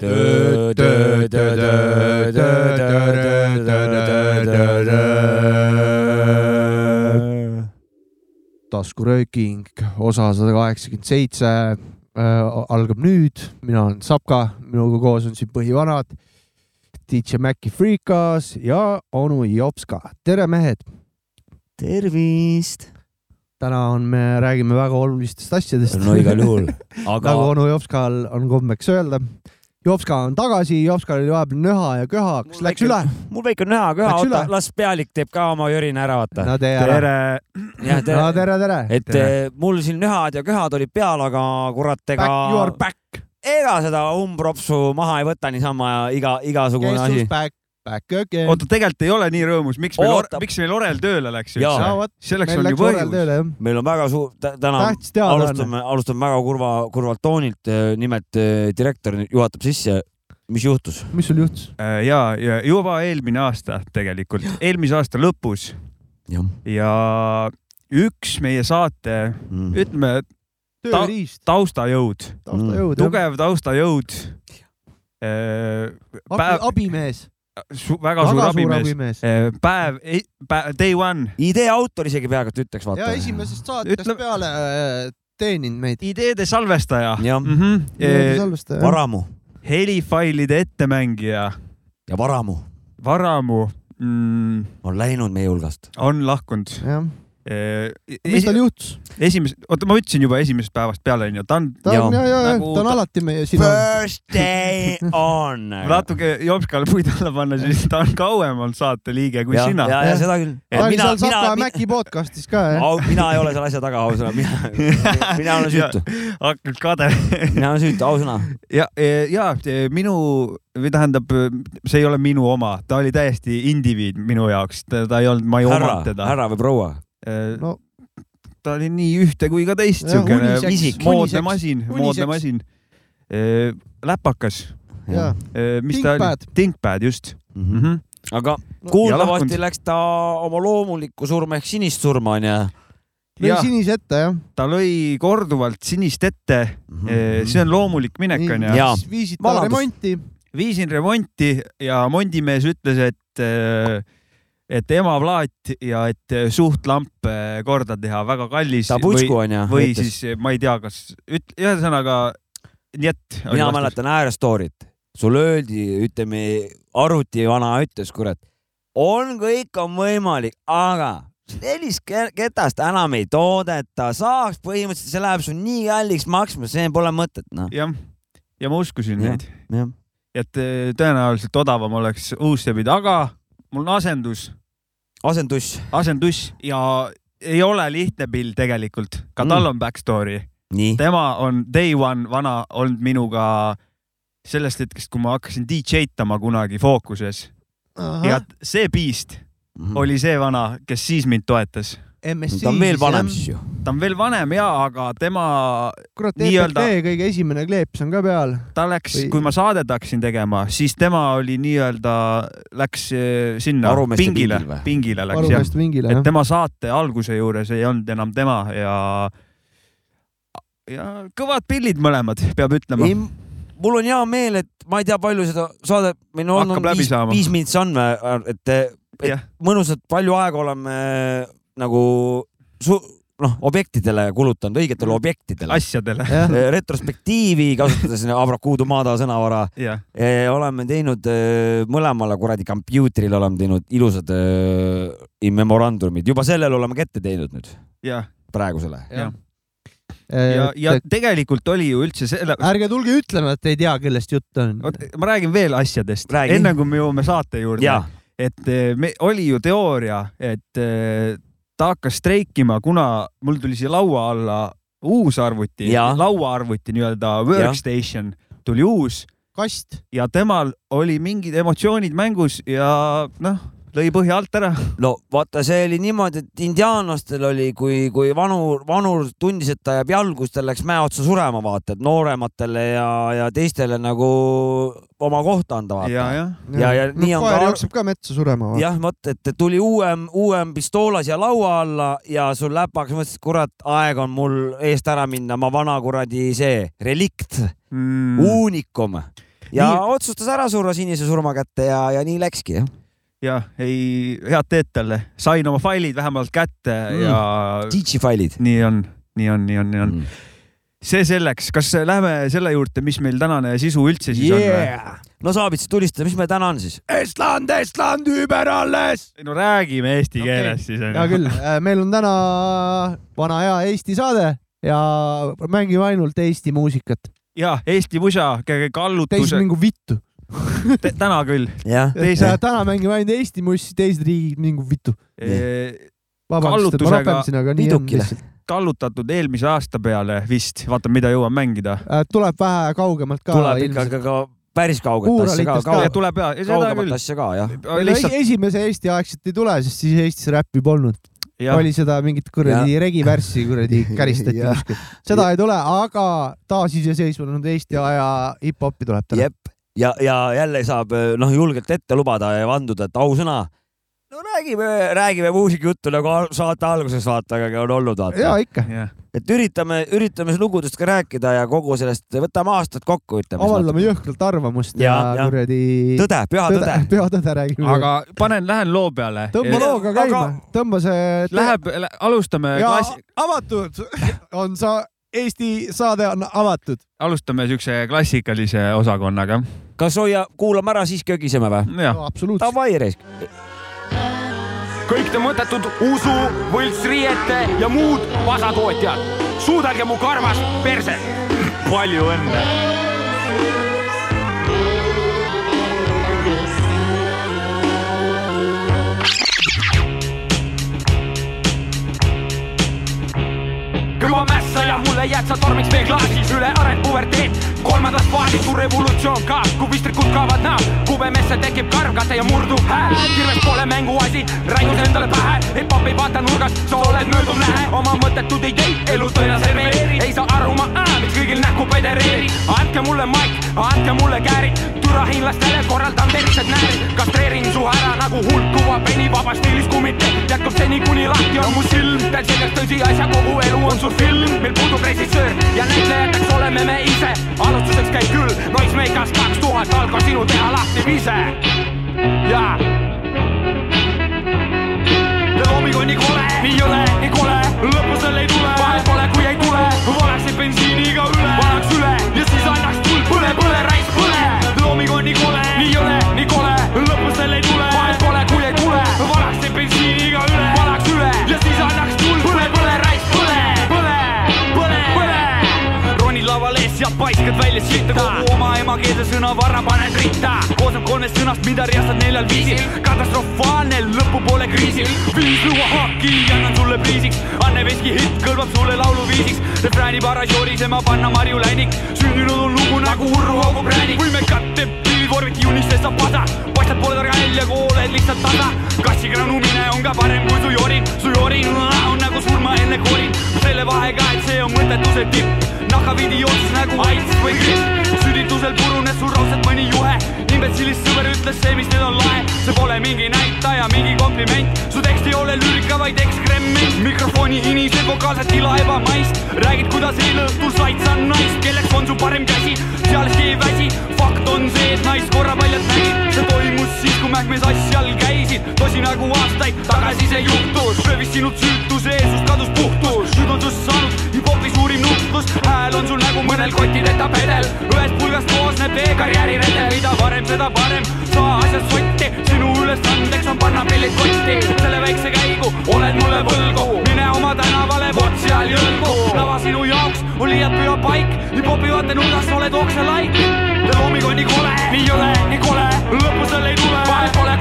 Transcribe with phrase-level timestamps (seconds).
[0.00, 1.87] töö, töö, töö, töö.
[8.88, 9.66] Taskurööking,
[10.00, 11.48] osa sada kaheksakümmend seitse
[12.72, 16.08] algab nüüd, mina olen Sapka, minuga koos on siin põhivanad,
[17.08, 20.80] DJ Maci Freekas ja onu Jopska, tere mehed!
[21.76, 22.88] tervist!
[23.60, 25.98] täna on, me räägime väga olulistest asjadest.
[26.00, 26.68] no igal juhul
[27.12, 29.20] aga nagu onu Jopskal on kombeks öelda.
[29.88, 32.98] Jopska on tagasi, Jopskal oli vahepeal nöha ja köha, kas läks üle?
[33.32, 36.44] mul väike nöha köha, oota, las pealik teeb ka oma jörina ära, vaata.
[36.44, 36.98] no tee ära.
[36.98, 37.14] tere!
[38.04, 38.18] tere.
[38.20, 38.78] no tere, tere!
[38.90, 39.48] et tere.
[39.56, 41.42] mul siin nöhad ja köhad olid peal, aga
[41.76, 42.28] kurat, ega.
[42.52, 43.22] You are back!
[43.48, 47.24] ega seda umbropsu maha ei võta niisama iga, igasugune asi.
[47.88, 48.48] Back, again.
[48.50, 52.08] oota, tegelikult ei ole nii rõõmus, miks meil, miks meil Orel tööle läks üldse?
[52.30, 53.52] selleks on ju põhjus.
[53.64, 54.82] meil on väga suur, täna
[55.24, 57.70] alustame, alustame väga kurva, kurvalt toonilt.
[58.00, 60.02] nimelt eh, direktor juhatab sisse.
[60.52, 61.00] mis juhtus?
[61.16, 61.70] mis sul juhtus?
[61.78, 65.70] ja, ja juba eelmine aasta tegelikult, eelmise aasta lõpus.
[66.68, 66.92] ja
[67.88, 70.12] üks meie saate mm., ütleme
[70.84, 71.06] ta,
[71.54, 74.20] taustajõud, taustajõud, tugev taustajõud.
[75.18, 76.60] Päev...
[76.62, 77.24] abimees
[77.72, 79.22] Su, väga, väga suur abimees, abimees.,
[79.62, 80.00] päev,
[80.48, 81.32] päev, day one.
[81.38, 83.06] idee autor isegi peaaegu et ütleks, vaata.
[83.06, 84.16] ja esimesest saatest Ütle...
[84.18, 86.02] peale äh, teeninud meid.
[86.02, 87.16] ideede salvestaja.
[87.20, 87.80] Mm -hmm.
[87.98, 88.82] ideede salvestaja.
[88.82, 89.22] varamu.
[89.68, 91.52] helifailide ettemängija.
[92.10, 92.56] ja varamu.
[93.04, 94.66] varamu mm..
[94.82, 95.90] on läinud meie hulgast.
[95.96, 96.66] on lahkunud.
[96.84, 97.04] jah
[97.46, 98.98] mis tal juhtus?
[99.18, 101.68] esimese, oota, ma ütlesin juba esimesest päevast peale onju, ta on.
[101.82, 103.62] ta on ja, ja, ja nagu, ta on alati meie sinu.
[103.64, 105.68] First day on.
[105.90, 109.88] natuke Jopskale puid alla panna, siis ta on kauem olnud saateliige kui ja, sina.
[109.90, 110.54] ja, ja seda küll.
[110.82, 113.08] oli seal Saka Mäki podcast'is ka jah?
[113.08, 114.72] mina ei ole selle asja taga, ausõna, mina,
[115.40, 116.04] mina olen süütu.
[116.36, 117.10] hakkad kade.
[117.56, 118.38] mina olen süütu, ausõna.
[118.72, 118.88] ja,
[119.32, 119.50] ja
[119.94, 120.14] minu
[120.78, 121.32] või tähendab,
[121.88, 125.62] see ei ole minu oma, ta oli täiesti indiviid minu jaoks, ta ei olnud, ma
[125.62, 126.28] ei omanud teda.
[126.30, 126.94] härra või proua?
[127.26, 127.78] Äh, no
[128.62, 130.58] ta oli nii ühte kui ka teist siukene
[131.04, 132.60] moodne masin, moodne masin.
[133.30, 133.72] Äh,
[134.04, 134.66] läpakas.
[135.08, 136.50] Äh, mis ta oli?
[136.54, 137.80] Thinkpad, just mm.
[137.80, 138.00] -hmm.
[138.32, 138.56] aga
[138.90, 139.96] kuuldavasti läks ta
[140.44, 142.58] oma loomulikku surma ehk sinist surma onju
[143.38, 144.34] lõi sinise ette, jah.
[144.54, 147.06] ta lõi korduvalt sinist ette mm.
[147.06, 147.46] -hmm.
[147.46, 148.68] see on loomulik minek, onju.
[149.10, 150.18] viisid ta remonti.
[150.56, 154.04] viisin remonti ja mondimees ütles, et äh,
[154.68, 157.28] et emaplaat ja et suhtlamp
[157.64, 158.90] korda teha, väga kallis.
[158.90, 159.62] tabutsku on ju.
[159.70, 162.18] või siis ma ei tea, kas üt-, ühesõnaga
[162.96, 163.40] nii et.
[163.52, 166.42] mina mäletan Äärestorit, sul öeldi, ütleme
[166.94, 168.38] arvutivana ütles, kurat,
[168.98, 172.04] on, kõik on võimalik, aga sellist
[172.36, 177.46] ketast enam ei toodeta, saaks põhimõtteliselt, see läheb sul nii kalliks maksma, see pole mõtet,
[177.56, 177.70] noh.
[177.74, 177.92] jah,
[178.60, 179.94] ja ma uskusin ja, neid.
[180.36, 183.20] et eh, tõenäoliselt odavam oleks uus sebid, aga
[183.72, 184.48] mul on asendus
[185.24, 185.80] asenduss.
[185.92, 189.66] asenduss ja ei ole lihtne pill tegelikult, ka tal mm.
[189.66, 190.40] on backstory.
[190.96, 193.76] tema on day one vana olnud minuga
[194.48, 197.50] sellest hetkest, kui ma hakkasin DJ-tama kunagi Fookuses.
[198.22, 199.38] ja see Beast
[199.78, 199.96] mm -hmm.
[199.98, 202.62] oli see vana, kes siis mind toetas MSC.
[202.62, 203.58] ta on veel vanem siis ju.
[203.84, 205.44] ta on veel vanem ja, aga tema.
[206.18, 208.54] kurat, EPT kõige esimene kleeps on ka peal.
[208.74, 212.14] ta läks Või..., kui ma saadet hakkasin tegema, siis tema oli nii-öelda,
[212.78, 215.66] läks eh, sinna Arumeste pingile, pingile läks jah.
[215.78, 218.94] Pingile, et tema saate alguse juures ei olnud enam tema ja,
[220.90, 223.06] ja kõvad pillid mõlemad, peab ütlema
[223.78, 227.12] mul on hea meel, et ma ei tea, palju seda saadet meil on olnud, viis,
[227.30, 227.94] viis mintsi on,
[228.50, 229.44] et, et yeah.
[229.62, 230.96] mõnusalt palju aega oleme
[231.78, 232.02] nagu
[232.82, 233.00] su-,
[233.42, 235.16] noh, objektidele kulutanud, õigetele mm.
[235.20, 235.74] objektidele.
[235.78, 236.26] asjadele.
[236.74, 240.02] retrospektiivi kasutades Abrakuudu maada sõnavara yeah..
[240.52, 241.28] oleme teinud
[241.90, 244.32] mõlemale kuradi kompuutrile oleme teinud ilusad
[245.42, 247.70] in memorandumid, juba sellele oleme kätte teinud nüüd
[248.06, 248.26] yeah..
[248.54, 249.04] praegusele.
[249.14, 249.30] ja,
[250.28, 252.58] ja, ja tegelikult oli ju üldse selle.
[252.58, 254.78] ärge tulge ütlema, et ei tea, kellest jutt on.
[254.82, 258.00] ma räägin veel asjadest, enne kui me jõuame saate juurde.
[258.38, 260.86] et me, oli ju teooria, et
[261.78, 264.58] ta hakkas streikima, kuna mul tuli siia laua alla
[265.04, 268.58] uus arvuti, lauaarvuti nii-öelda workstation ja.
[268.64, 269.26] tuli uus.
[269.54, 270.02] kast.
[270.12, 273.58] ja temal oli mingid emotsioonid mängus ja noh,
[273.98, 274.70] lõi põhja alt ära.
[275.02, 279.98] no vaata, see oli niimoodi, et indiaanlastel oli, kui, kui vanur, vanur tundis, et ta
[279.98, 283.08] jääb jalgu, siis ta läks mäe otsa surema, vaata, et noorematele ja,
[283.40, 284.28] ja teistele nagu
[285.24, 286.12] oma kohta anda, vaata.
[286.12, 286.44] ja, ja,
[286.78, 287.70] ja, ja no, nii on koer ka.
[287.70, 288.74] jookseb ka metsa surema.
[288.80, 293.74] jah, vot, et tuli uuem, uuem pistool siia laua alla ja sul läpaks mõtlesid, kurat,
[293.98, 297.60] aeg on mul eest ära minna, ma vana kuradi see relikt
[297.90, 299.18] mm., uunikum
[299.74, 300.14] ja nii...
[300.14, 302.88] otsustas ära surra sinise surma kätte ja, ja nii läkski jah
[303.44, 307.22] jah, ei, head teed talle, sain oma failid vähemalt kätte mm.
[307.22, 307.40] ja.
[307.92, 308.58] DJ failid.
[308.58, 309.00] nii on,
[309.38, 310.36] nii on, nii on, nii on mm.
[311.10, 315.14] see selleks, kas läheme selle juurde, mis meil tänane sisu üldse siis yeah.
[315.14, 315.32] on?
[315.46, 316.98] no Saabits, tulista, mis meil täna on siis?
[317.14, 319.30] Estland, Estland, über alles.
[319.46, 320.50] no räägime eesti okay.
[320.50, 321.02] keeles siis.
[321.06, 322.36] hea küll, äh, meil on täna
[323.38, 324.98] vana hea Eesti saade ja
[325.70, 327.30] mängime ainult Eesti muusikat.
[327.58, 329.38] ja Eesti musa, kallutuse.
[329.38, 330.18] teis mingu vittu
[331.22, 331.68] täna küll.
[331.84, 332.52] Teise...
[332.60, 336.10] täna mängime ainult Eesti mussi, teised riigid mingu vittu e.
[336.48, 337.42] kallutusega
[338.68, 341.98] kallutatud eelmise aasta peale vist, vaata, mida jõuan mängida.
[342.04, 343.56] Äh, tuleb vähe kaugemalt ka.
[343.56, 344.36] tuleb ikka ka,
[344.76, 345.96] päris kauget asja ka, ka.
[346.12, 347.74] tuleb ja, kaugemat asja ka jah.
[348.04, 348.36] Lihtsalt...
[348.42, 351.18] esimese Eesti aegselt ei tule, sest siis Eestis räppi polnud.
[351.58, 351.74] Ja.
[351.74, 355.00] oli seda mingit kuradi regivärssi kuradi käristati kuskil.
[355.26, 356.26] seda ei tule, aga
[356.70, 358.28] taasiseseisvunud Eesti aja
[358.62, 359.48] hip-hopi tuleb täna.
[359.98, 363.66] Ja, ja jälle saab noh, julgelt ette lubada ja vanduda, et ausõna.
[364.32, 368.40] no räägime, räägime muusikajuttu nagu saate alguses vaata, aga on olnud vaata.
[368.40, 369.10] ja ikka yeah..
[369.34, 373.64] et üritame, üritame lugudest ka rääkida ja kogu sellest, võtame aastad kokku, ütleme.
[373.64, 375.82] avaldame jõhkralt arvamust ja, ja, ja kuradi.
[376.22, 377.10] tõde, püha tõde, tõde..
[377.14, 377.92] püha tõde räägime.
[377.96, 379.48] aga panen, lähen loo peale.
[379.54, 381.28] tõmba looga käima aga..., tõmba see.
[381.52, 382.74] Läheb, alustame.
[382.84, 383.22] Klassi...
[383.36, 384.04] avatud
[384.62, 384.98] on sa
[385.32, 386.96] Eesti saade on avatud.
[387.20, 389.62] alustame siukse klassikalise osakonnaga.
[389.98, 392.06] Kas hoia, kuulame ära, siis kögiseme või?
[392.26, 392.68] Absoluutselt.
[392.68, 393.18] Davai, Reis.
[395.08, 396.36] kõik te mõttetud usu,
[396.72, 399.24] võltsriiete ja muud vasatootjad,
[399.64, 401.34] suudage mu karvast perset.
[401.88, 402.97] palju õnne
[414.78, 417.52] mässa ja mulle jääd sa tormiks veeklaasis üle areng puberteet.
[417.82, 423.14] kolmandas faasis su revolutsioon ka, kui pistrikud kaovad näo, kubemesse tekib karvkate ja murdub hääl.
[423.36, 428.14] kirves pole mänguasi, raius endale pähe, hip-hop ei vaata nurgast, sa oled mööduv nähe, oma
[428.22, 430.18] mõttetud ideid elu tõena serveeri.
[430.22, 432.50] ei saa aru ma äh,, miks kõigil näkku pedereeri.
[432.78, 437.16] andke mulle maik, andke mulle käärid, türa hiinlastele korraldan tervised näärid.
[437.16, 441.82] kastreerin su ära nagu hulkuva peni vabas stiilis kumitee, jätkub seni kuni lahti on mu
[441.82, 442.18] silm.
[442.30, 445.50] teen selgeks tõsiasja, kogu elu on sul film, meil puudub režissöör.
[445.76, 447.32] Ja näitlejateks oleme me ise.
[447.58, 451.36] alustuseks käib küll Noisemakers kaks tuhat, algas sinu teha lahti vise.
[452.50, 452.78] jaa.
[455.58, 459.46] looming on nii kole, nii jõle, nii kole, lõppu seal ei tule, vahet pole, kui
[459.46, 462.12] ei tule, valaksid bensiiniga üle, valaks üle.
[462.34, 464.44] Ja siis annaks tuld, põle, põle, raisk, põle.
[464.82, 466.17] looming on nii kole, nii jõle,
[477.18, 480.52] paiskad välja sitta, kogu oma emakeelse sõna varra paned ritta.
[480.78, 485.10] koosneb kolmest sõnast, mida riastad neljal viisil, katastrofaalne, lõpupoole kriisil.
[485.36, 489.60] viis luua haki, annan sulle priisiks, Anne Veski hitt kõlbab sulle lauluviisiks.
[489.82, 494.20] refrääni paras jorisema panna Marju Läinik, sündinud on lugu nagu Urru Augu präänik.
[494.22, 496.44] võimekate pildid vormiti unistest saab pasa,
[496.74, 498.68] paistad pole targa välja, kui oled lihtsalt tasa.
[499.02, 503.32] kassiga numine on ka parem kui su jorin, su jorin on nagu surma enne korin.
[503.62, 505.46] selle vahega, et see on mõttetuse tipp,
[505.92, 508.12] nahkapidi jooksis nagu AIDS või gripp.
[508.24, 510.14] süditusel purunes su raudselt mõni juhe,
[510.58, 512.40] imbetsilist sõber ütles see, mis nüüd on lahe.
[512.64, 516.98] see pole mingi näitaja, mingi kompliment, su tekst ei ole lüürika, vaid ekskrement.
[517.04, 522.16] mikrofoni inised vokaalsed tila ebamaist, räägid, kuidas eile õhtul said sa naist, kelleks on su
[522.18, 522.74] parem käsi,
[523.06, 523.88] sealeski ei väsi.
[524.18, 528.72] fakt on see, et naist korra paljalt nägid, see toimus siis, kui mähkmes asjal käisid,
[528.82, 533.86] tosi nagu aastaid tagasi see juhtus, röövis sinult süütuse, sust kadus puhtus, nüüd on sust
[533.86, 539.14] saanud hip-hopi suurim nuhtlus, hääl on sul nagu mõnel kotideta pedel, ühest pulgast koosneb tee
[539.18, 545.00] karjääriredel, mida varem, seda parem, saa asjast sotti, sinu ülesandeks on panna pillid kotti, selle
[545.02, 550.48] väikse käigu oled mulle võlgu, mine oma tänavale, vot seal jõlgu, lava sinu jaoks on
[550.48, 553.36] liialt püha paik, hip-hopi vaatenurgast oled okselaik,
[553.90, 555.86] looming on nii kole, nii jõle, nii kole,
[556.16, 557.57] lõppu seal ei tule, vahet pole,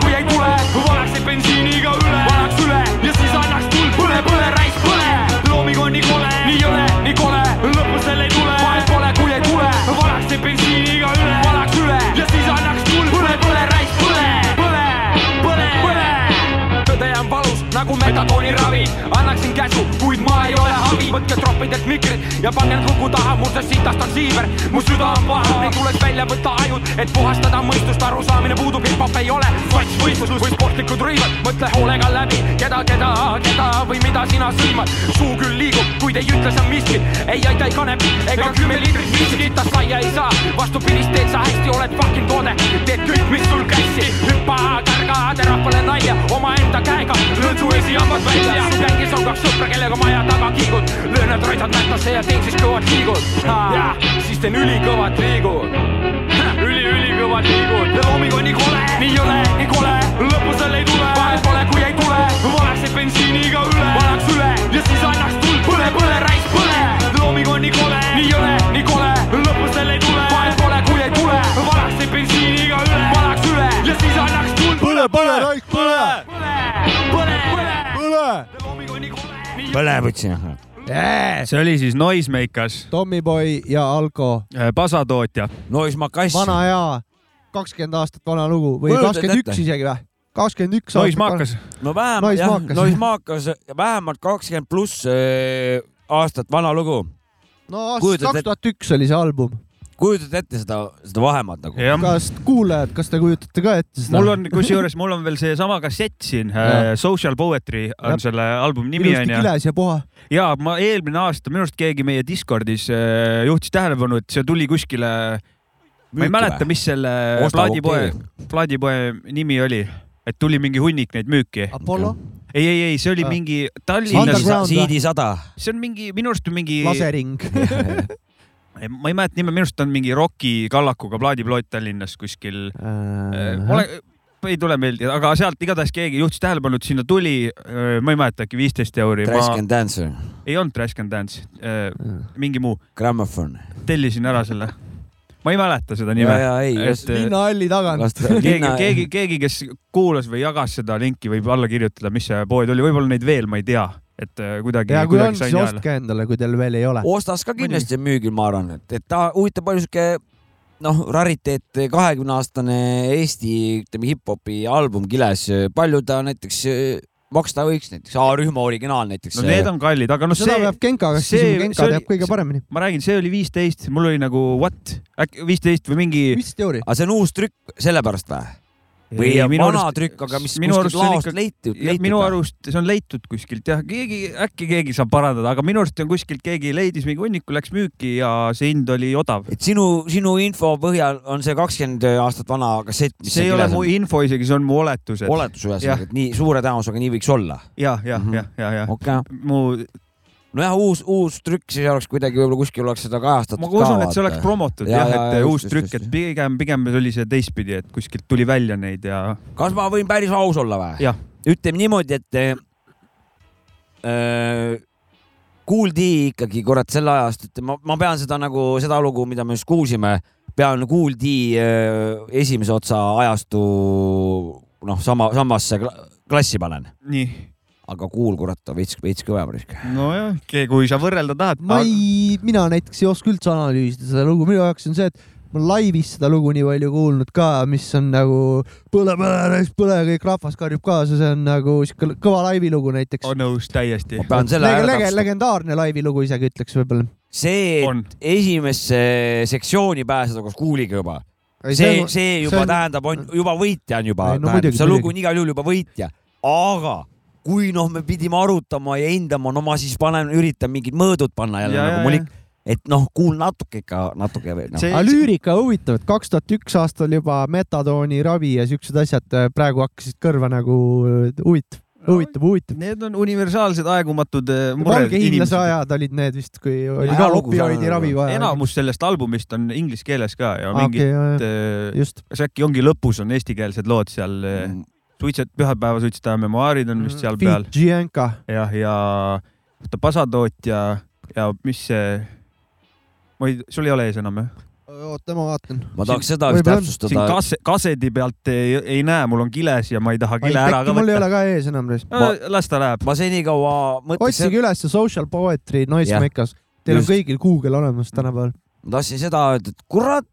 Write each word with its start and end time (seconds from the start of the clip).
nagu 17.77 17.95
metadooniravi 17.95 18.83
annaksin 19.17 19.53
käsu, 19.53 19.85
kuid 19.99 20.19
ma 20.25 20.45
ei 20.47 20.53
ole 20.57 20.71
abi, 20.89 21.09
võtke 21.13 21.35
troppidelt 21.37 21.85
mikrid 21.85 22.23
ja 22.41 22.49
pange 22.55 22.79
luku 22.81 23.09
taha, 23.13 23.35
murdest 23.37 23.69
sitast 23.69 24.01
on 24.01 24.13
siiber, 24.15 24.47
mu 24.73 24.81
süda 24.81 25.11
on 25.13 25.27
paha, 25.27 25.59
neil 25.61 25.75
tuleks 25.75 25.99
välja 26.01 26.25
võtta 26.31 26.55
ajud, 26.63 26.89
et 26.97 27.13
puhastada 27.13 27.61
mõistust, 27.67 28.05
arusaamine 28.07 28.57
puudub, 28.57 28.87
hip-hop 28.89 29.19
ei 29.21 29.29
ole 29.29 29.51
sotsvõistlus 29.73 30.33
või 30.41 30.55
sportlikud 30.55 31.03
rõivad, 31.05 31.35
mõtle 31.45 31.69
hoolega 31.75 32.09
läbi, 32.15 32.41
keda, 32.63 32.81
keda, 32.89 33.11
keda 33.45 33.69
või 33.91 34.01
mida 34.07 34.25
sina 34.33 34.49
sõimad, 34.57 34.97
suu 35.19 35.37
küll 35.37 35.61
liigub, 35.61 35.93
kuid 36.01 36.17
ei 36.17 36.33
ütle 36.33 36.55
sa 36.57 36.65
miskit, 36.71 37.21
ei 37.29 37.45
aita 37.45 37.69
ei 37.69 37.77
kanepi 37.77 38.11
ega 38.33 38.49
kümme 38.57 38.81
liitrit 38.81 39.13
miskit, 39.19 39.53
ta 39.53 39.67
saia 39.69 40.01
ei 40.01 40.09
saa, 40.17 40.33
vastupidist 40.57 41.13
teed 41.13 41.29
sa 41.29 41.45
hästi, 41.45 41.69
oled 41.77 41.93
fucking 42.01 42.33
toode, 42.33 42.57
teed 42.89 43.05
kõik, 43.05 43.29
mis 43.35 43.47
sul 43.51 43.65
käsi, 43.69 44.09
hüppa, 44.25 44.59
kärga, 44.89 45.21
tee 45.37 45.49
rahvale 45.51 45.85
nalja 45.85 46.17
omaenda 46.33 46.81
käega, 46.89 47.21
lõõtsu 47.43 47.66
su 47.67 47.75
esihambad 47.75 48.21
välja. 48.25 48.63
su 48.71 48.79
gängis 48.79 49.13
on 49.13 49.23
kaks 49.25 49.39
sõpra, 49.43 49.67
kellega 49.71 49.95
maja 49.95 50.23
taga 50.29 50.51
kiigud, 50.51 50.83
löön 51.13 51.29
nad 51.29 51.43
raisad 51.47 51.71
mättasse 51.75 52.11
ja 52.11 52.23
teen 52.23 52.43
siis 52.43 52.55
kõvad 52.55 52.83
liigud. 52.91 53.23
siis 54.27 54.39
teen 54.39 54.55
ülikõvad 54.55 55.19
liigud. 55.19 55.69
Üli-ülikõvad 56.67 57.45
liigud. 57.45 57.87
Ja 57.95 58.01
looming 58.07 58.33
on 58.33 58.43
nii 58.43 58.53
kole, 58.53 58.81
nii 58.99 59.13
jõle, 59.15 59.39
nii 59.57 59.67
kole, 59.67 59.95
lõppu 60.19 60.57
seal 60.57 60.73
ei 60.73 60.85
tule, 60.85 61.09
vahet 61.19 61.41
pole, 61.47 61.65
kui 61.71 61.83
ei 61.83 61.93
tule, 62.01 62.21
valaks 62.43 62.81
see 62.81 62.93
bensiiniga 62.95 63.63
üle, 63.71 63.87
valaks 63.99 64.33
üle. 64.35 64.51
Ja 64.75 64.83
siis 64.89 65.07
annaks 65.11 65.39
tuld, 65.43 65.61
põle, 65.69 65.87
põle, 65.97 66.19
raisk, 66.27 66.51
põle. 66.55 66.83
looming 67.19 67.49
on 67.55 67.61
nii 67.61 67.73
kole, 67.79 68.03
nii 68.15 68.29
jõle, 68.31 68.53
nii 68.75 68.85
kole, 68.91 69.11
lõppu 69.33 69.73
seal 69.73 69.95
ei 69.95 70.03
tule, 70.05 70.27
vahet 70.35 70.61
pole, 70.61 70.83
kui 70.91 71.01
ei 71.01 71.11
tule, 71.19 71.41
valaks 71.57 71.97
see 72.01 72.13
bensiiniga 72.15 72.83
üle, 72.85 73.01
valaks 73.15 73.51
üle. 73.51 73.69
Ja 73.91 73.99
siis 74.01 74.23
annaks 74.25 74.56
põle, 74.81 75.07
põle, 75.11 75.35
raik, 75.43 75.67
põle, 75.71 75.97
põle, 77.11 77.35
põle, 77.49 77.75
põle. 77.97 78.27
nii 79.57 79.73
põleb 79.73 80.09
ütlesin. 80.11 80.57
Yes. 80.87 81.49
see 81.51 81.59
oli 81.59 81.73
siis 81.81 81.97
Noisemakers, 81.99 82.85
Tommyboy 82.91 83.57
ja 83.67 83.83
Alko, 83.97 84.43
pasatootja. 84.75 85.49
Noismakass. 85.73 86.35
vana 86.35 86.61
hea, 86.63 87.01
kakskümmend 87.55 87.97
aastat 87.99 88.23
vana 88.25 88.47
lugu 88.47 88.77
või 88.77 88.93
Kujutad 88.93 89.11
kakskümmend 89.11 89.41
ette? 89.41 89.51
üks 89.51 89.63
isegi 89.65 89.87
või? 89.89 90.07
kakskümmend 90.37 90.79
üks 90.79 90.95
Noisemakers, 90.95 91.57
no 91.83 91.95
vähemalt 91.97 92.39
jah, 92.39 92.53
Noisemakas. 92.53 92.79
Noisemakas, 92.79 93.51
vähemalt 93.77 94.23
kakskümmend 94.23 94.69
pluss 94.71 95.03
äh, 95.09 95.81
aastat 96.07 96.51
vana 96.51 96.71
lugu. 96.77 97.01
no 97.67 97.85
aastast 97.93 98.05
Kujutad 98.05 98.39
kaks 98.39 98.47
tuhat 98.47 98.71
üks 98.71 98.95
oli 98.95 99.09
see 99.09 99.19
album. 99.19 99.57
Kujutad 99.97 100.33
ette 100.39 100.59
seda, 100.61 100.77
seda 101.07 101.21
vahemaad 101.23 101.63
nagu? 101.65 101.75
kas 102.03 102.29
kuulajad, 102.45 102.91
kas 102.97 103.09
te 103.11 103.19
kujutate 103.21 103.63
ka 103.65 103.75
ette 103.81 104.03
seda? 104.05 104.19
mul 104.19 104.31
on, 104.35 104.45
kusjuures 104.53 104.95
mul 104.99 105.15
on 105.17 105.23
veel 105.25 105.37
seesama 105.41 105.79
kassett 105.83 106.15
siin, 106.23 106.53
Social 107.01 107.35
Poetry 107.39 107.87
on 107.97 108.15
Jep. 108.15 108.23
selle 108.27 108.45
albumi 108.61 108.93
nimi 108.93 109.09
ilusti 109.11 109.25
onju. 109.25 109.41
kiles 109.41 109.65
ja 109.69 109.73
puha. 109.77 109.97
ja 110.33 110.47
ma 110.61 110.77
eelmine 110.83 111.19
aasta 111.25 111.49
minu 111.53 111.65
arust 111.65 111.77
keegi 111.79 112.05
meie 112.07 112.23
Discordis 112.27 112.87
äh, 112.93 113.43
juhtis 113.49 113.73
tähelepanu, 113.73 114.21
et 114.21 114.29
see 114.33 114.45
tuli 114.47 114.67
kuskile, 114.69 115.09
ma 116.13 116.27
ei 116.29 116.33
mäleta, 116.33 116.65
mis 116.69 116.85
selle 116.87 117.11
plaadipoe 117.53 118.11
plaadipoe 118.51 118.97
nimi 119.33 119.57
oli, 119.65 119.81
et 120.27 120.37
tuli 120.39 120.59
mingi 120.61 120.79
hunnik 120.83 121.13
neid 121.17 121.29
müüki. 121.31 121.67
Apollo, 121.73 122.13
ei, 122.53 122.63
ei, 122.67 122.79
ei, 122.91 122.97
see 123.01 123.11
oli 123.15 123.25
Ah. 123.25 123.29
mingi 123.33 123.57
Tallinnas. 123.85 124.45
CD 124.69 124.99
sada. 125.03 125.31
see 125.57 125.73
on 125.73 125.81
mingi, 125.81 126.11
minu 126.15 126.31
arust 126.31 126.47
mingi, 126.53 126.83
lasering. 126.85 127.37
ma 128.89 129.11
ei 129.11 129.17
mäleta 129.17 129.39
nime, 129.39 129.53
minu 129.53 129.67
arust 129.67 129.79
on 129.83 129.91
mingi 129.93 130.13
Rocki 130.15 130.55
kallakuga 130.71 131.19
plaadiploot 131.21 131.69
Tallinnas 131.69 132.17
kuskil 132.17 132.67
Äh, 132.77 133.71
ole, 133.71 134.01
ei 134.47 134.57
tule 134.57 134.77
meelde, 134.77 135.07
aga 135.11 135.33
sealt 135.35 135.61
igatahes 135.63 135.91
keegi 135.95 136.19
juhtis 136.21 136.41
tähelepanu, 136.43 136.79
et 136.79 136.87
sinna 136.87 137.03
tuli, 137.07 137.49
ma 138.01 138.13
ei 138.13 138.19
mäleta, 138.19 138.45
äkki 138.45 138.59
viisteist 138.59 138.97
euri. 139.01 139.25
Trash 139.27 139.57
and 139.57 139.69
Dancer, 139.71 140.11
ei 140.45 140.57
olnud 140.59 140.75
Trash 140.75 140.95
Can 140.95 141.09
Dance, 141.11 141.43
mingi 142.37 142.61
muu, 142.63 142.77
Grammofon. 142.97 143.57
tellisin 143.89 144.29
ära 144.29 144.43
selle. 144.47 144.69
ma 145.43 145.53
ei 145.53 145.57
mäleta 145.59 145.95
seda 145.95 146.13
nime. 146.15 146.33
ja 146.41 146.53
ei, 146.61 146.75
et 146.75 147.09
äh, 147.09 147.21
linnahalli 147.23 147.69
tagant. 147.71 148.23
keegi, 148.43 148.71
keegi, 148.77 149.07
keegi, 149.09 149.39
kes 149.39 149.61
kuulas 149.91 150.27
või 150.29 150.43
jagas 150.43 150.77
seda 150.81 150.99
linki, 151.01 151.31
võib 151.31 151.47
alla 151.51 151.69
kirjutada, 151.71 152.11
mis 152.13 152.27
see 152.29 152.45
pood 152.49 152.69
oli, 152.69 152.85
võib-olla 152.85 153.15
neid 153.15 153.25
veel 153.25 153.47
ma 153.47 153.61
ei 153.61 153.67
tea, 153.67 153.87
et 154.17 154.41
äh, 154.41 154.55
kuidagi. 154.65 154.95
ja 154.97 155.03
kui 155.09 155.19
on, 155.21 155.35
siis 155.37 155.53
ostke 155.57 155.97
endale, 155.99 156.25
kui 156.29 156.37
teil 156.39 156.55
veel 156.57 156.79
ei 156.79 156.85
ole. 156.89 157.03
ostas 157.05 157.45
ka 157.45 157.53
kindlasti 157.57 157.99
müügil, 158.01 158.33
ma 158.33 158.47
arvan, 158.51 158.71
et, 158.79 158.97
et 158.97 159.05
ta 159.07 159.27
huvitav 159.35 159.65
palju 159.67 159.85
sihuke 159.85 160.07
noh, 160.85 161.03
rariteet, 161.13 161.83
kahekümne 161.91 162.33
aastane 162.37 162.79
Eesti, 163.17 163.83
ütleme 163.85 164.11
hip-hopi 164.13 164.63
album 164.69 165.07
kiles, 165.09 165.47
palju 165.75 166.01
ta 166.05 166.19
näiteks 166.25 166.59
eh, 166.71 166.99
maksta 167.33 167.65
võiks, 167.67 167.89
näiteks 167.91 168.15
A-rühma 168.21 168.61
originaal 168.63 169.09
näiteks. 169.09 169.39
no 169.41 169.47
need 169.47 169.67
on 169.69 169.79
kallid, 169.81 170.11
aga 170.13 170.29
noh, 170.29 170.37
seda 170.37 170.53
see, 170.55 170.65
peab 170.67 170.77
Genka 170.85 171.11
käest 171.17 171.33
see- 171.33 171.41
küsima, 171.41 171.63
Genka 171.63 171.79
see 171.81 171.87
oli- 171.87 171.97
teab 171.97 172.11
kõige 172.13 172.29
paremini. 172.29 172.61
ma 172.69 172.85
räägin, 172.85 173.03
see 173.03 173.17
oli 173.19 173.33
viisteist, 173.33 173.89
mul 173.93 174.11
oli 174.13 174.21
nagu 174.21 174.45
what, 174.61 174.95
äkki 175.19 175.47
viisteist 175.49 175.89
või 175.91 176.03
mingi. 176.05 176.23
viisteist 176.39 176.63
euri. 176.67 176.81
aga 176.85 176.95
see 176.95 177.09
on 177.09 177.17
uus 177.17 177.33
trükk 177.35 177.77
sellepärast 177.77 178.31
või? 178.31 178.45
Või 179.11 179.59
vana 179.59 179.91
trükk, 179.95 180.21
aga 180.27 180.39
mis 180.43 180.57
minu 180.59 180.75
arust 180.79 180.95
laost 180.97 181.27
ikka- 181.27 181.35
leitud, 181.37 181.75
Ja 181.77 181.91
leitud 181.91 182.01
minu 182.03 182.19
arust 182.21 182.55
see 182.67 182.77
on 182.77 182.87
leitud 182.87 183.21
kuskilt 183.29 183.67
jah, 183.67 183.81
keegi, 183.87 184.33
äkki 184.35 184.67
keegi 184.67 184.93
saab 184.93 185.09
parandada, 185.09 185.51
aga 185.55 185.61
minu 185.63 185.79
arust 185.83 185.99
on 186.03 186.07
kuskilt 186.09 186.41
keegi 186.43 186.73
leidis 186.75 187.05
mingi 187.07 187.21
hunniku, 187.21 187.53
läks 187.55 187.71
müüki 187.71 188.17
ja 188.17 188.51
see 188.53 188.73
hind 188.73 188.89
oli 188.89 189.13
odav. 189.15 189.45
et 189.51 189.61
sinu, 189.61 190.03
sinu 190.09 190.37
info 190.43 190.75
põhjal 190.77 191.21
on 191.25 191.41
see 191.43 191.55
kakskümmend 191.55 192.03
aastat 192.19 192.47
vana 192.49 192.83
kassett, 192.83 193.15
see 193.23 193.45
ei 193.45 193.51
ole 193.51 193.67
mu 193.71 193.83
info 193.83 194.21
isegi, 194.23 194.45
see 194.45 194.55
on 194.55 194.63
mu 194.67 194.79
oletused. 194.83 195.29
oletus 195.29 195.63
ühesõnaga, 195.65 196.01
et 196.09 196.13
nii 196.13 196.33
suure 196.33 196.61
tõenäosusega 196.61 196.99
nii 196.99 197.09
võiks 197.15 197.29
olla. 197.29 197.59
ja, 197.77 197.97
ja 198.03 198.17
Mhm. 198.19 198.33
ja, 198.33 198.43
ja, 198.57 198.71
ja 198.71 198.85
okei, 198.89 199.21
mu, 199.43 199.77
nojah, 200.57 200.73
uus, 200.77 201.03
uus 201.05 201.37
trükk 201.45 201.71
siis 201.73 201.87
oleks 201.91 202.07
kuidagi 202.11 202.39
võib-olla 202.39 202.59
kuskil 202.63 202.85
oleks 202.85 203.05
seda 203.07 203.19
kajastatud 203.23 203.63
ma 203.63 203.69
usun, 203.71 204.01
et 204.05 204.13
see 204.15 204.23
oleks 204.23 204.39
promotud 204.43 204.89
Ja, 204.89 205.03
jah, 205.03 205.09
ja, 205.13 205.21
et 205.27 205.39
ja, 205.41 205.45
uus 205.47 205.63
just, 205.63 205.71
trükk, 205.73 205.93
et 205.99 206.07
pigem, 206.13 206.57
pigem 206.59 206.87
oli 206.91 207.11
see 207.15 207.27
teistpidi, 207.29 207.77
et 207.81 207.87
kuskilt 207.93 208.25
tuli 208.29 208.45
välja 208.47 208.77
neid 208.79 209.05
ja 209.07 209.21
kas 209.59 209.75
ma 209.77 209.87
võin 209.93 210.07
päris 210.09 210.33
aus 210.33 210.57
olla 210.61 210.79
või? 210.81 210.93
Ütleme 211.47 211.79
niimoodi, 211.79 212.17
et 212.17 212.41
äh, 214.07 214.77
Kool 215.67 215.91
D 215.95 216.03
ikkagi 216.31 216.61
kurat 216.63 216.89
selle 216.91 217.11
ajast, 217.11 217.49
et 217.49 217.59
ma, 217.65 217.75
ma 217.83 217.97
pean 217.99 218.19
seda 218.19 218.37
nagu 218.39 218.69
seda 218.83 218.99
lugu, 219.03 219.25
mida 219.27 219.43
me 219.43 219.57
just 219.57 219.67
kuulsime, 219.67 220.13
pean 220.55 220.85
Kool 220.87 221.17
D 221.19 221.33
äh, 221.59 222.23
esimese 222.43 222.71
otsa 222.75 223.01
ajastu 223.23 223.59
noh, 224.87 224.99
sama, 225.03 225.27
samasse 225.35 225.79
kla- 225.81 225.95
klassi 226.29 226.59
panen, 226.61 226.87
nii. 227.11 227.27
Aga 227.87 228.09
Kool 228.11 228.35
kurat 228.39 228.71
on 228.71 228.77
veits, 228.77 228.97
veits 229.03 229.23
kõvem 229.27 229.53
risk. 229.55 229.71
nojah, 229.93 230.35
kui 230.69 230.89
sa 230.91 230.99
võrrelda 231.01 231.37
tahad. 231.39 231.63
ma 231.63 231.79
ei, 231.85 232.37
mina 232.43 232.67
näiteks 232.71 233.03
ei 233.03 233.09
oska 233.09 233.31
üldse 233.31 233.51
analüüsida 233.53 234.11
seda 234.11 234.27
lugu, 234.27 234.47
minu 234.49 234.59
jaoks 234.59 234.89
on 234.89 234.97
see, 234.97 235.07
et 235.07 235.25
ma 235.53 235.63
laivis 235.63 236.15
seda 236.17 236.29
lugu 236.31 236.51
nii 236.55 236.65
palju 236.67 236.89
kuulnud 236.91 237.31
ka, 237.35 237.49
mis 237.69 237.85
on 237.97 238.09
nagu 238.11 238.39
põle, 238.93 239.15
põle, 239.19 239.61
põle, 239.79 239.99
kõik 240.11 240.27
rahvas 240.27 240.59
karjub 240.59 240.83
kaasa, 240.83 241.19
see 241.19 241.31
on 241.37 241.45
nagu 241.47 241.77
siuke 241.87 242.11
kõva 242.23 242.43
laivilugu 242.49 242.93
näiteks. 242.97 243.27
on 243.29 243.39
nõus 243.39 243.71
täiesti 243.71 244.19
ma. 244.19 244.27
pean 244.33 244.51
selle 244.51 244.67
ära 244.67 244.83
lege, 244.83 245.05
täpsustama. 245.05 245.21
legendaarne 245.21 245.79
laivilugu 245.79 246.27
isegi 246.27 246.51
ütleks 246.51 246.77
võib-olla. 246.81 247.07
see, 247.31 247.81
on, 247.87 248.03
et 248.03 248.29
esimesse 248.35 249.01
sektsiooni 249.47 250.05
pääseda 250.07 250.43
koos 250.43 250.57
Kooliga 250.59 250.99
juba 250.99 251.21
see, 251.71 252.03
see 252.11 252.41
juba 252.43 252.63
on- 252.65 252.71
tähendab, 252.71 253.05
on 253.05 253.27
juba 253.33 253.55
võitja 253.59 254.01
on 254.01 254.11
juba 254.11 254.33
Ei, 254.33 254.39
no, 254.39 254.51
tähendab, 254.51 254.75
see 254.75 254.89
lugu 254.89 255.13
on 255.13 255.23
igal 255.23 255.39
juhul 255.39 255.55
juba 255.55 255.63
võitja, 255.65 256.11
aga 256.43 256.97
kui 257.47 257.71
noh, 257.75 257.87
me 257.91 258.03
pidime 258.07 258.35
arutama 258.39 258.97
ja 258.99 259.11
hindama, 259.13 259.53
no 259.55 259.63
ma 259.63 259.77
siis 259.79 259.95
panen, 260.01 260.33
üritan 260.35 260.73
mingid 260.73 260.97
mõõdud 260.97 261.31
panna 261.37 261.63
jälle 261.63 261.79
Ja, 261.79 261.87
nagu 261.87 262.01
ja, 262.01 262.03
mul 262.03 262.17
ja. 262.17 262.21
ikka, 262.25 262.43
et 262.67 262.91
noh, 262.91 263.07
kuul 263.15 263.39
natuke 263.39 263.81
ikka, 263.81 264.03
natuke 264.19 264.55
veel. 264.57 264.75
See- 264.81 264.91
aga 264.91 265.05
lüürika 265.07 265.55
huvitav, 265.55 266.01
et 266.01 266.07
kaks 266.07 266.33
tuhat 266.33 266.55
üks 266.59 266.75
aastal 266.79 267.13
juba 267.15 267.41
metadooni 267.51 268.19
ravi 268.27 268.57
ja 268.57 268.67
siuksed 268.67 269.03
asjad 269.03 269.37
äh, 269.39 269.51
praegu 269.55 269.85
hakkasid 269.85 270.17
kõrva 270.23 270.49
nagu 270.51 270.75
äh, 271.07 271.45
huvitav, 271.45 271.79
huvitav, 272.07 272.43
huvitav. 272.43 272.77
Need 272.83 273.07
on 273.07 273.15
universaalsed 273.23 273.87
aegumatud 273.95 274.51
äh, 274.51 274.65
mured 274.79 275.07
valgehiinlase. 275.07 275.55
ajad 275.61 275.95
olid 275.97 276.19
need 276.19 276.35
vist, 276.41 276.59
kui 276.63 276.75
oli 276.91 277.07
ka 277.13 277.23
Ajalugu 277.23 277.55
opioidi 277.55 277.93
ravi 277.93 278.11
vaja. 278.17 278.35
enamus 278.41 278.75
sellest 278.75 279.07
albumist 279.07 279.55
on 279.55 279.71
inglise 279.71 280.03
keeles 280.07 280.35
ka 280.35 280.57
ja 280.61 280.75
mingid 280.75 281.07
okei, 281.07 281.47
äh, 281.47 281.97
just. 282.03 282.21
kas 282.27 282.43
äkki 282.49 282.67
ongi 282.67 282.83
lõpus 282.83 283.23
on 283.23 283.31
eestikeelsed 283.37 283.87
lood 283.87 284.11
seal 284.11 284.37
mm., 284.43 284.83
suitset, 285.21 285.49
pühapäeva 285.57 286.01
suitsetaja 286.03 286.37
memuaarid 286.45 286.89
on 286.93 287.03
vist 287.07 287.23
seal 287.23 287.37
peal 287.41 287.65
jah, 287.73 288.73
ja 288.73 288.95
oota, 289.81 289.99
pasatootja 290.01 290.81
ja 291.35 291.49
mis 291.67 291.83
see, 291.89 292.15
ma 293.39 293.51
ei, 293.51 293.59
sul 293.69 293.89
ei 293.89 293.95
ole 293.95 294.07
ees 294.09 294.19
enam 294.21 294.43
jah? 294.43 294.67
oota 294.87 295.35
ma 295.35 295.45
vaatan. 295.51 295.81
ma 295.97 296.05
tahaks 296.07 296.29
seda 296.33 296.51
vist 296.55 296.67
on. 296.67 296.77
siin 296.77 296.85
täpsustada, 296.85 297.25
kasse, 297.29 297.59
kasedi 297.65 298.11
pealt 298.13 298.51
ei, 298.51 298.77
ei 298.97 299.01
näe, 299.07 299.25
mul 299.29 299.43
on 299.45 299.51
kiles 299.51 299.91
ja 299.91 300.01
ma 300.03 300.13
ei 300.15 300.21
taha 300.21 300.39
kile 300.43 300.61
ära 300.61 300.81
äkki 300.81 300.91
ka 300.91 300.95
mul 300.95 301.11
ei 301.11 301.17
võtta 301.17 301.25
ole. 301.25 301.33
ka 301.33 301.41
ees 301.51 301.67
enam. 301.71 301.91
las 302.55 302.71
ta 302.71 302.79
läheb. 302.81 303.03
ma 303.07 303.17
senikaua 303.19 303.75
mõtleks, 304.05 304.39
otsige 304.39 304.61
üles 304.61 304.85
Social 304.87 305.27
Poetry 305.31 305.85
Noisemakers. 305.89 306.55
Teil 306.87 307.01
on 307.01 307.03
Just. 307.03 307.11
kõigil 307.11 307.39
Google 307.41 307.77
olemas 307.81 308.13
tänapäeval. 308.15 308.53
ma 308.85 308.97
tahtsin 308.97 309.19
seda 309.21 309.43
öelda, 309.51 309.75
et 309.75 309.85
kurat, 309.91 310.27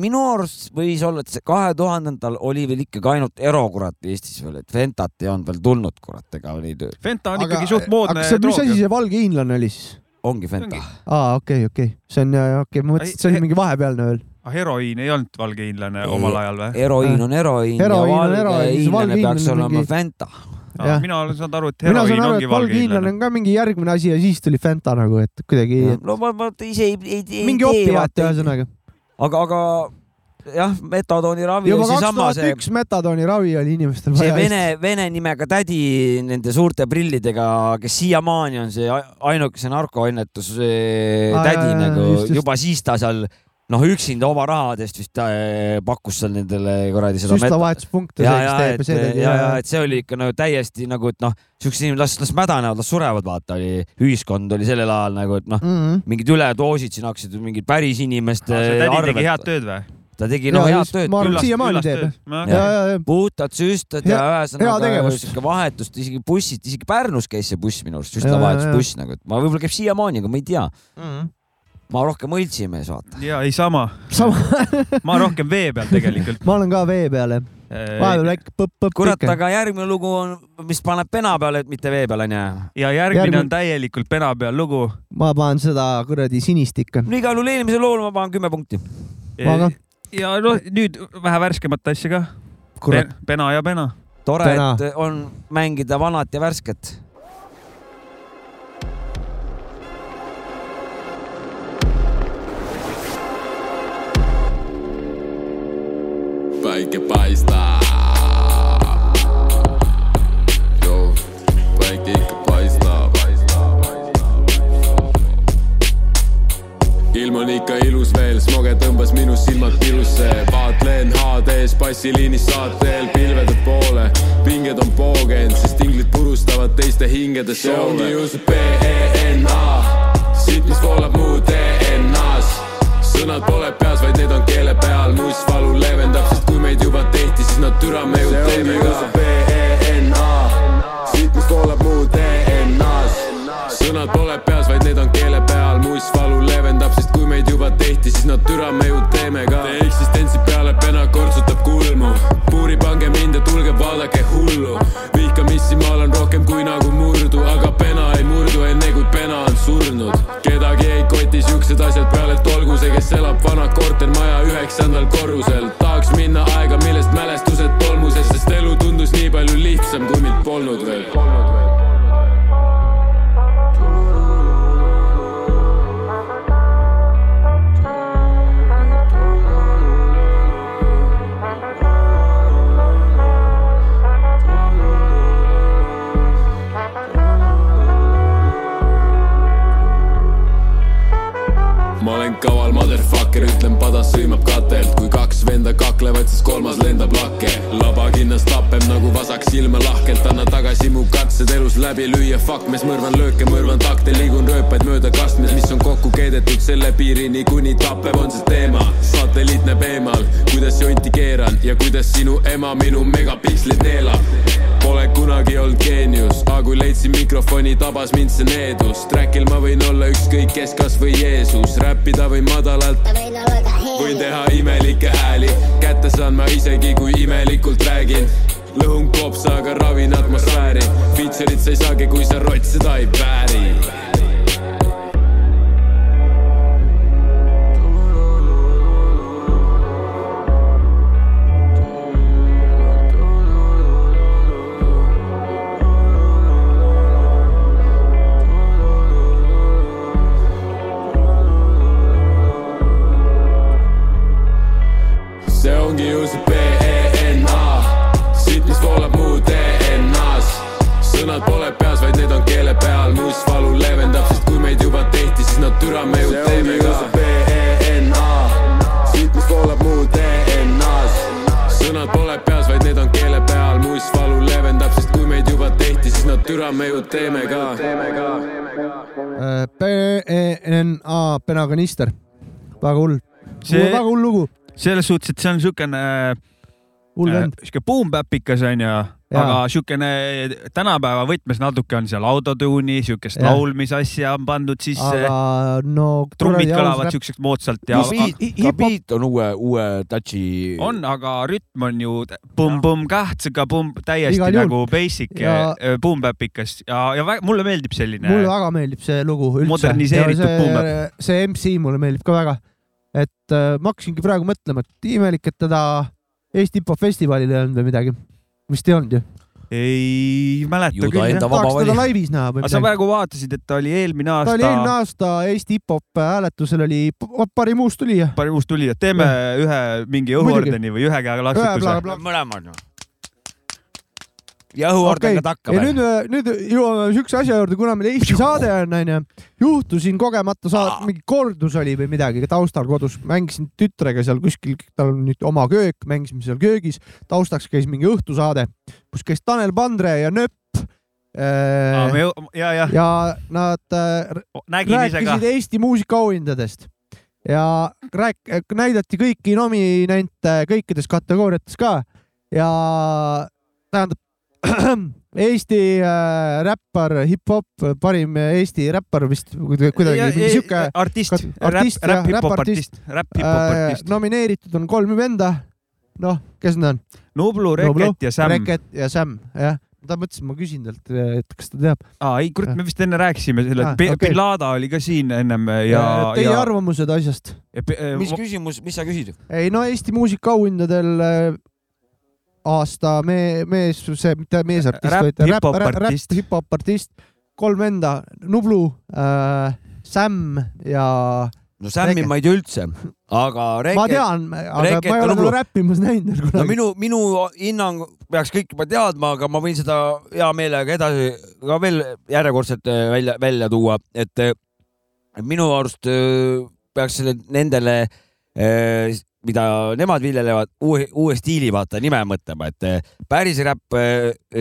minu 0.00 0.20
arust 0.32 0.70
võis 0.76 1.02
olla, 1.04 1.22
et 1.24 1.32
see 1.32 1.42
kahe 1.44 1.72
tuhandendal 1.76 2.38
oli 2.40 2.64
veel 2.68 2.84
ikkagi 2.86 3.10
ainult 3.16 3.42
Ero 3.42 3.62
kurat 3.74 4.08
Eestis 4.08 4.40
veel, 4.44 4.60
et 4.62 4.74
Ventat 4.74 5.24
ei 5.24 5.28
olnud 5.32 5.50
veel 5.50 5.60
tulnud 5.64 5.98
kurat, 6.04 6.28
ega 6.38 6.54
neid 6.60 6.86
Fenta 7.02 7.34
on 7.36 7.44
ikkagi 7.46 7.68
suht 7.70 7.90
moodne 7.92 8.22
aga 8.22 8.28
see, 8.30 8.40
mis 8.40 8.56
asi 8.56 8.70
droog. 8.70 8.80
see 8.80 8.92
valge 8.92 9.20
hiinlane 9.20 9.58
oli 9.60 9.68
siis? 9.72 9.98
ongi 10.24 10.48
Fenta. 10.48 10.80
aa, 11.06 11.34
okei, 11.40 11.66
okei, 11.68 11.92
see 12.08 12.24
on, 12.24 12.32
okei 12.38 12.62
okay,, 12.62 12.86
ma 12.86 12.96
mõtlesin, 12.96 13.18
et 13.18 13.26
see 13.26 13.32
oli 13.32 13.44
mingi 13.44 13.58
vahepealne 13.58 14.08
veel. 14.08 14.24
aga 14.42 14.56
heroiin 14.56 15.04
ei 15.04 15.12
olnud 15.12 15.38
valgehiinlane 15.44 16.06
Ei. 16.06 16.16
omal 16.16 16.40
ajal 16.40 16.64
või? 16.64 16.72
heroiin 16.78 17.28
on 17.28 17.38
heroiin 17.38 17.78
ja 17.84 17.92
valge 17.92 18.44
valge 18.48 18.74
hiinlane 18.78 19.20
peaks 19.20 19.46
hiinlane 19.46 19.52
on 19.52 19.56
olema 19.58 19.72
mingi- 19.76 19.90
Fenta. 19.92 20.28
jah. 20.78 21.00
mina 21.04 21.18
olen 21.20 21.36
saanud 21.36 21.58
aru, 21.60 21.72
et 21.74 21.88
heroiin 21.88 21.98
aru, 21.98 22.36
ongi 22.38 22.48
valgehiinlane 22.48 22.54
valgehiinlane. 22.56 23.12
on 23.12 23.24
ka 23.26 23.32
mingi 23.34 23.56
järgmine 23.58 23.96
asi 23.98 24.14
ja 24.14 24.20
siis 24.22 24.40
tuli 24.40 24.62
Fanta 24.62 24.96
nagu, 24.96 25.20
et 25.20 25.44
kuidagi 25.44 25.98
no 26.00 26.16
ma, 26.16 26.32
ma 26.32 26.52
ise 26.64 26.88
ei, 26.88 26.96
ei, 27.04 27.24
ei 27.28 27.44
mingi 27.50 27.68
opiaat 27.68 28.24
ühesõnaga. 28.24 28.70
aga, 29.18 29.42
aga 29.46 29.60
jah, 30.54 30.72
metadooni 30.82 31.46
ravi 31.46 31.70
juba 31.70 31.86
kaks 31.90 32.16
tuhat 32.16 32.38
see, 32.38 32.54
üks 32.56 32.70
metadooni 32.74 33.26
ravi 33.28 33.54
oli 33.60 33.76
inimestel 33.76 34.16
see 34.16 34.32
vaja. 34.32 34.38
vene, 34.38 34.62
vene 34.82 35.06
nimega 35.14 35.46
tädi 35.50 35.78
nende 36.26 36.54
suurte 36.54 36.88
prillidega, 36.90 37.78
kes 37.82 38.00
siiamaani 38.02 38.62
on 38.64 38.74
see 38.74 38.88
ainukese 38.90 39.70
narkoõnnetus 39.72 40.52
Aa, 40.58 41.46
tädi 41.46 41.68
jaa, 41.70 41.78
nagu 41.86 42.08
juba 42.32 42.56
siis 42.60 42.82
ta 42.86 42.98
seal 43.00 43.24
noh, 43.72 43.84
üksinda 43.86 44.28
oma 44.28 44.44
rahadest 44.48 45.00
vist 45.00 45.20
äh, 45.22 45.78
pakkus 45.86 46.20
seal 46.22 46.34
nendele 46.34 46.74
kuradi 46.94 47.22
seda 47.22 47.38
süstlavahetuspunkte, 47.38 48.26
ja, 48.26 48.34
ja, 48.44 48.52
teeb 48.60 48.82
et 48.82 48.90
ja 48.90 48.98
tegi 48.98 49.22
ja, 49.24 49.32
ja, 49.38 49.48
et 49.62 49.70
see 49.70 49.80
oli 49.82 50.02
ikka 50.02 50.18
nagu 50.20 50.36
täiesti 50.36 50.88
nagu, 50.90 51.12
et 51.12 51.18
noh, 51.24 51.34
siuksed 51.62 51.86
inimesed 51.86 52.02
las, 52.02 52.18
las 52.22 52.34
mädanevad, 52.36 52.82
las 52.82 52.92
surevad, 52.92 53.26
vaata 53.26 53.56
oli, 53.58 53.80
ühiskond 54.02 54.52
oli 54.56 54.68
sellel 54.68 54.92
ajal 54.92 55.18
nagu, 55.18 55.40
et 55.40 55.50
noh, 55.50 55.62
mm. 55.62 56.04
mingid 56.12 56.36
üledoosid 56.36 56.94
siin 56.94 57.08
hakkasid 57.08 57.34
mingid 57.42 57.68
päris 57.68 58.02
inimeste 58.04 58.52
see 58.52 58.78
tädi 58.82 59.02
tegi 59.10 59.26
head 59.26 59.44
tööd 59.48 59.68
või? 59.68 59.82
ta 60.22 60.28
tegi 60.30 60.52
no 60.54 60.62
head 60.68 60.90
tööd 60.92 61.12
ma 61.12 61.22
arvan, 61.22 61.36
küll, 61.38 61.48
siiamaani 61.48 61.84
teeb. 61.84 63.04
puhtad 63.08 63.54
süstlad 63.56 64.08
ja 64.08 64.22
ühesõnaga 64.28 65.12
siuke 65.16 65.44
vahetust, 65.44 65.96
isegi 65.96 66.20
bussid, 66.26 66.64
isegi 66.68 66.88
Pärnus 66.88 67.30
käis 67.30 67.50
see 67.50 67.60
buss 67.60 67.84
minu 67.86 68.02
arust, 68.02 68.18
süstlavahetusbuss 68.18 68.98
nagu, 69.00 69.16
et 69.16 69.22
ma 69.24 69.40
võib-olla 69.42 69.62
käib 69.64 69.74
siiamaani, 69.74 70.22
aga 70.22 70.30
ma 70.32 70.42
ei 70.42 70.50
tea. 70.52 70.66
mm.. 70.98 71.30
Ma 71.92 72.04
rohkem 72.08 72.30
õltsimees, 72.38 72.88
vaata. 72.92 73.18
ja 73.24 73.40
ei 73.46 73.52
sama, 73.52 73.86
sama, 74.10 74.36
ma 75.08 75.18
rohkem 75.22 75.48
vee 75.50 75.72
peal 75.76 75.90
tegelikult. 75.92 76.44
ma 76.48 76.54
olen 76.58 76.70
ka 76.72 76.84
vee 76.88 77.08
peal 77.12 77.36
jah, 77.36 77.42
vahepeal 77.72 78.26
väike 78.28 78.52
põpp-põpp 78.60 78.96
kurat, 78.96 79.22
aga 79.32 79.48
järgmine 79.52 79.86
lugu 79.88 80.08
on, 80.12 80.34
mis 80.68 80.80
paneb 80.84 81.08
pena 81.12 81.34
peale, 81.40 81.62
et 81.64 81.70
mitte 81.72 81.90
vee 81.92 82.06
peal 82.10 82.24
onju. 82.26 82.42
ja 82.76 82.90
järgmine 82.92 83.22
Järgmine- 83.24 83.40
on 83.44 83.48
täielikult 83.52 84.08
pena 84.12 84.32
peal 84.36 84.56
lugu. 84.56 84.82
ma 85.16 85.32
panen 85.34 85.58
seda 85.62 85.86
kuradi 86.08 86.40
sinist 86.44 86.78
ikka. 86.78 87.04
igal 87.12 87.36
juhul 87.38 87.48
eelmisel 87.54 87.80
lool 87.80 88.00
ma 88.08 88.12
panen 88.12 88.30
kümme 88.34 88.50
punkti. 88.52 88.80
Ma 89.44 89.56
ka. 89.58 89.70
ja 90.12 90.34
noh, 90.44 90.60
nüüd 90.70 90.98
vähe 91.22 91.40
värskemat 91.46 91.88
asja 91.94 92.10
ka. 92.10 92.22
kurat, 92.80 93.14
pena 93.26 93.52
ja 93.52 93.62
pena. 93.62 93.90
tore, 94.24 94.44
Pena. 94.44 94.72
et 94.78 94.92
on 94.96 95.24
mängida 95.50 95.98
vanat 95.98 96.28
ja 96.32 96.40
värsket. 96.40 96.98
Päike 106.72 107.00
paistab. 107.00 107.82
päike 111.78 112.10
ikka 112.10 112.34
paistab. 112.46 113.16
ilm 117.14 117.34
on 117.36 117.50
ikka 117.50 117.76
ilus 117.76 118.14
veel, 118.16 118.40
smoge 118.40 118.72
tõmbas 118.80 119.12
minu 119.12 119.36
silmad 119.36 119.76
pilusse, 119.84 120.30
vaatlen 120.52 121.12
HD-s 121.12 121.74
passiliinis 121.74 122.46
saatel 122.46 123.08
pilvede 123.12 123.56
poole. 123.64 124.10
pinged 124.44 124.78
on 124.78 124.90
poogenud, 124.96 125.56
sest 125.56 125.80
inglid 125.84 126.08
purustavad 126.10 126.72
teiste 126.80 127.08
hingede 127.08 127.54
soove. 127.54 127.76
see 127.76 127.84
ongi 127.84 128.12
ju 128.12 128.28
see 128.28 128.40
B-E-N-A, 128.48 129.64
siit, 130.44 130.64
mis 130.68 130.82
voolab 130.82 131.16
mu 131.16 131.36
DNA-s 131.40 132.31
sõnad 133.12 133.44
pole 133.46 133.70
peas, 133.80 134.00
vaid 134.02 134.18
need 134.20 134.32
on 134.32 134.44
keele 134.48 134.74
peal, 134.80 135.14
mustvalu 135.18 135.76
leevendab, 135.82 136.26
sest 136.32 136.48
kui 136.48 136.60
meid 136.62 136.82
juba 136.84 137.04
tehti, 137.14 137.44
siis 137.44 137.60
nad 137.62 137.78
türa 137.82 138.04
me 138.08 138.22
ju 138.24 138.34
teeme 138.48 138.80
ka. 138.80 138.96
B-E-N-A, 139.18 140.34
siit, 141.12 141.30
mis 141.34 141.48
voolab 141.50 141.86
mu 141.86 142.02
DNA-s. 142.06 142.21
Sõnad 143.92 144.12
pole 144.14 144.36
peas, 144.46 144.68
vaid 144.70 144.84
need 144.86 144.98
on 144.98 145.08
keele 145.12 145.38
peal, 145.50 145.80
mustvalu 145.84 146.38
leevendab, 146.46 146.94
sest 146.96 147.10
kui 147.12 147.26
meid 147.28 147.48
juba 147.50 147.68
tehti, 147.76 148.10
siis 148.10 148.24
nad 148.24 148.40
türa 148.48 148.70
me 148.72 148.86
ju 148.88 149.00
teeme 149.12 149.44
ka. 149.50 149.62
Te 149.66 149.84
eksistentsi 149.84 150.38
peale 150.46 150.72
pena 150.80 151.02
kortsutab 151.12 151.60
kulmu, 151.66 152.12
puuri 152.48 152.78
pange 152.80 153.10
mind 153.12 153.36
ja 153.36 153.42
tulge 153.48 153.74
vaadake 153.78 154.22
hullu. 154.30 154.78
vihkamisi 155.16 155.76
ma 155.76 155.90
olen 155.96 156.14
rohkem 156.14 156.44
kui 156.48 156.64
nagu 156.64 156.90
murdu, 156.90 157.42
aga 157.54 157.72
pena 157.82 158.06
ei 158.16 158.24
murdu 158.24 158.64
enne 158.64 158.92
kui 158.94 159.04
pena 159.12 159.42
on 159.48 159.56
surnud. 159.64 160.16
kedagi 160.42 160.86
ei 160.86 161.04
koti 161.12 161.42
siuksed 161.42 161.80
asjad 161.80 162.08
peale, 162.14 162.38
et 162.38 162.46
olgu 162.56 162.76
see, 162.78 162.90
kes 162.94 163.12
elab 163.18 163.44
vana 163.44 163.68
kortermaja 163.68 164.38
üheksandal 164.46 165.06
korrusel. 165.16 165.68
tahaks 165.78 166.14
minna 166.16 166.46
aega, 166.56 166.78
millest 166.84 167.12
mälestused 167.12 167.76
tolmuses, 167.84 168.28
sest 168.32 168.50
elu 168.50 168.76
tundus 168.76 169.12
nii 169.12 169.28
palju 169.36 169.60
lihtsam, 169.66 170.08
kui 170.08 170.22
mind 170.22 170.40
polnud 170.48 170.86
veel. 170.88 171.61
Kaval 192.42 192.72
motherfucker, 192.74 193.44
ütlen 193.46 193.74
padas 193.80 194.10
sõimab 194.14 194.42
katelt, 194.46 194.90
kui 194.98 195.08
kaks 195.12 195.42
venda 195.46 195.72
kaklevad, 195.78 196.26
siis 196.30 196.42
kolmas 196.46 196.78
lendab 196.82 197.14
lakke. 197.14 197.50
labakinnas 197.78 198.44
tapeb 198.48 198.82
nagu 198.88 199.12
vasak 199.14 199.44
silma 199.50 199.78
lahkelt, 199.84 200.26
anna 200.30 200.44
tagasi 200.48 200.90
mu 200.90 201.04
katsed 201.14 201.50
elus 201.54 201.76
läbi 201.80 202.08
lüüa, 202.10 202.40
fuck 202.42 202.68
mees, 202.72 202.84
mõrvan 202.88 203.14
lööke, 203.18 203.46
mõrvan 203.50 203.82
takte, 203.82 204.14
liigun 204.18 204.48
rööpaid 204.50 204.86
mööda 204.88 205.12
kastmes, 205.14 205.54
mis 205.54 205.70
on 205.74 205.82
kokku 205.82 206.10
keedetud 206.16 206.60
selle 206.62 206.92
piirini, 206.98 207.44
kuni 207.48 207.76
tappev 207.78 208.18
on 208.18 208.30
see 208.34 208.46
teema. 208.50 208.88
satelliit 209.12 209.66
näeb 209.68 209.86
eemal, 209.86 210.26
kuidas 210.50 210.80
jonti 210.82 211.14
keeran 211.14 211.58
ja 211.62 211.76
kuidas 211.76 212.12
sinu 212.12 212.40
ema 212.54 212.74
minu 212.74 213.04
megapikslid 213.04 213.86
neelab. 213.86 214.51
Pole 214.82 215.08
kunagi 215.14 215.58
olnud 215.58 215.78
geenius, 215.78 216.42
aga 216.46 216.62
kui 216.66 216.76
leidsin 216.78 217.14
mikrofoni, 217.14 217.76
tabas 217.78 218.12
mind 218.16 218.32
see 218.34 218.46
needus. 218.48 219.04
Trackil 219.10 219.46
ma 219.50 219.60
võin 219.62 219.82
olla 219.88 220.10
ükskõik 220.12 220.52
kes, 220.56 220.74
kasvõi 220.78 221.14
Jeesus, 221.14 221.78
räppida 221.82 222.28
või 222.32 222.42
madalalt, 222.48 223.10
võin 224.00 224.18
teha 224.18 224.44
imelikke 224.58 225.14
hääli, 225.22 225.50
kätte 225.82 226.10
saan 226.16 226.38
ma 226.38 226.50
isegi, 226.50 226.94
kui 226.98 227.14
imelikult 227.22 227.86
räägin. 227.88 228.28
lõhun 228.72 229.10
kopsa, 229.12 229.58
aga 229.60 229.74
ravin 229.82 230.14
atmosfääri, 230.16 230.80
feature'it 231.16 231.60
sa 231.60 231.70
ei 231.70 231.76
saagi, 231.76 232.06
kui 232.08 232.24
sa 232.24 232.40
rott 232.40 232.64
seda 232.64 232.96
ei 233.02 233.10
vääri 233.18 234.01
keele 262.72 262.80
peal, 262.80 263.12
mustvalu 263.14 263.78
leevendab, 263.78 264.26
sest 264.28 264.44
kui 264.46 264.58
meid 264.58 264.82
juba 264.82 265.04
tehti, 265.10 265.44
siis 265.44 265.58
nad 265.60 265.72
türa 265.80 266.04
me 266.06 266.20
ju 266.22 266.30
teeme 266.30 266.78
ka. 266.78 266.92
B-E-N-A, 267.12 268.28
siit, 269.12 269.34
mis 269.34 269.48
voolab 269.48 269.82
mu 269.82 270.04
DNA-s. 270.12 271.18
sõnad 271.78 272.12
pole 272.12 272.38
peas, 272.46 272.68
vaid 272.68 272.84
need 272.84 272.98
on 272.98 273.10
keele 273.12 273.40
peal, 273.46 273.80
mustvalu 273.82 274.40
leevendab, 274.46 274.92
sest 274.96 275.12
kui 275.12 275.26
meid 275.26 275.48
juba 275.50 275.70
tehti, 275.76 276.10
siis 276.10 276.24
nad 276.26 276.44
türa 276.46 276.72
me 276.72 276.88
ju 276.88 277.02
teeme 277.02 277.44
ka. 277.50 277.64
B-E-N-A, 279.78 281.38
penakanister. 281.46 282.12
väga 282.82 282.98
hull, 282.98 283.18
väga 283.68 284.02
hull 284.02 284.20
lugu. 284.22 284.48
selles 284.74 285.06
suhtes, 285.06 285.30
et 285.30 285.38
see 285.38 285.50
on 285.50 285.60
siukene 285.60 285.98
hull 287.18 287.32
vend. 287.34 287.58
sihuke 287.60 287.80
boom-bäpikas 287.84 288.62
onju, 288.64 288.92
aga 289.32 289.56
siukene 289.72 290.08
tänapäeva 290.76 291.24
võtmes 291.28 291.58
natuke 291.60 291.96
on 291.96 292.06
seal 292.08 292.24
autotune'i, 292.28 292.98
siukest 293.04 293.40
laulmisasja 293.44 294.34
on 294.36 294.46
pandud 294.48 294.80
sisse, 294.84 295.22
aga 295.26 295.80
no. 295.84 296.08
trummid 296.40 296.72
kõlavad 296.72 297.12
siukseks 297.14 297.40
moodsalt 297.44 297.84
ja 297.92 298.00
ka 298.04 298.72
beat, 298.76 299.12
on 299.16 299.26
uue, 299.28 299.48
uue 299.56 299.86
touch'i. 300.08 300.44
on, 300.84 301.02
aga 301.08 301.34
rütm 301.52 301.86
on 301.88 302.00
ju 302.04 302.16
pumm-pumm 302.56 303.04
kahtsega 303.10 303.66
pumm, 303.68 303.92
täiesti 304.06 304.52
nagu 304.56 304.84
basic 304.90 305.36
Ja- 305.42 305.72
ja... 305.76 305.96
boom-bäpikas 306.00 306.82
ja, 306.86 307.04
ja 307.18 307.24
vä- 307.28 307.40
mulle 307.44 307.64
meeldib 307.66 307.92
selline 307.96 308.28
mulle 308.28 308.48
väga 308.48 308.72
meeldib 308.74 309.04
see 309.04 309.20
lugu 309.28 309.52
üldse. 309.58 309.68
Moderniseeritud 309.72 310.44
see, 310.44 310.58
boom-bap. 310.60 311.20
see 311.20 311.46
MC 311.48 311.76
mulle 311.82 312.00
meeldib 312.02 312.24
ka 312.26 312.36
väga. 312.36 312.56
et 313.12 313.52
äh, 313.52 313.76
ma 313.80 313.92
hakkasingi 313.92 314.24
praegu 314.24 314.46
mõtlema, 314.48 314.80
et 314.84 315.08
imelik, 315.12 315.44
et 315.50 315.56
teda 315.60 315.80
Eesti 316.52 316.82
hip-hop 316.82 317.00
festivalil 317.00 317.50
ei 317.50 317.62
olnud 317.62 317.78
või 317.80 317.88
midagi. 317.88 318.12
vist 318.72 318.88
ei 318.88 318.94
olnud 318.94 319.16
ju. 319.16 319.20
ei 319.72 320.66
mäleta 320.68 320.98
Ju 320.98 321.08
ta 321.08 321.12
küll 321.14 321.38
tahaks 321.40 321.78
teda 321.80 321.96
laivis 321.96 322.30
näha 322.32 322.52
või 322.52 322.60
aga 322.60 322.68
sa 322.68 322.76
midagi. 322.76 322.86
praegu 322.88 323.08
vaatasid, 323.08 323.56
et 323.56 323.64
ta 323.66 323.80
oli 323.80 323.94
eelmine 324.02 324.28
ta 324.28 324.36
aasta 324.42 324.56
oli 324.58 324.68
eelmine 324.68 324.92
aasta 324.98 325.32
Eesti 325.48 325.78
hip-hop 325.78 326.20
hääletusel 326.20 326.84
oli 326.84 327.02
parim 327.56 327.80
uus 327.80 327.96
tulija. 327.96 328.28
parim 328.36 328.60
uus 328.60 328.68
tulija, 328.68 328.94
teeme 328.94 329.24
ühe 329.64 329.82
mingi 330.12 330.36
õhuordeni 330.36 330.92
või 330.92 331.08
ühe 331.08 331.22
käega 331.24 331.48
laksutuse 331.48 332.16
mõlemad. 332.20 332.72
Ja 334.78 334.92
õhuorden 334.94 335.38
ka 335.38 335.44
takka 335.50 335.74
ja 335.74 335.82
nüüd, 335.84 336.00
nüüd 336.32 336.48
jõuame 336.72 337.10
siukse 337.16 337.40
asja 337.42 337.58
juurde, 337.60 337.76
kuna 337.78 337.94
meil 337.98 338.12
Eesti 338.14 338.36
saade 338.38 338.70
on, 338.72 338.96
onju, 338.98 339.18
juhtusin 339.62 340.20
kogemata 340.20 340.72
saada, 340.72 341.00
mingi 341.08 341.22
kordus 341.28 341.76
oli 341.80 341.94
või 341.98 342.08
midagi 342.12 342.44
taustal 342.50 342.88
kodus, 342.88 343.18
mängisin 343.28 343.68
tütrega 343.78 344.24
seal 344.26 344.40
kuskil, 344.42 344.78
tal 344.96 345.12
on 345.12 345.22
nüüd 345.28 345.44
oma 345.48 345.66
köök, 345.72 345.98
mängisime 346.08 346.44
seal 346.46 346.60
köögis, 346.62 347.00
taustaks 347.30 347.68
käis 347.72 347.88
mingi 347.90 348.08
õhtusaade, 348.10 348.66
kus 349.12 349.26
käis 349.26 349.44
Tanel 349.44 349.74
Pandre 349.76 350.18
ja 350.22 350.32
Nöpp 350.32 350.80
äh,. 351.36 352.16
ja, 352.54 352.72
ja. 352.72 352.88
ja 352.92 353.10
nad 353.52 353.98
äh, 353.98 354.42
nägin 354.72 354.98
rääkisid. 354.98 355.46
Eesti 355.52 355.82
muusikaauhindadest. 355.82 356.88
Ja 357.48 357.90
rääk-, 358.14 358.74
näidati 358.78 359.18
kõiki 359.18 359.56
nominente 359.58 360.60
kõikides 360.70 361.08
kategooriates 361.10 361.74
ka. 361.80 361.96
Ja 362.54 362.68
tähendab 363.90 364.21
Eesti 365.42 365.78
äh, 366.04 366.62
räppar, 366.66 367.14
hip-hop, 367.24 367.64
parim 368.00 368.36
Eesti 368.36 368.90
räppar 368.92 369.24
vist 369.30 369.54
kuidagi, 369.56 369.92
kuidagi 369.96 370.26
mingi 370.36 370.50
siuke 370.58 370.82
artist, 370.92 371.32
räpp, 371.32 371.62
artist, 371.70 372.02
jah, 372.02 372.10
räpp, 372.10 372.28
hip-hop 372.28 372.52
räpartist. 372.52 372.98
artist, 372.98 373.14
räpp, 373.16 373.38
hip-hop 373.38 373.62
äh, 373.62 373.84
artist. 373.86 374.10
nomineeritud 374.12 374.76
on 374.76 374.84
kolm 374.90 375.16
venda. 375.16 375.54
noh, 376.22 376.36
kes 376.60 376.76
need 376.76 376.92
on? 376.92 377.00
Nublu, 377.40 377.72
Reket 377.80 378.28
ja 378.28 378.34
Sam. 378.34 378.52
Reket 378.52 378.84
ja 378.92 379.08
Sam, 379.08 379.38
jah. 379.56 379.80
ta 380.06 380.18
mõtles, 380.20 380.44
ma 380.44 380.54
küsin 380.58 380.84
talt, 380.84 381.00
et 381.08 381.56
kas 381.56 381.72
ta 381.72 381.80
teab. 381.80 382.06
aa, 382.20 382.36
ei 382.44 382.52
kurat, 382.52 382.76
me 382.76 382.84
vist 382.84 383.00
enne 383.00 383.18
rääkisime 383.22 383.64
selle 383.66 383.88
Ah,, 383.88 383.96
et 383.96 384.14
okei. 384.14 384.28
Bin 384.28 384.36
Laden 384.36 384.68
oli 384.68 384.92
ka 384.92 385.00
siin 385.00 385.32
ennem 385.32 385.68
ja, 385.88 386.04
Teie 386.36 386.50
ja. 386.50 386.60
arvamused 386.60 387.08
asjast? 387.08 387.54
mis 388.20 388.36
küsimus, 388.36 388.82
mis 388.84 389.00
sa 389.00 389.08
küsid? 389.08 389.32
ei 389.48 389.72
no 389.72 389.80
Eesti 389.88 390.12
muusikaauhindadel 390.12 391.12
äh, 391.24 391.60
aasta 392.64 393.20
me-, 393.26 393.64
mees, 393.68 394.02
see, 394.06 394.34
mitte 394.38 394.62
meesartist, 394.68 395.14
vaid 395.14 395.42
räpp, 395.48 395.70
räpp, 395.82 396.02
artist. 396.02 396.34
hip-hop 396.36 396.78
artist, 396.78 397.10
kolm 397.58 397.82
venda, 397.82 398.20
Nublu 398.42 398.84
äh,, 399.14 399.74
Sam 400.02 400.58
ja 400.84 401.48
no 401.82 401.90
Reket. 401.90 402.26
ma 402.30 402.38
ei 402.38 402.44
tea 402.44 402.54
üldse, 402.54 402.84
aga 403.32 403.64
ma 403.64 403.82
Reket, 403.86 404.12
tean, 404.14 404.44
aga 404.54 404.84
Reket 404.86 405.08
ma 405.08 405.16
ei 405.16 405.24
ole 405.24 405.36
teda 405.38 405.52
räppimas 405.56 406.02
näinud 406.02 406.42
no 406.54 406.66
minu, 406.68 406.86
minu 406.98 407.20
hinnang 407.58 408.04
peaks 408.32 408.52
kõik 408.54 408.74
juba 408.74 408.86
teadma, 408.90 409.32
aga 409.36 409.48
ma 409.50 409.62
võin 409.64 409.76
seda 409.78 409.96
hea 410.32 410.50
meelega 410.56 410.96
edasi 410.98 411.32
ka 411.62 411.80
veel 411.82 412.02
järjekordselt 412.32 412.92
äh, 412.92 413.02
välja, 413.16 413.36
välja 413.42 413.70
tuua, 413.72 413.98
et 414.14 414.44
äh, 414.44 414.54
minu 415.42 415.70
arust 415.74 416.10
äh, 416.10 416.62
peaks 416.94 417.22
nendele, 417.48 418.02
mida 419.46 419.66
nemad 419.98 420.22
viljelevad, 420.22 420.70
uue, 420.84 421.06
uue 421.18 421.36
stiili 421.38 421.72
vaata 421.74 422.00
nime 422.02 422.22
mõtlema, 422.28 422.70
et 422.72 422.88
äh, 422.88 423.14
päris 423.28 423.58
räpp, 423.66 424.00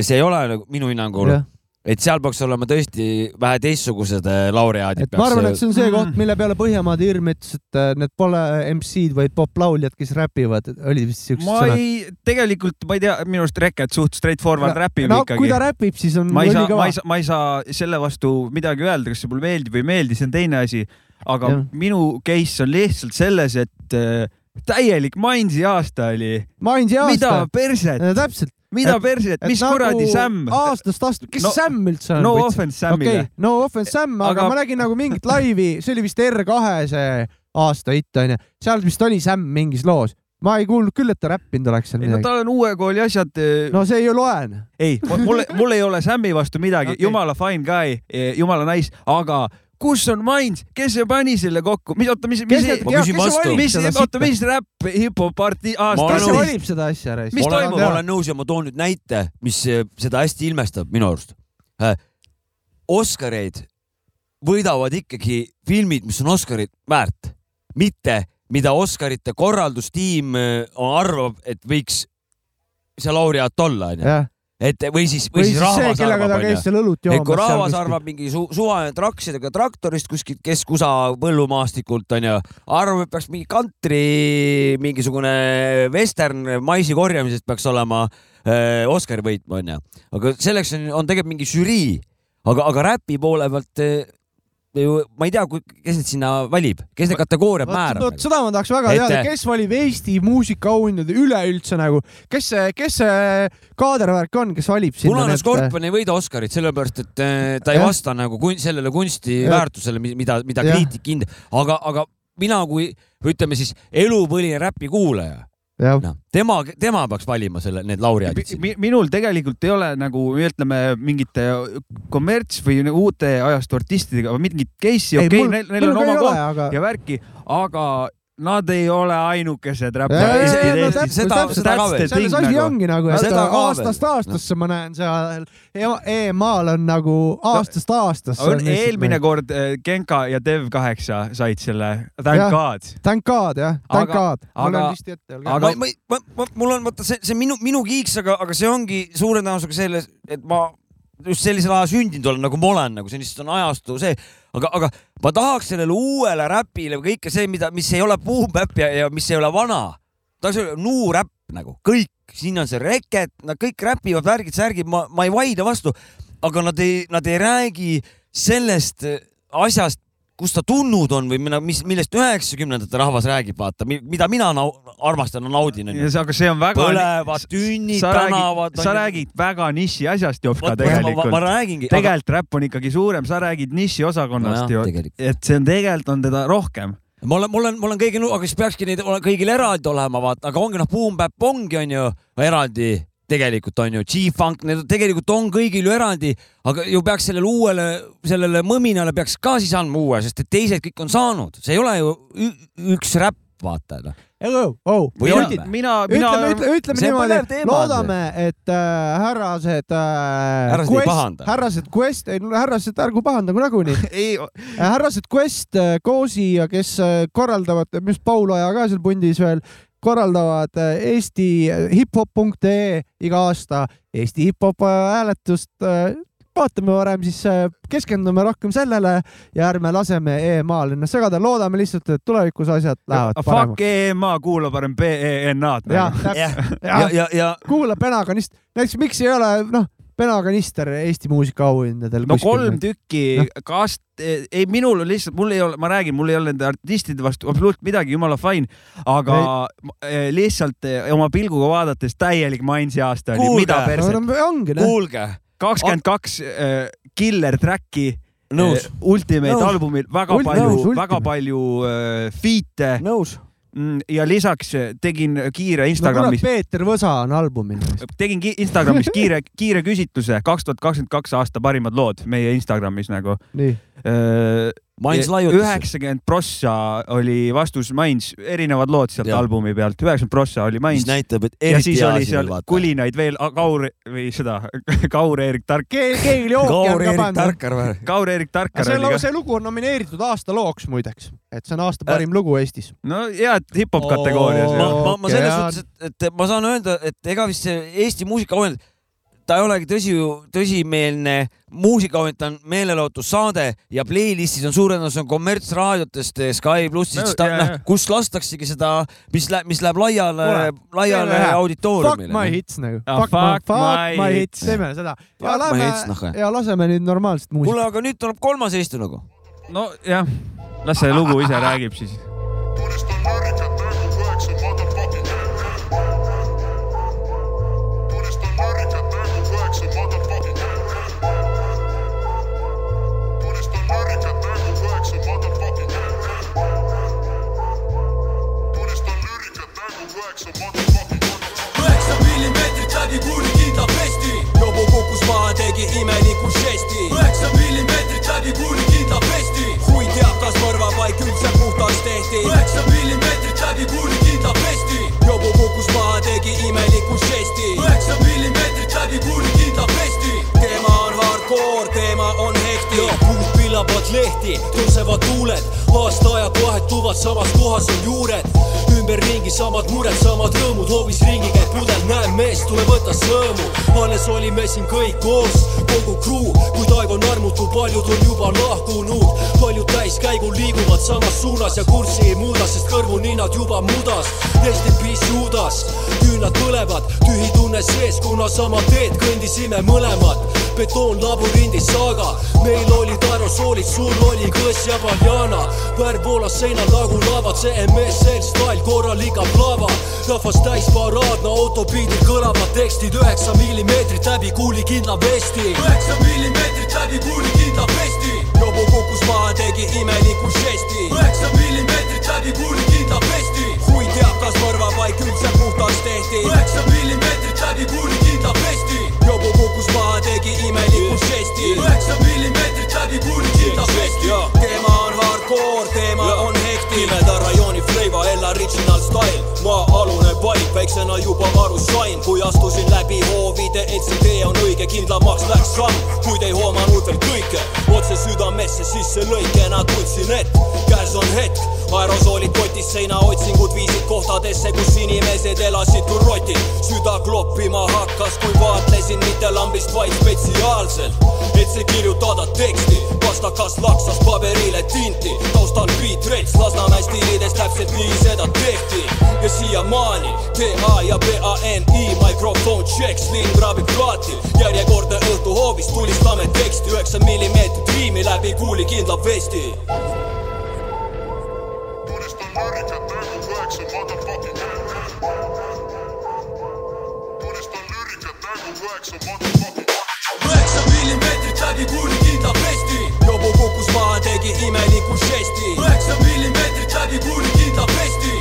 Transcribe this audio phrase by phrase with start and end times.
[0.02, 1.36] see ei ole nagu minu hinnangul,
[1.82, 3.06] et seal peaks olema tõesti
[3.42, 5.08] vähe teistsugused äh, laureaadid.
[5.08, 5.96] et ma arvan, et see on see Mm.
[5.96, 8.42] koht, mille peale Põhjamaade Hirm ütles, et need pole
[8.76, 11.82] MC-d, vaid poplauljad, kes räpivad, oli vist siuksed ma sõnad.
[11.82, 15.62] ei, tegelikult ma ei tea, minu arust Reket suht straightforward räpib no ikkagi kui ta.
[15.66, 16.98] räpib, siis on ma ei saa, ma ei.
[16.98, 20.20] saa, ma ei saa selle vastu midagi öelda, kas see mulle meeldib või ei meeldi,
[20.20, 20.86] see on teine asi.
[21.26, 21.64] aga ja.
[21.78, 24.30] minu case on lihtsalt selles, et äh,
[24.66, 26.44] täielik Mainsi aasta oli.
[26.60, 27.48] Mainsi mida aasta.
[27.54, 28.50] perset, täpselt.
[28.76, 30.48] mida et- perset, et mis nagu kuradi Sam?
[30.48, 32.24] aastast aastast, kes No- Sam üldse on?
[32.24, 35.94] no offense Samile okei, no offense Sam, aga, Aga- ma nägin nagu mingit laivi, see
[35.96, 40.16] oli vist R2 see aasta hitt onju, seal vist oli Sam mingis loos.
[40.42, 42.24] ma ei kuulnud küll, et ta räppinud oleks seal ei no midagi.
[42.24, 43.30] tal on uue kooli asjad
[43.72, 43.80] no..
[43.80, 44.64] no see ei loe.
[44.80, 48.00] ei, mul, mul ei ole Sam'i vastu midagi okay., jumala fine guy,
[48.38, 49.48] jumala nice, aga
[49.82, 52.78] kus on Mainz, kes see pani selle kokku, mis, oota, mis, mis see
[53.58, 56.38] mis, seda oota, mis räpp hip-hop arti- kes nõus.
[56.38, 57.34] valib seda asja, Reis?
[57.38, 57.82] Mis ma olen, toimub?
[57.82, 61.36] ma olen nõus ja ma toon nüüd näite, mis eh, seda hästi ilmestab minu arust.
[62.92, 63.64] Oscareid
[64.46, 67.34] võidavad ikkagi filmid, mis on Oscarit väärt,
[67.78, 72.04] mitte mida Oscarite korraldustiim eh, arvab, et võiks
[73.02, 74.06] see laureaat olla, onju.
[74.62, 76.94] Et või siis, või siis see, rahvas kellega arvab, onju.
[76.94, 77.40] et kui joomas.
[77.40, 80.90] rahvas arvab mingi su suvaline traksidega traktorist kuskilt keskkusa
[81.22, 82.38] põllumaastikult onju,
[82.70, 84.04] arvab, et peaks mingi kantri,
[84.84, 85.34] mingisugune
[85.94, 89.82] western maisi korjamisest peaks olema äh, Oscari võitma onju,
[90.20, 91.94] aga selleks on, on tegelikult mingi žürii,
[92.46, 94.06] aga, aga räpi poole pealt äh,
[94.72, 95.44] ma ei tea,
[95.84, 98.20] kes need sinna valib, kes need kategooriad määrab vot.
[98.24, 102.00] seda ma tahaks väga Et- teada, kes valib Eesti muusikaauhindade üleüldse nagu,
[102.32, 106.56] kes see, kes see kaadervärk on, kes valib sinna punane need- skorpion ei võida Oscarit
[106.56, 107.88] sellepärast, et äh, ta ei Jah.
[107.90, 109.52] vasta nagu kun sellele kunsti Jah.
[109.58, 112.06] väärtusele, mida, mida kriitik hindab, aga, aga
[112.40, 112.94] mina kui
[113.28, 115.44] ütleme siis elupõline räpi kuulaja,
[115.82, 118.62] noh, tema, tema peaks valima selle, need laureaadid siin.
[118.62, 121.48] Mi- minul tegelikult ei ole nagu ütleme mingite
[122.14, 126.42] kommerts või uute ajastu artistidega mingit case'i, Ei, okei okay,, neil, neil on oma koht
[126.46, 127.86] aga- ja värki, aga
[128.40, 132.08] nad ei ole ainukesed Ja, ja, ja, räpparid no Eestis seda, seda ka veel.
[132.10, 135.44] selles asi ongi nagu, et aastast aastasse ma näen seal
[135.76, 137.16] E- EMA-l on nagu
[137.52, 141.92] aastast aastasse on eelmine kord äh, Genka ja Dev8 said selle
[142.24, 142.52] Thank Jah.
[142.52, 142.82] God.
[143.04, 144.40] Thank God jah, thank Aga- God.
[144.56, 145.56] mul aga- on listi ette ka.
[145.56, 148.68] aga- ma, ma, ma, mul on vaata see, see minu, minu kiiks, aga, aga see
[148.70, 150.70] ongi suure tõenäosusega selles, et ma
[151.28, 154.16] just sellisel ajal sündinud olen, nagu ma olen, nagu see lihtsalt on ajastu see,
[154.58, 154.90] aga, aga
[155.24, 159.30] ma tahaks sellele uuele räpile kõike see, mida, mis ei ole boom-bap ja, ja mis
[159.32, 159.84] ei ole vana,
[160.42, 165.04] tahaks öelda nuuräpp nagu kõik, siin on see reket, nad kõik räpivad värgid, särgid, ma,
[165.12, 165.94] ma ei vaidle vastu,
[166.42, 167.92] aga nad ei, nad ei räägi
[168.32, 169.06] sellest
[169.52, 170.00] asjast,
[170.40, 174.72] kust ta tulnud on või mina, mis, millest üheksakümnendate rahvas räägib, vaata, mida mina nau,
[175.02, 175.92] armastan naudin.
[175.92, 176.80] aga see on väga.
[176.80, 178.80] põlevad tünnid, tänavad.
[178.80, 181.32] sa räägid väga niši asjast, Jopka, tegelikult.
[181.32, 181.92] ma, ma räägingi.
[181.92, 182.38] tegelikult aga...
[182.40, 186.26] räpp on ikkagi suurem, sa räägid niši osakonnast no ju, et see on tegelikult on
[186.30, 189.90] teda rohkem ma olen, mul on, mul on kõigi, aga siis peakski neid kõigil eraldi
[189.92, 192.10] olema, vaata, aga ongi noh, Boom Bap ongi onju
[192.42, 192.96] eraldi
[193.32, 196.34] tegelikult on ju, G-Funk, need tegelikult on kõigil ju eraldi,
[196.68, 197.86] aga ju peaks sellele uuele,
[198.28, 201.82] sellele mõminale peaks ka siis andma uue, sest et teised kõik on saanud, see ei
[201.82, 202.12] ole ju
[202.96, 204.14] üks räpp, vaata noh
[204.50, 205.12] oh, oh.
[205.20, 206.30] mina, mina, mina.
[206.32, 210.72] ütleme, ütleme, ütleme niimoodi, loodame, et äh, härrased äh,.
[210.72, 211.46] härrased ei pahanda.
[211.48, 217.28] härrased Quest, ei härrased ärgu pahandagu nagunii äh, härrased Quest äh,, Koosi ja kes äh,
[217.34, 219.62] korraldavad, arust Paul Oja ka seal pundis veel,
[220.02, 225.72] korraldavad Eesti hiphop.ee iga aasta Eesti hip-hop hääletust
[226.56, 229.20] vaatame varem, siis äh, keskendume rohkem sellele
[229.56, 233.72] ja ärme laseme EMA-l ennast segada, loodame lihtsalt, et tulevikus asjad lähevad paremaks.
[233.72, 235.88] Fuck EMA, kuula parem BENA-d.
[236.24, 236.78] täpselt.
[236.84, 237.56] ja, ja, ja.
[237.68, 239.90] kuula Penagonist, näiteks miks ei ole, noh,
[240.22, 242.26] Penakanister Eesti muusikaauhindadel.
[242.28, 242.50] no kuskil.
[242.50, 246.38] kolm tükki no., kas, ei, minul on lihtsalt, mul ei ole, ma räägin, mul ei
[246.38, 248.70] ole nende artistide vastu absoluutselt midagi, jumala fine,
[249.10, 249.40] aga
[250.06, 250.30] ei.
[250.36, 254.36] lihtsalt eh, oma pilguga vaadates täielik Mainsi aasta oli, mida perset no,.
[254.46, 254.86] ongi, noh.
[254.86, 255.26] kuulge
[255.62, 258.10] kakskümmend kaks äh, killer track'i
[258.56, 258.88] nõus.
[258.88, 259.70] Äh, Ultimate nõus.
[259.70, 262.92] albumil väga Ult, palju, väga palju äh, feat'e.
[263.06, 263.38] nõus
[263.76, 266.50] mm, ja lisaks tegin kiire Instagramis no,.
[266.50, 267.82] Peeter Võsa on albumil.
[268.20, 273.38] tegin Instagramis kiire, kiire küsitluse, kaks tuhat kakskümmend kaks aasta parimad lood meie Instagramis nagu.
[275.02, 275.62] Nii Mainz laiutas.
[275.62, 279.40] üheksakümmend prossa oli vastus Mainz, erinevad lood sealt ja.
[279.40, 281.02] albumi pealt, üheksakümmend prossa oli Mainz.
[281.02, 282.68] mis näitab, et eriti ja siis oli seal vaata.
[282.70, 284.60] kulinaid veel, Kaur või seda,
[285.16, 285.90] Kaur-Erik Tark.
[285.90, 288.04] keegi jooki on ka pandud.
[288.06, 292.30] Kaur-Erik Tarkar see, see lugu on nomineeritud aasta looks muideks, et see on aasta parim
[292.30, 292.94] äh, lugu Eestis.
[293.04, 294.78] no hea, et hip-hop kategoorias.
[294.78, 298.26] ma, ma, ma selles suhtes, et, et ma saan öelda, et ega vist see Eesti
[298.30, 298.78] muusikaauhind
[299.52, 300.14] ta ei olegi tõsi,
[300.56, 301.36] tõsimeelne
[301.84, 307.74] muusikaauhind, ta on meelelahutussaade ja playlist'is on suur enamus on kommertsraadiotest, Sky plussist no,, noh,
[307.88, 308.94] kus lastaksegi seda,
[309.36, 310.48] mis läheb, mis läheb laiale,
[310.96, 312.32] laiale auditooriumile.
[312.32, 313.04] Fuck my hits nagu.
[313.04, 315.18] Fuck, fuck, fuck my hits, teeme seda.
[315.44, 316.26] ja lähme noh.
[316.46, 317.74] ja laseme nüüd normaalset muusikat.
[317.74, 319.20] kuule, aga nüüd tuleb kolmas Eesti lugu.
[319.72, 320.28] nojah,
[320.88, 322.20] las see lugu ise räägib siis.
[345.82, 347.10] Tegi imeliku žesti.
[347.12, 349.66] üheksa millimeetrit läbi kuuli kindla vesti.
[349.86, 352.42] kui teatas mõrvapaik üldse puhtaks tehti.
[352.50, 355.00] üheksa millimeetrit läbi kuuli kindla vesti.
[355.28, 357.68] Jobu kukkus maha, tegi imeliku žesti.
[357.78, 360.34] üheksa millimeetrit läbi kuuli kindla vesti.
[360.60, 363.02] teema on hardcore, teema on hekti.
[363.26, 365.64] puud pillavad lehti, tõusevad tuuled,
[365.96, 368.46] aastaajad vahetuvad, samas kohas on juured
[369.12, 373.66] ümberringi samad mured, samad rõõmud, hoovis ringi käib pudel, näen meest, tule võta sõõmu.
[374.02, 375.58] alles olime siin kõik koos,
[375.90, 379.26] kogu crew, kuid aeg on armutu, paljud on juba lahkunud.
[379.60, 384.32] paljud täiskäigul liiguvad samas suunas ja kurssi ei muuda, sest kõrvu-ninnad juba mudas.
[384.64, 385.86] Eesti piss juudas,
[386.22, 390.38] küünlad põlevad, tühi tunne sees, kuna sama teed kõndisime mõlemad.
[390.78, 395.66] betoonlabürindis saaga, meil olid aerosoolid, sul oli kõss ja paljana.
[396.00, 399.92] Värv voolas seinal nagu lavad, see MS selstall korral iga plava
[400.32, 405.74] rahvas täis paraadne autopiidil kõlavad tekstid üheksa millimeetrit läbi kuulikindla vesti.
[405.74, 408.34] Üheksa millimeetrit läbi kuulikindla vesti.
[408.60, 411.08] Jobu kukkus maha, tegi imeliku žesti.
[411.10, 413.68] Üheksa millimeetrit läbi kuulikindla vesti.
[413.88, 416.44] Kui teatas mõrvapaik üldse puhtaks tehti.
[416.48, 419.00] Üheksa millimeetrit läbi kuulikindla vesti.
[419.28, 421.74] Jobu kukkus maha, tegi imeliku žesti.
[421.78, 424.36] üheksa millimeetrit läbi kuulikindla vesti.
[424.60, 425.11] teema on
[425.52, 429.44] hardcore, teema on hekti pimeda rajooni fleiva, Ella Original Style.
[429.64, 434.88] Maa-alune vaip, väiksena juba aru sain, kui astusin läbi hoovide, et see tee on õige,
[434.88, 437.62] kindlamaks läks samm, kuid ei hoomanud veel kõike,
[437.94, 440.58] otse südamesse sisse lõikena tundsin, et
[440.90, 447.86] käes on hetk, aerosoolid kotis, seinaotsingud viisid kohtadesse, kus inimesed elasid kui rotid, süda kloppima
[447.92, 451.26] hakkas, kui vaatlesin mitte lambist, vaid spetsiaalselt,
[451.56, 458.18] et see kirjutada teksti, pastakas laksas paberile tinti, taustal beat rets, Lasnamäe stiilides täpselt nii
[458.24, 459.06] seda tehti.
[459.42, 462.32] Ja siiamaani T-A ja B-A-N-I ma
[462.84, 469.26] Tšeks linn kraabib plaati, järjekordne õhtu hoovis, tulistame teksti, üheksa millimeetrit riimi läbi kuuli kindlab
[469.26, 469.74] vesti.
[472.08, 474.58] tulistan lüürikat nägu üheksa motherfucking
[477.42, 479.90] tulistan lüürikat nägu üheksa motherfucking
[480.46, 483.00] üheksa millimeetrit läbi kuuli kindlab vesti.
[483.28, 485.68] jobu kukkus maha, tegi imeliku žesti.
[485.78, 488.41] üheksa millimeetrit läbi kuuli kindlab vesti.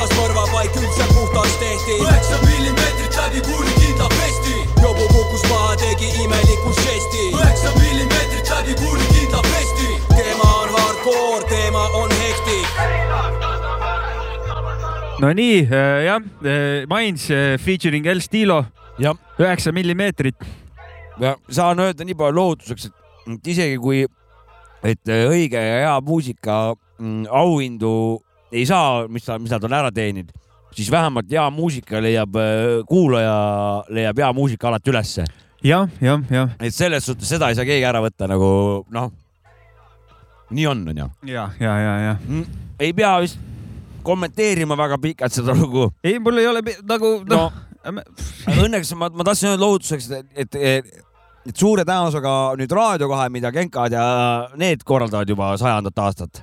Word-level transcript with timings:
Teatas 0.00 0.16
mõrvapaik 0.16 0.76
üldse 0.80 1.06
puhtaks 1.12 1.56
tehti. 1.60 1.94
üheksa 2.00 2.36
millimeetrit 2.46 3.16
läbi 3.16 3.40
kuuli 3.44 3.72
kindlab 3.80 4.12
vesti. 4.16 4.54
jobu 4.82 5.08
kukkus 5.12 5.42
maha, 5.50 5.76
tegi 5.76 6.08
imeliku 6.24 6.72
žesti. 6.72 7.24
üheksa 7.36 7.72
millimeetrit 7.76 8.50
läbi 8.50 8.74
kuuli 8.80 9.08
kindlab 9.12 9.44
vesti. 9.44 9.88
teema 10.14 10.46
on 10.60 10.68
hardcore, 10.76 11.44
teema 11.48 11.82
on 12.00 12.10
hektik. 12.22 12.68
Nonii, 15.20 15.68
jah, 16.06 16.22
Mainz 16.88 17.30
äh, 17.30 17.58
featuring 17.60 18.06
El 18.06 18.20
Stilo, 18.20 18.64
üheksa 19.38 19.72
millimeetrit. 19.72 20.36
ja 21.20 21.36
saan 21.50 21.78
öelda 21.78 22.04
nii 22.04 22.14
palju 22.14 22.36
lohutuseks, 22.36 22.88
et 23.34 23.46
isegi 23.46 23.76
kui, 23.76 24.06
et 24.82 25.08
äh, 25.08 25.28
õige 25.28 25.60
ja 25.60 25.84
hea 25.84 26.00
muusika 26.00 26.74
mm, 26.98 27.26
auhindu 27.28 28.24
ei 28.52 28.66
saa, 28.66 29.06
mis 29.08 29.26
ta, 29.26 29.38
mis 29.38 29.52
nad 29.52 29.64
on 29.64 29.76
ära 29.78 29.92
teeninud, 29.94 30.32
siis 30.74 30.90
vähemalt 30.90 31.30
hea 31.30 31.46
muusika 31.54 32.02
leiab, 32.02 32.36
kuulaja 32.88 33.36
leiab 33.88 34.22
hea 34.22 34.32
muusika 34.36 34.68
alati 34.68 34.92
ülesse. 34.92 35.24
jah, 35.64 35.88
jah, 36.00 36.22
jah, 36.30 36.54
et 36.60 36.74
selles 36.74 37.06
suhtes 37.06 37.28
seda 37.28 37.50
ei 37.50 37.58
saa 37.58 37.68
keegi 37.68 37.84
ära 37.86 38.02
võtta 38.02 38.28
nagu 38.30 38.50
noh, 38.90 39.10
nii 40.50 40.66
on, 40.66 40.84
onju. 40.94 41.08
ja, 41.30 41.50
ja, 41.60 41.78
ja, 41.78 41.94
ja. 42.08 42.16
ei 42.80 42.92
pea 42.96 43.16
vist 43.22 43.38
kommenteerima 44.02 44.76
väga 44.78 44.98
pikalt 44.98 45.34
seda 45.34 45.54
lugu. 45.56 45.90
ei, 46.04 46.18
mul 46.18 46.40
ei 46.40 46.48
ole 46.48 46.62
nagu 46.88 47.18
no 47.28 47.42
noh, 47.44 47.60
õnneks 48.60 48.92
ma, 48.98 49.08
ma 49.12 49.24
tahtsin 49.26 49.52
öelda 49.52 49.64
lohutuseks, 49.64 50.10
et, 50.16 50.28
et, 50.44 50.58
et, 50.60 50.92
et 51.48 51.56
suure 51.56 51.84
tõenäosusega 51.88 52.34
nüüd 52.60 52.76
Raadio 52.76 53.08
kahe, 53.10 53.28
mida 53.32 53.52
Genkad 53.54 53.96
ja 53.96 54.04
need 54.60 54.84
korraldavad 54.86 55.28
juba 55.28 55.52
sajandat 55.60 56.04
aastat. 56.04 56.42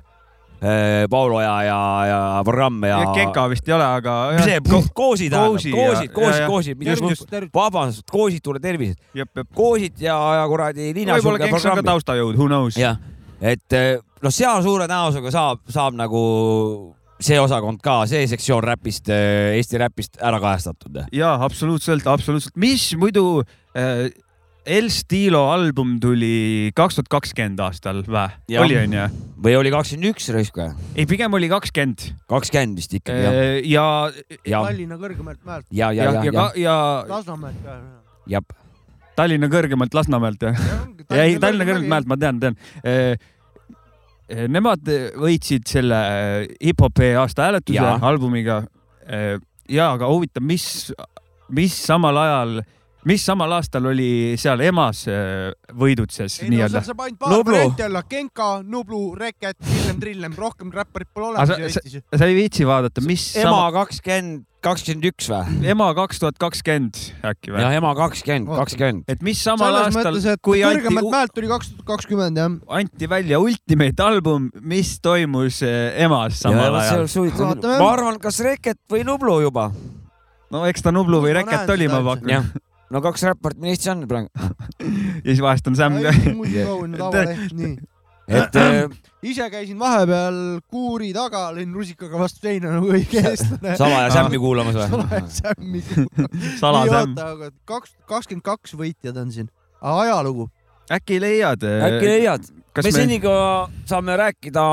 Paulo 1.10 1.42
ja, 1.42 1.54
ja, 1.64 1.80
ja 2.10 2.20
programm 2.46 2.82
ja, 2.88 3.02
ja 3.04 3.12
Genka 3.14 3.44
vist 3.52 3.68
ei 3.70 3.76
ole, 3.76 3.86
aga. 4.00 4.16
see 4.42 4.58
ko- 4.66 4.82
koosid 4.94 5.34
tähendab, 5.34 5.54
Koosi 5.54 5.70
ja- 5.70 5.78
koosid, 5.78 6.12
koosid 6.16 6.42
ja-, 6.42 6.48
koosid, 6.50 6.82
just, 6.88 7.54
vabandust, 7.54 8.06
koosid, 8.12 8.42
tule 8.44 8.60
jep. 8.62 9.44
koosid 9.54 10.02
ja, 10.02 10.18
ja 10.42 10.48
kuradi 10.50 10.94
võib-olla 10.96 11.44
Genks 11.46 11.66
on 11.70 11.82
ka 11.82 11.88
taustajõud, 11.92 12.36
who 12.40 12.50
knows. 12.50 12.78
jah, 12.80 12.98
et 13.42 13.78
eh, 13.78 13.98
noh, 14.26 14.34
seal 14.34 14.64
suure 14.66 14.88
tõenäosusega 14.90 15.34
saab, 15.34 15.62
saab 15.70 15.98
nagu 16.00 16.24
see 17.22 17.38
osakond 17.42 17.82
ka, 17.82 18.04
see 18.10 18.26
sektsioon 18.30 18.66
räpist, 18.66 19.10
Eesti 19.10 19.80
räpist 19.82 20.20
ära 20.22 20.40
kajastatud. 20.42 21.04
jaa, 21.14 21.36
absoluutselt, 21.46 22.06
absoluutselt. 22.10 22.56
mis 22.62 22.92
muidu 22.98 23.44
äh, 23.78 24.08
El 24.68 24.90
Stilo 24.92 25.46
album 25.54 25.94
tuli 26.04 26.74
kaks 26.76 26.98
tuhat 26.98 27.08
kakskümmend 27.12 27.62
aastal 27.64 28.02
või? 28.04 28.28
Oli 28.60 28.76
onju? 28.82 29.06
või 29.44 29.56
oli 29.56 29.72
kakskümmend 29.72 30.10
üks 30.12 30.28
raisk 30.36 30.60
või? 30.60 30.74
ei, 30.98 31.06
pigem 31.08 31.38
oli 31.38 31.48
kakskümmend. 31.52 32.04
kakskümmend 32.28 32.82
vist 32.82 32.96
ikkagi 32.98 33.24
jah. 33.24 33.38
ja, 33.64 33.86
ja, 34.44 34.62
Tallinna 34.68 35.00
kõrgemalt 35.00 35.40
mäelt, 35.48 35.68
ja, 35.72 35.94
ja, 35.96 36.10
ja, 36.10 36.12
ja, 36.12 36.26
ja 36.26 36.34
ja, 36.34 36.46
ja 36.60 36.76
Lasnamäelt 37.08 37.64
ka. 37.64 37.78
jah, 38.34 38.46
Tallinna 39.16 39.52
kõrgemalt 39.56 39.96
Lasnamäelt 39.96 40.48
jah? 40.50 40.62
ei, 41.16 41.40
Tallinna 41.40 41.68
kõrgemalt 41.70 41.92
mäelt, 41.96 42.12
ma 42.12 42.20
tean, 42.20 42.44
tean. 42.44 42.60
Nemad 44.52 44.90
võitsid 45.16 45.70
selle 45.72 45.98
äh, 45.98 46.40
hip-hopi 46.60 47.14
aasta 47.16 47.46
hääletuse 47.48 47.92
albumiga. 48.04 48.66
ja, 49.72 49.94
aga 49.94 50.10
huvitav, 50.12 50.44
mis, 50.44 50.92
mis 51.56 51.78
samal 51.88 52.20
ajal, 52.20 52.58
mis 53.08 53.24
samal 53.24 53.56
aastal 53.58 53.88
oli 53.92 54.36
seal 54.40 54.62
EMA-s 54.68 55.08
äh, 55.12 55.54
võidutses 55.78 56.42
no 56.44 56.52
nii-öelda 56.52 56.82
seal? 56.82 56.90
saab 56.92 57.06
ainult 57.06 57.22
paar 57.22 57.34
Nublu. 57.34 57.56
varianti 57.56 57.86
olla, 57.88 58.04
Genka, 58.10 58.50
Nublu, 58.68 59.02
Reket, 59.18 59.58
Trillem, 59.64 60.02
Trillem, 60.02 60.36
rohkem 60.38 60.74
räpparit 60.74 61.10
pole 61.14 61.32
olemas 61.32 61.56
Eestis. 61.58 62.02
sa 62.04 62.28
ei 62.28 62.36
viitsi 62.38 62.68
vaadata, 62.68 63.04
mis 63.06 63.30
ema 63.40 63.54
sama, 63.54 63.72
kakskümmend, 63.78 64.44
kakskümmend 64.66 65.08
üks 65.12 65.30
või? 65.32 65.56
EMA 65.72 65.90
kaks 66.02 66.22
tuhat 66.24 66.40
kakskümmend 66.42 67.00
äkki 67.32 67.54
või? 67.56 67.64
jah, 67.64 67.78
ema 67.80 67.94
kakskümmend, 67.98 68.52
kakskümmend. 68.60 69.08
et 69.16 69.26
mis 69.26 69.42
samal 69.48 69.72
selles 69.72 69.90
aastal 69.90 70.12
mõttes, 70.12 70.30
et, 70.34 70.44
kui 70.44 70.64
kõrgemalt 70.66 71.06
anti, 71.06 71.16
mäelt 71.16 71.36
tuli 71.38 71.52
kaks 71.54 71.74
tuhat 71.74 71.90
kakskümmend 71.94 72.44
jah. 72.44 72.60
anti 72.82 73.12
välja 73.12 73.42
Ultimate 73.44 74.08
album, 74.08 74.52
mis 74.60 74.98
toimus 75.04 75.62
äh, 75.66 75.96
EMA-s 76.04 76.44
samal 76.44 76.82
ajal? 76.84 77.08
Vaatame. 77.08 77.80
ma 77.80 77.92
arvan, 77.94 78.20
kas 78.22 78.42
Reket 78.44 78.82
või 78.92 79.08
Nublu 79.08 79.40
juba. 79.46 79.70
no 80.52 80.68
eks 80.68 80.84
ta 80.84 80.96
Nublu 80.96 81.24
või 81.24 81.38
Reket 81.40 81.78
oli, 81.78 81.92
ma 81.92 82.04
pakun. 82.12 82.66
No 82.94 83.02
kaks 83.04 83.24
räpparit, 83.28 83.60
mis 83.62 83.76
Eesti 83.76 83.92
on 83.94 84.06
praegu. 84.10 84.30
ja 85.26 85.30
siis 85.32 85.42
vahest 85.44 85.68
on 85.68 85.76
Sam 85.80 85.98
ka. 86.04 86.14
muusikaauhinna 86.34 86.98
tavaleht, 87.02 87.54
nii. 87.58 87.74
et 88.28 88.56
eh, 88.62 88.98
ise 89.32 89.50
käisin 89.52 89.80
vahepeal 89.80 90.38
kuuri 90.72 91.10
taga, 91.16 91.48
lõin 91.56 91.74
rusikaga 91.76 92.20
vastu 92.22 92.44
seina 92.48 92.76
nagu 92.78 92.92
õige 92.94 93.24
eestlane. 93.32 93.76
salaja 93.80 94.12
Sämmi 94.16 94.40
kuulamas 94.44 94.78
või? 94.78 95.24
Sämmi. 95.40 95.84
salasämm. 96.62 97.18
aga 97.26 97.52
kaks, 97.68 97.96
kakskümmend 98.08 98.46
kaks 98.48 98.78
võitjad 98.80 99.20
on 99.20 99.34
siin. 99.36 99.52
ajalugu. 99.82 100.50
äkki 100.92 101.20
leiad? 101.24 101.64
äkki 101.92 102.08
leiad? 102.14 102.50
me 102.84 102.92
senikaua 102.94 103.70
saame 103.90 104.16
rääkida 104.20 104.64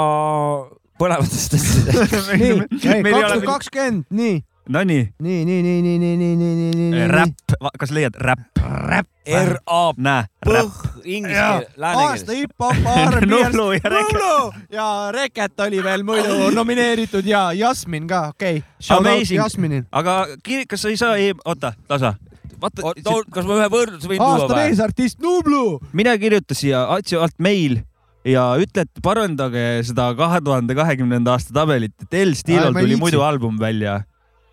põlevatest 1.00 1.55
asjadest. 1.57 2.29
nii, 2.40 2.59
Meil 3.03 3.07
ei 3.09 3.14
kaks 3.14 3.16
ole 3.16 3.22
tuhat 3.22 3.40
veel- 3.40 3.48
kakskümmend, 3.48 4.05
nii, 4.14 4.37
Nonii, 4.68 5.14
nii, 5.18 5.44
nii, 5.44 5.62
nii, 5.62 5.83
nii, 5.83 5.98
nii, 5.98 6.16
nii, 6.16 6.37
nii, 6.37 6.55
nii, 6.57 6.74
nii, 6.74 6.90
nii. 6.90 7.09
räpp, 7.09 7.55
kas 7.79 7.90
leiad 7.92 8.14
räpp? 8.16 8.61
räpp. 8.88 9.09
R-A 9.29 9.81
näe, 9.96 10.24
räpp. 10.48 10.79
inglise 11.05 11.40
keel, 11.40 11.66
lääne 11.77 12.05
aasta 12.05 12.33
keeles. 12.33 12.40
hip-hop, 12.40 12.87
R&B. 13.11 13.29
Nublu 13.29 13.66
ja 13.72 13.92
Reket. 13.92 14.62
Ja 14.72 14.87
Reket 15.12 15.61
oli 15.61 15.83
veel 15.85 16.05
muidu 16.09 16.48
nomineeritud 16.59 17.29
ja 17.29 17.50
Jasmin 17.53 18.07
ka, 18.09 18.29
okei 18.33 18.62
okay.. 18.62 18.96
Amazing. 18.96 19.42
Jasminil. 19.42 19.83
aga 19.92 20.14
kas 20.68 20.87
sa 20.87 20.94
ei 20.94 20.96
saa, 20.96 21.18
oota, 21.44 21.74
tasa. 21.88 22.14
vaata, 22.61 22.94
kas 23.37 23.44
ma 23.44 23.61
ühe 23.61 23.68
võrdluse 23.77 24.09
võin 24.09 24.22
tuua 24.22 24.38
aasta 24.38 24.48
või? 24.55 24.62
meesartist 24.62 25.20
Nublu. 25.20 25.66
mine 25.92 26.16
kirjuta 26.24 26.57
siia 26.57 26.87
Atsi 26.96 27.20
alt 27.20 27.37
meil 27.37 27.83
ja 28.24 28.48
ütle, 28.57 28.88
et 28.88 29.05
parandage 29.05 29.85
seda 29.85 30.09
kahe 30.16 30.40
tuhande 30.40 30.72
kahekümnenda 30.72 31.37
aasta 31.37 31.53
tabelit, 31.53 31.92
et 32.00 32.20
El 32.24 32.33
Stilol 32.33 32.72
tuli 32.72 32.96
muidu 32.96 33.20
album 33.20 33.61
välja. 33.61 34.00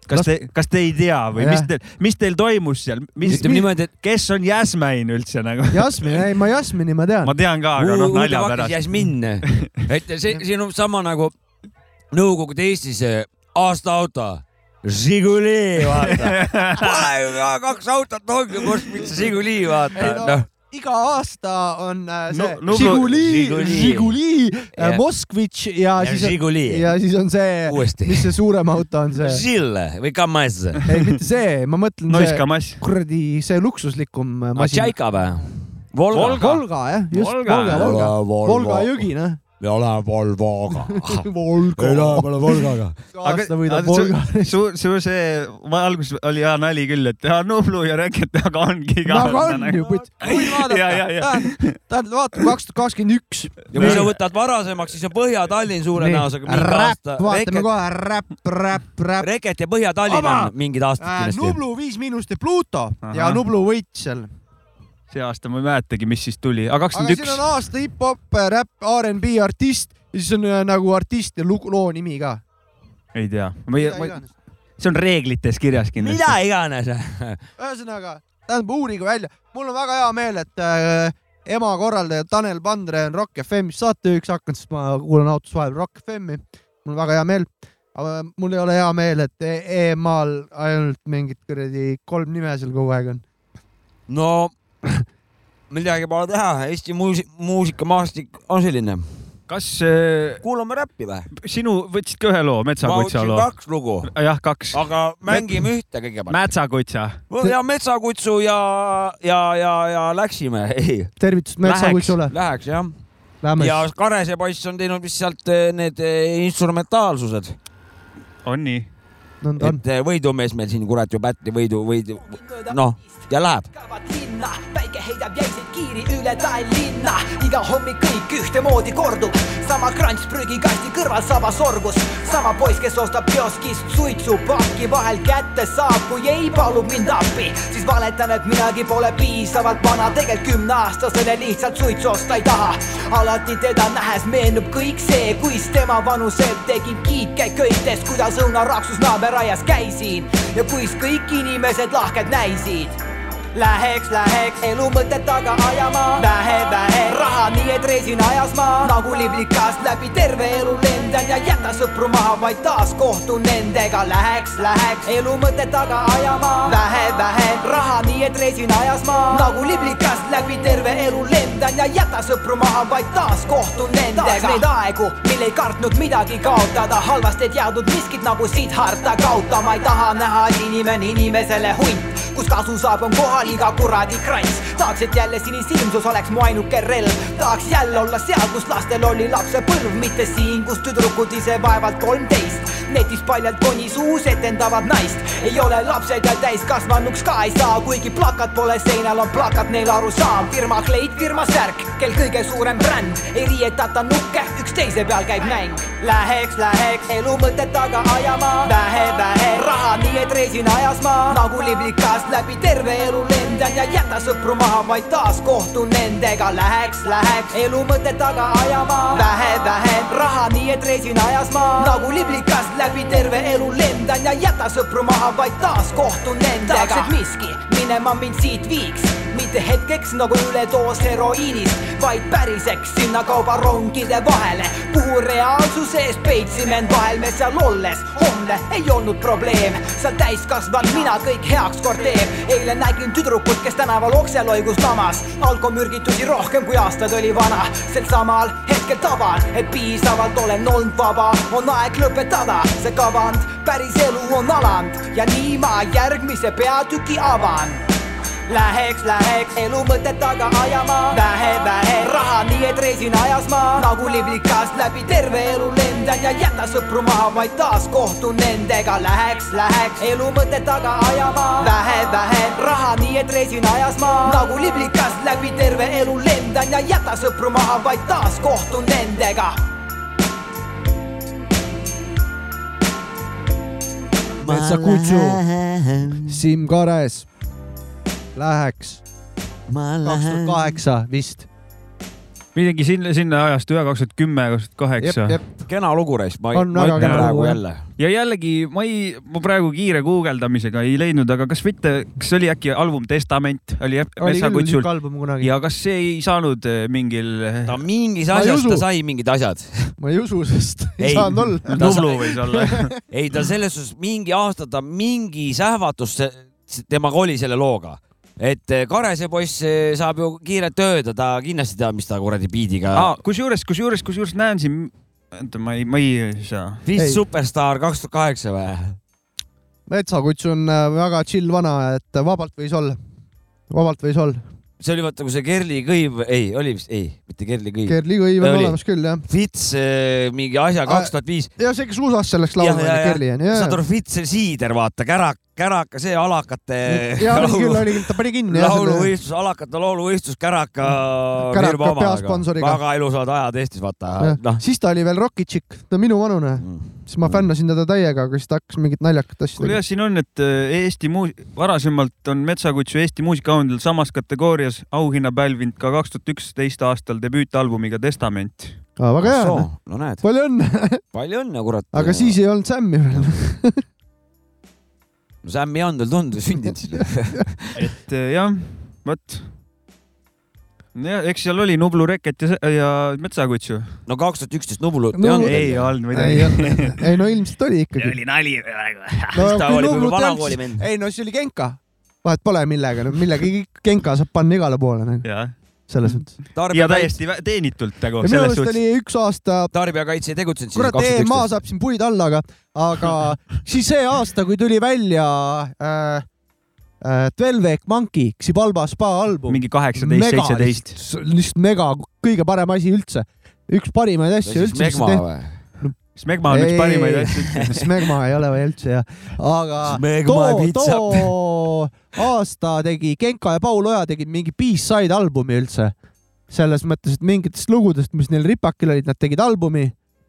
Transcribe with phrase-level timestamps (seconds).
[0.09, 1.53] Kas te, kas te ei tea või Jah.
[1.53, 5.67] mis teil, mis teil toimus seal, mis, ütleme niimoodi, et kes on Jasmine üldse nagu?
[5.75, 7.35] Jasmin, ei ma Jasmini ma tean ma.
[7.37, 8.73] tean ka, aga noh, nalja pärast.
[8.73, 9.27] Jasmin.
[9.97, 11.31] et see, siin on sama nagu
[12.11, 13.21] Nõukogude Eestis eh,
[13.55, 14.41] aastaauto.
[14.83, 16.31] Žiguli, vaata.
[16.81, 20.43] Pole ju ka kaks autot ongi, kust mitte Žiguli, vaata noh.
[20.77, 21.53] Iga aasta
[21.83, 23.77] on äh, see No- Žiguli, Žiguli.
[23.81, 24.29] Žiguli,
[24.77, 24.95] Jah.
[24.97, 26.65] Moskvitš ja ja siis on, Žiguli.
[26.79, 27.69] ja siis on see,
[28.07, 30.61] mis see suurem auto on see, Žille või Kamaz.
[30.71, 34.79] ei mitte see, ma mõtlen Nois see kuradi see luksuslikum äh, masin.
[34.79, 35.27] Tšaika või?
[35.91, 36.21] Volga.
[36.23, 36.47] Volga.
[36.55, 37.55] Volga jah, just Volga.
[37.57, 38.51] Volga, Volga, Volga.
[38.53, 39.33] Volga jõgi noh.
[39.61, 40.85] Me oleme Volvoga.
[41.33, 41.89] Volga,
[42.23, 42.87] oleme Volgaga.
[43.15, 44.21] aasta võidab Volga.
[44.43, 48.65] su, su see, ma alguses oli hea nali küll, et ja Nublu ja Reket, aga
[48.71, 49.19] ongi ka.
[49.27, 49.85] aga on ju,
[50.81, 51.21] ja, ja, ja.
[51.27, 53.45] vaadata, tähendab vaata kaks tuhat kakskümmend üks.
[53.71, 59.07] ja kui sa võtad varasemaks, siis on Põhja-Tallinn suure mingi räpp, vaatame kohe, räpp, räpp,
[59.11, 59.27] räpp.
[59.31, 60.37] Reket ja Põhja-Tallinn Aba!
[60.49, 61.41] on mingid aastad kindlasti.
[61.41, 63.29] Nublu Viis Miinust ja Pluto ja.
[63.35, 64.25] Nublu võitis seal.
[65.13, 67.45] See aasta ma ei mäletagi, mis siis tuli, aga kakskümmend siin üks on.
[67.55, 72.19] aasta hip-hop, räpp, R'n'B artist ja siis on äh, nagu artist ja lugu, loo nimi
[72.19, 72.37] ka.
[73.15, 74.21] ei tea, ma ei, ma ei,
[74.77, 76.19] see on reeglites kirjas kindlasti.
[76.19, 76.91] mida iganes.
[77.61, 81.11] ühesõnaga, tähendab uurige välja, mul on väga hea meel, et äh,
[81.57, 86.03] ema korraldaja Tanel Pandre on Rock FM-is saatejuhiks hakanud, sest ma kuulan autos vahel Rock
[86.05, 86.39] FM-i.
[86.85, 87.45] mul on väga hea meel,
[87.95, 90.37] aga mul ei ole hea meel, et e- EMA-l
[90.67, 93.21] ainult mingid kuradi kolm nime seal kogu aeg on.
[94.07, 94.31] no
[95.71, 98.97] midagi pole teha, Eesti muusik, muusikamaastik on selline.
[99.51, 101.19] kas äh, kuulame räppi või?
[101.51, 103.39] sinu, võtsid ka ühe loo, Metsakutsa võtsin loo?
[103.39, 104.71] kaks lugu, jah, kaks.
[104.79, 106.35] aga mängime ühte kõigepealt.
[106.35, 107.07] Mätsakutsa.
[107.49, 108.59] ja Metsakutsu ja,
[109.23, 112.87] ja, ja, ja läksime, ei, tervitused Metsakuitsule, läheks jah.
[113.43, 113.81] lähme ja.
[113.97, 117.53] Karese poiss on teinud vist sealt eh, need eh, instrumentaalsused,
[118.47, 118.87] on nii?
[119.41, 122.19] et võidumees meil siin kurat ju pätti võidu, võidu,
[122.77, 122.93] noh
[123.31, 123.63] ja läheb.
[124.73, 127.13] päike heidab jäiseid kiiri üle Tallinna,
[127.45, 129.35] iga hommik kõik ühtemoodi kordub,
[129.67, 131.95] sama krants prügikasti kõrval saba sorgus,
[132.31, 137.85] sama poiss, kes ostab kioskist suitsupakki, vahel kätte saab, kui ei palub mind appi, siis
[137.87, 142.75] valetan, et midagi pole piisavalt vana, tegelikult kümneaastasele lihtsalt suitsu osta ei taha.
[143.11, 149.63] alati teda nähes meenub kõik see, kuis tema vanusel tegin kiike köites, kuidas õunaraksus naaberaias
[149.63, 150.27] käisin.
[150.55, 153.11] Ja kuis kõik inimesed lahked näisid
[153.55, 159.11] Läheks, läheks elu mõtet taga ajama, vähe, vähe raha, nii et reisin ajas ma nagu
[159.11, 164.05] liblikast läbi terve elu lendan ja jäta sõpru maha, vaid taas kohtun nendega.
[164.07, 169.65] Läheks, läheks elu mõtet taga ajama, vähe, vähe raha, nii et reisin ajas ma nagu
[169.67, 174.29] liblikast läbi terve elu lendan ja jäta sõpru maha, vaid taas kohtun nendega.
[174.29, 179.61] tahaks neid aegu, mil ei kartnud midagi kaotada, halvasti ei teadnud miskit nagu Siddharta kaota,
[179.61, 184.17] ma ei taha näha, et inimene inimesele hunt, kus kasu saab, on kohal iga kuradi
[184.25, 184.61] krants.
[184.77, 189.29] tahaks, et jälle sinisilmsus oleks mu ainuke relv, tahaks jälle olla seal, kus lastel oli
[189.29, 192.71] lapsepõlv, mitte siin, kus tüdrukud ise vaevalt kolmteist.
[192.91, 198.09] netis paljalt koni suus etendavad naist, ei ole lapsed ja täiskasvanuks ka ei saa, kuigi
[198.09, 203.25] plakat pole seinal, on plakat neil arusaam, firma kleit, firma särk, kel kõige suurem bränd,
[203.35, 205.90] ei riietata nukke, üksteise peal käib mäng.
[206.01, 207.09] Läheks, läheks.
[207.09, 212.55] Elu mõtet taga ajama, vähe, vähe raha, nii et reisin ajas ma nagu liblikast läbi
[212.63, 216.49] terve elu lendan ja jäta sõpru maha, vaid taas kohtun nendega.
[216.57, 222.09] Läheks, läheks elu mõtet taga ajama, vähe, vähe raha, nii et reisin ajas ma nagu
[222.11, 226.87] liblikast läbi terve elu lendan ja jäta sõpru maha, vaid taas kohtun nendega.
[226.87, 229.01] tahaks, et miski minema mind siit viiks,
[229.35, 236.91] mitte hetkeks nagu üledoos heroiinist, vaid päriseks sinna kaubarongide vahele, kuhu reaalsuse ees peidsime end
[236.91, 237.99] vahel me seal olles.
[238.21, 242.39] homne ei olnud probleem, seal täiskasvanud mina kõik heaks kord teeb.
[242.47, 247.65] eile nägin tüdrukut, kes tänaval okse loigus lamas, alkomürgitusi rohkem kui aastaid oli vana.
[247.93, 253.95] sel samal hetkel taban, et piisavalt olen olnud vaba, on aeg lõpetada see kavand, päris
[254.07, 255.15] elu on alanud.
[255.15, 257.80] Ja nii ma järgmise peatüki avan
[258.51, 264.09] Läheks, läheks elu mõtet taga ajama, vähe, vähe raha, nii et reisin ajas ma nagu
[264.11, 268.97] liblikast läbi terve elu lendan ja jäta sõpru maha, vaid taas kohtun nendega.
[269.05, 274.59] Läheks, läheks elu mõtet taga ajama, vähe, vähe raha, nii et reisin ajas ma nagu
[274.59, 279.53] liblikast läbi terve elu lendan ja jäta sõpru maha, vaid taas kohtun nendega.
[284.43, 285.23] Metsakutsu,
[286.27, 287.23] Siim Kares,
[288.35, 289.01] Läheks,
[289.73, 291.47] kaks tuhat kaheksa vist.
[292.55, 295.25] midagi sinna, sinna ajastu ühe, kaks tuhat kümme, kaks tuhat kaheksa.
[295.71, 297.73] kena lugu reis, ma, On ma ütlen praegu jälle.
[297.99, 302.49] ja jällegi ma ei, ma praegu kiire guugeldamisega ei leidnud, aga kas mitte, kas oli
[302.51, 307.33] äkki album Testament oli oli kunagi, ja kas see ei saanud eh, mingil
[307.67, 309.63] ta mingis asjas, ta sai mingid asjad.
[309.99, 311.17] ma ei usu, sest ei Ei.
[311.19, 311.79] saanud olla.
[311.83, 312.63] Nublu võis olla
[313.19, 316.15] ei, ta selles suhtes mingi aasta ta mingi sähvatus
[316.87, 317.97] temaga oli selle looga.
[318.41, 322.17] Et eh, Karese poiss eh, saab ju kiiret tööd ja ta kindlasti teab, mis ta
[322.21, 323.13] kuradi biidiga ah,.
[323.21, 324.79] kusjuures, kusjuures, kusjuures näen siin,
[325.37, 326.73] oota, ma ei, ma ei saa.
[326.87, 327.13] Fist ei.
[327.13, 328.71] Superstar kaks tuhat kaheksa või?
[329.91, 332.95] Metsakutsu on äh, väga chill vana, et vabalt võis olla,
[333.75, 334.39] vabalt võis olla.
[334.81, 337.91] see oli vaata, kui see Kerli Kõiv, ei, oli vist, ei, mitte Kerli Kõiv.
[337.91, 339.21] Kerli Kõiv on olemas küll jah.
[339.29, 341.51] Fits eh, mingi asja kaks tuhat viis.
[341.61, 343.53] ja see, kes USA-s selleks laulma oli, Kerli on ju.
[343.61, 346.79] saad aru, Fits Siider, vaata, kärak, käraka, see alakate
[347.21, 350.87] ja oli küll, oli küll, ta pani kinni lauluvõistlus, alakate lauluvõistlus Käraka
[351.55, 352.73] Käraka peasponsoriga.
[352.75, 354.35] väga ilusad ajad Eestis, vaata.
[354.43, 356.55] noh, siis ta oli veel Rockitšik, ta on minu vanune,
[357.05, 359.79] siis ma fännasin teda täiega, aga siis ta hakkas mingit naljakat asja kuule tegema.
[359.79, 365.33] jah, siin on, et eh, Eesti muus-, varasemalt on Metsakutsu Eesti muusikaauhindadel samas kategoorias auhinna
[365.35, 368.71] pälvinud ka kaks tuhat üksteist aastal debüütalbumiga Testament.
[369.01, 370.67] väga hea, no näed, palju õnne,
[371.15, 371.87] palju õnne, kurat.
[371.93, 373.81] aga siis ei olnud Sammi veel.
[375.43, 376.93] no Sam ei olnud veel tundnud sündinud siis.
[377.85, 378.53] et eh, jah,
[379.07, 379.37] vot.
[381.05, 382.89] jah, eks seal oli Nublu Reket ja, ja
[383.21, 383.79] Metsakutsu.
[384.09, 385.49] no kaks tuhat üksteist Nublu No, ei olnud.
[385.49, 386.35] ei olnud ei
[386.75, 386.91] midagi.
[387.11, 388.11] ei no ilmselt oli ikkagi.
[388.11, 389.07] oli nali praegu.
[389.37, 390.85] no ta oli võib-olla ei vanakooli vend.
[390.91, 391.71] ei no siis oli Genka.
[392.25, 395.49] vahet pole millega, millegagi Genka saab panna igale poole nagu jah,
[395.91, 396.39] selles mõttes.
[396.39, 398.73] ja tarbijakaitse, täiesti teenitult nagu ja minu suhtes.
[398.73, 402.41] oli üks aasta, tarbijakaitse ei tegutsenud kurat, EMA saab siin puid alla, aga,
[402.89, 403.13] aga
[403.71, 405.27] siis see aasta, kui tuli välja
[405.75, 406.25] äh,
[407.05, 409.55] äh, Twelve Egg Monkey, Xibalba spa album.
[409.55, 410.93] mingi kaheksateist, seitseteist.
[411.27, 413.25] lihtsalt mega, kõige parem asi üldse.
[413.71, 414.83] üks parimaid asju üldse.
[414.83, 415.41] Megma või?
[416.21, 417.43] Smegma on üks parimaid asju.
[417.81, 423.89] Smegma ei ole või üldse jah, aga Smegma too, too aasta tegi Genka ja Paul
[423.89, 425.91] Oja tegid mingi B-side albumi üldse.
[426.51, 429.85] selles mõttes, et mingitest lugudest, mis neil ripakil olid, nad tegid albumi,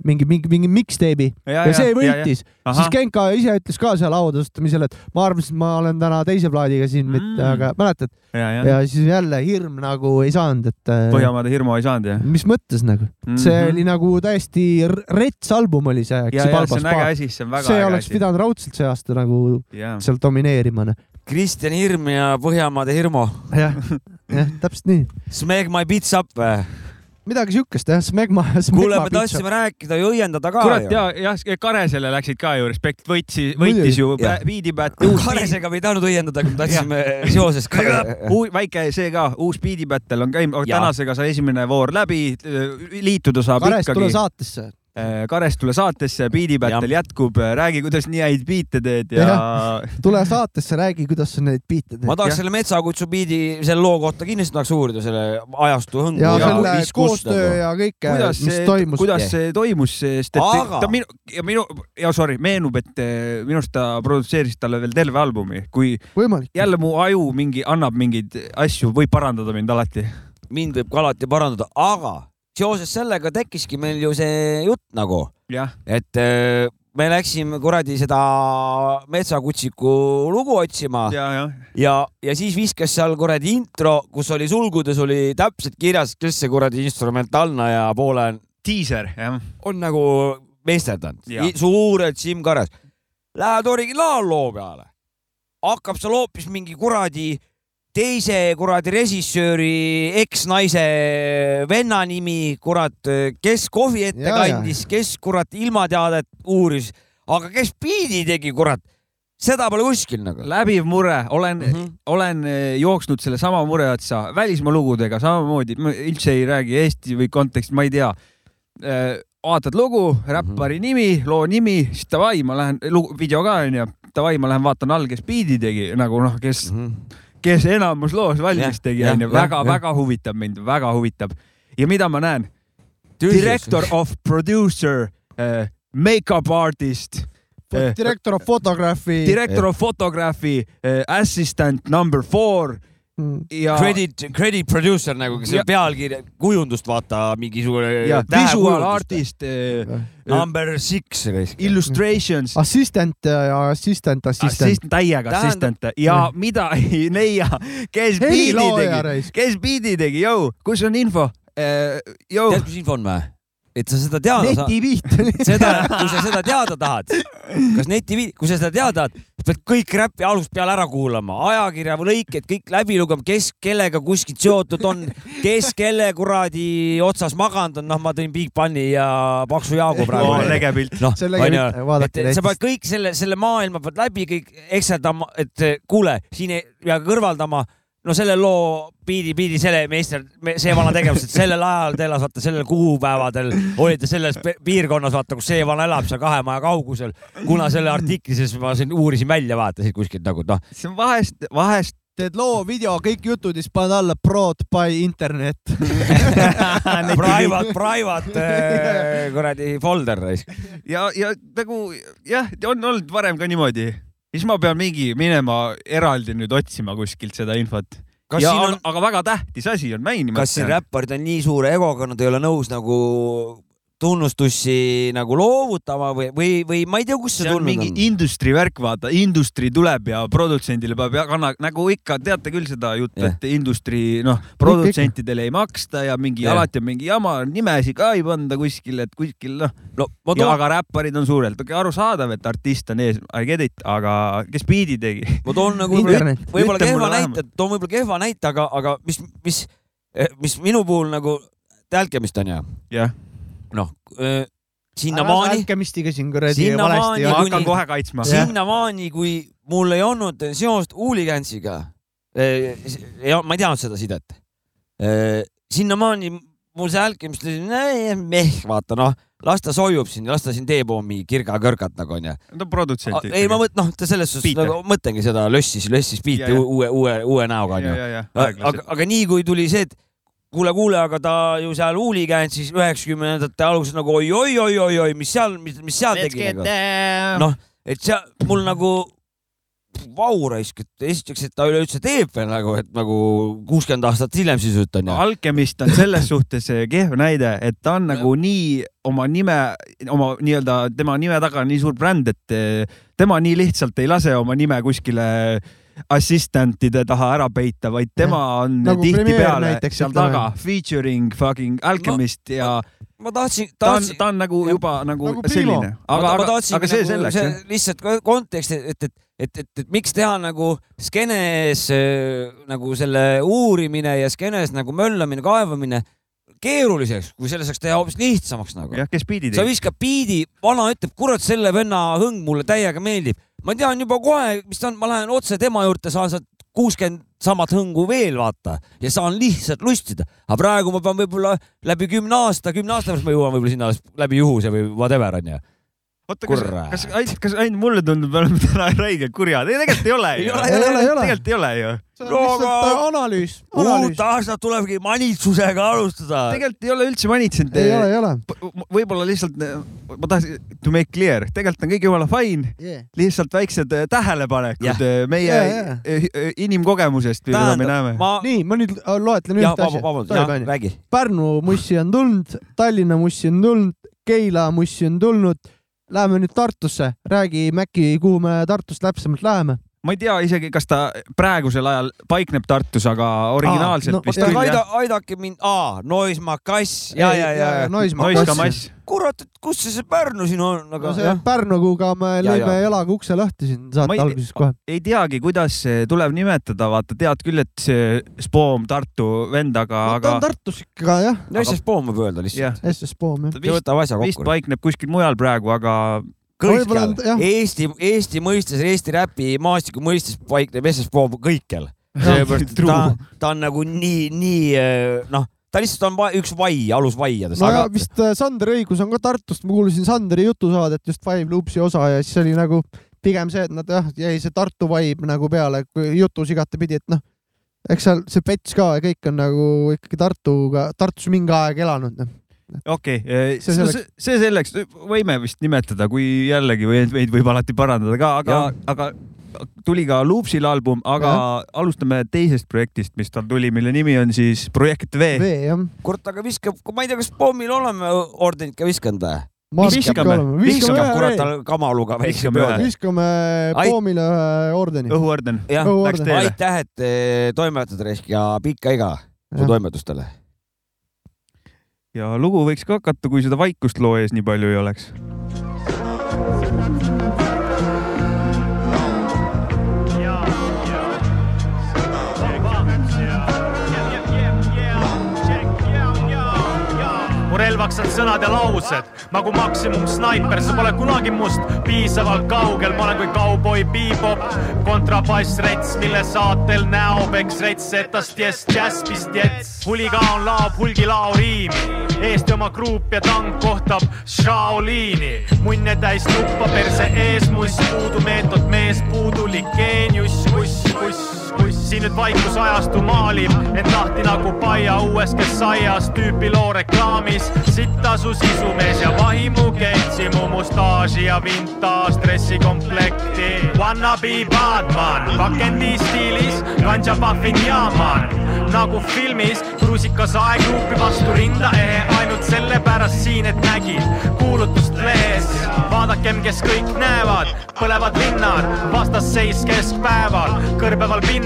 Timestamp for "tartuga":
430.20-430.90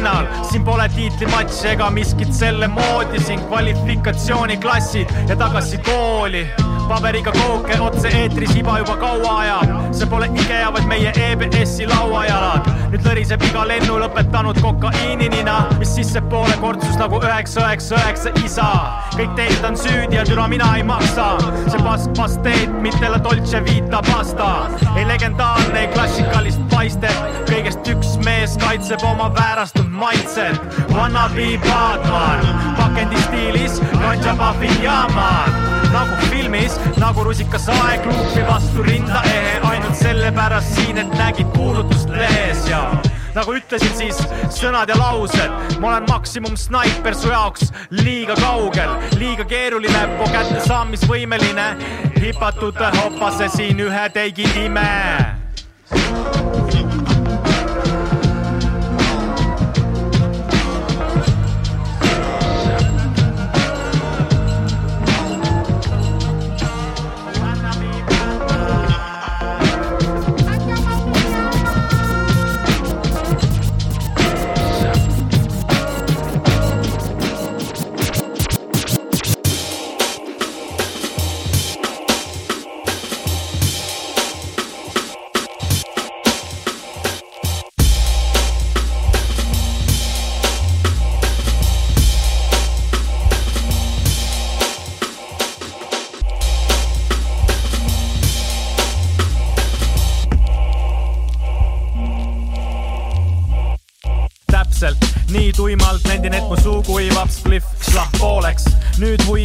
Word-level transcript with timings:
siin 0.51 0.65
pole 0.65 0.89
tiitlimatši 0.95 1.69
ega 1.75 1.91
miskit 1.91 2.33
selle 2.33 2.69
moodi, 2.69 3.21
siin 3.21 3.41
kvalifikatsiooniklassid 3.49 5.13
ja 5.29 5.37
tagasi 5.37 5.79
kooli 5.79 6.47
paberiga 6.89 7.33
kooke 7.33 7.77
otse-eetris 7.81 8.55
iba 8.57 8.79
juba 8.79 8.97
kaua 8.97 9.39
ajab. 9.41 9.95
see 9.97 10.07
pole 10.07 10.27
IKEA, 10.27 10.73
vaid 10.73 10.87
meie 10.87 11.13
EBS-i 11.29 11.87
lauajalad. 11.91 12.69
nüüd 12.93 13.07
lõriseb 13.09 13.43
iga 13.49 13.65
lennu 13.67 13.99
lõpetanud 14.03 14.61
kokaiininina, 14.63 15.57
mis 15.81 15.95
sissepoole 15.99 16.57
kortsus 16.63 16.99
nagu 17.01 17.21
üheksa, 17.23 17.65
üheksa, 17.65 17.99
üheksa 18.03 18.35
isa. 18.45 18.69
kõik 19.17 19.35
teised 19.41 19.67
on 19.67 19.79
süüdi 19.81 20.21
ja 20.21 20.25
türa 20.29 20.47
mina 20.49 20.71
ei 20.77 20.87
maksa. 20.87 21.33
see 21.67 21.83
pask 21.83 22.15
pasteet, 22.19 22.79
mitte 22.83 23.11
la 23.11 23.19
dolce 23.25 23.65
vita 23.67 24.03
pasta. 24.13 24.53
ei 24.95 25.09
legendaarne, 25.09 25.81
ei 25.81 25.91
klassikalist 25.95 26.63
paistet, 26.71 27.19
kõigest 27.51 27.93
üks 27.97 28.17
mees 28.25 28.57
kaitseb 28.63 29.03
oma 29.11 29.33
väärastunud 29.35 29.86
maitset. 29.97 30.61
Wanna 30.95 31.29
be 31.35 31.59
Batman, 31.59 32.45
pakendi 32.77 33.17
stiilis, 33.17 33.81
ganja 34.01 34.35
puffin 34.37 34.83
jaaman. 34.83 35.51
Nagu 35.93 36.17
filmis, 36.31 36.79
nagu 37.01 37.25
rusikas 37.25 37.69
aegluupi 37.69 38.47
vastu 38.49 38.83
rinda 38.83 39.23
ehe, 39.25 39.61
ainult 39.71 39.97
sellepärast 39.97 40.75
siin, 40.75 40.99
et 40.99 41.15
nägid 41.19 41.47
kuulutust 41.57 42.09
lehes. 42.09 42.69
Ja 42.69 42.83
nagu 43.37 43.53
ütlesin 43.57 43.93
siis 43.97 44.19
sõnad 44.57 44.89
ja 44.89 44.97
laused, 44.99 45.79
ma 45.81 45.95
olen 45.95 46.09
maksimum 46.09 46.57
snaiper 46.57 47.17
su 47.17 47.33
jaoks. 47.33 47.73
Liiga 47.91 48.37
kaugel, 48.41 48.97
liiga 49.21 49.45
keeruline, 49.49 50.07
po 50.19 50.29
kättesaamisvõimeline, 50.33 51.69
hipatud 52.21 52.81
hopase 53.01 53.49
siin 53.57 53.81
ühe 53.89 54.09
teigi 54.13 54.49
ime. 54.65 55.37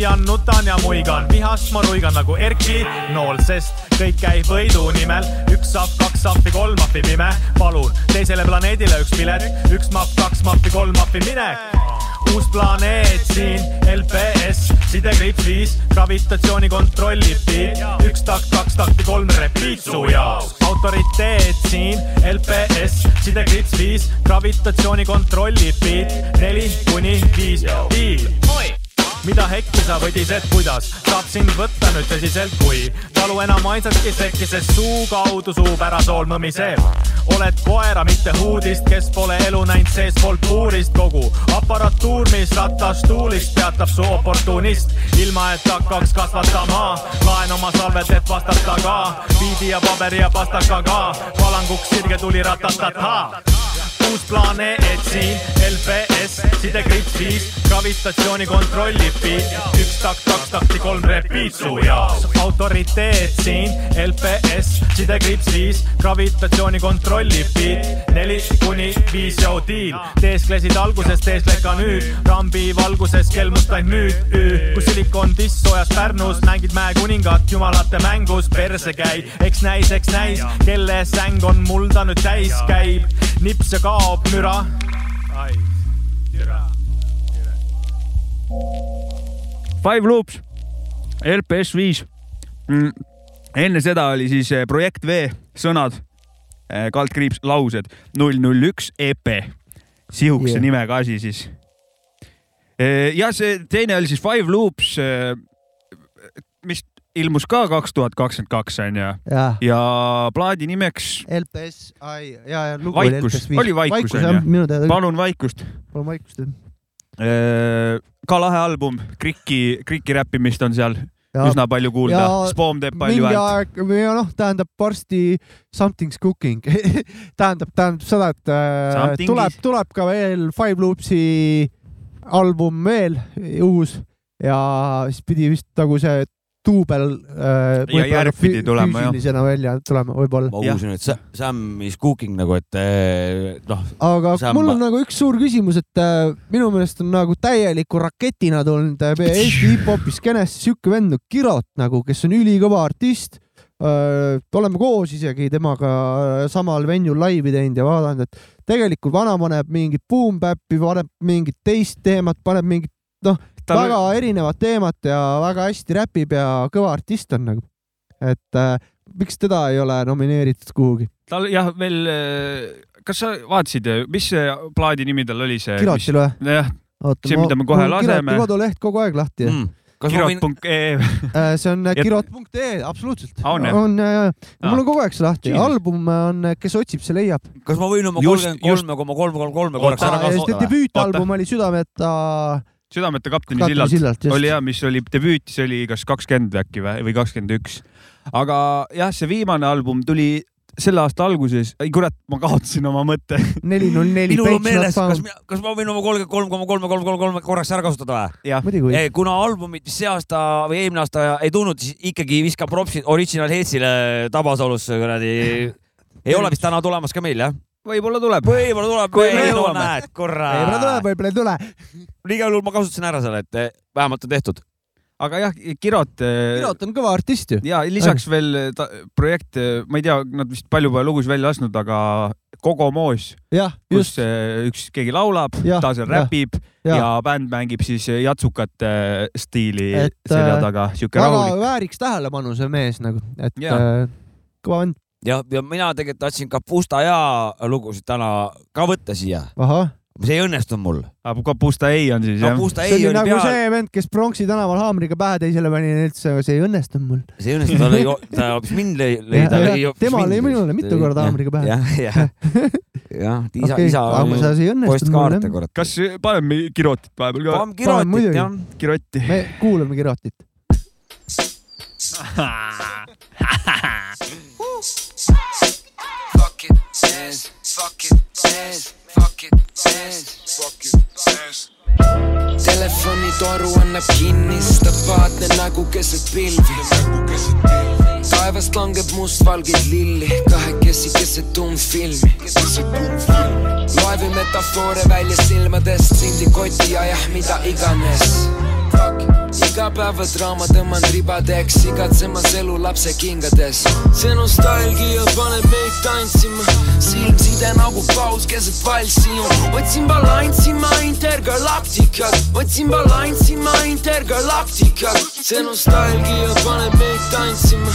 Huian, 0.01 0.25
nutan 0.25 0.65
ja 0.65 0.77
muigan, 0.81 1.27
vihast 1.31 1.71
ma 1.71 1.81
ruigan 1.81 2.13
nagu 2.17 2.33
Erki 2.35 2.79
nool, 3.13 3.37
sest 3.45 3.83
kõik 3.99 4.17
käib 4.17 4.47
võidu 4.49 4.87
nimel. 4.95 5.25
üks 5.53 5.75
sahv, 5.75 5.93
kaks 5.99 6.23
sahvi, 6.25 6.49
kolm 6.55 6.73
mahvi 6.79 7.03
pime, 7.05 7.27
palun 7.59 7.91
teisele 8.09 8.45
planeedile 8.47 8.97
üks 9.03 9.13
pilet, 9.13 9.45
üks 9.69 9.91
mahv, 9.93 10.09
kaks 10.17 10.41
mahvi, 10.47 10.73
kolm 10.73 10.97
mahvi 10.97 11.21
minek 11.27 11.61
uus 12.31 12.47
planeet 12.49 13.29
siin, 13.29 13.61
LPS, 13.91 14.71
sidekriips 14.89 15.45
viis, 15.45 15.77
gravitatsiooni 15.93 16.69
kontrollib 16.71 17.45
beat, 17.45 17.85
üks 18.07 18.25
takt, 18.25 18.49
kaks 18.55 18.79
takti, 18.81 19.05
kolm 19.05 19.29
repiit 19.37 19.85
su 19.85 20.05
jaoks. 20.09 20.57
autoriteet 20.65 21.65
siin, 21.69 22.01
LPS, 22.25 23.03
sidekriips 23.21 23.77
viis, 23.77 24.09
gravitatsiooni 24.25 25.05
kontrollib 25.05 25.83
beat, 25.85 26.21
neli 26.41 26.71
kuni 26.89 27.19
viis, 27.37 27.67
diil 27.93 28.31
mida 29.26 29.45
hekki 29.47 29.84
sa 29.86 29.97
võdised, 30.01 30.45
kuidas? 30.51 30.89
Saab 31.05 31.28
sind 31.30 31.51
võtta 31.57 31.91
nüüd 31.95 32.07
tõsiselt, 32.09 32.53
kui 32.61 32.88
talu 33.15 33.39
enam 33.43 33.65
ainsatki 33.74 34.13
sekki, 34.15 34.47
sest 34.49 34.74
suu 34.76 35.05
kaudu 35.09 35.53
suu 35.53 35.76
pärasool 35.80 36.30
mõmiseb. 36.30 36.80
oled 37.36 37.59
koera, 37.65 38.03
mitte 38.03 38.32
huudist, 38.39 38.88
kes 38.89 39.09
pole 39.15 39.38
elu 39.47 39.61
näinud 39.65 39.91
seespool 39.93 40.38
puurist, 40.47 40.93
kogu 40.97 41.24
aparatuur, 41.55 42.30
mis 42.32 42.51
ratas 42.57 43.01
tuulist, 43.07 43.53
peatab 43.55 43.89
su 43.89 44.03
oportunist, 44.03 44.95
ilma 45.17 45.53
et 45.53 45.69
hakkaks 45.69 46.13
kasvatama. 46.13 46.97
laen 47.26 47.51
oma 47.51 47.72
salved, 47.78 48.09
et 48.09 48.30
vastata 48.30 48.76
ka, 48.84 49.26
biidi 49.39 49.69
ja 49.69 49.82
paberi 49.82 50.19
ja 50.19 50.30
pastaka 50.30 50.84
ka, 50.84 51.01
valanguks 51.39 51.89
sirge 51.89 52.17
tuli 52.17 52.43
ratatata 52.43 53.41
uus 54.09 54.25
planeet 54.29 54.91
siin, 55.11 55.37
LPS, 55.67 56.41
sidekriips 56.61 57.15
viis, 57.19 57.47
gravitatsiooni 57.67 58.45
kontrollib 58.47 59.17
beat, 59.23 59.53
üks 59.79 59.97
takt, 60.01 60.23
kaks 60.27 60.51
takti, 60.53 60.79
kolm 60.79 61.03
repiit 61.07 61.55
su 61.55 61.75
jaoks. 61.83 62.27
autoriteet 62.39 63.41
siin, 63.43 63.73
LPS, 64.05 64.69
sidekriips 64.95 65.51
viis, 65.53 65.83
gravitatsiooni 66.01 66.79
kontrollib 66.79 67.51
beat, 67.57 68.11
neli 68.15 68.39
kuni 68.63 68.91
viis 69.11 69.39
jau 69.41 69.57
diil. 69.67 69.97
teesklesid 70.21 70.77
alguses, 70.79 71.19
teeskled 71.25 71.61
ka 71.63 71.75
nüüd, 71.79 72.07
rambi 72.29 72.71
valguses 72.77 73.31
kelmust 73.33 73.71
ainult 73.71 73.91
nüüd. 73.91 74.73
kui 74.75 74.83
silikon 74.85 75.35
diss 75.37 75.63
soojas 75.65 75.89
Pärnus, 75.91 76.39
mängid 76.47 76.73
mäekuningat 76.77 77.51
jumalate 77.51 77.99
mängus, 78.05 78.47
perse 78.49 78.93
käi, 78.93 79.25
eks 79.43 79.61
näis, 79.65 79.91
eks 79.91 80.13
näis, 80.15 80.45
kelle 80.65 81.01
säng 81.05 81.43
on 81.43 81.59
mulda 81.67 82.05
nüüd 82.07 82.21
täis 82.23 82.55
käib, 82.69 83.09
nips 83.41 83.73
ja 83.73 83.81
kaob 83.91 84.27
müra. 84.31 84.65
Five 89.81 90.07
Loops, 90.07 90.39
LPS 91.25 91.71
viis 91.75 92.03
mm.. 92.69 92.91
enne 93.57 93.81
seda 93.83 94.05
oli 94.13 94.27
siis 94.31 94.51
eh, 94.55 94.63
Projekt 94.69 95.07
V 95.07 95.25
sõnad, 95.57 95.97
kaldkriips 96.93 97.41
laused, 97.43 97.89
null 98.19 98.39
null 98.39 98.69
üks 98.69 98.91
EP, 98.99 99.31
sihukese 100.11 100.55
Yeah. 100.55 100.63
nimega 100.63 101.01
asi 101.01 101.17
siis. 101.19 101.49
ja 102.79 103.31
see 103.35 103.59
teine 103.71 103.97
oli 103.97 104.07
siis 104.07 104.21
Five 104.23 104.47
Loops, 104.51 104.95
mis 106.65 106.85
ilmus 107.16 107.45
ka 107.49 107.66
kaks 107.72 107.93
tuhat 107.95 108.16
kakskümmend 108.16 108.51
kaks 108.51 108.80
onju 108.84 109.03
jah, 109.03 109.57
ja 109.64 109.80
plaadi 110.36 110.68
nimeks 110.70 111.24
LPS, 111.28 111.91
ai, 111.99 112.38
ja, 112.47 112.66
ja 112.72 112.78
lugu 112.80 112.95
Vaikus. 112.95 113.34
LPS 113.36 113.49
viis. 113.49 113.59
Oli 113.64 113.76
Vaikus, 113.76 114.16
on 114.16 114.24
jah, 114.24 114.38
ju? 114.38 114.43
minu 114.47 114.68
teada. 114.68 114.88
Palun 114.88 115.18
vaikust. 115.20 115.66
palun 115.93 116.12
vaikust, 116.14 116.43
jah. 116.43 117.99
ka 118.28 118.39
lahe 118.41 118.62
album, 118.62 118.99
Kriki, 119.20 119.82
Kriki 119.86 120.16
räppimist 120.16 120.62
on 120.68 120.78
seal 120.78 120.95
Ja- 121.32 121.45
üsna 121.47 121.64
palju 121.72 121.93
kuulda 121.95 122.18
ja, 122.20 122.32
Spoom 122.51 122.82
teeb 122.84 122.97
palju 122.99 123.24
häält. 123.24 123.78
noh, 123.80 124.32
tähendab 124.36 124.68
varsti 124.80 125.38
something's 125.72 126.20
cooking 126.20 126.59
tähendab, 127.39 127.72
tähendab 127.72 128.03
seda, 128.03 128.32
et 128.36 128.51
äh, 128.51 128.95
Something 128.97 129.30
tuleb 129.32 129.55
tuleb 129.64 129.93
ka 129.95 130.07
veel 130.09 130.49
Five 130.51 130.76
Loopsi 130.84 131.70
album 132.36 132.84
veel 132.84 133.16
uus 133.64 134.01
ja 134.43 134.59
siis 135.07 135.24
pidi 135.24 135.47
vist 135.53 135.70
nagu 135.80 135.95
see 136.03 136.26
duubel 136.66 137.05
äh, 137.34 137.84
Ja 137.97 138.05
järg 138.07 138.38
pidi 138.38 138.62
tulema, 138.66 139.01
jah. 139.01 139.09
füüsilisena 139.09 139.43
välja 139.45 139.74
tulema 139.88 140.14
võib-olla. 140.18 140.51
ma 140.53 140.76
usun, 140.76 140.93
et 140.95 141.01
Sa- 141.01 141.18
Sam 141.34 141.82
is 141.86 141.97
cooking 142.01 142.36
nagu, 142.38 142.55
et 142.59 142.78
eh, 142.80 143.59
noh, 143.70 143.82
aga 144.05 144.36
on 144.38 144.57
mul 144.57 144.74
on 144.76 144.82
nagu 144.82 145.01
üks 145.01 145.18
suur 145.22 145.39
küsimus, 145.41 145.80
et 145.82 146.01
äh, 146.01 146.32
minu 146.53 146.70
meelest 146.74 147.01
on 147.01 147.09
nagu 147.14 147.36
täieliku 147.41 148.01
raketina 148.03 148.64
tulnud 148.68 149.01
äh, 149.07 149.16
Eesti 149.28 149.72
hip-hopi 149.74 150.14
skeenesse 150.14 150.62
siuke 150.68 150.93
vend 150.93 151.16
nagu 151.16 151.24
Kirot 151.32 151.68
nagu, 151.82 152.03
kes 152.05 152.26
on 152.28 152.38
ülikõva 152.38 152.86
artist, 152.86 153.39
oleme 153.82 154.78
koos 154.78 155.09
isegi 155.16 155.47
temaga 155.49 156.45
samal 156.53 156.86
venjul 156.86 157.18
laivi 157.18 157.49
teinud 157.49 157.80
ja 157.80 157.86
vaadanud, 157.88 158.28
et 158.28 158.68
tegelikult 158.70 159.16
vana 159.16 159.34
paneb 159.41 159.72
mingit 159.74 160.03
boom-bap'i, 160.05 160.78
paneb 160.78 161.09
mingit 161.26 161.57
teist 161.66 161.97
teemat, 162.05 162.38
paneb 162.45 162.68
mingit 162.70 162.91
Tal- 163.66 163.84
väga 163.86 163.99
erinevat 164.18 164.59
teemat 164.59 164.97
ja 165.05 165.20
väga 165.43 165.68
hästi 165.70 165.97
räpib 165.99 166.34
ja 166.38 166.47
kõva 166.74 166.93
artist 166.95 167.34
on 167.38 167.45
nagu. 167.51 167.62
et 168.22 168.57
äh, 168.59 168.78
miks 169.18 169.38
teda 169.41 169.66
ei 169.74 169.80
ole 169.82 169.97
nomineeritud 170.05 170.72
kuhugi? 170.78 171.07
tal 171.32 171.47
jah, 171.49 171.72
veel, 171.80 172.01
kas 173.07 173.22
sa 173.24 173.34
vaatasid, 173.49 173.88
mis 174.12 174.32
see 174.34 174.47
plaadi 174.76 175.05
nimi 175.07 175.26
tal 175.28 175.41
oli 175.45 175.59
see? 175.64 175.78
Kirotil 175.82 176.18
või? 176.20 176.32
jah, 176.57 176.72
oota, 177.03 177.28
See, 177.30 177.38
mida 177.39 177.55
me 177.57 177.66
kohe 177.70 177.88
laseme. 177.91 178.36
koduleht 178.41 178.82
kogu 178.84 179.01
aeg 179.03 179.16
lahti 179.18 179.47
mm.. 179.47 179.70
ma 180.01 180.12
võin, 180.28 180.41
kirot.ee, 180.41 181.55
see 181.62 181.72
on 181.72 181.86
Ja- 181.88 181.95
kirot.ee, 181.97 182.72
absoluutselt. 182.86 183.38
Ah, 183.43 183.55
on, 183.55 183.68
jah? 183.70 183.78
on, 183.78 183.95
mul 184.68 184.84
on 184.84 184.88
kogu 184.88 185.03
aeg 185.05 185.16
see 185.18 185.26
lahti, 185.26 185.53
album 185.55 186.07
on, 186.14 186.51
kes 186.59 186.76
otsib, 186.82 187.03
see 187.05 187.16
leiab. 187.18 187.45
kas 187.68 187.80
ma 187.82 187.89
võin 187.91 188.12
oma 188.12 188.24
kolmkümmend 188.26 188.62
kolme 188.66 188.99
koma 189.03 189.18
kolm 189.24 189.39
kolm 189.39 189.55
kolme 189.55 189.82
korraks 189.86 190.05
ära 190.09 190.22
kasutada 190.26 190.57
või? 190.59 190.68
debüütalbum 190.68 191.36
oli 191.38 191.47
Südameta 191.49 192.12
südameta 192.91 193.31
kapteni 193.33 193.65
sillalt 193.65 193.93
sillalt, 193.93 194.23
just. 194.23 194.35
oli 194.35 194.51
jah, 194.51 194.61
mis 194.63 194.81
oli 194.87 195.01
debüütis 195.13 195.59
oli 195.63 195.83
kas 195.89 196.05
kakskümmend 196.07 196.55
äkki 196.63 196.83
või, 196.83 197.05
või 197.07 197.15
kakskümmend 197.17 197.55
üks. 197.59 197.81
aga 198.31 198.57
jah, 198.95 199.13
see 199.15 199.29
viimane 199.31 199.67
album 199.67 200.03
tuli 200.07 200.41
selle 200.79 201.01
aasta 201.03 201.25
alguses, 201.27 201.73
ei 201.83 201.89
kurat, 201.93 202.13
ma 202.31 202.37
kaotasin 202.39 202.85
oma 202.87 203.03
mõtte. 203.07 203.37
neli 203.67 203.89
null 203.91 204.11
neli. 204.15 204.35
minul 204.37 204.55
on 204.55 204.63
meeles, 204.63 204.95
kas, 204.95 205.21
kas 205.49 205.63
ma 205.63 205.73
võin 205.77 205.89
oma 205.91 206.03
kolmkümmend 206.03 206.31
kolm 206.31 206.51
koma 206.51 206.67
kolme 206.69 206.91
kolm 206.91 207.05
kolm 207.07 207.19
kolme 207.19 207.43
korraks 207.45 207.73
ära 207.75 207.83
kasutada 207.85 208.29
või? 208.43 208.93
Eh, 208.95 209.09
kuna 209.13 209.35
albumit 209.43 209.91
see 209.91 210.07
aasta 210.09 210.67
või 210.71 210.83
eelmine 210.83 211.03
aasta 211.03 211.33
ei 211.43 211.51
tulnud, 211.53 211.79
siis 211.81 211.99
ikkagi 212.11 212.41
viskab 212.47 212.71
propsid 212.71 213.07
Original 213.11 213.51
Headsile 213.51 213.91
Tabasalusse 214.31 214.99
kuradi. 215.01 215.33
ei 216.23 216.37
ole 216.37 216.53
vist 216.53 216.63
täna 216.63 216.81
tulemas 216.83 217.13
ka 217.13 217.23
meil 217.23 217.47
jah? 217.47 217.59
Võib-olla 217.88 218.19
tuleb. 218.23 218.45
võib-olla 218.45 218.89
tuleb, 218.89 219.13
Kui 219.15 219.29
me 219.36 219.45
jõuame. 219.49 219.79
näed, 219.79 220.09
korra. 220.13 220.51
võib-olla 220.57 220.82
tuleb, 220.82 221.07
võib-olla 221.09 221.32
ei 221.32 221.38
tule. 221.38 221.55
igal 222.36 222.51
juhul 222.53 222.65
ma 222.67 222.75
kasutasin 222.75 223.07
ära 223.09 223.21
selle, 223.23 223.39
et 223.45 223.55
eh, 223.61 223.71
vähemalt 223.95 224.27
on 224.27 224.29
tehtud. 224.36 224.61
aga 225.21 225.38
jah, 225.38 225.57
Kirot. 225.79 226.13
Kirot 226.17 226.84
on 226.84 226.93
kõva 226.97 227.11
artist 227.13 227.51
ju. 227.53 227.59
ja 227.63 227.84
lisaks 227.86 228.27
veel 228.29 228.71
ta, 228.77 228.88
projekt, 229.15 229.57
ma 229.88 229.99
ei 229.99 230.05
tea, 230.05 230.15
nad 230.25 230.49
vist 230.49 230.65
palju 230.69 230.89
pole 230.93 231.03
lugusid 231.05 231.29
välja 231.29 231.51
lasknud, 231.51 231.75
aga 231.77 231.97
Kogo 232.61 232.91
Moos, 232.93 233.32
kus 233.49 233.97
just. 233.97 234.17
eh, 234.21 234.67
üks 234.69 234.88
keegi 234.93 235.13
laulab, 235.13 235.55
ta 235.82 235.93
seal 235.97 236.09
räpib 236.09 236.57
ja, 236.57 236.89
ja. 236.91 236.95
ja 236.97 237.11
bänd 237.25 237.49
mängib 237.49 237.82
siis 237.86 238.05
jatsukate 238.21 239.29
stiili 239.38 239.91
Et, 240.07 240.17
selja 240.29 240.59
taga, 240.61 240.89
siuke 240.97 241.17
väga 241.21 241.32
rahulik. 241.34 241.61
vääriks 241.65 242.01
tähelepanu 242.01 242.53
see 242.57 242.69
mees 242.69 242.99
nagu, 243.01 243.21
et 243.41 243.57
äh, 243.65 244.05
kõva 244.65 244.84
vend. 244.86 244.97
ja, 245.26 245.43
ja 245.51 245.61
mina 245.61 245.93
tegelikult 245.95 246.19
tahtsin 246.26 246.49
Kapusta 246.49 247.01
ja 247.05 247.17
lugusid 247.69 248.03
täna 248.07 248.49
ka 248.74 248.86
võtta 248.89 249.15
siia. 249.17 249.41
see 250.22 250.36
ei 250.36 250.41
õnnestunud 250.43 250.82
mul. 250.84 250.99
Kapusta 251.45 251.89
ei 251.93 252.11
on 252.13 252.24
siis 252.26 252.41
jah? 252.41 252.49
Kapusta 252.55 252.82
see 252.86 252.91
ei 252.97 252.99
oli 253.05 253.07
oli 253.09 253.15
nagu 253.17 253.28
peal, 253.30 253.41
see 253.45 253.69
vend, 253.74 253.88
kes 253.93 254.07
Pronksi 254.11 254.43
tänaval 254.49 254.78
haamriga 254.82 255.15
pähe 255.17 255.39
teisele 255.45 255.69
pani, 255.74 255.89
üldse 256.07 256.28
see 256.45 256.55
ei 256.57 256.63
õnnestunud 256.65 257.05
mul. 257.07 257.22
see 257.39 257.49
ei 257.53 257.57
õnnestunud, 257.59 257.82
ta 257.82 257.88
lõi, 257.93 258.03
ta 258.36 258.41
hoopis 258.55 258.74
mind 258.78 258.93
lõi, 259.01 259.13
lõi, 259.22 259.41
ta 259.49 259.55
lõi 259.61 259.82
hoopis 259.86 260.01
Tema 260.05 260.17
mind. 260.22 260.32
lõi 260.34 260.41
minule 260.49 260.72
mitu 260.78 260.93
korda 261.01 261.19
haamriga 261.28 261.49
pähe. 261.57 261.65
jah, 261.72 261.84
jah, 262.01 262.15
jah, 263.26 263.39
isa, 263.53 263.74
okei, 263.78 263.88
isa 263.89 263.99
aga 264.09 264.17
õnnestunud 264.28 264.88
postkaarte, 264.91 265.47
kurat. 265.57 265.72
kas 265.82 265.89
paneme 266.22 266.55
Kirotit 266.76 267.13
vahepeal 267.17 267.43
ka? 267.47 267.51
paneme 267.57 267.76
kirotit 267.82 268.36
jah. 268.41 268.49
Kirotti. 268.82 269.19
me 269.30 269.38
kuulame 269.61 269.93
Kirotit. 269.99 270.36
Fuck 274.82 276.63
it, 276.63 276.75
dance, 276.99 277.51
fuck 277.63 278.03
it, 278.03 278.19
dance, 278.34 278.88
fuck 279.09 279.43
it, 279.43 279.51
dance, 279.75 280.57
fuck 280.57 280.84
it, 280.84 280.91
dance. 281.23 281.69
Telefonitoru 282.65 283.73
annab 283.81 284.03
kinnistab 284.17 284.97
vaatne 285.07 285.47
nägu 285.57 285.85
keset 285.85 286.31
pilvi. 286.33 286.75
taevast 288.29 288.75
langeb 288.75 289.11
mustvalgeid 289.15 289.85
lilli, 289.89 290.29
kahekesi 290.49 291.09
keset 291.17 291.53
tummfilmi. 291.53 292.35
loevi 294.01 294.29
metafoore 294.35 295.01
välja 295.09 295.37
silmadest, 295.47 296.15
sindikoti 296.15 296.97
ajah, 296.97 297.27
mida 297.33 297.59
iganes. 297.65 298.49
igapäevadraama 299.67 300.65
tõmban 300.71 301.03
ribadeks, 301.11 301.75
igatsemas 301.85 302.53
elu 302.59 302.77
lapse 302.83 303.13
kingades. 303.17 303.83
see 304.13 304.35
nostalgia 304.35 305.23
paneb 305.35 305.65
meid 305.71 305.97
tantsima, 306.03 306.63
silmside 306.99 307.73
nagu 307.77 308.03
paus 308.15 308.45
keset 308.45 308.85
valssi. 308.85 309.39
otsin 309.73 310.07
balanssi 310.07 310.73
ma 310.73 310.91
intergalaktikas, 311.82 312.49
otsin 312.53 312.89
balanssi 312.89 313.55
ma 313.57 313.73
intergalaktikas. 313.86 315.17
see 315.41 315.63
nostalgia 315.63 316.53
paneb 316.63 316.93
meid 316.99 317.21
tantsima, 317.32 317.91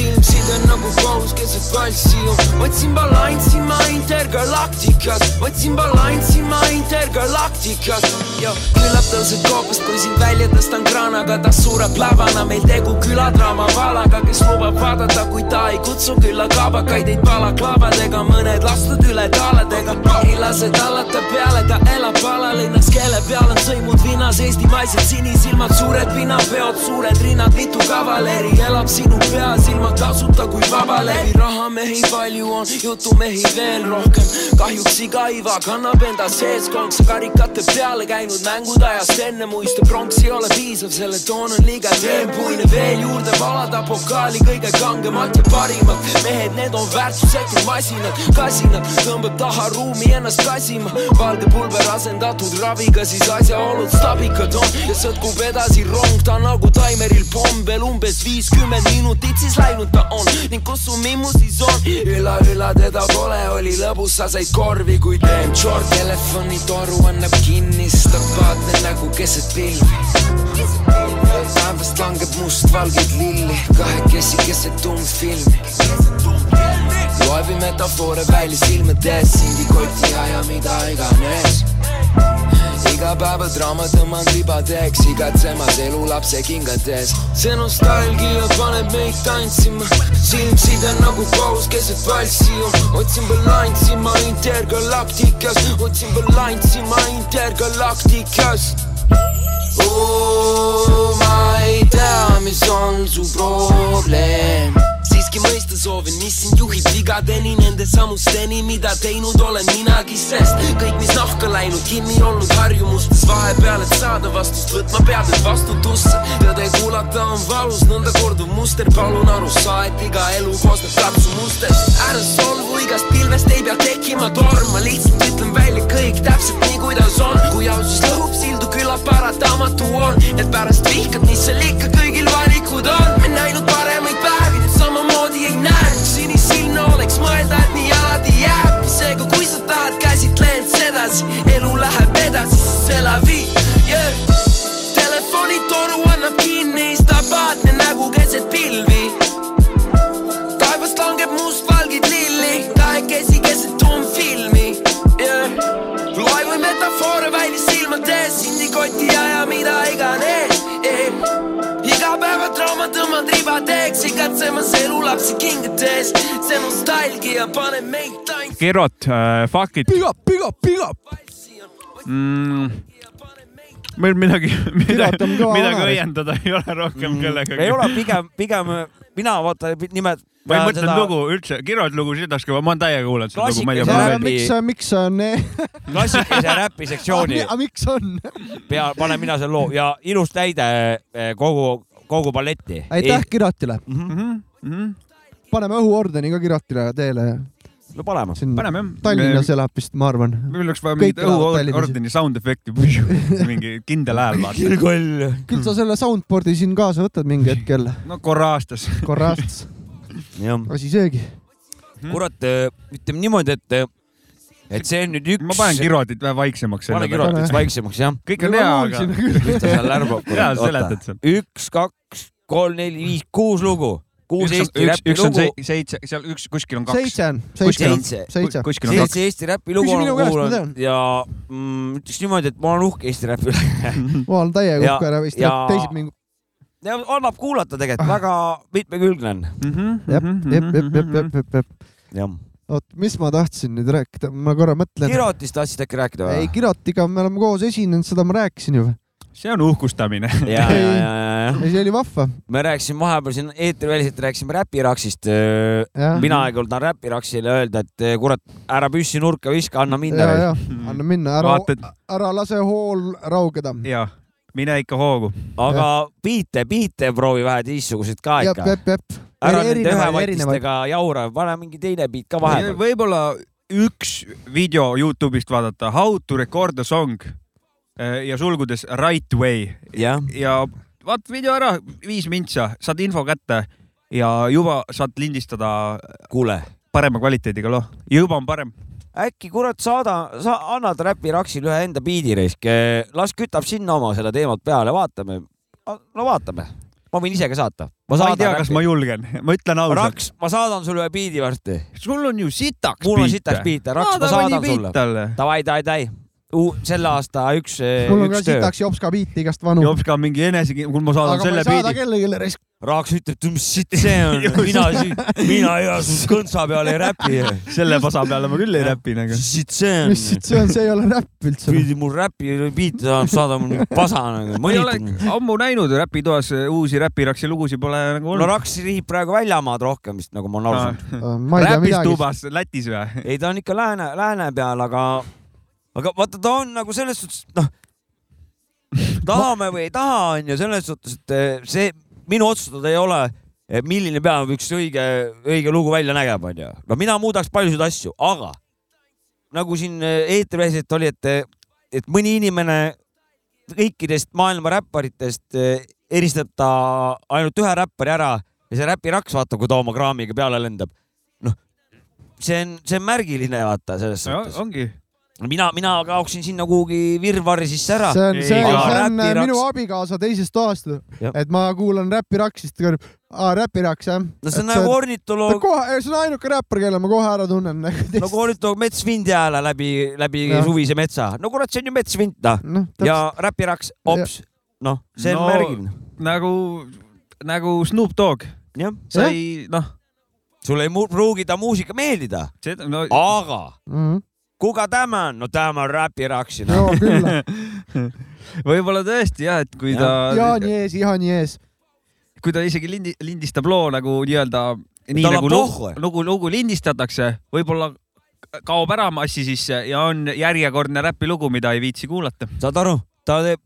silmside 0.00 0.56
nagu 0.66 0.90
paus 1.02 1.32
keset 1.34 1.72
valssi. 1.74 2.16
otsin 2.60 2.94
balanssi 2.94 3.58
ma 3.60 3.78
intergalaktikas, 3.88 5.22
otsin 5.40 5.76
balanssi 5.76 6.42
ma 6.42 6.60
intergalaktikas. 6.72 8.04
ja 8.40 8.52
küllap 8.74 9.06
tõuseb 9.12 9.44
koopast, 9.48 9.84
kui 9.84 9.98
sind 9.98 10.18
välja 10.20 10.48
tõstan 10.54 10.84
kraanaga, 10.88 11.38
ta 11.44 11.52
sureb 11.52 11.96
lavana, 12.00 12.44
meil 12.48 12.64
tegu 12.68 12.96
küladraama 13.04 13.66
valaga, 13.76 14.22
kes 14.26 14.42
lubab 14.48 14.80
vaadata, 14.80 15.26
kui 15.32 15.44
ta 15.52 15.66
ei 15.74 15.78
kutsu 15.84 16.16
külla 16.22 16.48
kaabakaid, 16.54 17.08
ei 17.08 17.18
balaklaavadega, 17.24 18.24
mõned 18.30 18.64
lastud 18.68 19.04
üle 19.10 19.28
taaladega. 19.36 19.96
ei 20.24 20.38
lase 20.38 20.70
tallata 20.70 21.20
peale, 21.32 21.62
ta 21.68 21.80
elab 21.96 22.16
alalinnas, 22.32 22.90
kelle 22.94 23.20
peal 23.28 23.50
on 23.50 23.60
sõimud 23.66 24.02
vinnas, 24.04 24.40
eestimaised 24.40 25.04
sinisilmad, 25.12 25.74
suured 25.78 26.08
pinnapeod, 26.14 26.76
suured 26.86 27.22
rinnad, 27.24 27.54
mitu 27.54 27.78
kavaleri 27.88 28.52
elab 28.68 28.88
sinu 28.88 29.18
peas 29.30 29.68
ilma 29.68 29.89
tasuta 29.98 30.46
kui 30.46 30.62
vabalevi. 30.70 31.32
rahamehi 31.32 32.02
palju 32.10 32.52
on, 32.52 32.66
jutumehi 32.82 33.42
veel 33.56 33.84
rohkem. 33.90 34.24
kahjuks 34.56 35.00
iga 35.00 35.28
iva 35.30 35.58
kannab 35.64 36.02
enda 36.02 36.28
sees 36.28 36.68
konkse 36.68 37.04
karikate 37.04 37.62
peale 37.74 38.06
käinud 38.06 38.40
mängude 38.44 38.86
ajast 38.86 39.18
enne 39.26 39.46
muiste 39.46 39.82
pronks 39.88 40.18
ei 40.24 40.30
ole 40.30 40.48
piisav, 40.54 40.90
selle 40.90 41.18
toon 41.26 41.52
on 41.56 41.64
liiga 41.66 41.92
teempuine, 42.00 42.66
veel 42.72 43.00
juurde 43.04 43.32
valada 43.40 43.82
pokaali 43.88 44.42
kõige 44.48 44.72
kangemalt 44.78 45.36
ja 45.36 45.42
parimat. 45.50 46.10
mehed, 46.22 46.54
need 46.58 46.74
on 46.74 46.88
väärtusetud 46.94 47.64
masinad, 47.66 48.20
kasinad, 48.36 48.86
tõmbab 49.06 49.36
taha 49.38 49.68
ruumi 49.74 50.12
ennast 50.18 50.44
kasima. 50.44 50.90
valge 51.18 51.46
pulber 51.54 51.90
asendatud 51.94 52.58
raviga, 52.62 53.04
siis 53.04 53.28
asjaolud 53.28 53.88
stabikad 53.94 54.54
on 54.54 54.68
ja 54.88 54.94
sõtkub 55.04 55.40
edasi 55.48 55.84
rong, 55.88 56.22
ta 56.24 56.38
nagu 56.42 56.70
taimeril 56.70 57.24
pomm 57.32 57.64
veel 57.66 57.82
umbes 57.86 58.20
viiskümmend 58.24 58.86
minutit, 58.90 59.36
siis 59.40 59.56
läinud 59.58 59.79
ta 59.86 60.06
on 60.10 60.26
ning 60.50 60.62
kus 60.64 60.84
su 60.84 60.96
mimmu 60.96 61.30
siis 61.32 61.60
on? 61.62 61.86
üla, 61.86 62.36
üla 62.52 62.72
teda 62.74 63.02
pole, 63.12 63.38
oli 63.54 63.72
lõbus, 63.78 64.16
sa 64.20 64.28
said 64.28 64.50
korvi, 64.52 64.98
kui 64.98 65.18
teen 65.22 65.54
short. 65.56 65.88
telefonitoru 65.94 67.00
annab 67.10 67.34
kinnistab, 67.44 68.22
vaatan 68.36 68.82
nägu 68.86 69.10
keset 69.16 69.54
pilvi. 69.54 70.00
päevast 71.54 71.98
langeb 71.98 72.38
mustvalgeid 72.42 73.16
lilli, 73.18 73.58
kahekesi 73.78 74.36
keset 74.46 74.82
tummfilmi. 74.82 75.60
loevi 77.26 77.54
metafoore 77.60 78.24
välja 78.32 78.58
silmade 78.66 79.18
ees, 79.18 79.32
sindikoti 79.32 80.14
aja 80.14 80.42
mida 80.48 80.80
iganes 80.92 81.79
igapäevadraama 83.00 83.86
tõmban 83.90 84.26
ribadeks, 84.34 85.00
igatsemas 85.08 85.78
elu 85.80 86.02
lapse 86.08 86.42
kingades. 86.44 87.14
see 87.34 87.54
nostalgia 87.56 88.48
paneb 88.58 88.92
meid 88.92 89.16
tantsima, 89.24 89.88
silmside 90.20 90.92
nagu 91.00 91.24
paus 91.36 91.68
keset 91.72 92.04
valssi. 92.06 92.52
otsin 92.94 93.24
balanssi 93.28 93.96
ma 93.96 94.12
intergalaktikas, 94.28 95.56
otsin 95.80 96.12
balanssi 96.14 96.84
ma 96.92 97.00
intergalaktikas. 97.16 98.74
oo, 99.86 101.16
ma 101.18 101.58
ei 101.64 101.84
tea, 101.90 102.40
mis 102.44 102.62
on 102.68 103.08
su 103.08 103.24
probleem 103.32 104.89
siiski 105.30 105.46
mõista 105.46 105.76
soovin, 105.78 106.14
mis 106.18 106.34
sind 106.42 106.58
juhib 106.58 106.86
vigadeni, 106.90 107.52
nende 107.60 107.84
sammusteni, 107.86 108.64
mida 108.66 108.90
teinud 108.98 109.38
olen 109.40 109.66
minagi, 109.76 110.16
sest 110.18 110.58
kõik, 110.80 110.96
mis 110.98 111.12
nahka 111.14 111.46
läinud, 111.52 111.78
kinni 111.86 112.16
olnud 112.26 112.50
harjumustes 112.58 113.22
vahepeal, 113.28 113.84
et 113.84 113.94
saada 114.00 114.32
vastust, 114.34 114.74
võtma 114.74 115.04
pead 115.06 115.30
nüüd 115.30 115.44
vastutusse. 115.46 116.16
tõde 116.42 116.66
kuulata 116.80 117.22
on 117.22 117.44
valus, 117.46 117.84
nõnda 117.86 118.10
korduv 118.18 118.50
muster, 118.56 118.90
palun 118.96 119.30
aru 119.36 119.52
saa, 119.60 119.86
et 119.86 120.02
iga 120.08 120.24
elu 120.40 120.56
koosneb 120.64 120.98
katsumustest. 120.98 122.02
ära 122.08 122.24
solvu, 122.24 122.82
igast 122.82 123.06
pilvest 123.12 123.54
ei 123.54 123.62
pea 123.62 123.76
tekkima 123.84 124.32
torm, 124.34 124.66
ma 124.72 124.82
lihtsalt 124.82 125.26
ütlen 125.28 125.54
välja 125.54 125.86
kõik 125.94 126.22
täpselt 126.26 126.66
nii, 126.66 126.82
kuidas 126.82 127.20
on. 127.20 127.38
kui 127.52 127.68
ausus 127.68 128.02
lõhub 128.08 128.34
sildu, 128.34 128.66
küllap 128.74 129.06
paratamatu 129.06 129.94
on, 129.94 130.18
et 130.34 130.50
pärast 130.50 130.90
vihkad, 130.90 131.22
mis 131.30 131.46
seal 131.46 131.62
ikka 131.70 131.94
kõigil 132.00 132.26
valikud 132.34 132.94
on. 132.98 133.10
me 133.22 133.34
näinud 133.38 133.66
paremaid 133.70 134.18
päevi, 134.26 134.39
kõik 135.50 135.62
näeb, 135.64 135.94
sinisilmne 136.06 136.82
oleks 136.94 137.18
mõelda, 137.18 137.58
et 137.58 137.74
nii 137.74 137.92
alati 137.96 138.34
jääb. 138.40 138.84
seega, 138.86 139.24
kui 139.34 139.46
sa 139.46 139.58
tahad, 139.66 139.96
käsid 140.02 140.38
leend 140.38 140.68
sedasi, 140.70 141.24
elu 141.56 141.72
läheb 141.80 142.18
edasi, 142.26 142.58
see 142.86 143.00
la 143.02 143.16
vie 143.24 143.46
yeah.. 143.88 144.12
telefonitoru 144.94 146.02
annab 146.12 146.36
kinni, 146.42 146.96
stabaatne 146.96 147.72
nägu 147.78 148.10
keset 148.14 148.46
pilvi. 148.50 149.10
taevast 150.58 150.98
langeb 150.98 151.32
mustvalgid 151.34 152.06
lilli, 152.06 152.70
kahekesi 152.76 153.40
keset 153.40 153.78
tummfilmi 153.78 154.68
yeah.. 155.18 155.50
laevu 156.16 156.58
metafoore 156.60 157.32
välisilmades, 157.32 158.44
indikoti 158.46 159.10
aja, 159.16 159.46
mida 159.46 159.82
iganes. 159.94 160.39
teeks, 163.66 164.04
igatsemas 164.10 164.70
elu 164.80 165.00
lapsi 165.04 165.34
kingades. 165.42 166.12
see 166.46 166.58
nostalgia 166.62 167.48
paneb 167.54 167.84
meid 167.90 168.14
tantsima. 168.28 168.58
Gerot 168.60 169.08
äh,, 169.08 169.46
fuck 169.50 169.76
it 169.76 169.86
Big 169.90 170.02
up, 170.06 170.16
big 170.26 170.40
up, 170.46 170.56
big 170.62 170.78
up. 170.80 170.96
mm.. 172.06 172.70
meil 174.00 174.14
midagi, 174.16 174.48
midagi 174.80 175.26
midagi 175.28 175.82
õiendada 175.84 176.36
ei 176.40 176.52
ole 176.56 176.74
rohkem 176.78 177.10
Mm, 177.12 177.20
kellegagi. 177.20 177.60
ei 177.60 177.70
ole, 177.74 177.88
pigem, 177.94 178.28
pigem 178.38 178.70
mina 179.18 179.34
vaata 179.44 179.74
nimed. 179.92 180.22
ma 180.48 180.56
ei 180.56 180.62
mõtelnud 180.70 180.96
lugu 181.02 181.18
üldse, 181.34 181.58
Gerot 181.66 181.92
lugu 181.94 182.14
sidaks 182.16 182.46
ka, 182.48 182.56
ma 182.64 182.72
olen 182.72 182.80
täiega 182.80 183.04
kuulanud 183.04 183.34
seda 183.34 183.48
lugu, 183.50 183.66
ma 183.68 183.74
ei 183.76 183.84
tea, 183.84 184.18
miks, 184.24 184.48
miks 184.70 184.92
on, 184.96 185.20
klassikalise 185.90 186.54
räpi 186.62 186.88
sektsiooni 186.94 187.42
miks 187.60 187.84
on? 187.92 188.16
pea, 188.70 188.88
panen 188.96 189.20
mina 189.20 189.36
selle 189.42 189.52
loo 189.52 189.68
ja 189.74 189.90
ilus 190.08 190.32
näide 190.38 190.70
eh, 191.12 191.34
kogu, 191.36 191.82
kogu 192.10 192.32
balletti. 192.34 192.84
aitäh 192.90 193.24
Kirotile. 193.30 193.78
Mhm, 193.86 194.92
paneme 195.50 195.80
õhuordeni 195.80 196.30
ka 196.32 196.40
Kirotile 196.42 196.90
teele. 196.96 197.26
no 197.94 198.04
paneme. 198.06 198.34
paneme 198.56 198.82
jah. 198.82 198.90
Tallinnas 199.02 199.50
elab 199.50 199.74
vist, 199.76 199.94
ma 199.98 200.08
arvan. 200.10 200.36
meil 200.50 200.68
oleks 200.68 200.82
vaja 200.82 200.98
mingit 200.98 201.22
õhuordeni 201.26 202.12
sound 202.12 202.38
efekti, 202.38 202.74
mingi 203.50 203.78
kindel 203.86 204.20
hääl 204.22 204.40
vaata. 204.42 204.58
kirgoll. 204.58 205.28
küll 205.50 205.64
sa 205.66 205.74
selle 205.78 205.98
soundboard'i 205.98 206.54
siin 206.58 206.74
kaasa 206.78 207.06
võtad 207.06 207.28
mingi 207.30 207.50
hetkel, 207.54 207.90
no 208.06 208.18
korra 208.22 208.54
aastas. 208.56 208.88
korra 209.06 209.34
aastas, 209.34 209.66
asi 210.74 210.90
seegi. 210.92 211.22
kurat, 212.10 212.46
ütleme 212.94 213.26
niimoodi, 213.26 213.58
et, 213.58 213.80
et 214.70 214.86
see 214.88 215.00
on 215.04 215.16
nüüd 215.16 215.32
üks. 215.34 215.46
ma 215.46 215.56
panen 215.58 215.80
Girotit 215.80 216.22
vähe 216.22 216.36
vaiksemaks. 216.38 216.90
pane 216.92 217.08
kirotiks 217.10 217.54
vaiksemaks, 217.54 218.02
jah. 218.02 218.20
kõik 218.28 218.46
on 218.48 218.58
hea, 218.58 218.68
aga 218.84 219.00
ta 219.00 219.64
seal 219.64 219.90
lärmab. 219.94 220.30
hea 220.30 220.52
seletad 220.60 221.02
seal. 221.08 221.18
üks, 221.38 221.66
kaks, 221.74 222.28
kolm, 222.50 222.78
neli, 222.78 223.02
viis, 223.08 223.26
kuus 223.34 223.64
lugu. 223.66 223.96
kuus 224.30 224.54
üks, 224.54 224.70
Eesti 224.70 224.86
räpi 224.86 225.14
üks 225.14 225.24
on 225.26 225.34
lugu 225.34 225.48
se-. 225.58 225.66
seitse, 225.72 226.00
seal 226.12 226.28
üks, 226.30 226.46
kuskil 226.52 226.80
on 226.80 226.86
kaks. 226.86 227.00
seitse 227.00 227.26
on, 227.26 227.42
seitse 227.58 228.22
seitse. 228.36 228.62
kuskil 228.66 228.92
on 228.92 229.02
kaks. 229.02 229.16
seitse 229.16 229.26
Eesti 229.26 229.50
räpi 229.50 229.76
lugu 229.78 229.96
olen 229.96 230.14
kuulanud 230.14 230.78
ja 230.78 230.96
mm, 231.26 231.98
ütleks 231.98 232.22
niimoodi, 232.22 232.54
et 232.54 232.62
ma 232.62 232.76
olen 232.76 232.86
uhke 232.92 233.10
Eesti 233.10 233.32
räpi 233.32 233.50
üle. 233.50 233.66
ma 234.28 234.42
olen 234.44 234.54
täiega 234.54 234.94
uhke 234.94 235.10
ära 235.10 235.22
vist, 235.24 235.40
teised 235.40 235.96
mingi, 235.96 236.14
ja 236.86 237.00
annab 237.16 237.36
kuulata 237.40 237.78
tegelikult, 237.80 238.08
väga 238.08 238.36
mitmekülgne 238.74 239.34
on. 239.34 239.42
Mhm, 239.64 239.90
jep, 240.06 240.30
jep, 240.30 240.70
jep, 240.70 240.94
jep, 240.94 241.12
jep, 241.18 241.34
jep, 241.34 241.58
jep. 241.58 241.90
jah. 242.16 242.38
oot, 242.70 242.86
mis 243.00 243.16
ma 243.20 243.30
tahtsin 243.34 243.74
nüüd 243.78 243.90
rääkida, 243.94 244.30
ma 244.30 244.54
korra 244.58 244.76
mõtlen. 244.78 245.10
Kirotist 245.10 245.56
tahtsid 245.56 245.84
äkki 245.84 245.98
rääkida 246.00 246.30
ei, 246.30 246.44
või? 246.44 246.50
Kirotiga 246.54 247.06
me 247.10 247.24
oleme 247.24 247.42
koos 247.42 247.64
esinenud, 247.66 248.06
seda 248.06 248.24
ma 248.26 248.42
rääkisin 248.42 248.80
juba. 248.80 248.96
see 249.40 249.52
on 249.52 249.60
uhkustamine. 249.62 250.28
ja, 250.54 250.64
ja, 250.68 250.78
ja, 250.78 250.94
ja, 250.98 251.10
ja. 251.46 251.52
see 251.62 251.80
oli 251.80 251.92
vahva. 251.94 252.28
me 252.48 252.62
rääkisime 252.66 253.00
vahepeal 253.00 253.34
siin 253.34 253.52
eetriväliselt 253.54 254.18
rääkisime 254.18 254.52
Räpiraksist. 254.52 255.26
Jah. 255.26 256.20
mina 256.20 256.44
ei 256.46 256.52
kuulnud 256.52 256.78
Räpiraksile 256.86 257.50
öelda, 257.58 257.84
et 257.86 258.06
kurat, 258.20 258.42
ära 258.68 258.90
püssi 258.90 259.22
nurka 259.22 259.50
viska, 259.54 259.82
anna 259.82 259.98
minna 259.98 260.30
ja, 260.30 260.38
ja. 260.50 260.54
anna 260.90 261.06
minna, 261.06 261.38
ära 261.40 261.58
ära 262.10 262.32
lase 262.34 262.58
hool 262.58 263.14
raugeda. 263.22 263.74
ja, 263.86 264.06
mine 264.54 264.78
ikka 264.82 264.96
hoogu. 264.96 265.32
aga 265.56 265.86
biite, 266.22 266.64
biite 266.68 267.12
proovi 267.16 267.44
vähe 267.46 267.64
teistsuguseid 267.66 268.20
ka 268.22 268.40
ikka. 268.42 268.76
ära 269.40 269.62
erinevaid. 269.64 269.94
ühevatistega 269.96 270.74
jaura, 270.92 271.30
pane 271.32 271.56
mingi 271.60 271.78
teine 271.78 272.08
biit 272.08 272.28
ka 272.28 272.40
vahepeal. 272.40 272.76
võib-olla 272.80 273.22
üks 273.70 274.24
video 274.52 274.96
Youtube'ist 274.98 275.50
vaadata, 275.50 275.92
How 275.94 276.18
to 276.26 276.36
record 276.36 276.78
a 276.78 276.84
song 276.84 277.18
eh, 277.98 278.26
ja 278.28 278.38
sulgudes 278.38 278.86
right 278.98 279.34
way 279.34 279.68
jah, 279.96 280.20
ja 280.34 280.64
vaata 281.06 281.32
video 281.32 281.54
ära, 281.54 281.76
viis 282.06 282.28
mintsa, 282.28 282.74
saad 282.80 283.00
info 283.00 283.24
kätte 283.24 283.64
ja 284.10 284.48
juba 284.50 284.82
saad 284.92 285.14
lindistada 285.18 285.98
kuule, 286.30 286.60
parema 286.92 287.22
kvaliteediga 287.22 287.70
loo, 287.70 287.84
juba 288.10 288.36
on 288.36 288.46
parem. 288.46 288.72
Äkki 289.16 289.50
kurat 289.50 289.80
saada, 289.82 290.30
sa 290.42 290.56
annad 290.76 291.00
Räpiraksile 291.00 291.70
ühe 291.70 291.80
enda 291.86 292.02
biidi 292.04 292.36
risk, 292.38 292.68
las 293.16 293.34
kütab 293.36 293.66
sinna 293.66 293.98
oma 293.98 294.12
selle 294.14 294.32
teemat 294.34 294.62
peale, 294.64 294.94
vaatame. 294.94 295.40
no 295.90 296.26
vaatame, 296.26 296.66
ma 297.10 297.22
võin 297.22 297.34
ise 297.34 297.48
ka 297.50 297.58
saata. 297.58 297.90
ma 298.10 298.30
ei 298.30 298.38
tea, 298.38 298.54
kas 298.58 298.70
ma 298.74 298.84
julgen, 298.84 299.26
ma 299.42 299.56
ütlen 299.58 299.82
ausalt. 299.82 299.98
Raks, 300.00 300.32
ma 300.40 300.50
saadan 300.52 300.86
sulle 300.86 301.04
ühe 301.04 301.12
biidi 301.14 301.42
varsti. 301.42 301.80
sul 301.98 302.24
on 302.30 302.38
ju 302.38 302.50
sitaks 302.50 303.06
mul 303.06 303.24
on 303.26 303.30
sitaks 303.30 303.62
biite, 303.66 303.94
Raks, 303.94 304.18
ma 304.20 304.34
saadan 304.34 304.66
sulle. 304.66 304.92
talle. 304.94 305.30
Davai, 305.38 305.62
davai, 305.66 306.06
davai. 306.50 306.86
selle 306.86 307.08
aasta 307.08 307.46
üks, 307.58 307.78
mul 308.10 308.26
on 308.26 308.32
ka 308.32 308.42
sitaks 308.44 308.82
jopska 308.82 309.10
biiti 309.14 309.44
igast 309.44 309.62
vanu. 309.64 309.84
jops 309.86 310.02
ka 310.06 310.16
mingi 310.20 310.48
enese, 310.50 310.74
kui 310.74 311.04
ma 311.04 311.14
saadan 311.14 311.38
aga 311.38 311.44
ma 311.44 311.48
selle 311.48 311.62
ei 311.62 311.70
saada 311.70 311.88
biidi. 311.88 312.00
kellelegi 312.00 312.42
risk. 312.44 312.66
Raks 312.80 313.10
ütleb, 313.12 313.36
et 313.36 313.46
mis 313.52 313.64
sitt 313.74 313.94
see 314.00 314.20
on, 314.24 314.38
mina, 314.64 314.86
mina 315.44 315.72
ei 315.82 315.88
asu 315.92 316.14
kõntsa 316.30 316.62
peale 316.64 316.94
ei 316.94 317.00
räpi. 317.02 317.40
selle 317.76 317.98
pasa 318.00 318.22
peale 318.24 318.48
ma 318.48 318.56
küll 318.56 318.78
ei 318.78 318.86
räpi 318.86 319.12
nagu. 319.18 319.36
sitt 319.36 319.74
see 319.76 319.90
on 320.06 320.14
mis. 320.14 320.22
siit 320.30 320.48
see 320.48 320.56
on, 320.62 320.70
see 320.72 320.86
ei 320.86 320.92
ole 320.94 321.04
räpp 321.10 321.48
üldse. 321.50 321.74
pidi 321.74 321.96
mul 322.00 322.14
räpi 322.16 322.56
biite 322.72 323.04
saama, 323.04 323.28
saada 323.28 323.58
mul 323.60 323.84
pasa 323.92 324.22
nagu, 324.32 324.56
ma 324.64 324.72
ei 324.72 324.80
ole 324.80 324.96
ammu 325.34 325.58
näinud 325.60 325.92
räpitoas 325.92 326.54
uusi 326.72 327.02
räpiraksi 327.04 327.50
lugusid 327.52 327.82
pole 327.82 328.00
nagu 328.14 328.30
no 328.30 328.38
olnud. 328.38 328.48
Raks 328.48 328.78
riib 328.86 329.04
praegu 329.12 329.36
väljamaad 329.36 329.84
rohkem 329.84 330.16
vist, 330.22 330.32
nagu 330.32 330.48
ma 330.48 330.62
olen 330.62 330.70
aru 330.72 330.80
saanud. 330.80 331.36
tea 331.52 331.74
räpis 331.74 331.98
tubas 332.08 332.42
Lätis 332.48 332.88
või? 332.88 333.04
ei, 333.26 333.36
ta 333.36 333.52
on 333.52 333.60
ikka 333.60 333.76
lääne, 333.76 334.08
lääne 334.16 334.48
peal, 334.56 334.88
aga, 334.88 335.04
aga 335.98 336.12
vaata, 336.16 336.40
ta 336.42 336.54
on 336.62 336.74
nagu 336.76 336.94
selles 336.96 337.20
suhtes, 337.22 337.44
noh, 337.56 337.68
tahame 339.26 339.70
või 339.74 339.86
ei 339.88 339.92
taha, 339.94 340.22
onju, 340.38 340.56
selles 340.60 340.88
suhtes, 340.90 341.18
et 341.20 341.36
eh, 341.36 341.68
see 341.68 341.90
minu 342.30 342.50
otsustada 342.50 342.90
ei 342.90 342.98
ole, 343.00 343.20
milline 343.86 344.22
peab 344.22 344.50
üks 344.50 344.66
õige, 344.74 345.04
õige 345.46 345.70
lugu 345.74 345.92
välja 345.94 346.14
nägema, 346.16 346.50
onju. 346.50 346.72
no 346.86 346.98
mina 346.98 347.18
muudaks 347.22 347.52
paljusid 347.52 347.82
asju, 347.86 348.14
aga 348.18 348.52
nagu 349.54 349.76
siin 349.78 349.98
eetriväliselt 350.02 350.98
oli, 350.98 351.10
et, 351.10 351.50
et 351.90 352.10
mõni 352.10 352.36
inimene 352.38 352.80
kõikidest 353.74 354.30
maailma 354.36 354.76
räpparitest 354.76 355.58
eh, 355.58 355.82
eristab 356.10 356.50
ta 356.58 356.70
ainult 357.30 357.58
ühe 357.62 357.74
räppari 357.78 358.14
ära 358.14 358.32
ja 358.70 358.78
see 358.78 358.88
räpiraks, 358.88 359.34
vaata, 359.36 359.58
kui 359.58 359.70
ta 359.70 359.78
oma 359.80 359.94
kraamiga 359.94 360.34
peale 360.36 360.60
lendab. 360.62 360.90
noh, 361.46 361.54
see 362.38 362.62
on, 362.64 362.76
see 362.86 362.98
on 362.98 363.06
märgiline, 363.06 363.62
vaata 363.66 363.98
selles 364.02 364.26
suhtes. 364.26 364.58
ongi. 364.60 364.88
mina, 365.48 365.70
mina 365.74 365.92
kaoksin 366.04 366.42
sinna 366.44 366.66
kuhugi 366.68 367.18
virvarri 367.22 367.68
sisse 367.68 367.94
ära. 367.96 368.12
see 368.12 368.26
on, 368.28 368.40
see 368.42 368.60
see 368.60 368.64
on 369.04 369.20
äh, 369.20 369.34
minu 369.40 369.56
abikaasa 369.64 370.18
teisest 370.20 370.52
toast 370.52 370.88
et 371.34 371.48
ma 371.52 371.62
kuulan 371.76 372.10
räpiraksist, 372.12 372.74
ta 372.76 372.90
ütleb, 372.90 373.06
aa 373.32 373.54
räpiraks 373.56 374.10
jah. 374.10 374.20
no 374.20 374.50
see 374.52 374.60
on 374.62 374.68
nagu 374.72 374.84
ta 374.84 374.96
ornitoloog, 374.98 375.60
kohe, 375.62 376.00
see 376.02 376.12
on 376.12 376.18
ainuke 376.24 376.52
räppar, 376.52 376.82
kelle 376.84 377.00
ma 377.00 377.08
kohe 377.12 377.28
ära 377.32 377.46
tunnen. 377.50 377.80
nagu 377.86 378.42
ornitoloog 378.44 378.80
metsvindi 378.84 379.34
hääle 379.36 379.62
läbi, 379.70 379.90
läbi 380.20 380.46
Jah. 380.50 380.64
suvise 380.66 380.96
metsa. 380.98 381.32
no 381.40 381.50
kurat, 381.52 381.72
see 381.72 381.82
on 381.84 381.92
ju 381.92 381.96
metsvind, 381.96 382.36
noh. 382.44 382.60
noh, 382.64 382.88
ja 383.06 383.20
räpiraks, 383.48 383.94
ops, 384.04 384.40
noh, 384.84 385.00
see 385.16 385.34
on 385.36 385.42
No- 385.42 385.48
märgiline. 385.48 385.94
nagu, 386.20 386.52
nagu 387.44 387.78
Snoop 387.88 388.16
Dogg, 388.16 388.44
jah, 388.76 388.92
sa 389.08 389.30
ei, 389.30 389.66
noh, 389.72 389.88
sulle 390.64 390.84
ei 390.84 390.92
pruugi 391.08 391.46
ta 391.48 391.56
muusika 391.56 391.96
meeldida, 391.96 392.48
no 392.88 393.06
aga 393.08 393.62
täpselt. 393.88 394.29
Kuka 394.60 394.88
tämä 394.88 395.26
on? 395.28 395.38
no 395.38 395.48
tämä 395.48 395.82
on 395.82 395.90
räpiraksi, 395.90 396.64
noh. 396.68 396.76
joo, 396.76 396.94
küll. 397.00 398.10
võib-olla 398.68 399.02
tõesti 399.06 399.48
jah, 399.48 399.64
et 399.64 399.74
kui 399.80 399.96
ta, 399.98 400.34
Jaani 400.36 400.72
ees, 400.82 400.94
Jaani 401.00 401.32
ees. 401.38 401.56
kui 402.42 402.52
ta 402.52 402.62
isegi 402.66 402.90
lindi, 402.90 403.14
lindistab 403.24 403.66
loo 403.68 403.90
nagu 403.94 404.20
nii-öelda 404.26 404.64
nii 405.10 405.24
Tal 405.24 405.32
on 405.32 405.38
nagu 405.38 405.50
lugu, 405.50 405.90
lugu, 406.00 406.24
lugu 406.26 406.52
lindistatakse, 406.52 407.32
võib-olla 407.52 407.90
kaob 408.66 408.92
ära 408.94 409.10
massi 409.14 409.44
sisse 409.46 409.82
ja 409.88 410.04
on 410.10 410.28
järjekordne 410.36 411.02
räpilugu, 411.10 411.50
mida 411.50 411.72
ei 411.74 411.82
viitsi 411.82 412.08
kuulata. 412.10 412.48
saad 412.62 412.76
aru, 412.82 412.98
ta 413.24 413.40
teeb, 413.46 413.62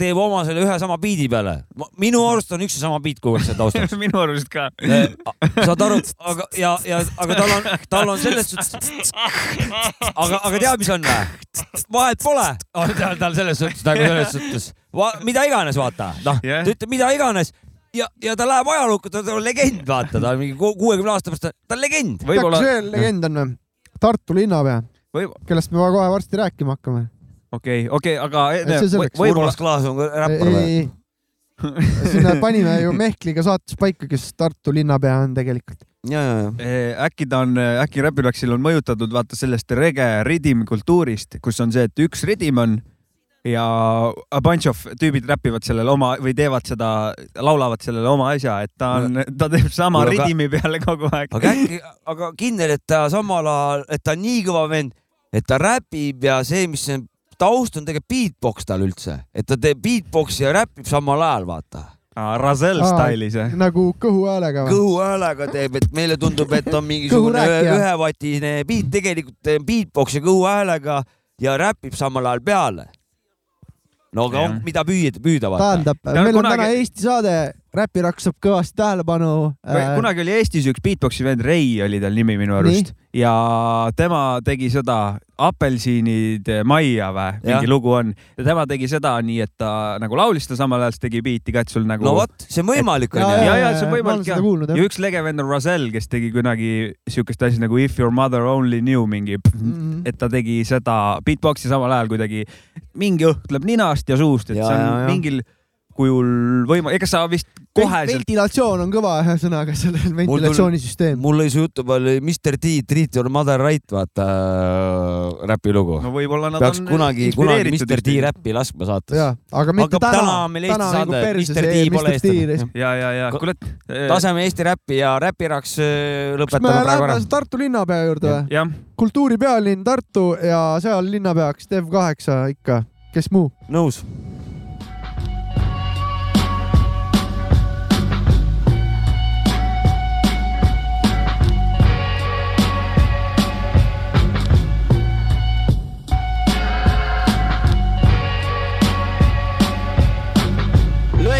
teeb 0.00 0.18
oma 0.20 0.42
selle 0.44 0.60
ühe 0.64 0.76
sama 0.80 0.98
biidi 1.00 1.26
peale. 1.32 1.54
minu 2.00 2.20
arust 2.28 2.50
on 2.52 2.60
üks 2.66 2.76
ja 2.76 2.82
sama 2.84 2.98
biit 3.04 3.20
kogu 3.24 3.38
aeg 3.38 3.46
seal 3.48 3.58
taustas. 3.58 3.94
minu 4.02 4.20
arust 4.20 4.48
ka. 4.52 4.68
saad 5.64 5.84
aru, 5.88 6.00
aga 6.32 6.48
ja, 6.60 6.74
ja, 6.88 7.00
aga 7.24 7.38
tal 7.40 7.54
on, 7.56 7.68
tal 7.92 8.12
on 8.14 8.20
selles 8.20 8.50
suhtes, 8.52 9.12
aga, 10.12 10.40
aga 10.42 10.58
tead, 10.58 10.80
mis 10.82 10.90
on 10.96 11.06
või? 11.06 11.20
vahet 11.96 12.22
pole, 12.24 12.48
on 12.82 12.96
tal, 12.98 13.16
tal 13.20 13.38
selles 13.38 13.62
suhtes 13.62 13.86
nagu 13.86 14.04
selles 14.10 14.34
suhtes, 14.36 14.68
mida 15.24 15.46
iganes, 15.48 15.78
vaata, 15.80 16.12
noh 16.26 16.42
Jah. 16.44 16.64
ta 16.66 16.74
ütleb 16.76 16.92
mida 16.92 17.08
iganes 17.16 17.52
ja, 17.96 18.08
ja 18.22 18.36
ta 18.36 18.46
läheb 18.48 18.68
ajalukku, 18.76 19.12
ta 19.12 19.24
on 19.32 19.44
legend, 19.44 19.80
vaata, 19.88 20.20
ta 20.20 20.34
on 20.34 20.42
mingi 20.42 20.56
ku- 20.60 20.74
kuuekümne 20.76 21.14
aasta 21.16 21.32
pärast, 21.32 21.48
ta 21.68 21.76
on 21.78 21.80
legend. 21.80 22.20
tead, 22.28 22.40
kes, 22.44 22.64
veel 22.68 22.92
legend 22.92 23.28
on 23.30 23.40
või? 23.40 23.56
Tartu 24.00 24.34
linnapea, 24.36 24.82
kellest 25.48 25.72
me 25.72 25.80
kohe 25.80 26.08
varsti 26.12 26.36
rääkima 26.36 26.76
hakkame. 26.76 27.06
okei, 27.56 27.86
okei, 27.88 28.14
aga 28.20 28.46
võib-olla 28.62 29.32
Urmas 29.32 29.58
Klaas 29.58 29.88
on 29.88 30.00
räppar 30.04 30.52
või? 30.54 30.78
sinna 32.12 32.34
panime 32.40 32.74
ju 32.82 32.90
Mehkliga 32.92 33.44
saates 33.46 33.78
paika, 33.80 34.08
kes 34.10 34.28
Tartu 34.36 34.74
linnapea 34.76 35.22
on 35.24 35.36
tegelikult. 35.36 35.80
ja, 36.10 36.20
ja. 36.20 36.50
Eh, 36.60 36.92
äkki 37.06 37.28
ta 37.30 37.40
on, 37.46 37.56
äkki 37.56 38.04
Räpiraksil 38.04 38.52
on 38.52 38.60
mõjutatud 38.64 39.12
vaata 39.14 39.38
sellest 39.38 39.72
rege 39.76 40.10
ridim 40.28 40.66
kultuurist, 40.68 41.40
kus 41.42 41.60
on 41.64 41.72
see, 41.72 41.88
et 41.88 42.04
üks 42.04 42.26
ridim 42.28 42.60
on 42.62 42.76
ja 43.46 43.64
a 44.30 44.40
bunch 44.42 44.66
of 44.68 44.80
tüübid 45.00 45.26
räpivad 45.30 45.64
sellele 45.66 45.90
oma 45.92 46.14
või 46.22 46.34
teevad 46.36 46.66
seda, 46.66 46.90
laulavad 47.38 47.82
sellele 47.84 48.08
oma 48.10 48.30
asja, 48.34 48.58
et 48.66 48.72
ta 48.78 48.96
on, 49.04 49.20
ta 49.38 49.48
teeb 49.52 49.68
sama 49.72 50.02
Kuule, 50.04 50.16
aga- 50.16 50.26
ridimi 50.26 50.48
peale 50.52 50.80
kogu 50.82 51.10
aeg. 51.12 51.32
aga 51.38 51.52
äkki, 51.54 51.80
aga 52.12 52.30
kindel, 52.38 52.76
et 52.76 52.84
ta 52.86 53.04
samal 53.12 53.46
ajal, 53.52 53.84
et 53.96 54.02
ta 54.04 54.16
on 54.16 54.24
nii 54.24 54.40
kõva 54.46 54.64
vend, 54.72 54.96
et 55.32 55.46
ta 55.46 55.60
räpib 55.62 56.26
ja 56.26 56.40
see, 56.46 56.66
mis 56.70 56.88
taust 57.38 57.76
on 57.76 57.84
tegelikult 57.84 58.08
beatbox 58.08 58.64
tal 58.68 58.82
üldse, 58.86 59.18
et 59.34 59.46
ta 59.46 59.56
teeb 59.60 59.78
beatbox'i 59.82 60.44
ja 60.46 60.52
räpib 60.56 60.86
samal 60.88 61.22
ajal, 61.22 61.46
vaata. 61.48 61.84
Razel 62.40 62.78
Aa, 62.80 62.88
style'is 62.94 63.34
jah. 63.36 63.50
nagu 63.60 63.90
kõhuhäälega 64.00 64.62
või? 64.64 64.72
kõhuhäälega 64.72 65.48
teeb, 65.52 65.74
et 65.82 65.88
meile 65.92 66.16
tundub, 66.16 66.52
et 66.56 66.70
on 66.72 66.84
mingisugune 66.88 67.42
ühevatine 67.74 68.52
beat, 68.64 68.88
tegelikult 68.94 69.36
teeb 69.44 69.66
beatbox'i 69.68 70.22
kõhuhäälega 70.24 71.02
ja 71.44 71.56
räpib 71.60 71.92
samal 71.98 72.24
ajal 72.30 72.40
peale. 72.40 72.86
no 74.16 74.30
aga 74.30 74.46
on, 74.46 74.54
mida 74.64 74.80
püüda, 74.88 75.20
püüda 75.20 75.50
vaata. 75.52 75.74
tähendab, 75.74 75.98
meil 76.08 76.36
on 76.38 76.40
kunagi- 76.40 76.56
täna 76.56 76.68
Eesti 76.78 77.02
saade, 77.04 77.34
Räpiraks 77.76 78.24
saab 78.28 78.36
kõvasti 78.42 78.76
tähelepanu. 78.80 79.32
äh, 79.66 79.90
kunagi 79.96 80.22
oli 80.24 80.32
Eestis 80.38 80.66
üks 80.70 80.80
beatbox'i 80.84 81.24
vend, 81.26 81.42
Rei 81.44 81.82
oli 81.84 82.00
tal 82.00 82.14
nimi 82.16 82.36
minu 82.40 82.56
arust 82.56 82.94
ja 83.16 83.32
tema 83.96 84.38
tegi 84.44 84.68
seda 84.72 85.18
Apelsinid 85.40 86.48
majja 86.68 87.10
või, 87.12 87.32
mingi 87.44 87.68
lugu 87.68 87.90
on 87.98 88.12
ja 88.38 88.44
tema 88.46 88.64
tegi 88.68 88.88
seda 88.88 89.14
nii, 89.24 89.40
et 89.44 89.52
ta 89.60 89.70
nagu 90.00 90.16
laulis 90.16 90.46
seda 90.46 90.56
samal 90.62 90.80
ajal, 90.84 90.94
siis 90.96 91.02
tegi 91.04 91.20
beat'i 91.24 91.52
ka, 91.54 91.64
et 91.66 91.72
sul 91.72 91.84
nagu. 91.88 92.04
no 92.06 92.14
vot, 92.16 92.32
see 92.48 92.62
on 92.64 92.68
võimalik 92.70 93.16
Ja, 93.16 93.26
onju. 93.26 93.44
ja, 93.48 93.56
ja 93.60 93.72
see 93.76 93.86
on 93.88 93.92
võimalik 93.94 94.30
jah. 94.30 94.40
ja 94.76 94.86
üks 94.86 95.00
lege 95.02 95.22
vend 95.26 95.40
on 95.44 95.50
Razel, 95.50 95.90
kes 95.92 96.08
tegi 96.12 96.30
kunagi 96.34 96.70
siukest 97.12 97.42
asja 97.42 97.60
nagu 97.64 97.76
If 97.82 97.98
your 98.00 98.10
mother 98.14 98.46
only 98.48 98.80
knew 98.80 99.04
mingi, 99.06 99.36
Mhm. 99.56 100.06
et 100.06 100.16
ta 100.18 100.28
tegi 100.28 100.62
seda 100.64 101.18
beatbox'i 101.24 101.68
samal 101.68 101.92
ajal 101.92 102.08
kuidagi, 102.08 102.44
mingi 102.96 103.24
õhk 103.28 103.44
tuleb 103.48 103.64
ninast 103.68 104.08
ja 104.08 104.16
suust, 104.16 104.50
et 104.50 104.56
Ja, 104.56 104.66
see 104.68 104.74
on 104.76 104.80
ja, 104.86 104.98
ja. 105.00 105.06
mingil 105.12 105.42
kujul 105.96 106.28
võima-, 106.68 106.94
ega 106.96 107.08
sa 107.10 107.24
vist 107.30 107.48
koheselt 107.76 108.22
ventilatsioon 108.22 108.82
on 108.86 108.92
kõva 108.92 109.16
ühesõnaga 109.22 109.74
sellel 109.76 110.14
ventilatsioonisüsteem. 110.16 111.18
mul 111.20 111.40
lõi 111.40 111.50
see 111.52 111.64
jutu 111.64 111.84
peale 111.86 112.16
Mr 112.22 112.58
D 112.60 112.74
Treat 112.88 113.18
your 113.18 113.28
mother 113.32 113.60
right, 113.62 113.84
vaata 113.92 114.26
äh, 114.26 115.46
räpilugu 115.50 116.00
no 116.04 116.12
võib-olla 116.14 116.50
nad 116.54 116.62
peaks 116.62 116.80
on 116.82 116.90
kunagi, 116.90 117.30
kunagi 117.36 117.72
Mr 117.74 118.02
D 118.04 118.16
räppi 118.26 118.54
laskma 118.56 118.88
saates. 118.88 119.20
aga 119.52 119.76
mitte 119.76 120.00
Aga 120.00 120.02
täna. 120.06 120.22
täna 120.22 120.36
meil 120.52 120.68
Eesti 120.70 120.88
saade, 120.96 121.22
Mr. 121.42 121.68
D 121.72 121.84
pole 121.94 122.14
eestlane. 122.16 122.70
ja, 122.74 122.94
ja, 123.00 123.12
ja 123.20 123.30
kuule, 123.34 123.56
laseme 124.12 124.46
Eesti 124.46 124.68
räppi 124.70 125.00
ja 125.00 125.16
räpiraks 125.22 125.76
äh, 125.82 126.34
lõpetame 126.40 126.72
praegu 126.72 127.06
ära 127.06 127.12
läheme. 127.14 127.30
Tartu 127.36 127.60
linnapea 127.60 128.08
juurde 128.08 128.36
või? 128.36 128.66
kultuuripealinn 128.96 129.84
Tartu 129.86 130.30
ja 130.40 130.62
seal 130.82 131.12
linnapeaks 131.12 131.70
Dev 131.70 131.90
kaheksa 131.92 132.46
ikka, 132.54 132.84
kes 133.14 133.30
muu? 133.34 133.50
nõus. 133.72 134.02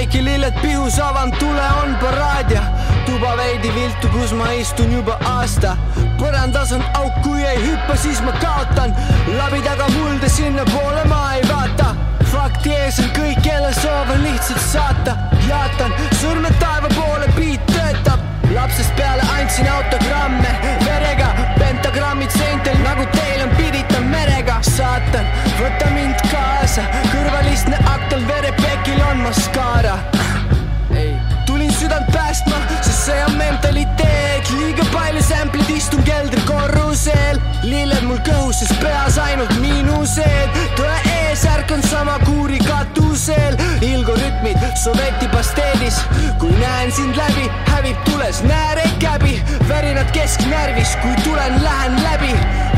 Lööki 0.06 0.24
lilled 0.24 0.54
pihus, 0.62 0.98
avan 1.00 1.32
tule, 1.38 1.62
on 1.82 1.96
paraad 1.98 2.50
ja 2.50 2.62
tuba 3.06 3.36
veidi 3.36 3.72
viltu, 3.74 4.08
kus 4.08 4.32
ma 4.32 4.50
istun 4.52 4.92
juba 4.92 5.18
aasta. 5.24 5.76
põrandas 6.18 6.72
on 6.72 6.82
auk, 6.94 7.12
kui 7.22 7.42
ei 7.42 7.58
hüppa, 7.58 7.96
siis 7.96 8.20
ma 8.22 8.32
kaotan. 8.32 8.94
labi 9.38 9.60
taga 9.62 9.88
mulda, 9.88 10.28
sinnapoole 10.28 11.04
ma 11.08 11.34
ei 11.34 11.42
vaata. 11.48 11.96
fakti 12.32 12.70
ees 12.70 12.98
on 12.98 13.10
kõik, 13.18 13.42
kelle 13.42 13.72
soov 13.74 14.10
on 14.10 14.22
lihtsalt 14.22 14.60
saata. 14.60 15.16
jaatan 15.48 15.92
sõrmed 16.20 16.54
taeva 16.60 16.88
poole, 16.94 17.26
beat 17.34 17.66
töötab. 17.66 18.20
lapsest 18.54 18.94
peale 18.96 19.22
andsin 19.40 19.66
autogramme 19.68 20.54
verega, 20.84 21.32
pentagrammid 21.58 22.30
seintel 22.30 22.78
nagu 22.84 23.06
teil 23.12 23.42
on 23.42 23.56
piditav 23.56 24.04
merega. 24.04 24.60
saatan, 24.62 25.26
võta 25.58 25.90
mind 25.90 26.22
kaasa, 26.30 26.86
maskaara. 29.26 29.98
tulin 31.46 31.72
südant 31.72 32.06
päästma, 32.12 32.56
sest 32.80 33.06
see 33.06 33.24
on 33.24 33.34
mentaliteet, 33.34 34.50
liiga 34.58 34.84
palju 34.92 35.22
sämplid, 35.22 35.70
istun 35.70 36.02
keldrikorrusel, 36.06 37.40
lilled 37.62 38.06
mul 38.06 38.20
kõhus, 38.28 38.60
sest 38.62 38.78
peas 38.82 39.18
ainult 39.18 39.50
miinused, 39.62 40.60
tõe 40.78 40.94
eesärk 41.14 41.74
on 41.74 41.82
sama 41.90 42.18
kuuri 42.22 42.58
katusel, 42.62 43.58
ilgorütmid 43.82 44.62
soveti 44.84 45.30
pasteedis, 45.34 45.98
kui 46.42 46.54
näen 46.62 46.94
sind 46.94 47.18
läbi, 47.18 47.50
hävib 47.72 47.98
tules 48.06 48.42
näärekäbi, 48.46 49.40
värinad 49.68 50.12
kesknärvis, 50.14 50.94
kui 51.02 51.18
tulen, 51.26 51.58
lähen 51.66 51.98
läbi, 52.04 52.30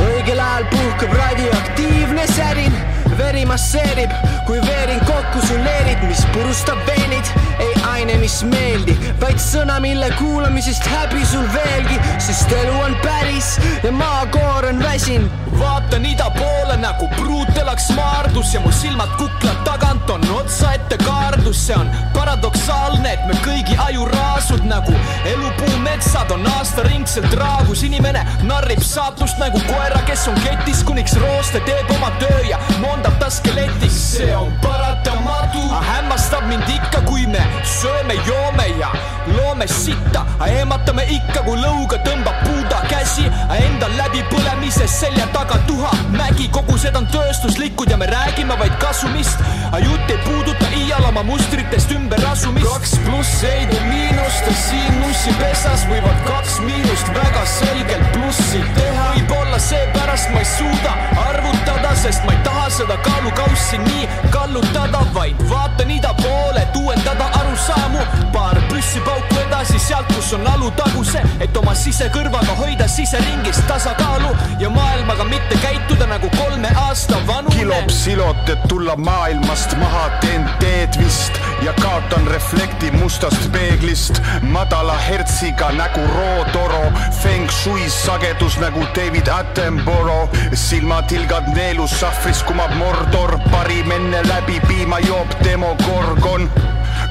õigel 0.09 0.40
ajal 0.40 0.70
puhkab 0.72 1.18
radioaktiivne 1.20 2.30
särin, 2.32 2.80
veri 3.18 3.44
masseerib, 3.44 4.12
kui 4.46 4.61
veerin 4.64 5.01
kokku 5.05 5.42
su 5.46 5.57
leerid, 5.64 6.05
mis 6.09 6.18
purustab 6.39 6.78
veenid, 6.86 7.26
ei 7.59 7.72
aine, 7.91 8.14
mis 8.22 8.36
meeldi, 8.47 8.95
vaid 9.20 9.41
sõna, 9.43 9.78
mille 9.82 10.07
kuulamisest 10.18 10.86
häbi 10.86 11.24
sul 11.26 11.47
veelgi, 11.55 11.99
sest 12.22 12.53
elu 12.55 12.76
on 12.84 12.95
päris 13.03 13.57
ja 13.82 13.93
maakoor 13.93 14.70
on 14.70 14.82
väsinud. 14.84 15.47
vaatan 15.59 16.05
ida 16.07 16.28
poole 16.30 16.76
nagu 16.78 17.09
pruut 17.16 17.57
elaks 17.59 17.89
maardus 17.97 18.53
ja 18.55 18.61
mu 18.61 18.70
silmad 18.72 19.11
kuklad 19.18 19.64
tagant 19.66 20.11
on 20.11 20.22
otsa 20.36 20.72
ette 20.76 20.99
kaardus, 21.03 21.64
see 21.66 21.74
on 21.74 21.91
paradoksaalne, 22.14 23.12
et 23.12 23.26
me 23.26 23.34
kõigi 23.43 23.74
ajuraasud 23.86 24.62
nagu 24.70 24.95
elupuu 25.32 25.80
metsad 25.82 26.30
on 26.30 26.47
aastaringselt 26.55 27.34
raagus, 27.41 27.82
inimene 27.82 28.22
narrib 28.47 28.84
saatust 28.86 29.43
nagu 29.43 29.59
koera, 29.66 30.05
kes 30.07 30.28
on 30.30 30.39
ketis, 30.47 30.84
kuniks 30.86 31.18
rooste 31.18 31.64
teeb 31.66 31.91
oma 31.99 32.14
töö 32.22 32.45
ja 32.47 32.62
moondab 32.78 33.18
ta 33.18 33.30
skeletis, 33.30 33.99
see 34.14 34.30
on 34.36 34.55
paratamatu, 34.62 35.28
hämmastab 35.57 36.46
mind 36.49 36.68
ikka, 36.68 37.01
kui 37.07 37.26
me 37.26 37.40
sööme, 37.64 38.14
joome 38.26 38.66
ja 38.78 38.90
loome 39.36 39.66
sitta, 39.68 40.24
eematame 40.46 41.05
ikka, 41.12 41.42
kui 41.46 41.57
lõuga 41.61 41.99
tõmbab 42.05 42.42
puuda 42.44 42.80
käsi, 42.90 43.26
endal 43.57 43.94
läbipõlemises 43.99 44.99
selja 45.01 45.26
taga 45.32 45.59
tuha 45.68 45.92
mägi, 46.14 46.49
kogu 46.53 46.78
seda 46.78 47.03
on 47.03 47.09
tööstuslikud 47.12 47.90
ja 47.90 47.96
me 48.01 48.07
räägime 48.11 48.59
vaid 48.59 48.76
kasumist. 48.82 49.38
jutt 49.84 50.11
ei 50.11 50.18
puuduta 50.24 50.68
iial 50.99 51.09
oma 51.11 51.22
mustritest 51.22 51.90
ümberasumist. 51.92 52.66
kaks 52.66 52.99
pluss 53.05 53.42
ei 53.44 53.66
tee 53.70 53.82
miinust 53.86 54.46
siin 54.68 55.01
nussipesas 55.01 55.84
võivad 55.90 56.22
kaks 56.26 56.59
miinust 56.66 57.11
väga 57.14 57.44
selgelt 57.46 58.12
plussi 58.14 58.62
teha. 58.74 59.07
võib-olla 59.14 59.59
seepärast 59.59 60.30
ma 60.34 60.42
ei 60.42 60.49
suuda 60.57 60.94
arvutada, 61.28 61.94
sest 62.03 62.24
ma 62.26 62.34
ei 62.34 62.42
taha 62.44 62.66
seda 62.70 62.96
kaalukaussi 63.07 63.78
nii 63.84 64.09
kallutada, 64.34 65.05
vaid 65.14 65.42
vaatan 65.51 65.90
ida 65.90 66.14
poole, 66.22 66.62
et 66.62 66.76
uuendada 66.76 67.30
arusaamu. 67.42 68.03
paar 68.32 68.59
püssipauku 68.79 69.39
edasi 69.43 69.79
sealt, 69.83 70.07
kus 70.14 70.29
on 70.37 70.45
alutaguse, 70.47 71.18
et 71.43 71.57
oma 71.59 71.72
sisekõrvaga 71.74 72.55
hoida 72.61 72.87
siseringis 72.91 73.59
tasakaalu 73.66 74.31
ja 74.62 74.70
maailmaga 74.70 75.26
mitte 75.26 75.59
käituda 75.64 76.07
nagu 76.07 76.31
kolme 76.37 76.70
aasta 76.85 77.18
vanune. 77.26 77.57
kilop 77.57 77.91
silot, 77.91 78.53
et 78.55 78.62
tulla 78.70 78.95
maailmast 78.97 79.74
maha, 79.81 80.05
teen 80.22 80.47
teed 80.62 80.99
vist 81.01 81.41
ja 81.66 81.74
kaotan 81.81 82.31
reflekti 82.31 82.93
mustast 82.95 83.51
peeglist. 83.53 84.22
madala 84.55 84.95
hertsiga 85.09 85.72
nägu 85.74 86.07
rootoro, 86.14 86.85
feng 87.22 87.51
shui 87.51 87.91
sagedus 87.91 88.61
nagu 88.62 88.87
David 88.95 89.26
Attenborough, 89.41 90.38
silmatilgad 90.55 91.50
neelus 91.57 91.99
sahvris 92.00 92.46
kumab 92.46 92.79
Mordor, 92.79 93.41
parim 93.50 93.91
enne 93.91 94.22
läbi 94.30 94.61
piima 94.71 95.03
joob 95.11 95.34
demogorgon 95.42 96.50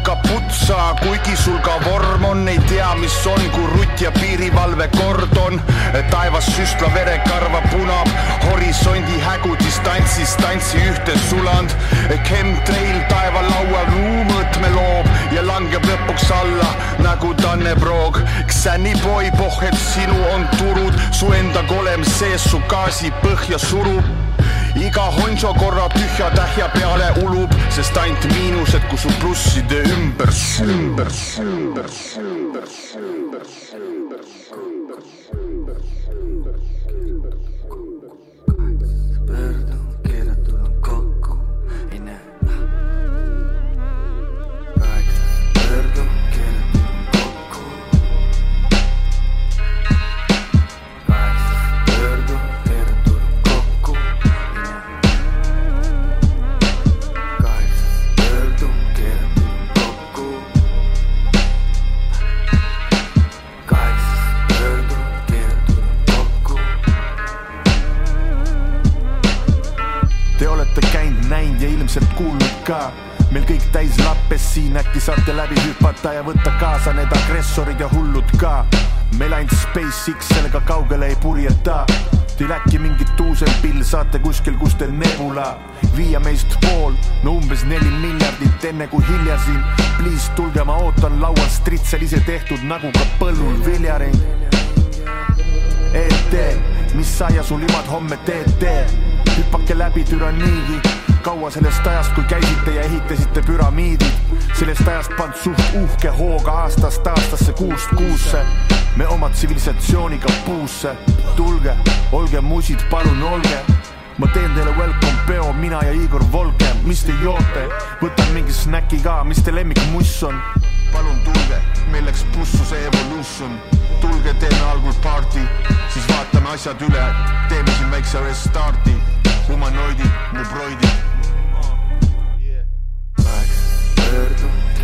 kaputsa, 0.03 0.95
kuigi 1.01 1.35
sul 1.35 1.59
ka 1.65 1.77
vorm 1.85 2.25
on, 2.25 2.47
ei 2.47 2.59
tea, 2.69 2.89
mis 3.01 3.15
on, 3.27 3.41
kui 3.53 3.67
rutt 3.75 4.01
ja 4.01 4.11
piirivalve 4.11 4.87
kordon. 4.97 5.61
taevas 6.11 6.45
süstla 6.55 6.89
verekarva 6.93 7.61
punab, 7.71 8.09
horisondi 8.45 9.19
hägu 9.23 9.55
distantsis 9.63 10.35
tantsi 10.41 10.77
ühte 10.77 11.17
suland. 11.29 11.73
Chemtrail 12.27 12.99
taevalaual 13.11 13.91
luumõõtme 13.93 14.71
loob 14.75 15.07
ja 15.37 15.43
langeb 15.45 15.85
lõpuks 15.85 16.29
alla 16.33 16.69
nagu 17.03 17.33
Dannebrog. 17.37 18.17
Xäni 18.49 18.95
boy 19.03 19.29
pohhed, 19.37 19.75
sinu 19.93 20.17
on 20.33 20.47
turud, 20.57 20.97
su 21.13 21.29
enda 21.35 21.61
kolem 21.69 22.05
sees 22.17 22.47
su 22.49 22.61
gaasi 22.71 23.11
põhja 23.21 23.59
surub 23.61 24.05
iga 24.77 25.07
honšo 25.17 25.53
korra 25.57 25.87
tühja 25.93 26.29
tähja 26.35 26.67
peale 26.73 27.09
ulub, 27.23 27.53
sest 27.73 27.97
ainult 27.97 28.27
miinused, 28.33 28.83
kui 28.89 29.01
su 29.01 29.13
plusside 29.21 29.81
ümber, 29.93 30.33
ümber, 30.65 31.13
ümber, 31.41 31.89
ümber, 32.21 32.69
ümber, 33.01 33.47
ümber. 33.73 34.27
pöördun, 39.27 39.27
keeratud 39.29 39.35
on 39.37 39.57
kokku, 39.57 39.66
kuulnud 72.67 72.91
ka 73.21 73.31
meil 73.31 73.45
kõik 73.47 73.63
täis 73.71 73.97
lappes 74.03 74.43
siin 74.53 74.77
äkki 74.77 74.99
saate 74.99 75.33
läbi 75.35 75.55
hüpata 75.61 76.13
ja 76.13 76.23
võtta 76.23 76.51
kaasa 76.59 76.93
need 76.93 77.11
agressorid 77.11 77.79
ja 77.79 77.87
hullud 77.91 78.27
ka 78.39 78.65
meil 79.19 79.33
ainult 79.33 79.55
SpaceX 79.55 80.33
sellega 80.33 80.61
kaugele 80.67 81.07
ei 81.07 81.15
purjeta 81.15 81.85
Teil 82.37 82.51
äkki 82.53 82.77
mingit 82.77 83.09
tuuselpill 83.17 83.81
saate 83.83 84.19
kuskil, 84.19 84.53
kus 84.59 84.75
teil 84.77 84.91
nebula 84.93 85.55
viia 85.95 86.19
meist 86.19 86.53
pool, 86.61 86.93
no 87.23 87.33
umbes 87.39 87.63
neli 87.65 87.89
miljardit, 87.97 88.67
enne 88.69 88.85
kui 88.91 89.01
hilja 89.07 89.39
siin. 89.41 89.57
Please 89.97 90.29
tulge, 90.37 90.61
ma 90.61 90.75
ootan 90.85 91.17
laual 91.17 91.49
stritsel 91.49 92.05
ise 92.05 92.21
tehtud 92.29 92.61
nagu 92.69 92.93
ka 92.93 93.09
põllul 93.17 93.57
viljaring. 93.65 94.21
ET, 95.97 96.37
mis 96.93 97.17
saia 97.17 97.41
sul 97.41 97.65
imad 97.65 97.89
homme 97.89 98.21
teete? 98.29 98.77
hüppake 99.33 99.73
läbi 99.77 100.05
türanniigi 100.05 101.06
kaua 101.27 101.49
sellest 101.51 101.87
ajast, 101.87 102.13
kui 102.15 102.23
käisite 102.23 102.71
ja 102.71 102.81
ehitasite 102.81 103.41
püramiidid. 103.41 104.11
sellest 104.59 104.87
ajast 104.87 105.11
pand 105.17 105.33
suht 105.35 105.73
uhke 105.75 106.09
hooga 106.09 106.51
aastast 106.51 107.07
aastasse, 107.07 107.53
kuust 107.53 107.89
kuusse. 107.97 108.45
me 108.95 109.07
oma 109.07 109.29
tsivilisatsiooniga 109.29 110.27
puusse. 110.45 110.95
tulge, 111.35 111.73
olge 112.11 112.41
musid, 112.41 112.79
palun 112.89 113.23
olge. 113.23 113.59
ma 114.17 114.27
teen 114.27 114.55
teile 114.55 114.71
welcome 114.77 115.19
peo, 115.27 115.53
mina 115.53 115.81
ja 115.83 115.91
Igor 115.91 116.23
Volke, 116.31 116.71
mis 116.83 117.03
te 117.03 117.11
joote? 117.23 117.67
võtan 118.01 118.31
mingi 118.33 118.53
snäki 118.53 119.01
ka, 119.03 119.23
mis 119.23 119.43
teie 119.43 119.55
lemmikmuss 119.55 120.23
on? 120.23 120.39
palun 120.93 121.19
tulge, 121.27 121.59
meil 121.91 122.05
läks 122.05 122.23
pussu 122.37 122.63
see 122.71 122.87
evolution. 122.87 123.59
tulge, 123.99 124.33
teeme 124.39 124.63
algul 124.71 124.95
party, 125.03 125.43
siis 125.89 126.07
vaatame 126.07 126.55
asjad 126.55 126.87
üle, 126.87 127.05
teeme 127.49 127.77
siin 127.81 127.91
väikse 127.91 128.23
restardi 128.23 128.95
humanoidid, 129.47 130.11
mu 130.33 130.43
broidid. 130.53 131.16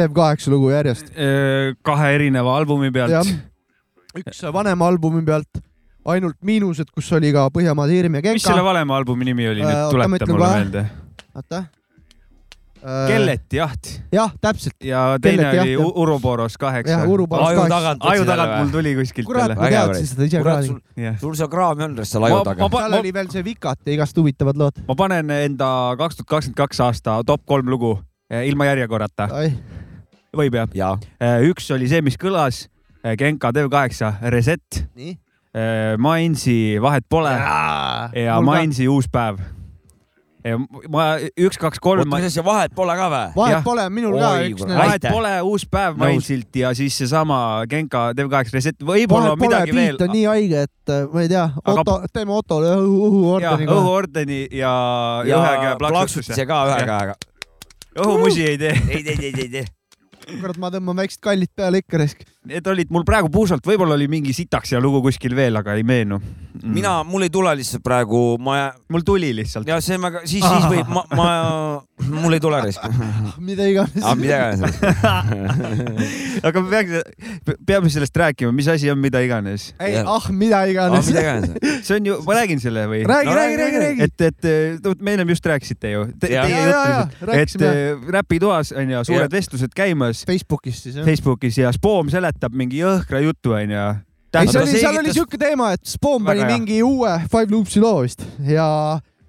teeb 0.00 0.14
kaheksa 0.16 0.52
lugu 0.52 0.70
järjest. 0.74 1.10
äh, 1.14 1.72
kahe 1.86 2.12
erineva 2.18 2.56
albumi 2.60 2.90
pealt. 2.94 3.34
üks 4.20 4.44
vanem 4.52 4.82
albumi 4.82 5.22
pealt, 5.26 5.60
ainult 6.10 6.38
miinused, 6.42 6.88
kus 6.94 7.10
oli 7.16 7.32
ka 7.36 7.48
Põhjamaade 7.54 7.94
hirm 7.98 8.16
ja 8.18 8.22
mis 8.32 8.42
selle 8.42 8.58
Genka. 8.60 8.70
valema 8.72 8.96
albumi 9.00 9.28
nimi 9.30 9.48
oli, 9.52 9.62
Äh, 9.62 9.68
nüüd 9.68 9.84
ma 9.84 10.18
tuleta 10.18 10.32
mulle 10.32 10.54
meelde. 10.56 10.86
oota. 11.36 11.64
Kellet 12.80 13.52
jaht 13.52 13.88
jah, 14.08 14.30
täpselt. 14.40 14.72
ja 14.80 15.18
teine 15.20 15.42
Kellet 15.42 15.60
oli 15.60 15.72
jaht, 15.74 15.96
Uruboros 16.00 16.54
kaheksa 16.56 17.02
aju 17.04 17.26
tagant. 17.68 18.06
aju 18.08 18.24
tagant 18.24 18.52
mul 18.56 18.70
tuli 18.72 18.94
kuskilt 18.96 19.28
kurat, 19.28 19.52
ma 19.52 19.68
teadsin 19.68 20.06
seda 20.08 20.24
ise 20.30 20.40
ka 20.46 20.54
sul, 21.20 21.34
see 21.36 21.48
kraami 21.52 21.84
on 21.84 21.98
seal 22.08 22.24
aju 22.30 22.38
taga 22.48 22.70
seal 22.72 22.96
oli 23.02 23.12
veel 23.12 23.28
see 23.34 23.44
Vikat 23.44 23.84
ja 23.84 23.98
igast 23.98 24.16
huvitavad 24.16 24.56
lood. 24.56 24.80
ma 24.88 24.96
panen 24.96 25.28
enda 25.36 25.68
kaks 26.00 26.22
tuhat 26.22 26.30
kakskümmend 26.32 26.56
kaks 26.62 26.80
aasta 26.86 27.18
top 27.28 27.44
kolm 27.44 27.68
lugu 27.68 27.98
eh, 28.32 28.48
ilma 28.48 28.70
järjekorrata. 28.72 29.28
Võib 30.36 30.54
jah 30.54 30.68
ja.? 30.74 30.90
üks 31.46 31.70
oli 31.74 31.88
see, 31.90 32.02
mis 32.06 32.18
kõlas, 32.20 32.66
Genka 33.18 33.50
Dev8 33.56 34.20
Reset, 34.30 34.84
nii. 34.94 35.16
Mainsi 35.98 36.76
Vahet 36.82 37.06
pole 37.10 37.32
ja 37.34 38.36
ka. 38.36 38.42
Mainsi 38.46 38.86
Uus 38.88 39.08
päev. 39.10 39.40
ma 40.88 41.06
üks, 41.36 41.58
kaks, 41.60 41.80
kolm. 41.82 42.04
oota, 42.04 42.16
mis 42.16 42.28
asja, 42.30 42.44
vahet 42.46 42.72
pole 42.76 42.94
ka 42.96 43.08
või? 43.12 43.24
vahet 43.34 43.54
Jah. 43.58 43.64
pole, 43.64 43.82
minul 43.92 44.14
ka 44.16 44.28
Oi, 44.38 44.46
üks 44.52 44.62
kurat. 44.62 44.70
nendest. 44.70 44.86
vahet 44.86 45.08
pole, 45.12 45.32
uus 45.50 45.64
päev. 45.68 45.98
Mainsilt 46.00 46.56
ja 46.62 46.70
siis 46.78 46.96
seesama 47.02 47.40
Genka 47.68 48.04
Dev8 48.16 48.54
Reset, 48.56 48.78
võib-olla 48.78 49.34
on 49.34 49.42
pole, 49.42 49.50
midagi 49.50 49.74
veel 49.74 49.98
beat 49.98 50.06
on. 50.06 50.14
nii 50.14 50.24
haige, 50.30 50.62
et 50.68 50.94
äh, 50.94 51.02
ma 51.12 51.26
ei 51.26 51.32
tea, 51.34 51.42
Aga- 51.64 51.74
Otto, 51.82 51.98
teeme 52.14 52.32
Ottole 52.38 52.70
õhu, 52.76 53.10
õhuordeni 53.10 53.68
õhuordeni 53.74 54.40
ja, 54.62 54.72
ja 55.28 55.42
ühe 55.42 55.58
käe 55.66 55.74
plaksutuse. 55.82 56.46
ka 56.48 56.62
ühe 56.70 56.80
käega. 56.94 57.18
õhumusi 57.98 58.48
ei 58.54 58.58
tee. 58.64 58.72
ei, 58.88 59.02
ei, 59.02 59.18
ei, 59.18 59.34
ei, 59.34 59.50
ei. 59.64 59.68
kurat, 60.38 60.58
ma 60.62 60.70
tõmban 60.72 61.02
väiksed 61.02 61.22
kallid 61.24 61.50
peale 61.56 61.80
ikka 61.82 62.00
raisk. 62.00 62.22
Need 62.50 62.68
olid 62.72 62.92
mul 62.94 63.04
praegu 63.08 63.30
puusalt, 63.32 63.66
võib-olla 63.66 63.96
oli 63.98 64.08
mingi 64.10 64.32
sitaks 64.36 64.72
ja 64.74 64.80
lugu 64.80 65.02
kuskil 65.04 65.34
veel, 65.36 65.58
aga 65.60 65.74
ei 65.76 65.84
meenu 65.86 66.20
mm.. 66.20 66.72
mina, 66.76 67.00
mul 67.04 67.26
ei 67.26 67.32
tule 67.32 67.52
lihtsalt 67.58 67.84
praegu, 67.84 68.22
ma 68.40 68.70
mul 68.92 69.04
tuli 69.06 69.32
lihtsalt. 69.36 69.68
ja 69.68 69.80
see 69.84 69.98
siis, 70.24 70.44
siis 70.44 70.68
võib, 70.70 70.88
ma, 70.88 71.04
ma, 71.16 71.28
mul 72.08 72.36
ei 72.36 72.40
tule 72.42 72.60
risk. 72.64 72.84
mida 73.48 73.66
iganes 73.70 74.04
aga 74.04 74.14
mida 74.18 74.38
iganes. 74.38 74.78
aga 76.48 76.62
me 76.64 76.70
peaks, 76.70 77.56
peame 77.66 77.92
sellest 77.92 78.16
rääkima, 78.22 78.52
mis 78.56 78.68
asi 78.72 78.90
on 78.92 78.98
mida 79.02 79.22
iganes. 79.24 79.70
ei, 79.80 79.98
ah, 80.00 80.28
mida 80.30 80.62
aga 80.64 80.74
iganes. 80.74 81.10
mida 81.10 81.24
iganes. 81.24 81.54
see 81.86 81.98
on 81.98 82.10
ju, 82.10 82.18
ma 82.26 82.38
räägin 82.40 82.62
selle 82.62 82.86
või? 82.90 83.02
räägi 83.08 83.30
No, 83.30 83.36
räägi, 83.38 83.56
räägi, 83.60 83.82
räägi. 83.84 84.08
et, 84.08 84.26
et 84.30 85.02
me 85.02 85.16
ennem 85.16 85.34
just 85.34 85.46
rääkisite 85.46 85.94
ju 85.94 86.04
te,. 86.12 86.30
Teie 86.30 86.44
jutt, 86.50 87.18
et 87.34 87.56
äh, 87.66 88.12
räpitoas 88.18 88.72
on 88.76 88.94
ju 88.94 89.02
suured 89.10 89.32
vestlused 89.32 89.74
käimas 89.76 90.24
Facebookis 90.28 90.84
siis 90.84 91.00
jah. 91.00 91.06
Facebookis 91.06 91.58
ja 91.60 91.72
Spoom 91.74 92.10
seletab 92.12 92.56
mingi 92.56 92.80
jõhkra 92.80 93.22
jutu 93.24 93.56
onju. 93.58 93.84
ei, 94.30 94.46
see 94.48 94.62
oli, 94.62 94.78
seal 94.78 94.98
oli 95.00 95.14
siuke 95.14 95.38
teema, 95.40 95.72
et 95.76 95.84
Spawn 95.90 96.24
pani 96.24 96.46
mingi 96.48 96.82
uue 96.86 97.16
Five 97.30 97.50
Loops'i 97.50 97.82
loo 97.82 98.04
vist 98.04 98.24
ja 98.46 98.66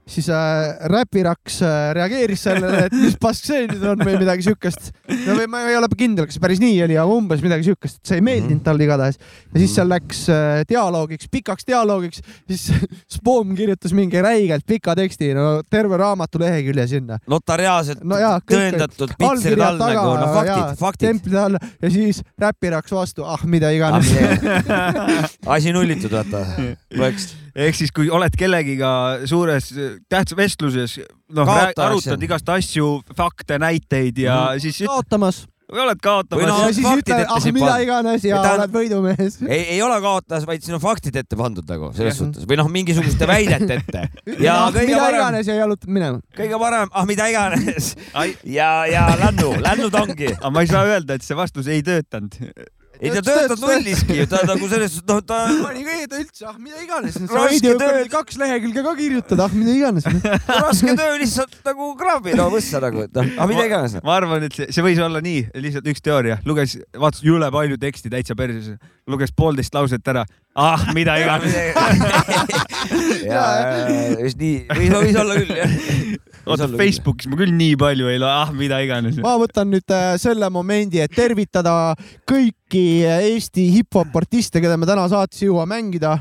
siis 0.09 0.29
äh, 0.29 0.89
Räpiraks 0.89 1.61
äh, 1.61 1.93
reageeris 1.95 2.43
sellele, 2.47 2.85
et 2.87 2.95
mis 2.95 3.15
pask 3.21 3.45
see 3.47 3.67
nüüd 3.69 3.83
on 3.93 4.01
või 4.05 4.17
midagi 4.21 4.45
siukest. 4.45 4.91
no 5.27 5.35
või 5.37 5.47
ma 5.51 5.63
ei 5.69 5.77
ole 5.77 5.89
kindel, 5.97 6.27
kas 6.29 6.39
päris 6.41 6.61
nii 6.63 6.79
oli, 6.87 6.97
aga 6.99 7.17
umbes 7.17 7.43
midagi 7.43 7.67
siukest, 7.69 7.99
et 8.01 8.11
see 8.11 8.19
ei 8.19 8.25
meeldinud 8.25 8.63
talle 8.65 8.85
igatahes. 8.85 9.19
ja 9.51 9.61
siis 9.61 9.75
seal 9.77 9.91
läks 9.91 10.23
äh, 10.33 10.63
dialoogiks, 10.69 11.29
pikaks 11.31 11.67
dialoogiks, 11.67 12.23
siis 12.49 12.67
Spawn 13.15 13.53
kirjutas 13.57 13.93
mingi 13.97 14.21
räigelt 14.23 14.65
pika 14.67 14.95
teksti, 14.97 15.33
no 15.37 15.47
terve 15.69 15.99
raamatu 16.01 16.41
lehekülje 16.41 16.87
sinna. 16.95 17.19
notariaalselt 17.31 18.03
no 18.03 18.19
jaa, 18.21 18.39
tõendatud 18.47 19.15
pitserid 19.19 19.65
all 19.65 19.79
nagu, 19.81 20.15
no 20.17 20.31
faktid, 20.33 20.73
faktid. 20.81 21.07
templid 21.07 21.37
all 21.45 21.59
ja 21.61 21.93
siis 21.93 22.23
Räpiraks 22.41 22.91
vastu, 22.95 23.25
ah 23.27 23.45
mida 23.45 23.69
iganes. 23.75 24.09
asi 25.55 25.73
nullitud, 25.75 26.11
vaata. 26.11 26.45
loeks. 26.97 27.31
Ehk 27.55 27.75
siis, 27.75 27.91
kui 27.95 28.09
oled 28.09 28.35
kellegiga 28.37 28.91
suures 29.29 29.71
tähtsas 30.09 30.37
vestluses, 30.37 30.99
noh, 31.33 31.49
arutad 31.51 32.23
igast 32.23 32.49
asju, 32.49 32.99
fakte, 33.17 33.59
näiteid 33.59 34.17
ja 34.17 34.35
mm 34.35 34.57
-hmm. 34.57 34.61
siis 34.61 34.83
kaotamas 34.87 35.45
või 35.71 35.83
oled 35.85 36.01
kaotamas 36.03 36.47
no- 36.47 36.57
ja 36.65 36.73
siis 36.73 36.85
faktid 36.85 37.13
ütle, 37.13 37.19
ette 37.23 37.37
ah 37.37 37.53
mida 37.55 37.75
iganes 37.83 38.25
ja 38.25 38.35
Ja 38.35 38.41
ta 38.43 38.51
oled 38.57 38.73
võidumees. 38.75 39.37
ei, 39.53 39.61
ei 39.75 39.79
ole 39.83 39.99
kaotajas, 40.03 40.45
vaid 40.47 40.65
siin 40.65 40.77
on 40.77 40.83
faktid 40.83 41.15
ette 41.21 41.39
pandud 41.39 41.67
nagu 41.69 41.91
selles 41.95 42.19
suhtes 42.19 42.47
või 42.49 42.59
noh, 42.59 42.69
mingisuguste 42.71 43.27
väidete 43.29 43.79
ette. 43.79 44.03
ja 44.45 44.57
ah, 44.65 44.73
kõige 44.73 44.91
mida 44.91 44.99
parem, 45.05 45.21
iganes 45.21 45.51
ja 45.51 45.57
jalutad 45.61 45.95
minema. 45.95 46.21
kõige 46.37 46.59
parem, 46.59 46.91
ah 46.91 47.07
mida 47.07 47.29
iganes 47.31 47.93
ja, 48.43 48.69
ja 48.91 49.07
lännu, 49.23 49.55
lännud 49.63 49.97
ongi. 50.03 50.33
aga 50.41 50.53
ma 50.53 50.65
ei 50.65 50.71
saa 50.71 50.85
öelda, 50.89 51.15
et 51.15 51.27
see 51.27 51.39
vastus 51.39 51.71
ei 51.71 51.83
töötanud. 51.85 52.35
Ei 53.01 53.09
ta 53.15 53.21
töötab 53.25 53.61
nulliski 53.65 54.17
ju, 54.19 54.25
ta 54.29 54.41
nagu 54.45 54.67
selles 54.69 54.93
suhtes, 54.93 55.07
noh 55.09 55.21
ta 55.25 55.39
pani 55.63 55.81
ka 55.87 55.95
ta 56.11 56.19
üldse, 56.21 56.43
ah 56.49 56.57
mida 56.61 56.81
iganes. 56.83 57.17
Raske 57.31 57.73
töö- 57.81 58.09
kaks 58.13 58.37
lehekülge 58.41 58.83
ka 58.85 58.93
kirjutada, 58.99 59.47
ah 59.49 59.55
mida 59.57 59.73
iganes. 59.73 60.05
raske 60.67 60.93
töö 60.99 61.15
lihtsalt 61.21 61.57
nagu 61.65 61.89
kraabi 61.99 62.35
no 62.37 62.45
võssa 62.53 62.81
nagu, 62.83 63.05
et 63.07 63.17
noh, 63.17 63.31
ah 63.41 63.49
mida 63.49 63.65
iganes. 63.69 63.97
ma 64.05 64.15
arvan, 64.19 64.45
et 64.47 64.53
see, 64.59 64.69
see 64.75 64.85
võis 64.85 65.01
olla 65.01 65.21
nii, 65.25 65.47
lihtsalt 65.65 65.89
üks 65.93 66.05
teooria, 66.05 66.37
luges, 66.45 66.77
vaatas 66.97 67.25
jõle 67.25 67.49
palju 67.53 67.79
teksti 67.81 68.13
täitsa 68.13 68.37
perses, 68.37 68.75
luges 69.09 69.33
poolteist 69.33 69.73
lauset 69.75 70.13
ära, 70.13 70.25
ah 70.55 70.85
mida 70.93 71.17
iganes. 71.23 71.57
ja, 73.25 73.45
just 74.21 74.37
nii, 74.41 74.65
võis, 74.77 74.93
võis 74.99 75.19
olla 75.25 75.39
küll 75.41 75.57
jah. 75.57 75.79
oota, 76.45 76.67
Facebookis 76.77 77.29
ma 77.31 77.37
küll 77.39 77.53
nii 77.55 77.75
palju 77.79 78.09
ei 78.11 78.19
loe, 78.21 78.31
ah 78.31 78.51
mida 78.55 78.79
iganes. 78.83 79.19
ma 79.23 79.35
võtan 79.41 79.69
nüüd 79.73 79.93
äh, 79.93 80.15
selle 80.21 80.49
momendi, 80.53 81.01
et 81.03 81.13
tervitada 81.15 81.93
kõiki 82.29 82.85
Eesti 83.05 83.67
hip-hop 83.77 84.15
artiste, 84.21 84.61
keda 84.63 84.77
me 84.79 84.89
täna 84.89 85.07
saates 85.11 85.41
jõua 85.43 85.67
mängida. 85.69 86.19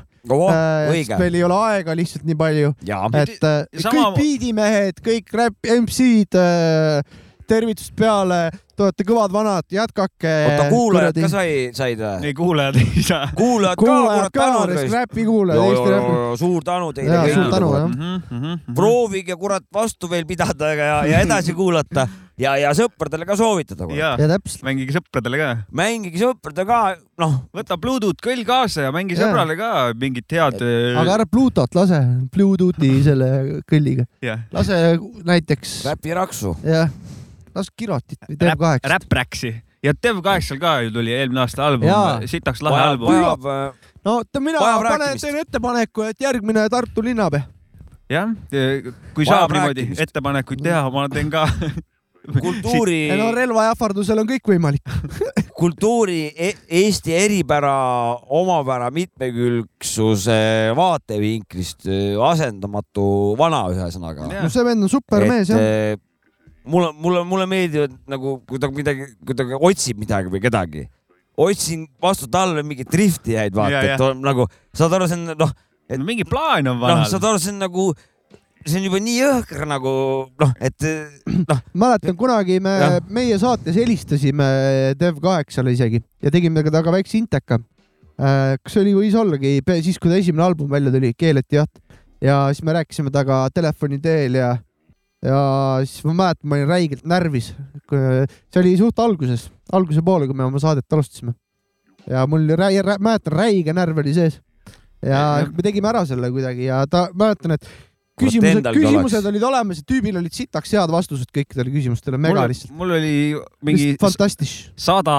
õige. 0.93 1.17
meil 1.17 1.39
ei 1.39 1.45
ole 1.47 1.57
aega 1.71 1.95
lihtsalt 1.97 2.27
nii 2.29 2.37
palju, 2.37 2.75
et 3.17 3.47
äh, 3.49 3.63
Sama- 3.81 4.11
kõik 4.11 4.19
biidimehed, 4.21 5.01
kõik 5.05 5.33
räpp, 5.33 5.71
MC-d, 5.81 6.43
tervitust 7.51 7.93
peale, 7.99 8.39
te 8.77 8.87
olete 8.87 9.07
kõvad 9.07 9.35
vanad, 9.35 9.67
jätkake. 9.75 10.33
oota, 10.47 10.69
kuulajad 10.71 11.21
ka 11.25 11.31
sai, 11.33 11.51
said 11.77 12.01
või? 12.01 12.31
ei, 12.31 12.37
kuulajad 12.37 12.79
ei 12.81 13.05
saa. 13.05 13.29
kuulajad 13.37 13.77
ka, 13.77 13.85
kurat, 13.85 14.33
tänud. 14.39 14.75
räpi 14.95 15.27
kuulajad, 15.29 15.67
Eesti 15.67 15.93
räpi. 15.97 16.17
suur 16.41 16.67
tänu 16.67 16.91
teile 16.97 17.19
Jaa, 17.19 17.29
suur 17.35 17.53
tänu, 17.53 17.71
jah. 17.77 17.93
kõigile. 18.31 18.57
proovige 18.81 19.39
kurat 19.41 19.69
vastu 19.75 20.11
veel 20.11 20.27
pidada 20.29 20.75
ja, 20.75 20.99
ja 21.11 21.23
edasi 21.27 21.57
kuulata 21.57 22.07
ja, 22.41 22.55
ja 22.61 22.73
sõpradele 22.77 23.27
ka 23.29 23.37
soovitada. 23.39 23.89
ja 23.97 24.15
ja 24.19 24.29
täpselt. 24.31 24.65
mängige 24.67 24.97
sõpradele 24.97 25.41
ka. 25.41 25.51
mängige 25.83 26.23
sõpradele 26.23 26.69
ka, 26.71 26.81
noh, 27.21 27.37
võta 27.57 27.79
Bluetooth 27.81 28.25
kõll 28.25 28.45
kaasa 28.49 28.89
ja 28.89 28.95
mängi 28.95 29.19
Jaa. 29.19 29.29
sõbrale 29.29 29.57
ka 29.61 29.71
mingit 30.01 30.37
head. 30.37 30.61
aga 31.03 31.17
ära 31.19 31.29
Bluetooth 31.29 31.77
lase, 31.77 32.01
Bluetoothi 32.33 32.93
selle 33.07 33.31
kõlliga. 33.71 34.07
lase 34.53 34.99
näiteks, 35.27 35.81
räpiraksu. 35.91 36.57
jah, 36.65 36.89
las 37.55 37.73
Kirotit 37.77 38.23
või 38.29 38.39
Dev 38.41 38.59
kaheksa. 38.61 38.95
Räpp-Räksi 38.95 39.53
ja 39.85 39.95
Dev8-l 39.97 40.59
ka 40.61 40.75
ju 40.85 40.93
tuli 40.95 41.15
eelmine 41.17 41.45
aasta 41.45 41.67
album 41.67 42.27
sitaks 42.29 42.63
lahe 42.65 42.83
album. 42.93 43.13
vajab, 43.13 43.47
äh, 43.49 43.93
no 44.05 44.19
oota, 44.21 44.43
mina 44.45 44.61
panen, 44.61 45.21
teen 45.21 45.41
ettepaneku, 45.41 46.05
et 46.11 46.21
järgmine 46.21 46.69
Tartu 46.73 47.05
linnapea. 47.05 47.47
jah, 48.11 48.35
kui 49.15 49.25
Vajab 49.25 49.31
saab 49.33 49.55
niimoodi 49.57 49.87
rääkimist. 49.87 50.03
ettepanekuid 50.09 50.67
teha, 50.67 50.85
ma 50.91 51.09
teen 51.09 51.31
ka. 51.33 51.47
kultuuri, 52.41 53.09
no 53.21 53.31
relva 53.33 53.71
ähvardusel 53.71 54.21
on 54.21 54.29
kõik 54.29 54.53
võimalik. 54.53 54.85
kultuuri 55.61 56.21
e 56.37 56.53
Eesti 56.83 57.17
eripära, 57.17 57.73
omapära, 58.37 58.91
mitmekülgsuse 58.93 60.75
vaatevinklist 60.77 61.89
äh, 61.89 62.21
asendamatu 62.29 63.09
vana, 63.41 63.65
ühesõnaga. 63.73 64.29
no 64.29 64.53
see 64.53 64.69
vend 64.69 64.85
on 64.85 64.93
supermees 64.93 65.55
jah. 65.55 65.97
Eh, 66.61 66.69
mulle, 66.71 66.93
mulle, 66.93 67.25
mulle 67.25 67.47
meeldivad 67.47 67.95
nagu, 68.09 68.41
kui 68.49 68.59
ta 68.59 68.69
midagi, 68.71 69.07
kui 69.27 69.35
ta 69.35 69.45
otsib 69.61 69.99
midagi 69.99 70.29
või 70.33 70.41
kedagi. 70.45 70.87
otsin 71.41 71.87
vastu 72.03 72.27
talle 72.29 72.63
mingeid 72.63 72.91
driftijaid, 72.93 73.55
vaata 73.57 73.81
et 73.95 74.01
on 74.05 74.19
nagu, 74.21 74.45
saad 74.77 74.93
aru, 74.93 75.07
see 75.09 75.17
on 75.17 75.37
noh, 75.41 75.53
et 75.89 76.01
mingi 76.05 76.25
plaan 76.29 76.67
on 76.69 76.77
noh, 76.77 76.81
vanal 76.83 77.07
saad 77.09 77.25
aru, 77.25 77.39
see 77.41 77.53
on 77.55 77.63
nagu, 77.63 77.85
see 78.67 78.77
on 78.77 78.85
juba 78.85 79.01
nii 79.01 79.15
jõhker 79.23 79.65
nagu 79.71 79.93
noh, 80.43 80.53
et 80.61 80.85
noh, 81.49 81.63
mäletan 81.85 82.19
kunagi 82.19 82.59
me 82.61 82.75
meie 83.09 83.39
saates 83.41 83.79
helistasime 83.81 84.45
Dev8-le 85.01 85.73
isegi 85.73 86.03
ja 86.21 86.31
tegime 86.35 86.61
temaga 86.67 86.93
väikse 86.99 87.17
inteka. 87.23 87.57
kas 88.21 88.75
see 88.75 88.83
oli, 88.83 88.93
võis 88.99 89.17
ollagi 89.17 89.63
pe- 89.65 89.81
siis, 89.81 89.97
kui 89.99 90.11
ta 90.13 90.19
esimene 90.21 90.45
album 90.45 90.69
välja 90.69 90.93
tuli, 90.93 91.15
Keeleti 91.17 91.57
jaht. 91.57 91.81
Ja 92.21 92.51
siis 92.53 92.61
me 92.69 92.75
rääkisime 92.77 93.09
temaga 93.09 93.47
telefoni 93.49 93.97
teel 93.99 94.35
ja, 94.37 94.59
ja 95.25 95.41
siis 95.85 96.05
ma 96.09 96.15
mäletan, 96.23 96.49
ma 96.49 96.57
olin 96.57 96.71
räigelt 96.71 97.05
närvis. 97.09 97.53
see 97.91 98.61
oli 98.63 98.77
suht 98.79 98.99
alguses, 98.99 99.51
alguse 99.73 100.03
poole, 100.03 100.27
kui 100.27 100.37
me 100.37 100.47
oma 100.47 100.61
saadet 100.63 100.93
alustasime. 100.93 101.35
ja 102.09 102.27
mul 102.27 102.47
oli 102.47 102.57
räi-, 102.57 102.83
rä, 102.85 102.97
mäletan, 102.99 103.37
räige 103.37 103.75
närv 103.77 103.99
oli 103.99 104.15
sees. 104.15 104.41
ja 105.03 105.47
me 105.53 105.63
tegime 105.63 105.89
ära 105.89 106.05
selle 106.09 106.31
kuidagi 106.31 106.65
ja 106.65 106.85
ta, 106.87 107.09
mäletan, 107.15 107.57
et 107.57 107.69
küsimused, 108.21 108.69
küsimused 108.77 109.19
oleks. 109.21 109.31
olid 109.33 109.47
olemas 109.51 109.81
ja 109.81 109.87
tüübil 109.89 110.19
olid 110.21 110.35
sitaks 110.37 110.75
head 110.77 110.93
vastused 110.93 111.31
kõikidele 111.35 111.73
küsimustele, 111.75 112.21
mega 112.21 112.47
lihtsalt. 112.51 112.75
mul 112.77 112.95
oli 112.97 113.15
mingi 113.67 113.95
fantastisch. 114.01 114.71
sada 114.79 115.17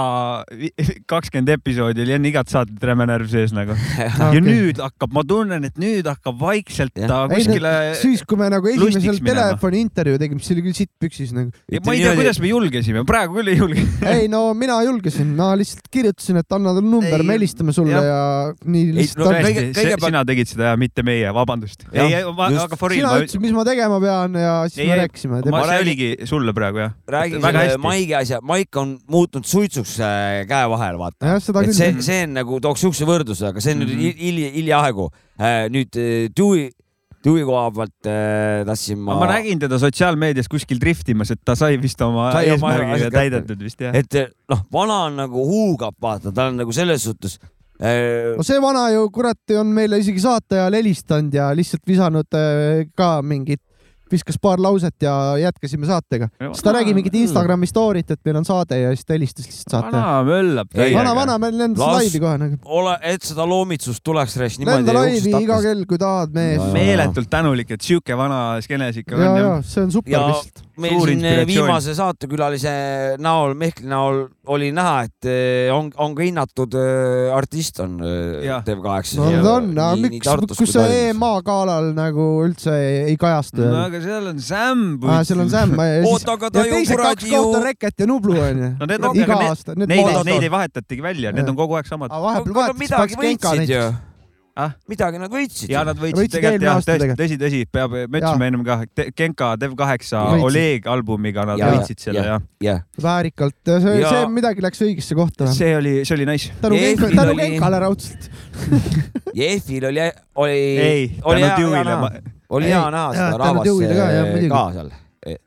kakskümmend 1.10 1.52
episoodi 1.57 2.06
oli 2.06 2.15
enne 2.18 2.32
igat 2.32 2.52
saadet 2.52 2.84
räme 2.91 3.07
närv 3.10 3.30
sees 3.32 3.53
nagu. 3.56 3.76
ja 3.99 4.10
okei. 4.30 4.44
nüüd 4.45 4.82
hakkab, 4.84 5.14
ma 5.15 5.23
tunnen, 5.28 5.68
et 5.69 5.80
nüüd 5.82 6.07
hakkab 6.10 6.40
vaikselt 6.41 6.95
Jah. 6.98 7.10
ta 7.11 7.19
ei, 7.28 7.41
kuskile. 7.41 7.73
siis, 8.02 8.23
kui 8.28 8.40
me 8.40 8.49
nagu 8.53 8.72
esimesel 8.72 9.22
telefoni 9.26 9.84
intervjuu 9.88 10.22
tegime, 10.22 10.44
siis 10.44 10.56
oli 10.56 10.65
küll 10.68 10.78
sitt 10.78 10.91
püksis 11.02 11.34
nagu. 11.36 11.52
ma 11.52 11.95
ei 11.95 12.03
tea, 12.03 12.15
kuidas 12.19 12.41
me 12.44 12.52
julgesime, 12.52 13.06
praegu 13.07 13.40
küll 13.40 13.53
ei 13.53 13.60
julge. 13.60 13.86
ei 14.15 14.30
no 14.32 14.44
mina 14.57 14.80
julgesin, 14.88 15.34
ma 15.38 15.52
lihtsalt 15.60 15.90
kirjutasin, 15.94 16.41
et 16.41 16.57
anna 16.57 16.76
talle 16.76 16.86
number, 16.86 17.26
me 17.28 17.38
helistame 17.38 17.76
sulle 17.76 17.95
jah. 17.95 18.07
ja 18.07 18.22
nii 18.65 18.95
lihtsalt 18.99 19.26
no 19.26 19.32
kõige- 19.36 19.68
kõigepealt- 19.76 20.10
sina 20.11 20.23
tegid 20.28 20.52
seda 20.52 20.72
ja 20.73 20.80
mitte 20.80 21.06
meie, 21.07 21.32
vabandust. 21.36 21.86
Ei, 21.91 22.10
just. 22.22 22.64
aga 22.65 22.80
for 22.80 22.90
real, 22.91 22.99
sina 22.99 23.11
ma 23.13 23.22
ütlesid, 23.23 23.41
mis 23.43 23.53
ma 23.55 23.63
tegema 23.68 23.99
pean 24.03 24.35
ja 24.41 24.51
siis 24.69 24.81
Ei, 24.84 24.89
me 24.91 24.97
rääkisime. 25.01 25.39
ma, 25.53 25.63
see 25.69 25.80
oligi 25.85 26.09
sulle 26.30 26.53
praegu 26.57 26.84
jah. 26.84 26.93
räägin 27.18 27.41
väga 27.43 27.63
selle. 27.69 27.81
Maigi 27.85 28.15
asja, 28.19 28.39
Maik 28.51 28.77
on 28.81 28.93
muutunud 29.11 29.47
suitsuks 29.49 29.95
äh, 30.03 30.41
käe 30.49 30.68
vahel, 30.72 30.99
vaata. 31.01 31.39
see, 31.72 31.93
see 32.03 32.22
on 32.27 32.38
nagu, 32.38 32.59
tooks 32.63 32.84
siukse 32.85 33.07
võrdluse, 33.09 33.49
aga 33.51 33.63
see 33.63 33.73
on 33.77 33.84
nüüd 33.85 33.95
Mhm. 33.95 34.22
hilja, 34.22 34.51
hiljaaegu. 34.59 35.09
nüüd 35.73 35.97
äh, 35.97 36.30
Dewey, 36.38 36.69
Dewey 37.22 37.43
koha 37.45 37.68
pealt 37.76 38.07
äh, 38.09 38.63
tahtsin 38.65 38.97
ma, 39.05 39.13
ma 39.22 39.27
nägin 39.30 39.59
teda 39.61 39.77
sotsiaalmeedias 39.81 40.47
kuskil 40.49 40.80
driftimas, 40.81 41.30
et 41.35 41.41
ta 41.45 41.53
sai 41.55 41.76
vist 41.81 42.01
oma 42.01 42.31
eesmärgi 42.41 43.09
täidetud 43.13 43.61
vist 43.61 43.81
jah. 43.85 43.93
et 43.95 44.34
noh, 44.49 44.63
vana 44.73 45.03
on 45.09 45.19
nagu 45.22 45.43
huugab, 45.45 45.93
vaata, 46.01 46.34
ta 46.34 46.47
on 46.49 46.57
nagu 46.63 46.73
selles 46.73 47.03
suhtes 47.05 47.38
äh, 47.38 47.49
no 48.38 48.44
see 48.45 48.62
vana 48.62 48.88
ju 48.94 49.08
kurat 49.14 49.56
on 49.60 49.74
meile 49.74 49.98
isegi 50.03 50.22
saate 50.22 50.60
ajal 50.60 50.78
helistanud 50.82 51.34
ja 51.34 51.49
lihtsalt 51.58 51.84
visanud 51.88 52.38
äh, 52.38 52.86
ka 52.95 53.22
mingit, 53.26 53.62
viskas 54.12 54.36
paar 54.44 54.60
lauset 54.60 54.95
ja 55.06 55.14
jätkasime 55.40 55.88
saatega. 55.88 56.28
siis 56.52 56.64
ta 56.66 56.74
räägi 56.76 56.91
mingit 56.94 57.14
Instagrami 57.16 57.66
story't, 57.70 58.12
et 58.12 58.20
meil 58.28 58.41
on 58.41 58.45
saade 58.45 58.76
ja 58.82 58.90
siis 58.91 59.06
ta 59.08 59.16
helistas 59.16 59.45
lihtsalt 59.48 59.72
saate 59.72 59.94
vana 59.95 60.18
möllab 60.28 60.76
vana, 60.98 61.14
vana, 61.16 61.38
meil 61.40 61.56
lendas 61.58 61.80
Las- 61.80 61.95
laivi 62.02 62.20
kohe 62.20 62.38
nagu. 62.41 62.58
ole, 62.66 62.98
et 63.14 63.24
seda 63.24 63.45
loomitsust 63.48 64.03
tuleks 64.03 64.36
reis 64.41 64.60
lenda 64.60 64.76
niimoodi 64.82 64.98
laivi 64.99 65.34
iga 65.45 65.62
kell, 65.64 65.86
kui 65.88 66.02
tahad, 66.02 66.36
mees 66.36 66.60
Ja, 66.60 66.68
ja.. 66.68 66.74
meeletult 66.76 67.32
tänulik, 67.32 67.72
et 67.72 67.88
sihuke 67.88 68.18
vana 68.20 68.41
skeenes 68.66 68.99
ikka 68.99 69.16
ja, 69.16 69.32
on 69.32 69.40
ja 69.40 69.45
jah. 69.48 69.64
see 69.72 69.86
on 69.88 69.95
super 69.95 70.12
ja 70.18 70.26
lihtsalt. 70.28 70.66
meil 70.78 70.98
siin 70.99 71.16
inspiratsioon. 71.16 71.48
viimase 71.56 71.95
saatekülalise 71.95 72.76
näol, 73.24 73.56
Mehkli 73.64 73.88
näol 73.88 74.26
oli 74.49 74.72
näha, 74.73 75.03
et 75.05 75.27
eh, 75.30 75.69
on, 75.73 75.91
on 76.01 76.15
ka 76.18 76.26
hinnatud 76.26 76.73
eh, 76.80 77.30
artist 77.35 77.77
on 77.84 77.99
eh, 78.01 78.41
Jah. 78.47 78.63
Dev8. 78.65 79.13
no 79.19 79.30
ta 79.45 79.53
on, 79.59 79.69
aga 79.76 80.09
miks, 80.09 80.30
kus 80.57 80.73
see 80.73 80.99
EMA 81.11 81.31
galal 81.45 81.91
nagu 81.97 82.27
üldse 82.47 82.73
ei, 82.73 82.95
ei 83.11 83.19
kajastu 83.22 83.61
no 83.61 83.84
aga 83.85 84.01
seal 84.01 84.31
on 84.34 84.41
Sam. 84.41 84.85
ah,? 85.05 85.22
seal 85.27 85.43
on 85.45 85.51
siis 85.51 86.09
oota, 86.09 86.38
aga 86.39 86.49
ta 86.49 86.65
ja 86.65 86.72
ju 86.72 86.80
teised 86.80 86.97
kaks 86.97 87.26
kuradi 87.26 87.34
ju 87.35 87.41
kohta, 87.45 87.65
Reket 87.68 88.01
ja 88.01 88.09
Nublu 88.09 88.38
onju 88.41 88.72
no 88.80 88.89
need 88.89 89.09
on, 89.11 89.26
aga 89.27 89.41
need, 89.43 89.89
neid, 89.93 90.15
neid 90.31 90.47
ei 90.47 90.53
vahetatigi 90.57 91.05
välja, 91.05 91.35
need 91.38 91.53
on 91.53 91.59
kogu 91.59 91.77
aeg 91.77 91.91
samad. 91.91 92.09
aga 92.09 92.23
vahepeal 92.26 92.57
vahetas 92.63 93.19
võitsid 93.22 93.69
ju 93.69 93.84
näiteks.. 93.84 94.07
Ah? 94.60 94.73
midagi 94.91 95.15
nad 95.22 95.32
võitsid 95.32 95.69
ja 95.72 95.80
nad 95.88 95.95
võitsid 95.95 96.18
Võitsid 96.19 96.34
tegelikult 96.36 96.65
jah, 96.68 96.80
tegelikult. 96.84 97.19
tõsi, 97.22 97.38
tõsi, 97.40 97.60
peab, 97.72 97.94
me 98.11 98.19
ütlesime 98.19 98.49
ennem 98.52 98.65
ka, 98.68 98.76
Genka, 99.15 99.53
Dev8 99.61 100.10
Võitsid. 100.11 100.44
Oleg 100.44 100.90
albumiga 100.91 101.45
nad 101.48 101.61
Ja, 101.61 101.69
võitsid 101.72 102.03
selle 102.03 102.19
ja. 102.19 102.34
jah. 102.34 102.44
jah, 102.68 102.82
väärikalt, 103.02 103.56
see 103.64 103.95
Ja-, 104.02 104.11
see 104.11 104.28
midagi 104.36 104.65
läks 104.65 104.84
õigesse 104.84 105.15
kohta. 105.15 105.48
see 105.56 105.72
oli, 105.78 105.94
see 106.03 106.18
oli 106.18 106.28
nice. 106.28 106.52
tänu 106.61 106.76
Eefil 106.76 106.99
Genka, 107.07 107.22
tänu 107.22 107.36
oli- 107.38 107.48
Genkale 107.48 107.80
raudselt. 107.86 108.30
Jehvil 109.40 109.88
oli, 109.88 110.03
oli, 110.36 110.60
ei, 110.84 111.07
oli 111.23 111.41
tänu 111.48 111.72
hea, 111.72 111.84
näha, 111.88 112.11
oli 112.52 112.65
Ei, 112.68 112.76
hea 112.76 112.86
näha 112.91 113.14
seda 113.15 113.38
rahvast 113.40 113.69
ka, 113.95 114.10
eh, 114.11 114.48
seal 114.76 114.91
eh, 115.32 115.40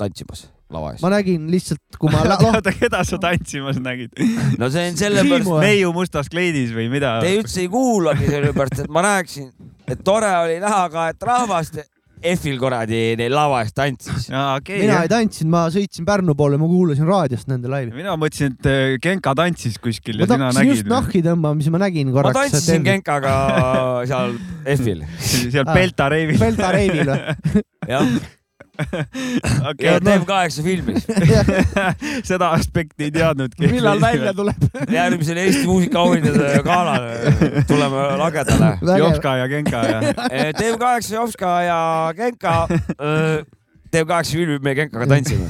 tantsimas 0.00 0.46
lava 0.72 0.92
ees. 0.94 1.02
ma 1.04 1.10
nägin 1.14 1.48
lihtsalt, 1.52 1.98
kui 2.00 2.12
ma 2.12 2.22
oota, 2.50 2.74
keda 2.74 3.02
sa 3.06 3.18
tantsimas 3.22 3.80
nägid? 3.82 4.14
no 4.60 4.70
see 4.72 4.90
on 4.90 5.00
sellepärast, 5.00 5.52
neiu 5.62 5.92
mustas 5.96 6.30
kleidis 6.32 6.74
või 6.76 6.88
mida? 6.92 7.18
te 7.24 7.34
üldse 7.38 7.62
ei 7.64 7.72
kuulagi 7.72 8.30
sellepärast, 8.30 8.86
et 8.86 8.92
ma 8.92 9.04
rääkisin, 9.06 9.52
et 9.86 10.02
tore 10.06 10.32
oli 10.44 10.58
näha 10.62 10.86
ka, 10.92 11.10
et 11.14 11.30
rahvast 11.30 11.84
F-il 12.16 12.56
kuradi 12.58 13.12
neil 13.20 13.34
lava 13.34 13.60
ees 13.62 13.74
tantsis. 13.76 14.30
jaa, 14.32 14.56
okei 14.56 14.80
mina 14.80 15.02
ei. 15.04 15.10
tantsinud, 15.10 15.50
ma 15.52 15.66
sõitsin 15.72 16.06
Pärnu 16.08 16.34
poole, 16.38 16.56
ma 16.60 16.68
kuulasin 16.70 17.04
raadiost 17.08 17.50
nende 17.50 17.68
laivi. 17.70 17.92
mina 17.94 18.14
mõtlesin, 18.18 18.56
et 18.56 18.68
äh, 18.70 18.94
Genka 19.04 19.34
tantsis 19.36 19.76
kuskil 19.82 20.16
ma 20.16 20.24
ja 20.24 20.30
sina 20.30 20.48
hakkasin 20.48 20.70
just 20.70 20.86
nägid. 20.86 20.94
nahhi 20.94 21.22
tõmbama, 21.26 21.60
siis 21.60 21.74
ma 21.74 21.82
nägin 21.84 22.08
ma 22.08 22.16
korraks. 22.16 22.38
tantsisin. 22.40 22.86
Genkaga 22.86 23.34
seal 24.10 24.38
F-il, 24.78 25.04
seal. 25.20 25.68
Belta 25.68 26.08
reivil. 26.12 26.40
Belta 26.40 26.72
reivil 26.74 27.12
või? 27.12 27.62
jah, 27.92 28.16
okei 29.70 29.86
ja, 29.88 29.98
Dev8 30.02 30.62
filmis. 30.62 31.06
seda 32.24 32.50
aspekti 32.56 33.08
ei 33.08 33.12
teadnudki. 33.14 33.68
millal 33.72 34.00
välja 34.02 34.34
tuleb? 34.36 34.66
järgmisel 34.98 35.40
Eesti 35.42 35.66
muusikaauhindade 35.68 36.62
galal 36.66 37.06
tuleme 37.68 38.06
lagedale. 38.22 38.72
Jopska 39.02 39.36
ja 39.42 39.48
Genka 39.52 39.84
ja. 39.88 40.00
Dev8, 40.60 41.14
Jopska 41.14 41.54
ja 41.66 41.78
Genka. 42.16 42.56
Dev8 43.96 44.32
filmib 44.34 44.64
me 44.66 44.74
Genkaga 44.74 45.06
tantsime. 45.08 45.48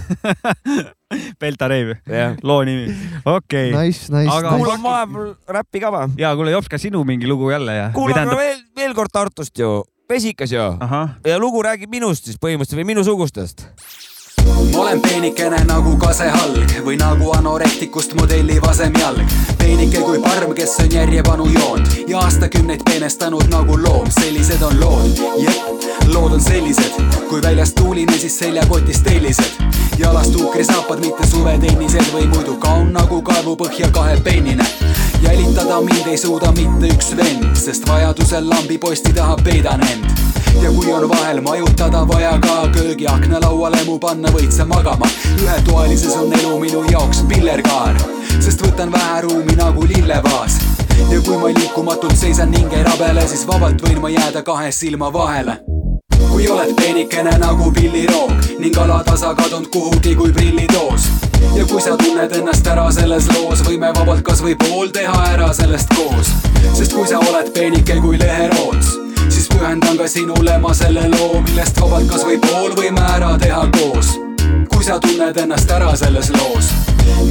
Belta 1.41 1.69
reiv, 1.71 1.95
jah. 2.11 2.35
loo 2.43 2.63
nimi. 2.67 2.91
okei. 3.25 3.71
Nice, 3.73 4.11
nice, 4.13 4.31
Aga- 4.31 4.51
nice. 4.51 4.59
kuulame 4.59 4.83
vahepeal 4.89 5.29
räppi 5.57 5.83
ka 5.83 5.93
või? 5.95 6.17
ja 6.21 6.33
kuule, 6.37 6.53
Jopska, 6.55 6.79
sinu 6.83 7.03
mingi 7.07 7.29
lugu 7.31 7.51
jälle 7.51 7.77
ja? 7.77 7.91
kuulame 7.95 8.37
veel, 8.37 8.59
veel 8.77 8.95
kord 8.99 9.15
Tartust 9.15 9.59
ju, 9.59 9.71
Vesikas 10.09 10.53
ju. 10.53 10.67
ja 11.25 11.39
lugu 11.39 11.63
räägib 11.63 11.91
minust 11.91 12.29
siis 12.29 12.39
põhimõtteliselt 12.39 12.79
või 12.79 12.91
minusugustest. 12.93 13.67
Ma 14.73 14.81
olen 14.81 15.01
peenikene 15.01 15.59
nagu 15.65 15.97
kasehalg 15.97 16.73
või 16.85 16.97
nagu 17.01 17.31
anorektikust 17.37 18.15
modelli 18.15 18.61
vasem 18.63 18.95
jalg. 19.01 19.33
peenike 19.59 20.01
kui 20.01 20.19
parm, 20.23 20.55
kes 20.55 20.77
on 20.83 20.93
järjepanu 20.93 21.47
joonud 21.47 22.09
ja 22.09 22.19
aastakümneid 22.19 22.85
peenestanud 22.85 23.49
nagu 23.51 23.79
loom, 23.83 24.11
sellised 24.21 24.63
on 24.63 24.81
lood. 24.81 25.23
jep, 25.39 25.89
lood 26.15 26.33
on 26.33 26.41
sellised, 26.41 27.01
kui 27.29 27.43
väljas 27.43 27.75
tuuline, 27.75 28.19
siis 28.19 28.39
seljakotis 28.39 29.01
tellised. 29.01 29.63
jalas 29.99 30.29
tuukrisaapad, 30.29 31.01
mitte 31.01 31.27
suvetennised 31.27 32.13
või 32.13 32.27
muidu 32.27 32.57
kaun 32.57 32.93
nagu 32.93 33.23
kaevupõhja 33.23 33.91
kahepennine. 33.91 34.65
jälitada 35.23 35.81
mind 35.81 36.07
ei 36.07 36.19
suuda 36.19 36.53
mitte 36.53 36.95
üks 36.95 37.17
vend, 37.17 37.57
sest 37.57 37.89
vajadusel 37.89 38.49
lambiposti 38.49 39.13
taha 39.13 39.37
peidan 39.45 39.81
end 39.91 40.36
ja 40.63 40.71
kui 40.73 40.93
on 40.93 41.09
vahel 41.09 41.41
majutada 41.41 42.09
vaja 42.09 42.39
ka 42.39 42.69
köögiaknalauale 42.73 43.85
mu 43.87 43.99
panna, 43.99 44.29
võid 44.29 44.51
sa 44.53 44.65
magama. 44.65 45.07
ühetoalises 45.43 46.17
on 46.17 46.33
elu 46.33 46.59
minu 46.61 46.85
jaoks 46.91 47.23
pillerkaar, 47.29 47.97
sest 48.41 48.63
võtan 48.63 48.93
vähe 48.93 49.21
ruumi 49.21 49.57
nagu 49.57 49.87
lillevaas. 49.87 50.59
ja 51.11 51.21
kui 51.21 51.37
ma 51.37 51.49
liikumatult 51.49 52.17
seisan 52.17 52.51
ning 52.51 52.73
ei 52.73 52.85
rabele, 52.85 53.29
siis 53.29 53.47
vabalt 53.47 53.83
võin 53.83 54.01
ma 54.01 54.09
jääda 54.09 54.43
kahe 54.43 54.73
silma 54.73 55.13
vahele 55.13 55.61
kui 56.37 56.49
oled 56.53 56.75
peenikene 56.77 57.31
nagu 57.41 57.71
pilliroog 57.73 58.33
ning 58.61 58.77
alatasa 58.79 59.35
kadunud 59.35 59.71
kuhugi 59.73 60.15
kui 60.15 60.33
prillitoos. 60.33 61.09
ja 61.55 61.65
kui 61.65 61.81
sa 61.81 61.97
tunned 61.97 62.33
ennast 62.37 62.67
ära 62.67 62.91
selles 62.93 63.29
loos, 63.33 63.63
võime 63.65 63.93
vabalt 63.97 64.21
kasvõi 64.23 64.57
pool 64.61 64.93
teha 64.93 65.17
ära 65.33 65.53
sellest 65.57 65.97
koos. 65.97 66.35
sest 66.75 66.93
kui 66.93 67.09
sa 67.09 67.19
oled 67.19 67.53
peenike 67.55 68.01
kui 68.01 68.19
leheroots, 68.21 69.06
pühendan 69.57 69.97
ka 69.97 70.09
sinule 70.09 70.59
ma 70.59 70.75
selle 70.75 71.09
loo, 71.17 71.41
millest 71.49 71.81
vabalt 71.81 72.09
kasvõi 72.11 72.39
pool 72.45 72.75
võime 72.77 73.03
ära 73.15 73.37
teha 73.41 73.65
koos. 73.79 74.17
kui 74.73 74.85
sa 74.85 74.99
tunned 75.01 75.37
ennast 75.37 75.71
ära 75.71 75.95
selles 75.97 76.31
loos. 76.37 76.71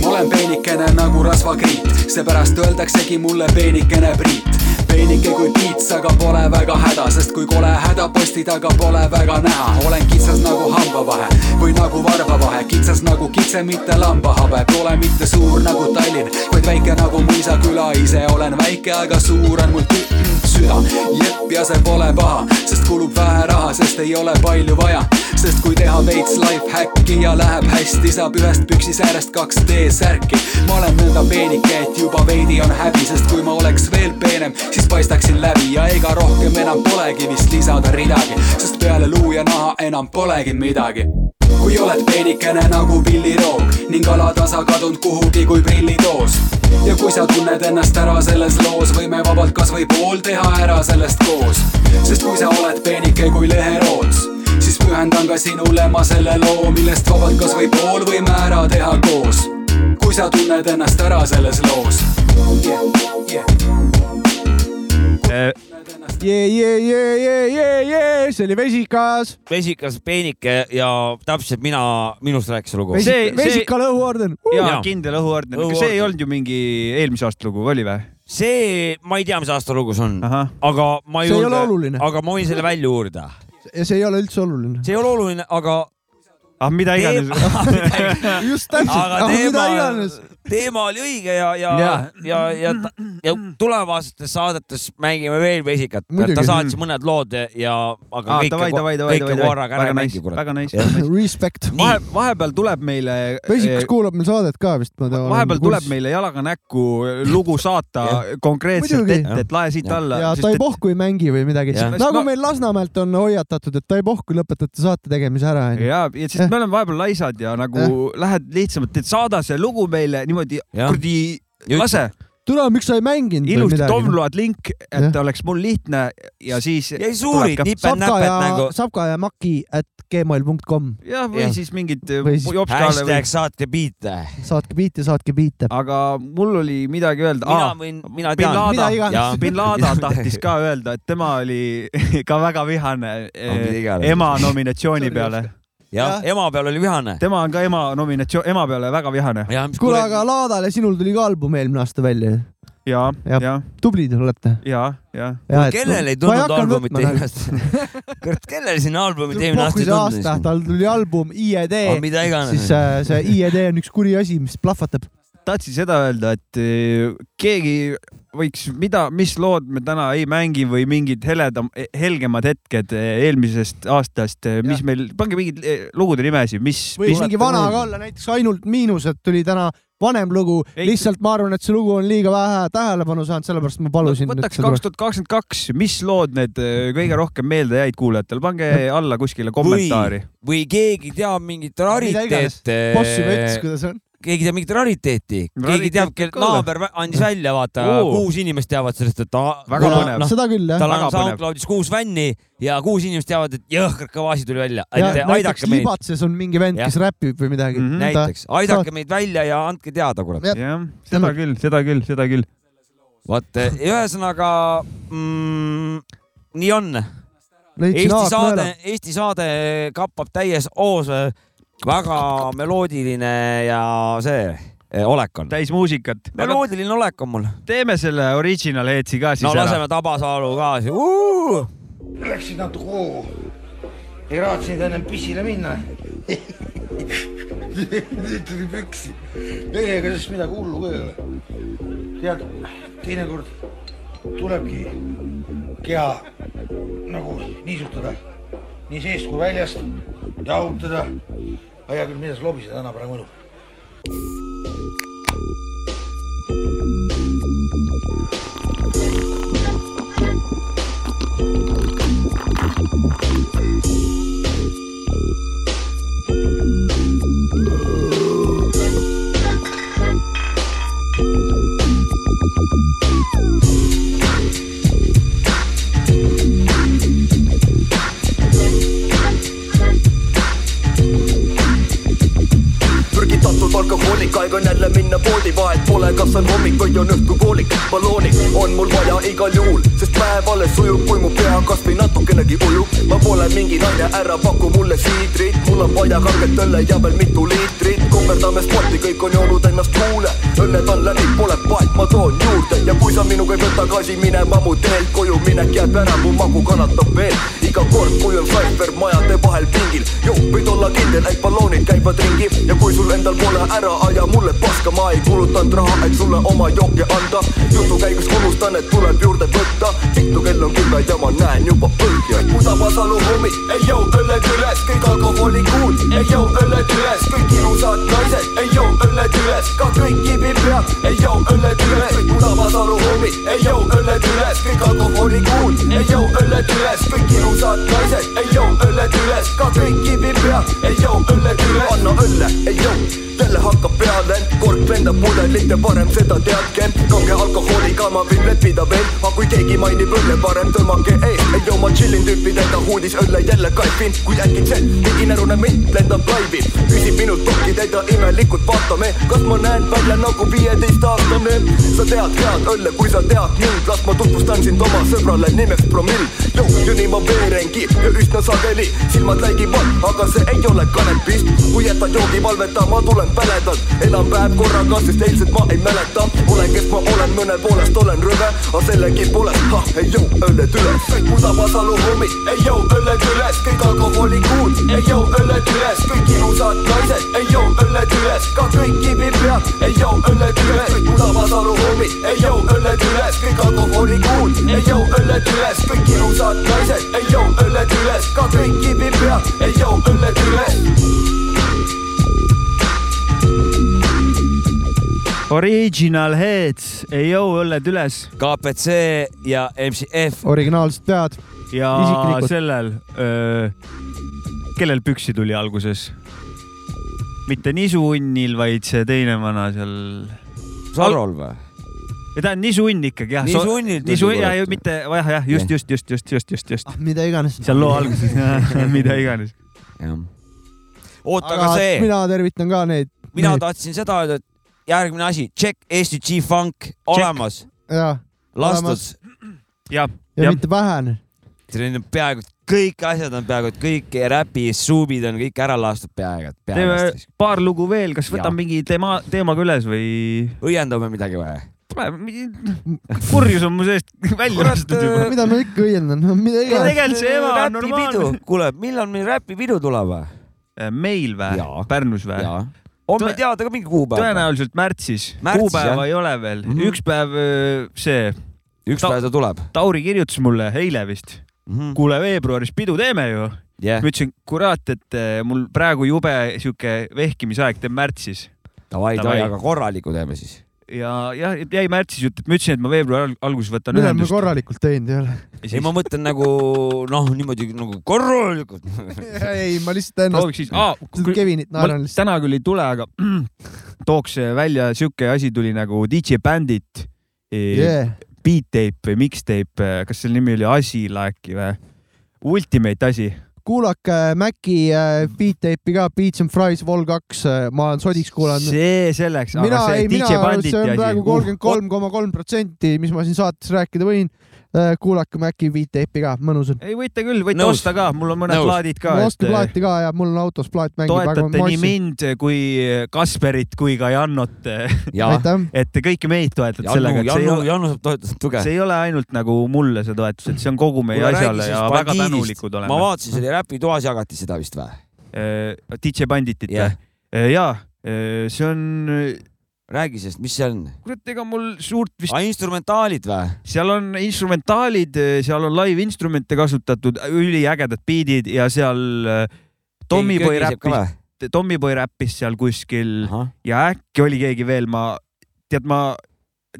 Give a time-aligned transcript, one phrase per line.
[0.01, 4.43] ma olen peenikene nagu rasvakriit, seepärast öeldaksegi mulle peenikene Priit.
[4.87, 9.39] Peenike kui piits, aga pole väga häda, sest kui kole häda posti taga pole väga
[9.43, 11.27] näha, olen kitsas nagu hambavahe
[11.59, 16.95] või nagu varbavahe, kitsas nagu kitse, mitte lambahabe, pole mitte suur nagu Tallinn, vaid väike
[17.01, 20.75] nagu mõisaküla, ise olen väike, aga suur on mul tü- süda.
[21.23, 25.03] jepp ja see pole paha, sest kulub vähe raha, sest ei ole palju vaja,
[25.35, 30.39] sest kui teha veits life hack'i ja läheb hästi, saab ühest püksisäärest kaks D-särki.
[30.67, 34.55] ma olen nõnda peenike, et juba veidi on häbi, sest kui ma oleks veel peenem,
[34.71, 39.43] siis paistaksin läbi ja ega rohkem enam polegi vist lisada ridagi, sest peale luu ja
[39.43, 41.09] naha enam polegi midagi
[41.65, 46.37] kui oled peenikene nagu pilliroog ning alatasa kadunud kuhugi kui prillitoos.
[46.85, 51.25] ja kui sa tunned ennast ära selles loos, võime vabalt kasvõi pool teha ära sellest
[51.25, 51.63] koos.
[52.03, 54.27] sest kui sa oled peenike kui leheroots,
[54.59, 59.47] siis pühendan ka sinule ma selle loo, millest vabalt kasvõi pool võime ära teha koos.
[60.03, 62.03] kui sa tunned ennast ära selles loos
[62.61, 63.43] yeah,.
[65.29, 65.74] Yeah.
[66.23, 69.35] jee, jee, jee, jee, jee, jee, see oli vesikas.
[69.49, 70.87] vesikas peenike ja
[71.27, 71.81] täpselt mina,
[72.25, 72.95] minust rääkis lugu.
[72.99, 74.35] See- see- vesikale õhuorden.
[74.55, 74.81] ja Jaa.
[74.85, 76.59] kindel õhuorden, aga see ei olnud ju mingi
[76.99, 77.99] eelmise aasta lugu, oli või?
[78.25, 81.59] see, ma ei tea, mis aasta lugu see on, aga ma ei See ei ole
[81.67, 81.99] oluline.
[82.01, 83.29] aga ma võin selle välja uurida.
[83.73, 84.83] ja see ei ole üldse oluline.
[84.83, 85.85] see ei ole oluline, aga
[86.63, 87.29] ah mida iganes.
[88.51, 92.39] just täpselt, aga ah mida teema iganes., teema oli õige ja, ja, ja Jaa., ja,
[92.53, 92.73] ja,
[93.25, 96.05] ja tulevastes saadetes mängime veel vesikat.
[96.07, 99.93] Ta saatis mõned lood ja, aga Aa, kõike davai, davai,, davai, kõike korraga ära väga
[99.93, 100.39] ei mängi, kurat.
[100.39, 101.09] väga nice, väga nice.
[101.15, 101.69] Respect.
[101.79, 103.17] vahe, vahepeal tuleb meile.
[103.51, 104.93] vesikas kuulab meil saadet ka vist.
[105.01, 106.85] vahepeal tuleb meile jalaga näkku
[107.31, 108.05] lugu saata
[108.43, 110.21] konkreetselt ette, et lae siit alla.
[110.21, 111.75] ja ta ei pohku ei mängi või midagi.
[111.99, 115.67] Nagu meil Lasnamäelt on hoiatatud, et ta ei pohku, lõpetate saate tegemise ära.
[115.81, 119.87] ja, ja sest me oleme vahepeal laisad ja nagu lähed lihtsamalt, et saada see lugu
[119.91, 121.17] meile niimoodi kuradi
[121.79, 122.09] lase.
[122.45, 123.49] tule, miks sa ei mänginud?
[123.49, 125.15] ilusti download link, et Jah.
[125.23, 126.09] oleks mul lihtne
[126.45, 126.91] ja siis.
[126.93, 130.91] Ja ei suurid Sapka ja nagu-, Sapka ja Maki at gmail.com.
[131.01, 131.53] jah, või Jah.
[131.55, 133.25] siis mingid Või siis jopskale või hashtag.
[133.31, 134.13] saatke biite.
[134.45, 135.65] saatke biite, saatke biite.
[135.73, 137.49] aga mul oli midagi öelda.
[137.49, 139.39] mina võin, mina tean.
[139.41, 141.89] Bin Laden tahtis ka öelda, et tema oli
[142.29, 145.47] ka väga vihane eh, ema nominatsiooni peale.
[145.95, 147.17] jah, ema peal oli vihane.
[147.21, 149.45] tema on ka ema nominatsioon, ema peale väga vihane.
[149.79, 152.35] kuule, aga Laadale, sinul tuli ka album eelmine aasta välja.
[152.85, 154.57] ja, Ja- ja, tublid olete.
[154.65, 155.31] ja, ja.
[155.73, 157.59] kellel ei tulnud albumit eelmine aasta?
[158.23, 160.43] kurat, kellel sinna albumit eelmine aasta ei tulnud?
[160.43, 161.73] tal tuli album IED
[162.03, 162.49] iganes.
[162.49, 165.07] siis äh, see IED on üks kuri asi, mis plahvatab.
[165.47, 167.95] Tahtsin seda öelda, et eh, keegi
[168.35, 173.87] võiks, mida, mis lood me täna ei mängi või mingid heledam, helgemad hetked eh, eelmisest
[173.91, 176.93] aastast, mis meil, pange mingid eh, lugude nimesid, mis.
[176.99, 179.69] võis mingi vana ka olla, näiteks ainult Miinused tuli täna
[180.01, 183.91] vanem lugu, lihtsalt ma arvan, et see lugu on liiga vähe tähelepanu saanud, sellepärast ma
[183.93, 184.29] palusin.
[184.29, 188.71] võtaks kaks tuhat kakskümmend kaks, mis lood need eh, kõige rohkem meelde jäid kuulajatele, pange
[188.91, 190.21] alla kuskile kommentaari.
[190.45, 192.79] või keegi teab mingit rariteete.
[192.97, 194.01] boss juba ütles, kuidas on.
[194.23, 198.11] Keegi teab mingit rariteeti, keegi teab, kel naaber andis välja, vaata Oo.
[198.15, 200.25] kuus inimest teavad sellest, et ta Väga põnev.
[200.29, 200.81] Seda küll, jah.
[200.81, 201.05] tal on.
[201.15, 202.27] SoundCloudis kuus fänni
[202.63, 206.37] ja kuus inimest teavad, et jõhkralt kõva asi tuli välja, näiteks aidake meid, Libatses on
[206.37, 207.83] mingi vend, kes räpib või midagi.
[208.05, 210.47] näiteks aidake meid välja ja andke teada, kurat.
[210.55, 212.47] jah, seda küll, seda küll, seda küll.
[213.27, 214.49] vot ühesõnaga
[215.11, 216.01] mm,
[216.61, 216.91] nii on.
[217.75, 219.45] Eesti saade, Eesti saade
[219.95, 221.09] kappab täies hoos,
[221.83, 223.81] väga meloodiline ja
[224.23, 225.49] see eh, olek on.
[225.49, 226.31] täis muusikat.
[226.37, 227.47] meloodiline olek on mul.
[227.65, 229.87] teeme selle original headsi ka siis no ära laseme.
[229.91, 231.67] Tabasaalu ka siis uh!.
[232.25, 233.25] Läksid natuke hoogu.
[234.29, 235.75] ei raatsinud ennem pissile minna.
[237.75, 239.11] nüüd tuli püksi.
[239.35, 241.13] ei, ega sellest midagi hullu ka ei ole.
[242.21, 242.45] tead,
[243.03, 243.45] teinekord
[244.39, 244.87] tulebki
[245.83, 246.07] keha
[247.11, 247.35] nagu
[247.65, 248.15] niisutada
[248.89, 249.81] nii seest kui väljast,
[250.45, 251.05] jahutada.
[251.87, 253.25] hea küll, mida sa lobisid, anna praegu mõnu.
[272.55, 273.04] prügitatud
[283.85, 287.73] alkohoolik, aeg on jälle minna poodi, vahet pole, kas on hommik või on õhtupoolik.
[287.91, 292.57] ballooni on mul vaja igal juhul, sest päev alles sujub, kui mu pea kasvõi natukenegi
[292.67, 292.87] ujub.
[293.09, 297.17] ma pole mingi naine, ära paku mulle siidrit, mul on vaja kanget õlle ja veel
[297.17, 298.01] mitu liitrit.
[298.09, 302.81] komberdame sporti, kõik on joonud ennast kuule, õlled on läbi, pole paet, ma toon juurde
[302.85, 306.31] ja kui sa minuga ei võta gaasi minema mu teelt, koju minek jääb ära, mu
[306.31, 307.37] magu kannatab veel.
[307.61, 312.19] iga kord, kui on Cypher majade vahel pingil, joo, võid olla kindel, et balloonid käivad
[312.19, 316.13] ringi ja kui sul endal pole ära aja mulle paska, ma ei kulutanud raha, et
[316.17, 317.39] sulle oma jooke anda.
[317.71, 321.89] jutu käigus unustan, et tuleb juurde võtta, vittu kell on kümme ja ma näen juba
[321.99, 322.39] põhja.
[322.51, 328.05] mu Tabasalu hommik, ei joo, õlled üles, kõik alkohoolikuud, ei joo, õlled üles, kõik ilusad
[328.11, 332.97] naised, ei joo, õlled üles, ka kõik kivipead, ei joo, õlled üles, kõik mu Tabasalu
[333.03, 338.49] hommik, ei joo, õlled üles, kõik alkohoolikuud, ei joo, õlled üles, kõik ilusad naised, ei
[338.55, 343.59] joo, õlled üles, ka kõik kivipead, ei joo, õlled üles, anna õlle, ei joo jälle
[343.59, 349.05] hakkab peale, kork lendab pudelit ja parem seda teadke, kange alkoholiga ma võin leppida veel,
[349.21, 353.41] aga kui keegi mainib õlle, parem tõmmake ees, ei joo, ma chillin tüüpidega huudis õlle
[353.47, 359.11] jälle kaifin, kui äkitselt mingi närune mint lendab laivi, küsib minult dokki teda imelikult, vaatame,
[359.31, 361.57] kas ma näen välja nagu viieteistaastane,
[361.97, 365.89] sa tead head õlle, kui sa tead mind, las ma tutvustan sind oma sõbrale nimeks
[365.91, 370.87] Promill, joo, ja nii ma veerengi ja üsna sageli, silmad läigivad, aga see ei ole
[370.95, 375.77] kanepist, kui jätad joogi valveta, ma tulen päledalt, elan päev korraga, sest eilset ma ei
[375.77, 380.75] mäleta, olen, kes ma olen, mõne poolest olen rõve, aga sellegipoolest, ah, ei joo, õlled
[380.81, 386.03] üles, kõik mu Tabasalu hommik, ei joo, õlled üles, kõik alkohoolikuud, ei joo, õlled üles,
[386.11, 391.09] kõik ilusad naised, ei joo, õlled üles, ka kõik kivipead, ei joo, õlled üles, kõik
[391.09, 396.61] mu Tabasalu hommik, ei joo, õlled üles, kõik alkohoolikuud, ei joo, õlled üles, kõik ilusad
[396.69, 401.44] naised, ei joo, õlled üles, ka kõik kivipead, ei joo, õlled üles
[405.53, 408.23] Original Heads, ei joo, õlled üles.
[408.41, 408.95] KPC
[409.45, 410.41] ja MCF.
[410.49, 411.35] originaalsed pead.
[411.75, 412.47] ja Isiklikud.
[412.49, 412.89] sellel,
[414.79, 416.11] kellel püksi tuli alguses?
[417.45, 419.93] mitte nisuunnil, vaid see teine vana seal.
[420.95, 421.51] Sarol või?
[422.35, 423.45] ja ta on nisuunn ikkagi jah.
[423.45, 426.89] Nisuunnil tuli nisu, ja mitte, jah, jah, just, just, just, just, just, just, just.
[426.89, 427.59] Ah, mida iganes.
[427.61, 428.33] seal loo alguses,
[428.97, 429.53] mida iganes.
[431.23, 433.13] oota, aga see, mina tervitan ka neid.
[433.37, 434.54] mina tahtsin seda öelda, et
[434.87, 437.65] järgmine asi, check Eesti G-Funk olemas,
[438.55, 439.17] lastud.
[439.91, 440.07] ja,
[440.37, 441.17] ja mitte vähene.
[441.71, 446.13] selline peaaegu et kõik asjad on peaaegu et kõik räpi suubid on kõik ära lastud
[446.15, 447.23] peaaegu et teeme peaaegu.
[447.37, 450.05] paar lugu veel, kas võtame mingi teema, teemaga üles või?
[450.61, 451.57] õiendame midagi või?
[453.31, 454.09] kurjus on mu seest
[454.41, 455.27] välja lastud juba.
[455.31, 456.89] mida ma ikka õiendan, mida iganes.
[456.91, 458.39] tegelikult see ema on normaalne.
[458.45, 460.25] kuule, millal meil räpipidu tuleb või?
[460.91, 461.69] meil või?
[461.89, 462.41] Pärnus või?
[463.07, 464.21] On meil teada ka mingi kuupäev?
[464.23, 466.07] tõenäoliselt märtsis, Märtsis, kuupäeva jah.
[466.07, 466.71] ei ole veel mm.
[466.71, 466.91] -hmm.
[466.91, 467.35] üks päev
[467.95, 468.33] see.
[468.89, 469.61] üks päev ta tuleb.
[469.73, 471.93] Tauri kirjutas mulle eile vist mm, -hmm.
[471.93, 473.51] kuule veebruaris pidu teeme ju
[473.83, 473.99] Yeah.
[473.99, 476.31] ma ütlesin, kurat, et eh, mul praegu jube
[476.63, 478.49] sihuke vehkimisaeg teeb märtsis
[478.87, 479.17] Davai.
[479.19, 480.61] davai, aga korraliku teeme siis.
[480.91, 484.13] Ja jah, jäi märtsis jutt, et ma ütlesin, et ma veebruari al- alguses võtan millal
[484.13, 484.33] me ühendust.
[484.35, 485.35] korralikult teinud ei ole?
[485.65, 486.49] ei, ma mõtlen nagu
[487.09, 488.85] noh, niimoodi nagu korralikult.
[489.49, 490.93] ei, ma lihtsalt ennast prooviks siis, aa,
[491.33, 492.19] Kevinit naeran lihtsalt.
[492.21, 493.07] täna küll ei tule, aga
[494.09, 497.07] tooks välja sihuke asi tuli nagu DJ Bandit
[497.55, 498.09] Yeah.
[498.43, 501.69] Beat Tape või Mixtape, kas selle nimi oli Asila äkki või?
[502.51, 503.29] Ultimate asi.
[503.65, 508.67] Kuulake Maci äh, beat tape'i ka, Beats and Fries Vol kaks, ma olen sodiks kuulanud.
[508.69, 511.23] see selleks, mina aga see ei, mina DJ, see Banditi on asi praegu.
[511.25, 514.29] kolmkümmend kolm koma kolm protsenti, mis ma siin saates rääkida võin.
[514.99, 516.79] Kuulake Maci beat tape'i ka, mõnus on.
[516.83, 517.79] ei võite küll, võite Nõus.
[517.79, 518.67] osta ka, mul on mõned Nõus.
[518.67, 519.13] plaadid ka.
[519.25, 521.13] ostke plaati ka ja mul on autos plaat mängib.
[521.13, 522.59] toetate nii mind kui
[523.13, 524.67] Kasperit kui ka Jannot.
[524.67, 525.65] aitäh.
[525.73, 528.63] et kõiki meid toetate Jannu, sellega, et see ei Jannu, ole, Jannu saab toetada tuge.
[528.67, 531.85] see ei ole ainult nagu mulle see toetus, et see on kogu meie asjale ja
[531.95, 533.01] väga tänulikud ma oleme.
[533.05, 534.91] vaatasin, see oli räpitoas jagati seda vist või?
[536.03, 536.91] DJ Banditit või?
[537.51, 538.81] jaa, see on,
[539.91, 540.85] räägi sellest, mis see on?
[541.05, 543.49] kurat, ega mul suurt vist aa, instrumentaalid või?
[543.75, 549.45] seal on instrumentaalid, seal on live instrumente kasutatud, üliägedad beat'id ja seal äh,
[550.09, 551.17] Tommyboy räppis,
[551.51, 553.27] Tommyboy räppis seal kuskil
[553.65, 555.11] ja äkki oli keegi veel, ma,
[555.69, 556.15] tead, ma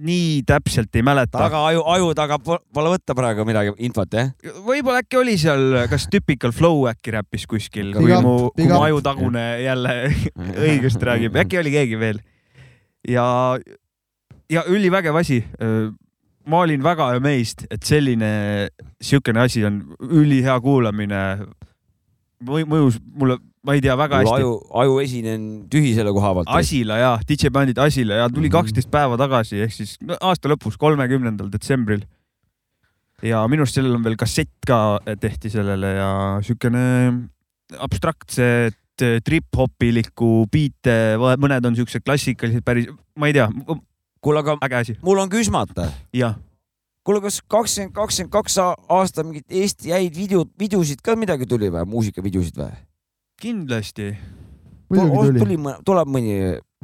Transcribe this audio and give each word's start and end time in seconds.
nii 0.02 0.42
täpselt 0.48 0.96
ei 0.98 1.04
mäleta. 1.06 1.40
taga 1.40 1.62
aju, 1.70 1.84
aju 1.94 2.10
taga 2.18 2.38
po- 2.44 2.60
pole 2.74 2.92
võtta 2.96 3.16
praegu 3.16 3.46
midagi 3.48 3.72
infot, 3.86 4.12
jah? 4.12 4.34
võib-olla 4.66 5.02
äkki 5.06 5.20
oli 5.22 5.38
seal, 5.40 5.78
kas 5.92 6.10
Typical 6.12 6.52
Flow 6.56 6.88
äkki 6.92 7.14
räppis 7.16 7.46
kuskil, 7.50 7.94
kui 7.96 8.12
mu, 8.22 8.50
kui 8.56 8.68
mu 8.70 8.82
ajutagune 8.82 9.46
jälle 9.64 9.96
õigesti 10.68 11.12
räägib, 11.12 11.38
äkki 11.46 11.62
oli 11.62 11.74
keegi 11.78 12.00
veel. 12.02 12.22
ja, 13.08 13.58
ja 14.52 14.64
ülivägev 14.68 15.16
asi. 15.22 15.44
ma 16.46 16.60
olin 16.62 16.84
väga 16.86 17.08
amazed, 17.18 17.66
et 17.74 17.82
selline, 17.84 18.70
siukene 19.02 19.40
asi 19.48 19.64
on 19.66 19.80
ülihea 20.00 20.60
kuulamine. 20.62 21.22
mõjus 22.46 23.00
mulle, 23.16 23.40
ma 23.66 23.74
ei 23.74 23.82
tea, 23.82 23.96
väga 23.98 24.20
hästi 24.22 24.36
aju, 24.44 24.52
aju 24.78 25.00
esine 25.02 25.32
on 25.34 25.46
tühi 25.72 25.96
selle 25.96 26.12
koha 26.14 26.34
pealt. 26.36 26.52
Asila 26.54 26.98
ja 27.00 27.14
DJ 27.26 27.50
bändid 27.50 27.80
Asila 27.82 28.20
ja 28.20 28.28
Mhm. 28.28 28.36
tuli 28.36 28.50
kaksteist 28.54 28.92
päeva 28.92 29.18
tagasi 29.18 29.62
ehk 29.64 29.74
siis 29.74 29.98
aasta 30.22 30.50
lõpus, 30.52 30.78
kolmekümnendal 30.78 31.50
detsembril. 31.52 32.04
ja 33.24 33.48
minu 33.48 33.64
arust 33.64 33.74
sellel 33.80 33.96
on 33.96 34.04
veel 34.04 34.18
kassett 34.20 34.52
ka 34.68 35.00
tehti 35.20 35.50
sellele 35.50 35.88
ja 35.96 36.10
siukene 36.44 37.30
abstraktset 37.80 38.76
trip-hopilikku 39.00 40.46
biite, 40.52 41.16
mõned 41.42 41.68
on 41.68 41.78
siuksed 41.78 42.06
klassikalised 42.06 42.64
päris, 42.66 42.90
ma 43.20 43.30
ei 43.30 43.36
tea. 43.36 43.50
kuule, 44.22 44.42
aga 44.42 44.58
äge 44.66 44.76
asi. 44.82 44.98
mul 45.02 45.22
on 45.24 45.30
küsimus. 45.30 45.74
jah. 46.14 46.38
kuule, 47.04 47.22
kas 47.22 47.42
kakskümmend, 47.42 47.94
kakskümmend 47.94 48.32
kaks 48.32 48.58
aasta 48.62 49.24
mingit 49.24 49.46
Eesti 49.50 49.92
häid 49.92 50.16
video, 50.16 50.46
videosid 50.60 51.02
ka 51.02 51.16
midagi 51.16 51.46
tuli 51.46 51.70
või, 51.70 51.86
muusikavideosid 51.86 52.58
või? 52.62 52.74
kindlasti. 53.42 54.14
Muidugi 54.90 55.40
tuli. 55.40 55.40
tuli, 55.42 55.74
tuleb 55.86 56.10
mõni, 56.14 56.34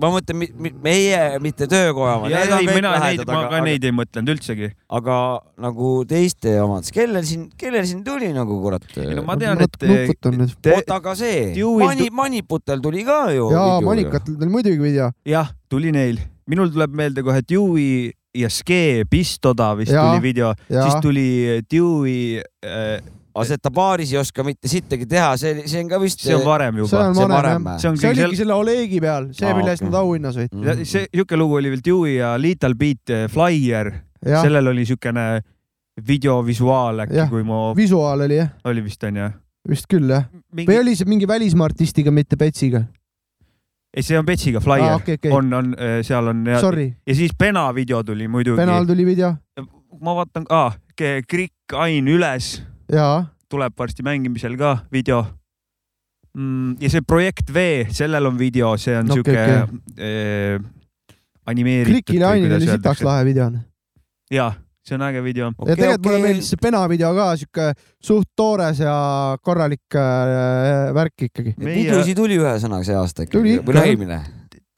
ma 0.01 0.09
mõtlen 0.13 0.41
meie, 0.81 1.19
mitte 1.43 1.67
töökoja 1.69 2.15
oma. 2.17 2.29
ei, 2.31 2.65
mina 2.69 2.93
neid, 3.03 3.21
ma 3.29 3.43
ka 3.51 3.59
neid 3.65 3.85
ei 3.85 3.93
mõtlenud 3.95 4.33
üldsegi. 4.33 4.71
aga 4.97 5.17
nagu 5.61 5.91
teiste 6.09 6.55
omad, 6.63 6.89
kellel 6.95 7.25
siin, 7.27 7.45
kellel 7.59 7.85
siin 7.85 8.01
tuli 8.07 8.31
nagu 8.35 8.57
kurat? 8.63 8.87
no 8.97 9.25
ma 9.27 9.37
tean, 9.41 9.61
et 9.61 9.77
oota, 9.85 10.97
aga 10.97 11.15
see, 11.19 11.53
Mani, 11.81 12.09
Maniputel 12.21 12.81
tuli 12.81 13.05
ka 13.07 13.21
ju. 13.35 13.51
jaa, 13.53 13.77
Manikatel 13.85 14.39
tuli 14.39 14.51
muidugi 14.57 14.81
video. 14.81 15.11
jah, 15.27 15.53
tuli 15.69 15.93
neil. 15.93 16.17
minul 16.49 16.73
tuleb 16.73 16.97
meelde 16.97 17.23
kohe 17.25 17.45
Dewey 17.45 18.11
ja 18.33 18.49
Ske 18.49 19.03
Pistoda 19.11 19.73
vist 19.77 19.93
Jaa, 19.93 20.09
tuli 20.09 20.25
video, 20.31 20.53
siis 20.67 21.01
tuli 21.03 21.27
Dewey 21.69 22.41
äh,. 22.65 23.01
Aga 23.31 23.57
ta 23.57 23.71
baaris 23.73 24.11
ei 24.11 24.19
oska 24.19 24.43
mitte 24.43 24.69
sittagi 24.71 25.07
teha, 25.09 25.31
see, 25.39 25.63
see 25.69 25.83
on 25.83 25.89
ka 25.91 25.99
vist. 26.01 26.23
see 26.23 26.35
on 26.35 26.43
varem 26.45 26.81
juba. 26.81 26.89
see 27.15 27.23
on 27.23 27.33
varem 27.33 27.67
jah. 27.69 27.79
see 27.79 27.89
on 27.91 27.99
see 27.99 28.11
oligi 28.11 28.39
selle 28.41 28.55
Olegi 28.57 29.01
peal, 29.03 29.29
see, 29.35 29.51
mille 29.55 29.73
eest 29.73 29.85
okei. 29.85 29.91
nad 29.91 29.99
auhinna 30.01 30.33
said. 30.35 30.55
Ja 30.65 30.75
see 30.81 31.07
siuke 31.07 31.39
lugu 31.39 31.59
oli 31.61 31.71
veel 31.71 31.83
Dewey 31.85 32.15
ja 32.17 32.33
Little 32.41 32.75
Beat 32.79 33.13
eh, 33.15 33.27
Flyer, 33.31 33.91
sellel 34.21 34.71
oli 34.73 34.85
siukene 34.89 35.27
videovisuaal 36.07 37.05
äkki, 37.05 37.27
kui 37.31 37.45
ma, 37.47 37.61
visuaal 37.77 38.25
oli 38.27 38.39
jah, 38.41 38.51
oli 38.71 38.83
vist 38.83 39.03
onju. 39.07 39.29
vist 39.69 39.87
küll 39.91 40.11
jah. 40.11 40.27
Mingi- 40.51 40.67
või 40.71 40.81
oli 40.81 40.95
see 40.99 41.07
mingi 41.07 41.29
välismaa 41.29 41.69
artistiga, 41.71 42.11
mitte 42.11 42.39
Petsiga? 42.39 42.83
ei, 43.95 44.03
see 44.03 44.19
on 44.19 44.27
Betsiga 44.27 44.59
Flyer 44.63 44.95
Aa, 44.95 44.99
okei, 44.99 45.19
okei. 45.19 45.31
on, 45.35 45.53
on, 45.53 45.71
seal 46.07 46.27
on 46.31 46.43
ja, 46.47 46.59
Sorry. 46.63 46.89
ja 47.07 47.15
siis 47.15 47.31
Pena 47.37 47.69
video 47.75 48.03
tuli 48.03 48.27
muidugi. 48.27 48.59
Penal 48.59 48.87
tuli 48.89 49.05
video. 49.07 49.35
ma 50.01 50.15
vaatan 50.17 50.47
ah,, 50.49 50.75
Krikk 50.97 51.75
Ain 51.79 52.07
üles 52.11 52.59
tuleb 53.51 53.73
varsti 53.77 54.03
mängimisel 54.03 54.57
ka 54.59 54.77
video 54.91 55.21
mm,. 56.33 56.77
ja 56.81 56.89
see 56.91 57.03
Projekt 57.07 57.51
V, 57.53 57.85
sellel 57.91 58.25
on 58.29 58.37
video, 58.39 58.75
see 58.79 58.95
on 58.97 59.11
Okei, 59.11 59.21
siuke 59.21 59.37
okei. 59.43 59.81
eh, 59.97 60.59
animeeritud. 61.51 61.93
Krikil 61.93 62.21
ja 62.21 62.33
Ainil 62.35 62.55
oli 62.55 62.67
sitaks 62.69 63.03
lahe 63.05 63.25
video. 63.27 63.49
jaa, 64.31 64.51
see 64.85 64.95
on 64.95 65.05
äge 65.09 65.23
video. 65.23 65.51
ja 65.67 65.75
tegelikult 65.75 66.05
mulle 66.09 66.21
meeldis 66.25 66.51
see 66.53 66.61
Pena 66.61 66.83
video 66.89 67.13
ka, 67.17 67.31
siuke 67.39 67.71
suht 68.03 68.29
toores 68.35 68.83
ja 68.83 68.97
korralik 69.43 69.97
äh, 69.99 70.91
värk 70.95 71.27
ikkagi. 71.29 71.55
videosid 71.59 72.19
tuli 72.19 72.39
ühesõnaga 72.39 72.87
see 72.87 72.99
aasta 72.99 73.27
ikka. 73.27 73.37
Tuli 73.39 73.57
või 73.59 73.79
no 73.79 73.87
eelmine. 73.87 74.21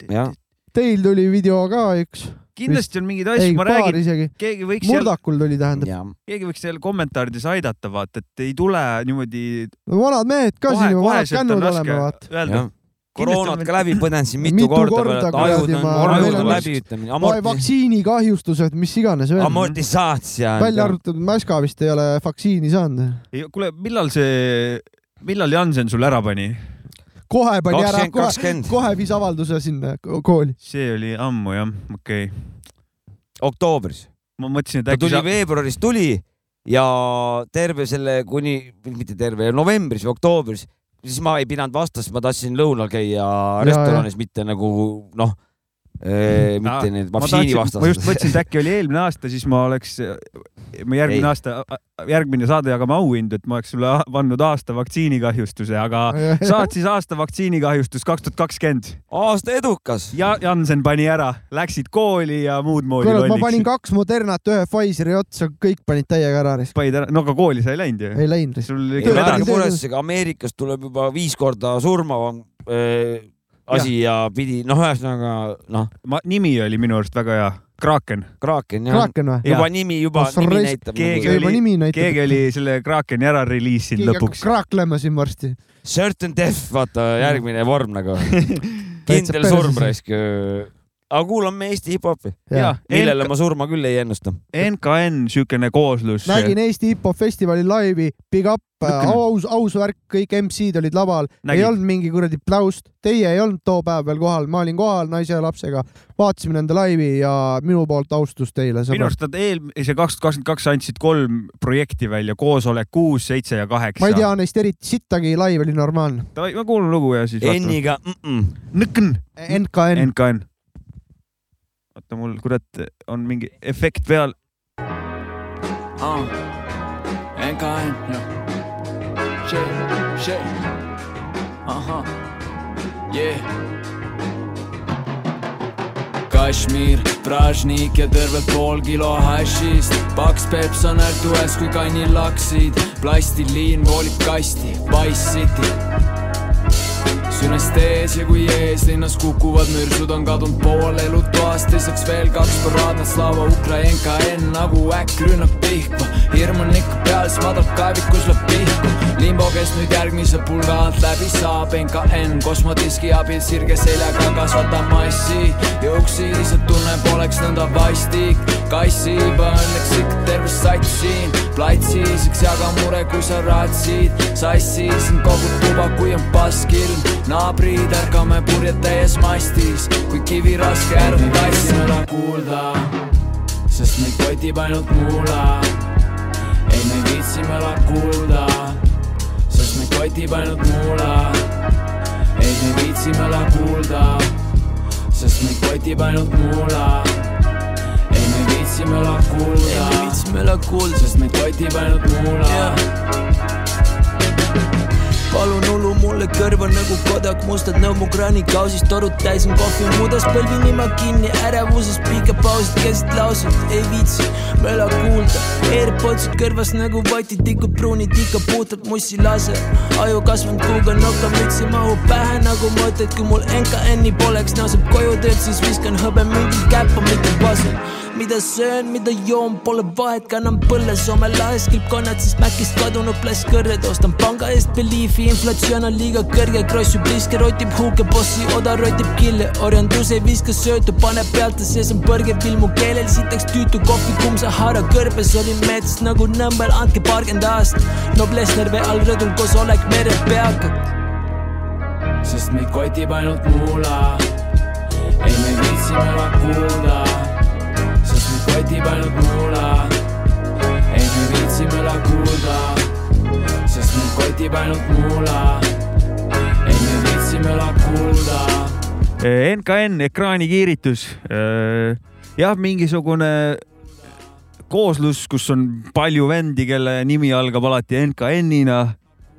jah. 0.10 0.32
Teil 0.74 1.04
tuli 1.06 1.28
video 1.30 1.60
ka 1.70 1.92
üks. 2.02 2.32
Kindlasti 2.58 3.02
on 3.02 3.08
mingeid 3.10 3.32
asju, 3.34 3.56
ma 3.58 3.66
räägin, 3.68 4.30
keegi 4.40 4.68
võiks 4.70 4.90
Murdakul 4.92 5.40
tuli 5.42 5.58
tähendab. 5.58 6.14
keegi 6.30 6.48
võiks 6.50 6.62
seal 6.62 6.80
kommentaarides 6.84 7.46
aidata, 7.50 7.92
vaata, 7.94 8.22
et 8.22 8.46
ei 8.46 8.54
tule 8.58 8.82
niimoodi. 9.10 9.44
vanad 9.90 10.30
mehed 10.30 10.60
ka 10.62 10.76
siin, 10.78 10.98
vanad 11.02 11.30
kännud 11.34 11.68
oleme, 11.72 12.00
vaata. 12.00 12.66
koroonat 13.14 13.62
ka 13.66 13.76
läbi 13.78 13.94
põdenud 14.02 14.30
siin 14.30 14.42
mitu, 14.42 14.56
mitu 14.58 14.70
korda, 14.72 14.96
korda 14.96 15.32
korda, 15.32 15.44
ajud 15.46 15.68
kuradi 15.70 15.78
on, 15.86 16.14
ajud 16.18 16.38
on 16.40 16.48
läbi, 16.50 16.76
ütleme 16.82 17.04
nii, 17.04 17.10
vai- 17.12 17.18
amorti-, 17.20 17.46
vaktsiinikahjustused, 17.50 18.78
mis 18.84 18.98
iganes 19.02 19.34
amortisatsia. 19.38 20.58
välja 20.62 20.88
arvatud 20.90 21.22
Mäska 21.32 21.62
vist 21.62 21.82
ei 21.86 21.94
ole 21.94 22.08
vaktsiini 22.26 22.74
saanud. 22.74 23.18
kuule, 23.54 23.72
millal 23.78 24.10
see, 24.14 24.80
millal 25.22 25.58
Jansen 25.58 25.90
sul 25.90 26.06
ära 26.06 26.22
pani? 26.26 26.52
Kohe 27.32 27.62
pani 27.66 27.84
ära, 27.84 28.06
20, 28.08 28.12
kohe 28.14 28.32
20., 28.32 28.70
kohe 28.72 28.92
viis 29.00 29.14
avalduse 29.14 29.60
sinna 29.64 29.96
ko- 30.02 30.22
kooli. 30.26 30.56
see 30.60 30.92
oli 30.96 31.14
ammu 31.20 31.56
jah, 31.56 31.72
okei 31.96 32.28
okay.. 32.30 33.10
oktoobris. 33.42 34.06
ma 34.42 34.52
mõtlesin, 34.52 34.84
et 34.84 34.90
ta 34.90 34.96
äkki 34.96 35.06
tuli 35.06 35.18
sa, 35.18 35.24
veebruaris 35.26 35.80
tuli 35.82 36.08
ja 36.70 36.86
terve 37.54 37.88
selle 37.90 38.22
kuni, 38.28 38.58
mitte 38.88 39.18
terve, 39.20 39.52
novembris 39.56 40.06
või 40.06 40.14
oktoobris, 40.16 40.66
siis 41.04 41.20
ma 41.24 41.38
ei 41.40 41.48
pidanud 41.50 41.76
vastu, 41.76 42.02
sest 42.02 42.14
ma 42.16 42.24
tahtsin 42.24 42.56
lõunal 42.58 42.92
käia 42.92 43.26
restoranis, 43.68 44.18
mitte 44.20 44.46
nagu 44.48 44.70
noh, 45.20 45.36
mitte 46.04 46.90
need 46.92 47.12
ma 47.14 47.22
tahtsin- 47.24 47.38
ma 47.40 47.64
just 47.88 48.04
vaktsiinivastased. 48.04 48.04
mõtlesin, 48.04 48.30
et 48.34 48.40
äkki 48.44 48.60
oli 48.60 48.72
eelmine 48.78 49.00
aasta, 49.00 49.30
siis 49.32 49.46
ma 49.48 49.66
oleks, 49.70 49.96
ma 50.84 50.98
järgmine 50.98 51.22
Ei. 51.24 51.30
aasta, 51.30 51.64
järgmine 52.10 52.48
saade 52.50 52.74
jagame 52.74 52.96
auhindu, 52.98 53.38
et 53.40 53.48
ma 53.48 53.60
oleks 53.60 53.72
sulle 53.72 53.92
andnud 54.04 54.42
aasta 54.44 54.76
vaktsiinikahjustuse, 54.76 55.78
aga 55.80 56.04
saad 56.52 56.76
siis 56.76 56.88
aasta 56.90 57.18
vaktsiinikahjustus 57.20 58.04
kaks 58.04 58.26
tuhat 58.28 58.36
kakskümmend. 58.44 58.92
aasta 59.12 59.56
edukas. 59.56 60.12
ja 60.18 60.36
Jansen 60.42 60.84
pani 60.84 61.08
ära, 61.08 61.34
läksid 61.52 61.88
kooli 61.94 62.44
ja 62.44 62.60
muud 62.66 62.84
moodi 62.84 63.08
kuule, 63.08 63.28
ma 63.28 63.38
panin 63.40 63.64
lolliks. 63.64 63.70
kaks 63.72 63.96
Modernat 63.96 64.52
ühe 64.52 64.66
Pfizeri 64.68 65.16
otsa, 65.16 65.48
kõik 65.48 65.86
panid 65.88 66.10
täiega 66.10 66.44
ära. 66.44 66.58
panid 66.76 67.00
ära, 67.00 67.12
no 67.12 67.24
aga 67.24 67.36
kooli 67.38 67.64
sa 67.64 67.72
ei 67.72 67.80
läinud 67.80 68.08
ju? 68.10 68.16
ei 68.20 68.28
läinud. 68.28 68.60
sul 68.64 69.00
ikka 69.00 69.40
muretsege, 69.48 69.96
Ameerikas 69.96 70.58
tuleb 70.58 70.90
juba 70.90 71.08
viis 71.14 71.38
korda 71.40 71.78
surmavam 71.84 72.44
äh, 72.68 73.22
asi 73.68 74.00
ja 74.02 74.30
pidi, 74.36 74.62
noh, 74.68 74.80
ühesõnaga 74.84 75.34
noh. 75.72 75.88
ma, 76.08 76.20
nimi 76.28 76.56
oli 76.62 76.78
minu 76.82 76.98
arust 77.00 77.16
väga 77.16 77.38
hea, 77.40 77.52
Kraken. 77.84 78.22
Kraken 78.40 78.86
jah. 78.88 78.96
Kraken 78.96 79.32
või? 79.32 79.40
juba 79.50 79.70
nimi, 79.74 79.98
juba 80.04 80.26
Oh, 80.28 80.36
nimi 80.44 80.62
näitab. 80.64 80.96
keegi 80.96 81.34
juba 81.36 81.50
oli 81.52 81.92
keegi 81.96 82.22
oli 82.24 82.40
selle 82.56 82.78
Krakeni 82.86 83.28
ära 83.28 83.44
reliisinud 83.48 84.14
lõpuks. 84.14 84.44
kraaklema 84.44 85.00
siin 85.02 85.16
varsti. 85.16 85.54
Certain 85.84 86.36
death, 86.36 86.70
vaata 86.72 87.18
järgmine 87.20 87.66
vorm 87.68 87.92
nagu. 87.96 88.16
Kindel 89.08 89.50
surm 89.50 89.76
raisk. 89.84 90.12
Aga 91.14 91.28
kuulame 91.30 91.70
Eesti 91.74 91.94
hip-hopi, 91.94 92.34
Jaa. 92.52 92.74
millele 92.90 93.28
ma 93.30 93.38
surma 93.38 93.68
küll 93.70 93.86
ei 93.86 94.00
ennusta. 94.02 94.34
NKN, 94.58 95.26
siukene 95.30 95.70
kooslus. 95.74 96.28
nägin 96.30 96.62
Eesti 96.66 96.94
hip-hop 96.94 97.18
festivali 97.18 97.66
laivi, 97.68 98.10
big 98.32 98.50
up, 98.50 98.64
aus, 98.84 99.46
aus 99.46 99.76
värk, 99.80 99.98
kõik 100.12 100.34
MC-d 100.42 100.82
olid 100.82 100.96
laval, 100.98 101.30
ei 101.54 101.64
olnud 101.64 101.86
mingi 101.88 102.10
kuradi 102.12 102.40
pläust, 102.42 102.90
teie 103.04 103.30
ei 103.30 103.40
olnud 103.40 103.62
too 103.66 103.84
päev 103.86 104.08
veel 104.10 104.20
kohal, 104.20 104.48
ma 104.52 104.64
olin 104.66 104.78
kohal 104.80 105.12
naise 105.12 105.36
ja 105.36 105.42
lapsega, 105.44 105.84
vaatasime 106.20 106.58
nende 106.58 106.76
laivi 106.76 107.10
ja 107.22 107.34
minu 107.64 107.86
poolt 107.90 108.12
austus 108.18 108.52
teile, 108.56 108.84
minu 108.90 109.08
arust 109.08 109.24
nad 109.24 109.38
eelmise 109.40 109.96
kaks 109.96 110.18
tuhat 110.18 110.26
kakskümmend 110.26 110.50
kaks 110.50 110.70
andsid 110.74 111.02
kolm 111.04 111.44
projekti 111.62 112.10
välja, 112.10 112.36
koosolek 112.40 112.90
kuus, 112.92 113.28
seitse 113.30 113.62
ja 113.62 113.68
kaheksa. 113.70 114.04
ma 114.04 114.12
ei 114.12 114.18
tea 114.18 114.34
neist 114.40 114.58
eriti 114.58 114.96
sittagi, 114.96 115.36
laiv 115.40 115.64
oli 115.68 115.76
normaalne. 115.78 116.26
Davai, 116.36 116.56
ma 116.58 116.66
kuulan 116.68 116.92
lugu 116.92 117.14
ja 117.16 117.28
siis. 117.28 117.44
N-iga 117.44 118.00
mm 118.02 118.18
-mm.. 118.24 118.44
NKN. 119.60 120.10
NKN. 120.10 120.44
oota, 121.96 122.16
mul 122.18 122.38
kurat 122.42 122.82
on 123.08 123.28
mingi 123.28 123.50
efekt 123.62 124.08
peal. 124.08 124.34
Uh, 126.04 126.26
NKN, 127.38 127.94
yeah. 128.10 128.44
Shit, 129.48 129.68
shit. 130.24 130.42
Uh-huh. 131.68 132.04
Yeah. 133.14 133.38
Kashmir, 136.30 137.00
Pražnik 137.24 137.98
ja 137.98 138.08
tervelt 138.12 138.48
pool 138.52 138.82
kilo 138.82 139.14
hashist 139.22 139.94
paks 140.16 140.48
peps 140.52 140.84
on 140.86 141.00
ärtues 141.00 141.56
kui 141.62 141.70
kannilaksid 141.72 142.80
plastiliin 143.02 143.86
voolib 143.86 144.18
kasti, 144.26 144.74
Wise 144.92 145.30
City. 145.32 145.70
Anesteesia 147.48 148.26
kui 148.26 148.48
eeslinnas 148.58 149.18
kukuvad 149.22 149.70
mürsud 149.76 150.12
on 150.16 150.26
kadunud 150.26 150.60
pool 150.64 151.00
elutoast 151.06 151.72
lisaks 151.76 152.08
veel 152.08 152.30
kaks 152.36 152.60
paraadnet 152.66 153.08
Slava 153.08 153.48
Ukrainka 153.52 154.18
N 154.36 154.52
nagu 154.56 154.90
äkk 155.02 155.26
rünnab 155.28 155.62
Pihkva 155.66 156.14
hirm 156.34 156.60
on 156.62 156.76
ikka 156.76 156.98
peal, 157.06 157.30
siis 157.30 157.44
madal 157.46 157.66
kaevikus 157.78 158.26
lööb 158.28 158.42
pihku. 158.50 158.92
Limbo, 159.22 159.46
kes 159.54 159.72
nüüd 159.78 159.94
järgmise 159.94 160.40
pulga 160.48 160.78
alt 160.88 160.98
läbi 161.04 161.30
saab 161.32 161.76
NKN 161.78 162.42
kosmodiski 162.44 163.14
abil 163.16 163.40
sirge 163.44 163.78
seljaga 163.80 164.32
kasvatab 164.38 164.90
massi. 164.92 165.54
Ja 165.86 165.94
uksi 166.00 166.32
lihtsalt 166.34 166.66
tunne 166.70 166.98
poleks 167.06 167.40
nõnda 167.44 167.70
vastik. 167.78 168.42
Kassib 168.74 169.22
õnneks 169.38 169.96
ikka 170.02 170.20
terve 170.28 170.52
sats 170.52 170.98
siin. 171.00 171.34
Platsis, 171.54 172.28
eks 172.30 172.42
jaga 172.48 172.72
mure, 172.82 173.04
kui 173.14 173.22
sa 173.26 173.42
ratsid. 173.46 174.26
Sassi 174.34 174.90
siin 174.90 175.22
kogu 175.26 175.54
tuba, 175.62 175.90
kui 176.00 176.16
on 176.18 176.26
passkilm 176.34 177.14
naabrid 177.34 177.94
ärkame 177.98 178.38
purjed 178.46 178.78
täies 178.86 179.16
mastis 179.22 179.88
kui 180.12 180.20
kivi 180.30 180.54
raske 180.62 180.98
ärme 181.02 181.30
tassime 181.34 181.86
ta 181.90 181.98
kuulda. 182.12 182.62
Sest 183.74 183.98
meid 184.02 184.20
kotib 184.20 184.60
ainult 184.62 184.92
muula. 184.98 185.40
Ei 186.70 186.84
me 186.90 187.00
ei 187.00 187.04
viitsi 187.08 187.46
möla 187.48 187.74
kuulda. 187.88 188.44
Sest 189.50 189.80
meid 189.80 189.96
kotib 189.96 190.36
ainult 190.38 190.62
muula. 190.70 191.10
Ei 192.38 192.54
me 192.60 192.70
ei 192.70 192.76
viitsi 192.82 193.16
möla 193.18 193.42
kuulda. 193.58 194.04
Sest 195.10 195.42
meid 195.48 195.60
kotib 195.66 196.06
ainult 196.10 196.38
muula. 196.38 196.86
Ei 198.14 198.28
me 198.30 198.38
ei 198.44 198.48
viitsi 198.52 198.86
möla 198.92 199.18
kuulda. 199.32 199.74
Ei 199.74 199.80
me 199.80 199.90
ei 199.90 200.02
viitsi 200.06 200.38
möla 200.38 200.58
kuulda. 200.70 201.00
Sest 201.02 201.18
meid 201.24 201.42
kotib 201.42 201.82
ainult 201.82 202.10
muula. 202.14 202.48
Yeah 202.58 203.34
palun 205.34 205.66
ulu 205.76 205.93
mulle 206.04 206.28
kõrva 206.36 206.68
nagu 206.72 206.98
kodak, 207.08 207.44
mustad 207.48 207.78
nõmu 207.82 208.08
kraanikausist, 208.14 208.88
torud 208.92 209.16
täis 209.24 209.48
on 209.48 209.56
kohvi 209.60 209.88
mudas, 209.98 210.26
põlvi 210.36 210.60
nima 210.66 210.90
kinni, 211.00 211.32
ärevuses 211.48 212.00
pikad 212.08 212.40
pausid 212.44 212.78
keset 212.84 213.16
lauset, 213.18 213.58
ei 213.72 213.82
viitsi 213.94 214.28
möla 214.64 214.90
kuulda. 214.92 215.44
AirPodsid 215.72 216.38
kõrvas 216.42 216.74
nagu 216.76 217.04
vatitikud, 217.10 217.76
pruunid 217.80 218.14
ikka 218.26 218.44
puhtalt 218.52 218.88
mussi 218.92 219.20
lase. 219.22 219.56
aju 220.04 220.22
kasvanud 220.28 220.62
kuuga, 220.68 220.98
nokamüts 221.00 221.62
ei 221.64 221.72
mahu 221.72 221.98
pähe 222.12 222.40
nagu 222.44 222.72
mõtted, 222.80 223.12
kui 223.16 223.28
mul 223.32 223.44
NKN-i 223.64 224.14
poleks, 224.24 224.58
naaseb 224.60 224.84
koju 224.92 225.18
tööd, 225.24 225.40
siis 225.40 225.62
viskan 225.64 226.00
hõbe 226.04 226.28
mingil 226.28 226.72
käppa, 226.74 227.06
mitte 227.10 227.38
pasel 227.44 228.03
mida 228.16 228.40
söön, 228.42 228.86
mida 228.86 229.12
joon, 229.28 229.56
pole 229.64 229.84
vahet, 229.98 230.28
kannan 230.30 230.60
põlle 230.70 230.96
Soome 230.98 231.30
lahes 231.34 231.66
kilpkonnad, 231.72 232.20
sest 232.22 232.40
Mäkist 232.42 232.78
kadunud 232.78 233.18
plasskõrred, 233.24 233.86
ostan 233.90 234.14
panga 234.22 234.50
eest 234.54 234.70
Beliefi, 234.78 235.26
inflatsioon 235.32 235.88
on 235.88 235.98
liiga 235.98 236.22
kõrge, 236.34 236.62
kross 236.70 236.94
ju 236.94 237.02
pliske, 237.06 237.40
rotib 237.42 237.74
huuge, 237.80 238.06
bossi 238.14 238.46
oda 238.58 238.76
rotib 238.82 239.10
kille, 239.18 239.50
orjandus 239.66 240.14
ei 240.14 240.22
viska 240.26 240.54
söötu, 240.54 240.94
paneb 241.02 241.30
pealt 241.34 241.62
ja 241.62 241.70
sees 241.70 241.92
on 241.96 242.04
põrge 242.06 242.38
pilmu 242.46 242.70
keelel, 242.78 243.10
sitaks 243.10 243.50
tüütu 243.54 243.82
kohvi, 243.88 244.16
kuum 244.22 244.38
Sahara 244.42 244.86
kõrbes, 244.94 245.34
olin 245.42 245.66
metsas 245.66 246.04
nagu 246.06 246.30
nõmbel, 246.38 246.74
andke 246.84 247.02
paarkümmend 247.10 247.50
aastat, 247.50 247.92
Noblessner 248.20 248.70
vee 248.74 248.84
all 248.92 249.02
rõdul 249.10 249.34
koos 249.40 249.58
Oleg 249.64 249.82
mere 249.96 250.14
peakad. 250.30 250.82
sest 252.24 252.54
meid 252.54 252.70
kotib 252.72 253.12
ainult 253.12 253.46
muula, 253.52 254.18
ei 255.26 255.36
me 255.42 255.52
viitsi 255.60 255.94
möla 255.94 256.32
kuulda 256.40 257.33
kotib 258.54 258.86
ainult 258.86 259.16
muula 259.18 259.68
ei 260.94 261.06
me 261.10 261.24
viitsi 261.32 261.66
möla 261.72 261.94
kuulda, 262.06 262.58
sest 263.66 263.96
meid 263.98 264.12
kotib 264.18 264.58
ainult 264.60 264.92
muula 264.94 265.40
ei 266.70 266.78
me 266.78 267.00
viitsi 267.08 267.42
möla 267.42 267.70
kuulda 267.82 268.40
NKN 269.24 270.02
ekraanikiiritus. 270.10 271.06
jah, 272.38 272.58
mingisugune 272.60 273.32
kooslus, 274.68 275.26
kus 275.32 275.50
on 275.54 275.68
palju 275.96 276.28
vendi, 276.28 276.68
kelle 276.68 277.00
nimi 277.08 277.32
algab 277.34 277.66
alati 277.72 278.04
NKN-ina. 278.10 278.82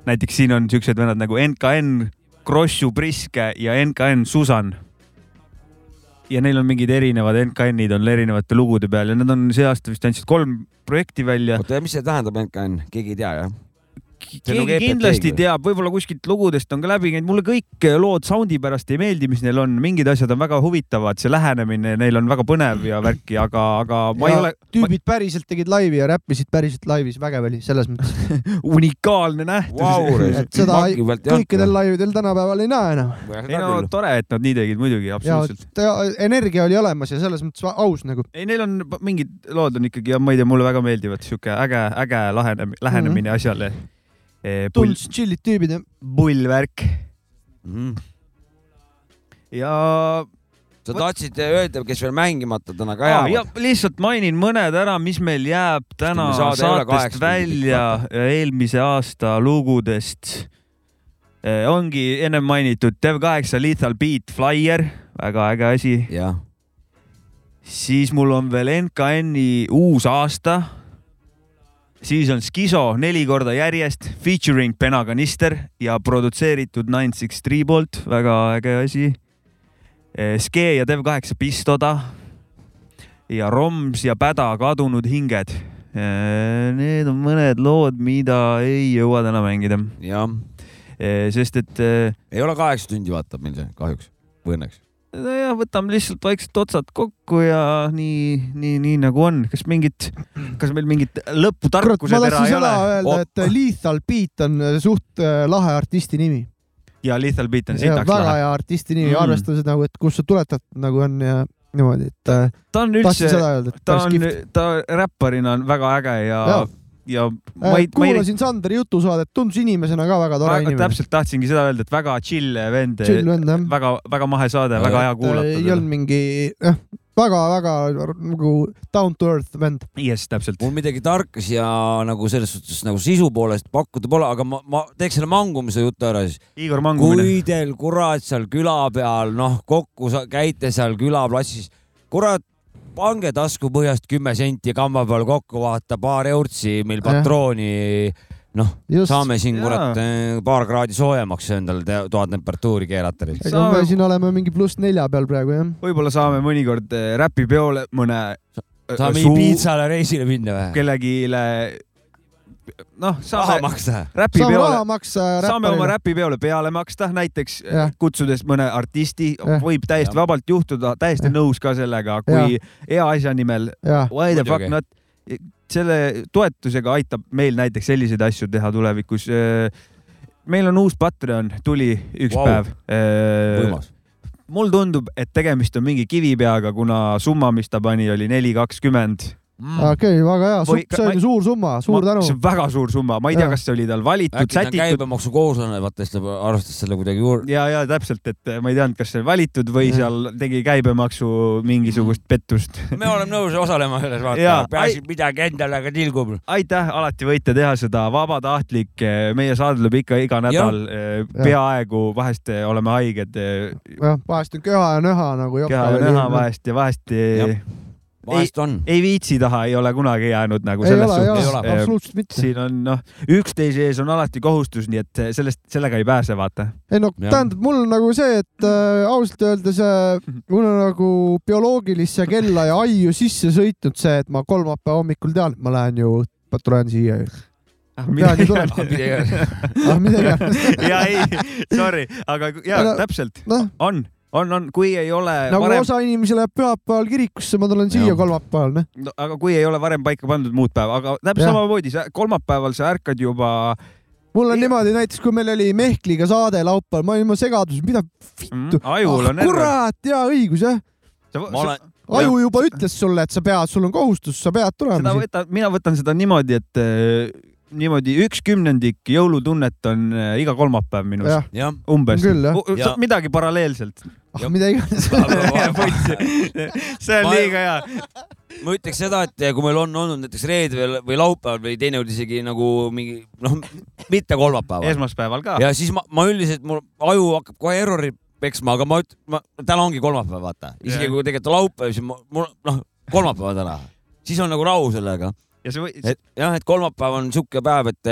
näiteks 0.05 0.35
siin 0.37 0.51
on 0.51 0.69
siuksed 0.69 0.97
vennad 0.97 1.21
nagu 1.21 1.37
NKN 1.37 2.09
Krossu 2.45 2.91
Priske 2.91 3.53
ja 3.57 3.77
NKN 3.85 4.25
Susan 4.25 4.75
ja 6.29 6.41
neil 6.41 6.57
on 6.61 6.67
mingid 6.67 6.89
erinevad 6.89 7.37
NKN-id 7.49 7.93
on 7.95 8.07
erinevate 8.07 8.57
lugude 8.57 8.89
peal 8.91 9.13
ja 9.13 9.17
nad 9.17 9.29
on 9.33 9.49
see 9.55 9.67
aasta 9.67 9.93
vist 9.93 10.07
andsid 10.07 10.27
kolm 10.29 10.63
projekti 10.85 11.25
välja. 11.25 11.59
oota, 11.61 11.81
mis 11.83 11.95
see 11.97 12.05
tähendab 12.05 12.39
NKN, 12.47 12.81
keegi 12.93 13.15
ei 13.15 13.21
tea 13.21 13.33
jah? 13.41 13.53
Keegi 14.29 14.59
nagu 14.59 14.79
kindlasti 14.81 15.31
teab, 15.37 15.63
võib-olla 15.65 15.91
kuskilt 15.93 16.27
lugudest 16.29 16.71
on 16.75 16.83
ka 16.83 16.89
läbi 16.89 17.13
käinud, 17.13 17.27
mulle 17.29 17.43
kõik 17.45 17.87
lood 18.01 18.27
sound'i 18.27 18.59
pärast 18.61 18.91
ei 18.93 18.99
meeldi, 19.01 19.29
mis 19.31 19.43
neil 19.45 19.59
on, 19.61 19.77
mingid 19.81 20.09
asjad 20.11 20.31
on 20.35 20.41
väga 20.41 20.59
huvitavad, 20.63 21.19
see 21.21 21.31
lähenemine 21.31 21.95
neil 22.01 22.19
on 22.19 22.29
väga 22.31 22.45
põnev 22.47 22.85
ja 22.87 23.01
värki, 23.03 23.37
aga, 23.41 23.65
aga 23.83 24.01
ma 24.19 24.29
ja 24.31 24.35
ei 24.35 24.41
ole. 24.41 24.51
tüübid 24.75 25.01
ma... 25.01 25.07
päriselt 25.13 25.47
tegid 25.49 25.71
laivi 25.71 26.01
ja 26.01 26.09
räppisid 26.11 26.49
päriselt 26.53 26.87
laivis, 26.89 27.19
vägev 27.21 27.49
oli 27.49 27.61
selles 27.65 27.89
mõttes 27.91 28.13
unikaalne 28.77 29.47
nähtus 29.47 29.81
wow,. 29.81 30.27
et 30.41 30.61
seda 30.61 30.81
kõikidel 31.29 31.73
laividel 31.75 32.13
tänapäeval 32.15 32.65
ei 32.65 32.71
näe 32.71 32.93
enam. 32.97 33.15
ei 33.41 33.59
no 33.61 33.81
tore, 33.91 34.15
et 34.21 34.29
nad 34.33 34.45
nii 34.45 34.55
tegid 34.61 34.81
muidugi, 34.81 35.11
absoluutselt. 35.15 35.83
energia 36.19 36.67
oli 36.67 36.79
olemas 36.79 37.13
ja 37.13 37.21
selles 37.21 37.43
mõttes 37.45 37.65
aus 37.71 38.05
nagu. 38.07 38.25
ei, 38.33 38.47
neil 38.49 38.65
on 38.65 38.79
mingid 39.05 39.33
lood 39.55 39.79
on 39.79 39.89
ikkagi 39.89 40.15
ja 40.15 40.21
ma 40.21 40.33
ei 40.33 40.41
tea, 40.41 40.47
mulle 40.49 40.67
väga 40.67 40.81
meeldivad, 40.85 41.25
sihuke 41.25 41.53
äge, 41.55 41.83
äge 42.05 42.23
lähenemine, 42.35 42.81
lähenemine 42.81 43.29
mm 43.29 43.33
-hmm. 43.33 43.35
asjale 43.35 43.94
tundus 44.73 45.07
chill'id 45.09 45.41
tüübid 45.45 45.75
jah. 45.75 45.83
pullvärk 46.17 46.83
mm.. 47.65 47.95
ja. 49.55 49.75
sa 50.85 50.93
tahtsid 50.93 51.39
öelda, 51.41 51.81
kes 51.87 52.03
veel 52.05 52.13
mängimata 52.15 52.75
täna 52.77 52.97
ka 52.99 53.09
jäävad? 53.09 53.57
lihtsalt 53.61 54.01
mainin 54.03 54.37
mõned 54.37 54.77
ära, 54.77 54.97
mis 55.01 55.19
meil 55.23 55.47
jääb 55.49 55.87
täna 55.97 56.29
saatest 56.37 57.19
välja 57.21 58.05
eelmise 58.11 58.81
aasta 58.83 59.39
lugudest. 59.41 60.47
ongi 61.69 62.05
ennem 62.25 62.45
mainitud 62.45 62.97
Dev8 63.01 63.59
Lethal 63.61 63.97
Beat 63.97 64.33
Flyer, 64.33 64.85
väga 65.21 65.49
äge 65.55 65.69
asi. 65.73 65.97
siis 67.63 68.13
mul 68.13 68.31
on 68.31 68.51
veel 68.51 68.69
NKN-i 68.85 69.67
uus 69.73 70.05
aasta 70.05 70.61
siis 72.01 72.29
on 72.33 72.41
Skiso 72.41 72.95
neli 72.97 73.25
korda 73.25 73.53
järjest 73.55 74.09
featuring 74.23 74.75
Penaganister 74.79 75.55
ja 75.79 75.99
produtseeritud 75.99 76.89
Nine 76.91 77.15
Six 77.15 77.41
Three 77.45 77.65
poolt, 77.65 78.01
väga 78.09 78.35
äge 78.57 78.75
asi. 78.83 79.13
Eh, 80.17 80.37
Ske 80.39 80.75
ja 80.77 80.85
Dev8 80.87 81.35
Pistoda 81.39 81.97
ja 83.29 83.49
Roms 83.49 84.05
ja 84.05 84.15
Päda 84.15 84.51
Kadunud 84.57 85.07
hinged. 85.07 85.51
Eh, 85.95 86.71
need 86.75 87.07
on 87.07 87.21
mõned 87.23 87.59
lood, 87.63 87.99
mida 87.99 88.59
ei 88.63 88.93
jõua 88.95 89.23
täna 89.23 89.43
mängida. 89.43 89.79
jah. 90.01 90.29
Eh, 90.99 91.31
sest 91.31 91.57
et. 91.57 91.79
ei 92.31 92.41
ole 92.41 92.55
kaheksa 92.55 92.87
tundi, 92.87 93.11
vaatab 93.11 93.43
meil 93.43 93.55
see 93.55 93.67
kahjuks 93.75 94.09
või 94.45 94.59
õnneks 94.59 94.84
nojah, 95.23 95.53
võtame 95.59 95.93
lihtsalt 95.95 96.23
vaikselt 96.25 96.59
otsad 96.63 96.91
kokku 96.95 97.41
ja 97.45 97.61
nii, 97.93 98.51
nii, 98.53 98.75
nii 98.83 98.97
nagu 99.05 99.23
on. 99.27 99.43
kas 99.51 99.65
mingit, 99.69 100.09
kas 100.61 100.73
meil 100.75 100.87
mingit 100.89 101.21
lõputarkuse 101.31 102.19
tera 102.21 102.43
ei 102.47 102.57
ole? 102.57 102.73
öelda, 102.91 103.17
et 103.25 103.43
Lethal 103.53 104.01
Beat 104.07 104.45
on 104.47 104.61
suht 104.83 105.23
äh, 105.23 105.43
lahe 105.51 105.75
artisti 105.75 106.19
nimi. 106.21 106.45
ja 107.05 107.19
Lethal 107.21 107.51
Beat 107.51 107.73
on 107.73 107.81
sitaks 107.81 108.09
lahe. 108.09 108.23
väga 108.23 108.37
hea 108.39 108.53
artisti 108.53 108.97
nimi 108.97 109.11
mm., 109.11 109.21
arvestades 109.23 109.67
nagu, 109.67 109.85
et 109.87 110.01
kust 110.01 110.21
sa 110.21 110.27
tuletad 110.27 110.63
nagu 110.79 111.03
on 111.05 111.19
ja 111.23 111.43
niimoodi, 111.75 112.09
et. 112.11 112.31
Äh, 112.31 112.49
ta 112.71 112.85
on 112.85 112.97
üldse, 113.01 113.29
ta 113.83 113.99
on, 114.05 114.25
ta 114.55 114.65
räpparina 115.03 115.57
on 115.57 115.67
väga 115.67 115.95
äge 115.99 116.17
ja, 116.29 116.41
ja 116.53 116.65
ja 117.09 117.29
ma 117.61 117.77
ei. 117.79 117.87
kuulasin 117.93 118.35
ei... 118.35 118.41
Sandri 118.41 118.79
jutusaadet, 118.79 119.31
tundus 119.35 119.61
inimesena 119.61 120.07
ka 120.09 120.19
väga 120.25 120.41
tore 120.41 120.59
inimene. 120.63 120.81
täpselt 120.81 121.09
tahtsingi 121.13 121.49
seda 121.49 121.67
öelda, 121.69 121.85
et 121.85 121.93
väga 121.93 122.17
chill 122.25 122.59
vend. 122.73 123.01
chill 123.05 123.25
vend 123.29 123.49
jah. 123.49 123.65
väga, 123.71 123.95
väga 124.11 124.29
mahe 124.29 124.51
saade, 124.51 124.81
väga 124.83 125.07
hea 125.07 125.17
kuulata. 125.19 125.55
ei 125.55 125.73
olnud 125.75 125.91
mingi 125.91 126.21
jah, 126.51 126.79
väga-väga 127.15 127.73
nagu 128.19 128.53
down 128.93 129.15
to 129.15 129.29
earth 129.31 129.59
vend. 129.59 129.85
jess, 129.99 130.27
täpselt. 130.31 130.59
mul 130.61 130.73
midagi 130.75 131.01
tarka 131.03 131.43
siia 131.43 131.67
nagu 132.07 132.29
selles 132.31 132.55
suhtes 132.57 132.81
nagu 132.87 132.99
sisu 133.01 133.29
poolest 133.35 133.69
pakkuda 133.73 134.11
pole, 134.11 134.27
aga 134.27 134.47
ma, 134.47 134.61
ma 134.67 134.83
teeks 134.97 135.19
selle 135.19 135.29
mangumise 135.31 135.85
jutu 135.85 136.09
ära 136.09 136.25
siis. 136.27 136.41
Igor 136.57 136.83
mangumine. 136.85 137.23
kui 137.23 137.45
teil 137.47 137.75
kurat 137.79 138.25
seal 138.25 138.49
küla 138.51 138.77
peal 138.95 139.33
noh, 139.37 139.61
kokku 139.67 140.11
käite 140.31 140.73
seal 140.75 140.97
külaplatsis, 140.99 141.71
kurat 142.11 142.43
pange 142.95 143.31
taskupõhjast 143.35 144.07
kümme 144.09 144.33
senti 144.37 144.73
kamba 144.75 145.05
peal 145.07 145.25
kokku, 145.27 145.59
vaata 145.63 145.97
paar 146.01 146.29
eurtsi 146.31 146.81
meil 146.87 147.03
patrooni 147.05 147.71
noh, 148.55 148.71
saame 149.07 149.37
siin 149.41 149.59
kurat 149.63 149.99
eh, 149.99 150.37
paar 150.45 150.65
kraadi 150.69 150.95
soojemaks 150.95 151.49
endale 151.57 152.05
toatemperatuuri 152.11 152.87
keerata. 152.89 153.27
ega 153.35 153.65
me 153.73 153.83
siin 153.87 154.03
oleme 154.05 154.31
mingi 154.35 154.53
pluss 154.55 154.79
nelja 154.81 155.07
peal 155.11 155.27
praegu 155.29 155.57
jah. 155.57 155.73
võib-olla 155.83 156.13
saame 156.13 156.41
mõnikord 156.45 156.95
eh, 156.95 157.15
räpipeole 157.21 157.87
mõne. 157.95 158.21
saame 158.95 159.25
Ibiitsale 159.25 159.89
reisile 159.91 160.27
minna 160.29 160.55
või? 160.55 160.71
kellegile 160.77 161.43
noh, 163.01 163.17
saame 163.25 163.59
maksta. 163.63 164.05
saame 164.13 164.83
maksa 164.89 165.25
saame 165.45 165.69
oma 165.73 165.87
räpipeole 165.89 166.37
peale 166.41 166.71
maksta, 166.73 167.09
näiteks 167.13 167.61
Jah. 167.65 167.93
kutsudes 167.99 168.45
mõne 168.47 168.67
artisti, 168.71 169.33
võib 169.63 169.85
täiesti 169.87 170.17
vabalt 170.17 170.49
juhtuda, 170.49 170.95
täiesti 170.99 171.31
nõus 171.33 171.61
ka 171.61 171.75
sellega, 171.77 172.21
kui 172.25 172.59
hea 172.89 173.07
asja 173.07 173.33
nimel 173.37 173.71
why 174.11 174.35
the 174.37 174.45
fuck 174.47 174.69
not. 174.71 174.87
selle 175.71 176.25
toetusega 176.33 176.93
aitab 176.93 177.23
meil 177.33 177.55
näiteks 177.57 177.87
selliseid 177.89 178.21
asju 178.21 178.47
teha 178.51 178.71
tulevikus. 178.71 179.27
meil 180.45 180.67
on 180.67 180.77
uus 180.77 180.97
Patreon, 180.99 181.51
tuli 181.63 181.93
üks 182.13 182.35
wow. 182.35 182.45
päev. 182.45 182.73
võimas. 183.63 183.89
mul 184.47 184.69
tundub, 184.73 185.09
et 185.17 185.31
tegemist 185.33 185.75
on 185.75 185.83
mingi 185.83 186.05
kivipeaga, 186.05 186.73
kuna 186.73 187.17
summa, 187.19 187.51
mis 187.51 187.69
ta 187.69 187.81
pani, 187.81 188.09
oli 188.09 188.27
neli 188.27 188.53
kakskümmend. 188.53 189.33
okei, 189.91 190.19
väga 190.25 190.49
hea, 190.51 190.63
see 190.67 191.05
on 191.05 191.13
ju 191.15 191.21
suur 191.23 191.43
summa, 191.45 191.73
suur 191.83 192.03
tänu. 192.03 192.23
see 192.25 192.35
on 192.35 192.41
väga 192.43 192.67
suur 192.73 192.91
summa, 192.91 193.19
ma 193.23 193.31
ei 193.31 193.39
tea, 193.39 193.47
kas 193.51 193.63
see 193.63 193.73
oli 193.75 193.85
tal 193.87 194.03
valitud, 194.03 194.51
sätitud. 194.51 194.79
käibemaksukohuslane, 194.81 195.79
vaata 195.83 196.03
siis 196.03 196.15
ta 196.15 196.35
arvestas 196.49 196.79
selle 196.83 196.97
kuidagi 196.99 197.23
juurde. 197.23 197.51
ja, 197.53 197.67
ja 197.71 197.83
täpselt, 197.89 198.23
et 198.27 198.51
ma 198.61 198.73
ei 198.73 198.79
teadnud, 198.79 198.97
kas 198.99 199.13
see 199.13 199.21
oli 199.21 199.29
valitud 199.29 199.71
või 199.75 199.87
Jah. 199.89 200.01
seal 200.01 200.29
tegi 200.41 200.61
käibemaksu 200.65 201.29
mingisugust 201.67 202.25
pettust. 202.27 202.81
me 202.99 203.07
oleme 203.07 203.31
nõus 203.31 203.55
osalema 203.59 204.01
selles, 204.03 204.23
vaata. 204.25 204.57
Peaasi, 204.71 204.99
et 205.03 205.07
midagi 205.09 205.45
endale 205.47 205.81
ka 205.85 205.93
tilgub. 205.95 206.35
aitäh, 206.57 206.91
alati 206.91 207.29
võite 207.29 207.55
teha 207.55 207.71
seda 207.79 208.05
vabatahtlik, 208.13 209.07
meie 209.39 209.55
saade 209.55 209.79
tuleb 209.79 210.01
ikka 210.01 210.19
iga 210.25 210.41
nädal, 210.43 210.83
peaaegu, 211.35 212.09
vahest 212.15 212.51
eh, 212.51 212.65
oleme 212.67 212.91
haiged, 212.97 213.39
jah, 213.39 214.19
vahest 214.27 214.59
on 214.59 214.65
köha 214.65 214.91
ja 214.97 215.01
näha 215.03 215.31
nagu 215.39 215.63
keha 215.63 215.87
Jopka 215.95 215.97
on 215.97 216.15
näha. 216.19 216.29
vahest 216.31 216.67
ja 216.67 216.75
vahest 216.77 217.15
eh, 217.15 217.57
vahest 218.27 218.57
on. 218.61 218.75
ei 218.87 219.01
viitsi 219.01 219.37
taha 219.39 219.65
ei 219.69 219.75
ole 219.75 219.93
kunagi 219.93 220.29
jäänud 220.29 220.65
nagu 220.65 220.83
ei 220.85 220.93
selles 220.93 221.13
ei 221.17 221.25
suhtes 221.25 221.49
ole, 221.51 221.61
eh, 221.67 221.79
absoluutselt 221.79 222.19
mitte. 222.19 222.39
siin 222.41 222.59
on 222.59 222.83
noh, 222.89 223.01
üksteise 223.37 223.87
ees 223.89 223.99
on 224.03 224.09
alati 224.09 224.41
kohustus, 224.43 224.89
nii 224.91 225.01
et 225.03 225.23
sellest, 225.37 225.61
sellega 225.71 225.99
ei 226.01 226.07
pääse, 226.07 226.37
vaata. 226.37 226.67
ei 226.91 227.01
no 227.03 227.11
Jah. 227.19 227.31
tähendab, 227.31 227.59
mul 227.61 227.81
on 227.83 227.91
nagu 227.95 228.11
see, 228.17 228.39
et 228.43 228.67
äh, 228.67 229.07
ausalt 229.09 229.41
öeldes 229.49 229.81
äh, 229.83 230.31
mul 230.51 230.63
on 230.65 230.79
nagu 230.83 231.09
bioloogilisse 231.47 232.27
kella 232.29 232.69
ja 232.71 232.79
aiu 232.85 233.13
sisse 233.15 233.51
sõitnud 233.55 233.97
see, 233.99 234.21
et 234.23 234.31
ma 234.33 234.45
kolmapäeva 234.47 235.01
hommikul 235.01 235.35
tean, 235.35 235.57
et 235.57 235.61
ma 235.61 235.73
lähen 235.75 236.01
ju, 236.03 236.15
tulen 236.63 236.89
siia 236.89 237.19
ju. 237.19 237.29
tean 237.95 238.39
ju 238.39 238.47
tulen. 238.47 238.71
ah 239.89 239.99
mida 239.99 240.21
iganes. 240.23 240.59
ja 240.91 241.01
ei, 241.07 241.23
sorry, 241.73 242.05
aga 242.27 242.51
ja 242.65 242.83
No, 242.85 242.97
täpselt 242.99 243.41
noh, 243.49 243.69
on, 243.79 244.05
on, 244.35 244.53
on, 244.57 244.69
kui 244.75 244.93
ei 244.99 245.11
ole 245.15 245.33
nagu 245.53 245.63
varem, 245.63 245.83
osa 245.85 245.99
inimesi 246.03 246.35
läheb 246.37 246.51
pühapäeval 246.55 247.07
kirikusse, 247.09 247.59
ma 247.61 247.69
tulen 247.71 247.91
siia 247.93 248.15
kolmapäeval, 248.17 248.73
noh. 248.79 248.87
no, 249.07 249.13
aga 249.25 249.37
kui 249.41 249.55
ei 249.55 249.65
ole 249.67 249.79
varem 249.81 250.03
paika 250.05 250.27
pandud 250.29 250.55
muud 250.55 250.73
päeva, 250.75 250.99
aga 251.01 251.15
täpselt 251.21 251.49
samamoodi, 251.49 251.93
sa 251.93 252.07
kolmapäeval 252.15 252.75
sa 252.77 252.89
ärkad 252.93 253.21
juba, 253.21 253.49
mul 254.35 254.53
on 254.53 254.61
niimoodi 254.61 254.93
näiteks, 254.95 255.23
kui 255.23 255.35
meil 255.35 255.53
oli 255.55 255.71
Mehkliga 255.77 256.27
saade 256.29 256.61
laupäeval, 256.67 257.07
ma 257.07 257.15
olin 257.15 257.27
juba 257.27 257.39
segaduses, 257.39 257.85
mida 257.87 258.03
vittu. 258.03 258.51
Mm, 258.51 258.85
ajul 258.97 259.31
on 259.31 259.43
error. 259.43 259.51
kurat, 259.53 259.99
jaa, 260.11 260.23
õigus 260.31 260.67
jah. 260.67 260.79
olen, 261.45 261.91
aju 262.19 262.39
juba 262.43 262.67
ütles 262.67 262.99
sulle, 262.99 263.25
et 263.25 263.33
sa 263.33 263.43
pead, 263.45 263.71
sul 263.71 263.87
on 263.87 263.95
kohustus, 263.95 264.39
sa 264.41 264.53
pead 264.55 264.67
seda 264.67 264.79
tulema. 264.83 265.17
võta, 265.17 265.45
mina 265.49 265.71
võtan 265.73 265.97
seda 265.97 266.13
niimoodi, 266.17 266.59
et 266.59 266.81
äh, 266.81 267.53
niimoodi 267.75 268.17
üks 268.25 268.43
kümnendik 268.45 268.99
jõulutunnet 269.09 269.89
on 269.89 270.09
äh, 270.13 270.35
iga 270.43 270.55
kolmapäev 270.57 271.07
minus 271.09 271.49
umbes. 271.91 272.25
Ja- 272.77 272.95
midagi 273.01 273.31
paralleelselt. 273.33 274.05
Ah 274.35 274.49
mida 274.51 274.69
iganes. 274.73 275.07
see 277.05 277.19
on 277.19 277.29
liiga 277.31 277.61
hea. 277.61 277.77
ma 278.65 278.75
ütleks 278.75 278.99
seda, 278.99 279.23
et 279.27 279.45
kui 279.55 279.63
meil 279.65 279.79
on 279.83 279.95
olnud 280.01 280.21
näiteks 280.25 280.45
reede 280.49 280.89
või, 281.05 281.17
laupäeval 281.19 281.63
või 281.63 281.77
teinekord 281.79 282.11
isegi 282.11 282.41
nagu 282.45 282.89
mingi 282.95 283.21
noh, 283.43 283.57
mitte 284.13 284.37
kolmapäeval. 284.39 284.91
esmaspäeval 284.91 285.45
ka. 285.45 285.57
ja 285.63 285.71
siis 285.77 285.91
ma, 285.95 286.03
ma 286.09 286.27
üldiselt, 286.29 286.63
mul 286.67 286.83
aju 287.11 287.31
hakkab 287.39 287.59
kohe 287.67 287.79
errori 287.81 288.11
peksma, 288.43 288.75
aga 288.75 288.87
ma 288.87 288.99
üt-, 289.03 289.17
ma 289.31 289.41
täna 289.61 289.87
ongi 289.87 290.03
kolmapäev, 290.03 290.43
vaata. 290.43 290.75
isegi 290.83 291.09
kui 291.11 291.23
tegelikult 291.25 291.55
laupäev, 291.55 291.95
siis 291.95 292.05
ma, 292.05 292.19
mul 292.35 292.47
noh, 292.67 292.81
kolmapäev 293.11 293.57
täna, 293.57 293.79
siis 294.27 294.41
on 294.43 294.51
nagu 294.51 294.67
rahu 294.67 294.91
sellega. 294.95 295.31
ja 295.63 295.73
see 295.73 295.83
või-, 295.83 295.95
et 296.03 296.19
jah, 296.37 296.55
et 296.57 296.67
kolmapäev 296.67 297.19
on 297.21 297.31
sihuke 297.35 297.63
päev, 297.65 297.93
et, 297.93 298.11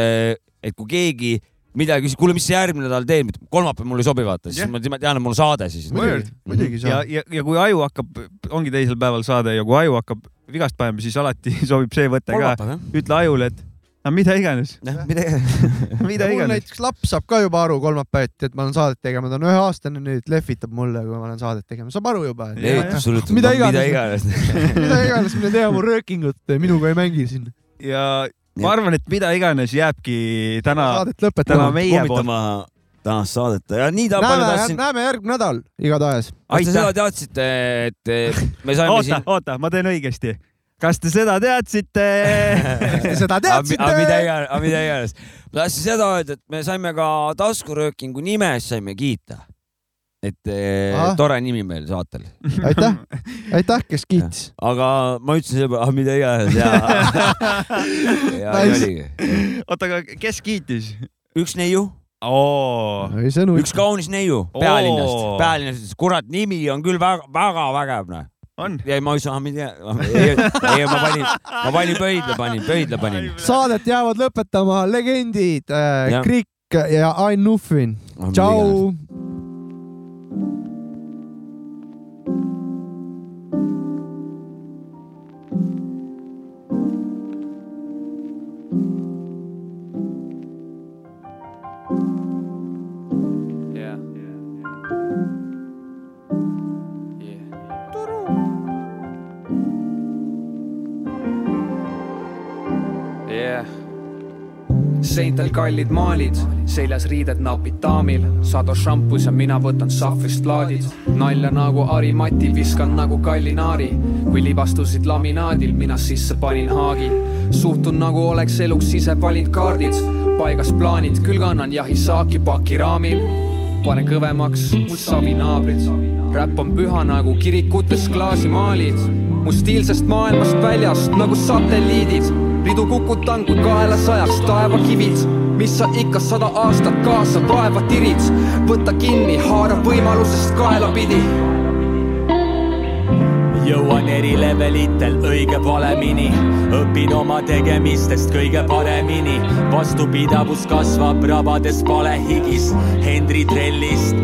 et 0.64 0.76
kui 0.78 0.90
keegi 0.92 1.34
midagi 1.80 2.08
küsib, 2.08 2.20
kuule, 2.22 2.36
mis 2.38 2.48
järgmine 2.50 2.88
nädal 2.88 3.08
teed, 3.10 3.36
kolmapäev 3.54 3.90
mulle 3.90 4.04
ei 4.06 4.10
sobi, 4.10 4.26
vaata, 4.28 4.52
siis 4.52 4.64
Jah. 4.64 4.72
ma 4.72 4.82
tean, 4.82 5.18
et 5.18 5.24
mul 5.24 5.34
on 5.34 5.40
saade 5.40 5.70
siis. 5.74 5.90
muidugi, 5.96 6.32
muidugi 6.50 6.80
ja 6.80 6.86
saab., 6.86 7.12
ja, 7.12 7.26
ja 7.34 7.44
kui 7.48 7.60
aju 7.60 7.84
hakkab, 7.88 8.24
ongi 8.54 8.74
teisel 8.74 8.98
päeval 9.00 9.26
saade 9.28 9.56
ja 9.58 9.66
kui 9.68 9.78
aju 9.82 10.00
hakkab 10.00 10.26
vigast 10.54 10.78
panema, 10.78 11.02
siis 11.04 11.18
alati 11.18 11.54
sobib 11.70 11.94
see 11.96 12.10
võte 12.12 12.36
ka. 12.38 12.78
ütle 12.94 13.18
ajule, 13.24 13.50
et 13.54 13.64
no 14.04 14.12
mida 14.12 14.36
iganes, 14.38 14.76
mida, 15.10 15.24
mida 16.10 16.28
mul 16.28 16.36
iganes. 16.36 16.52
näiteks 16.54 16.84
laps 16.84 17.14
saab 17.14 17.26
ka 17.30 17.40
juba 17.44 17.64
aru 17.64 17.80
kolmapäeviti, 17.84 18.50
et 18.50 18.56
ma 18.58 18.68
olen 18.68 18.76
saadet 18.76 19.00
tegema, 19.02 19.32
ta 19.32 19.40
on 19.40 19.48
üheaastane 19.48 20.04
nüüd, 20.04 20.30
lehvitab 20.30 20.74
mulle, 20.76 21.02
kui 21.08 21.16
ma 21.18 21.30
olen 21.30 21.42
saadet 21.42 21.66
tegema, 21.70 21.92
saab 21.94 22.12
aru 22.12 22.28
juba. 22.28 22.52
leevitussulitud, 22.60 23.34
Mida 23.38 23.56
mida 23.56 23.86
iganes. 23.90 24.28
iganes. 24.28 24.78
mida 24.78 25.02
iganes, 25.08 25.38
mine 25.40 25.54
tea 25.56 25.72
mu 25.74 25.84
röökingut, 25.86 26.40
minuga 26.60 26.92
ei 26.92 27.00
mängi 27.00 27.28
siin. 27.32 27.50
ja 27.82 28.28
ma 28.62 28.72
arvan, 28.76 28.98
et 28.98 29.10
mida 29.10 29.32
iganes 29.36 29.74
jääbki 29.74 30.62
täna, 30.66 30.88
saadet 31.00 31.18
täna 31.18 31.30
lõpetama. 31.30 31.68
meie 31.76 32.06
poolt. 32.08 32.70
tänast 33.04 33.36
saadet 33.36 33.76
ja 33.80 33.90
nii 33.92 34.10
ta 34.12 34.22
palju 34.24 34.46
näeme, 34.46 34.58
tahtsin. 34.58 34.78
näeme 34.80 35.04
järgmine 35.04 35.34
nädal 35.34 35.62
igatahes. 35.82 36.32
kas 36.32 36.66
te 36.66 36.72
seda, 36.72 36.94
teadsite, 36.94 37.48
et 37.90 38.64
me 38.64 38.76
saime 38.76 38.94
oota 38.94 39.08
siin,, 39.10 39.24
oota, 39.26 39.58
ma 39.58 39.72
teen 39.74 39.90
õigesti. 39.90 40.36
kas 40.82 41.02
te 41.02 41.14
seda 41.14 41.40
teadsite? 41.44 42.10
seda 43.22 43.40
aga 43.40 43.64
mida 43.66 43.90
teadsite? 43.90 44.22
iganes, 44.28 44.50
aga 44.50 44.62
mida 44.68 44.84
iganes. 44.86 45.18
ma 45.50 45.64
tahtsin 45.64 45.88
seda 45.90 46.12
öelda, 46.18 46.38
et 46.38 46.44
me 46.54 46.64
saime 46.64 46.94
ka 46.94 47.10
taskuröökingu 47.40 48.22
nime 48.22 48.54
eest 48.58 48.76
saime 48.76 48.96
kiita. 49.00 49.42
Et 50.24 50.48
eh, 50.48 50.94
Ahah. 50.96 51.16
tore 51.20 51.36
nimi 51.44 51.64
meil 51.68 51.84
saatel, 51.90 52.22
aitäh, 52.70 52.94
aitäh, 53.60 53.82
kes 53.92 54.06
kiitis. 54.08 54.44
aga 54.62 55.20
ma 55.20 55.36
ütlesin 55.40 55.68
peale, 55.68 55.82
ah 55.84 55.92
mida 55.92 56.16
iganes 56.16 56.56
ja, 56.56 56.70
ja 58.40 58.54
Nice. 58.56 58.78
oligi. 58.78 59.08
oota, 59.68 59.90
aga 59.90 60.00
kes 60.22 60.40
kiitis? 60.46 60.94
üks 61.36 61.58
neiu, 61.60 61.88
oo, 62.24 63.10
ei 63.20 63.32
sõnu 63.36 63.58
üks. 63.60 63.74
kaunis 63.76 64.08
neiu 64.14 64.46
pealinnast 64.56 65.12
Oo., 65.18 65.34
pealinnast 65.42 65.82
ütles, 65.84 65.98
kurat, 66.00 66.30
nimi 66.32 66.62
on 66.72 66.84
küll 66.86 67.02
väga, 67.02 67.28
väga 67.34 67.66
vägev, 67.80 68.12
noh. 68.14 68.26
on. 68.64 68.80
ja 68.88 69.02
ma 69.04 69.18
ei 69.20 69.24
saa, 69.26 69.40
mida, 69.44 69.74
ei, 70.08 70.32
ei, 70.38 70.88
ma 70.88 71.00
panin, 71.04 71.28
ma 71.52 71.72
panin 71.76 72.00
pöidla 72.00 72.38
panin, 72.40 72.64
pöidla 72.68 73.02
panin. 73.02 73.32
saadet 73.44 73.88
jäävad 73.92 74.24
lõpetama 74.24 74.86
legendid 74.88 75.68
äh. 75.68 76.22
Krikk 76.24 76.80
ja 76.96 77.12
Ain 77.28 77.44
Nuffin. 77.44 77.98
tšau. 78.32 78.94
Seintel 105.34 105.50
kallid 105.50 105.90
maalid, 105.90 106.38
seljas 106.70 107.08
riided 107.10 107.40
napid 107.42 107.80
daamil, 107.82 108.22
Sado 108.46 108.76
šampus 108.78 109.24
ja 109.26 109.32
mina 109.34 109.56
võtan 109.58 109.90
sahvrist 109.90 110.46
laadid. 110.46 110.86
nalja 111.18 111.50
nagu 111.50 111.88
Harimati, 111.90 112.52
viskan 112.54 112.94
nagu 112.96 113.18
kallinaari, 113.18 113.90
kui 114.28 114.44
libastusid 114.46 115.08
laminaadil, 115.10 115.74
mina 115.74 115.98
sisse 115.98 116.36
panin 116.36 116.70
haagi. 116.70 117.10
suhtun 117.50 117.98
nagu 118.00 118.28
oleks 118.28 118.60
eluks 118.60 118.94
ise 118.94 119.16
valinud 119.22 119.50
kaardid, 119.52 119.98
paigas 120.38 120.72
plaanid, 120.72 121.18
küll 121.26 121.40
kannan 121.40 121.74
jahisaaki 121.74 122.40
pakiraamil. 122.40 123.26
panen 123.84 124.06
kõvemaks, 124.06 124.70
mul 124.86 124.98
savi 124.98 125.34
naabrid, 125.34 125.82
räpp 126.34 126.60
on 126.60 126.78
püha 126.78 127.04
nagu 127.04 127.34
kirikutes 127.42 128.08
klaasimaalid, 128.08 129.02
mu 129.44 129.52
stiilsest 129.52 130.06
maailmast 130.06 130.62
väljast 130.62 131.12
nagu 131.18 131.36
satelliidid 131.36 132.43
ridu 132.66 132.86
kukutan 132.88 133.46
kui 133.46 133.56
kahelasajaks 133.56 134.40
taevakivid, 134.48 135.26
mis 135.60 135.78
sa 135.78 135.90
ikka 136.00 136.20
sada 136.20 136.48
aastat 136.66 136.96
kaasa 137.04 137.42
vaeva 137.48 137.82
tirid. 137.90 138.22
võta 138.68 138.94
kinni, 139.00 139.38
haara 139.38 139.76
võimalusest 139.84 140.56
kaelapidi. 140.58 141.22
jõuan 143.64 144.10
eri 144.12 144.34
levelitel 144.40 145.16
õige 145.24 145.60
valemini, 145.64 146.28
õpin 146.80 147.14
oma 147.16 147.42
tegemistest 147.42 148.32
kõige 148.36 148.64
paremini. 148.68 149.40
vastupidavus 149.72 150.66
kasvab 150.68 151.24
rabades 151.24 151.84
palehigis, 151.84 152.72
Henry 153.04 153.46
Trellist, 153.46 154.16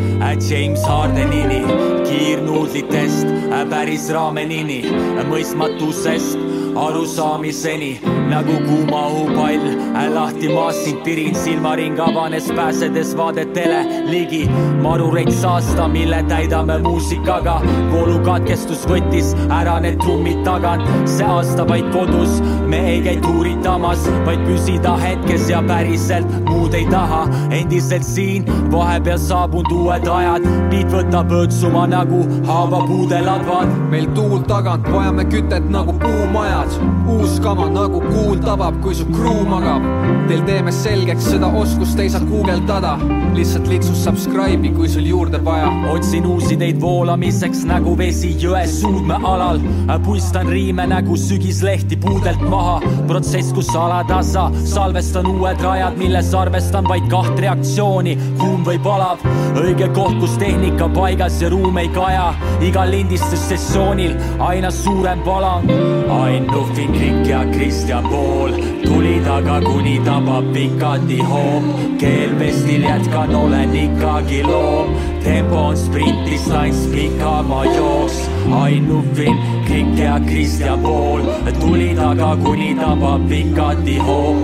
James 0.50 0.84
Hardenini, 0.84 1.64
kiirnuudlitest, 2.08 3.28
päris 3.70 4.10
raamenini, 4.10 4.82
mõistmatusest 5.30 6.50
arusaamiseni 6.76 8.19
nagu 8.30 8.56
kuuma 8.68 9.02
õhupall. 9.10 9.66
lahti 10.14 10.50
maast 10.50 10.84
sind 10.84 11.04
tirin, 11.04 11.36
silmaring 11.36 12.00
avanes, 12.00 12.48
pääsedes 12.56 13.16
vaadetele 13.18 13.80
ligi. 14.10 14.50
marureid 14.82 15.32
saasta, 15.32 15.88
mille 15.88 16.24
täidame 16.28 16.78
muusikaga. 16.80 17.62
voolukatkestus 17.92 18.86
võttis 18.88 19.34
ära 19.50 19.80
need 19.80 20.00
trummid 20.00 20.44
tagant, 20.44 20.86
see 21.06 21.26
aasta 21.26 21.68
vaid 21.68 21.90
kodus, 21.92 22.42
me 22.68 22.80
ei 22.94 23.02
käi 23.02 23.18
tuuritamas, 23.22 24.06
vaid 24.26 24.46
püsida 24.46 24.96
hetkes 24.98 25.50
ja 25.50 25.62
päriselt 25.68 26.28
muud 26.50 26.74
ei 26.74 26.86
taha. 26.86 27.28
endiselt 27.52 28.04
siin, 28.04 28.46
vahepeal 28.72 29.18
saabunud 29.18 29.72
uued 29.72 30.08
ajad, 30.08 30.46
beat 30.70 30.94
võtab 30.94 31.32
õõtsuma 31.32 31.88
nagu 31.90 32.24
haavapuude 32.48 33.22
ladvad. 33.26 33.74
meil 33.90 34.08
tuul 34.16 34.40
tagant, 34.48 34.88
vajame 34.92 35.26
kütet 35.26 35.70
nagu 35.70 35.94
puumajad. 35.94 36.80
uus 37.08 37.40
kama 37.40 37.70
nagu 37.70 38.02
kuul 38.20 38.40
tabab, 38.44 38.82
kui 38.84 38.96
su 38.96 39.06
kruu 39.14 39.46
magab. 39.48 39.84
Teil 40.30 40.42
teeme 40.48 40.72
selgeks, 40.74 41.30
seda 41.32 41.48
oskust 41.62 42.00
ei 42.00 42.10
saa 42.12 42.22
guugeldada. 42.28 42.98
lihtsalt 43.34 43.68
litsu 43.72 43.94
subscribe'i, 43.96 44.72
kui 44.76 44.90
sul 44.90 45.06
juurde 45.08 45.40
vaja. 45.46 45.70
otsin 45.94 46.26
uusi 46.26 46.58
teid 46.58 46.82
voolamiseks 46.82 47.64
nagu 47.70 47.96
vesi 47.98 48.34
jõe 48.42 48.66
suudmealal. 48.68 49.60
puistan 50.06 50.48
riime 50.48 50.88
nagu 50.88 51.18
sügislehti 51.18 51.98
puudelt 51.98 52.42
maha. 52.50 52.80
protsess, 53.08 53.54
kus 53.54 53.70
alatasa 53.76 54.52
salvestan 54.66 55.28
uued 55.28 55.62
rajad, 55.62 55.98
milles 55.98 56.34
arvestan 56.34 56.88
vaid 56.88 57.08
kaht 57.10 57.40
reaktsiooni, 57.40 58.18
kuum 58.40 58.66
või 58.66 58.80
palav. 58.84 59.24
õige 59.56 59.90
koht, 59.94 60.20
kus 60.20 60.38
tehnika 60.38 60.90
paigas 60.90 61.42
ja 61.42 61.50
ruum 61.50 61.78
ei 61.78 61.88
kaja. 61.88 62.34
igal 62.62 62.92
lindistussessioonil 62.92 64.16
aina 64.40 64.72
suurem 64.72 65.22
palang. 65.22 65.70
Ain 66.10 66.48
Nuhvin, 66.48 66.92
Krik 66.94 67.28
ja 67.28 67.46
Kristjan 67.52 68.09
Pool 68.10 68.52
tuli 68.84 69.22
taga, 69.26 69.62
kuni 69.62 70.00
tabab 70.06 70.54
pikati 70.54 71.18
hoop. 71.18 71.64
keelvestil 72.00 72.84
jätkan, 72.84 73.36
olen 73.36 73.76
ikkagi 73.76 74.44
loom. 74.44 74.96
tempo 75.24 75.56
on 75.56 75.78
sprint, 75.78 76.26
distants 76.26 76.88
pikama 76.88 77.66
jooks. 77.66 78.30
Ain 78.52 78.88
Nuhvin, 78.88 79.38
Krik 79.68 79.98
ja 79.98 80.20
Kristjan 80.26 80.80
Pool 80.80 81.22
tuli 81.60 81.96
taga, 81.96 82.36
kuni 82.44 82.76
tabab 82.76 83.30
pikati 83.30 83.98
hoop. 83.98 84.38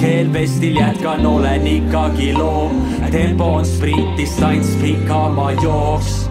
keelvestil 0.00 0.76
jätkan, 0.76 1.26
olen 1.26 1.66
ikkagi 1.66 2.32
loom. 2.32 2.82
tempo 3.10 3.44
on 3.44 3.64
sprint, 3.64 4.16
distants 4.16 4.76
pikama 4.80 5.52
jooks. 5.52 6.30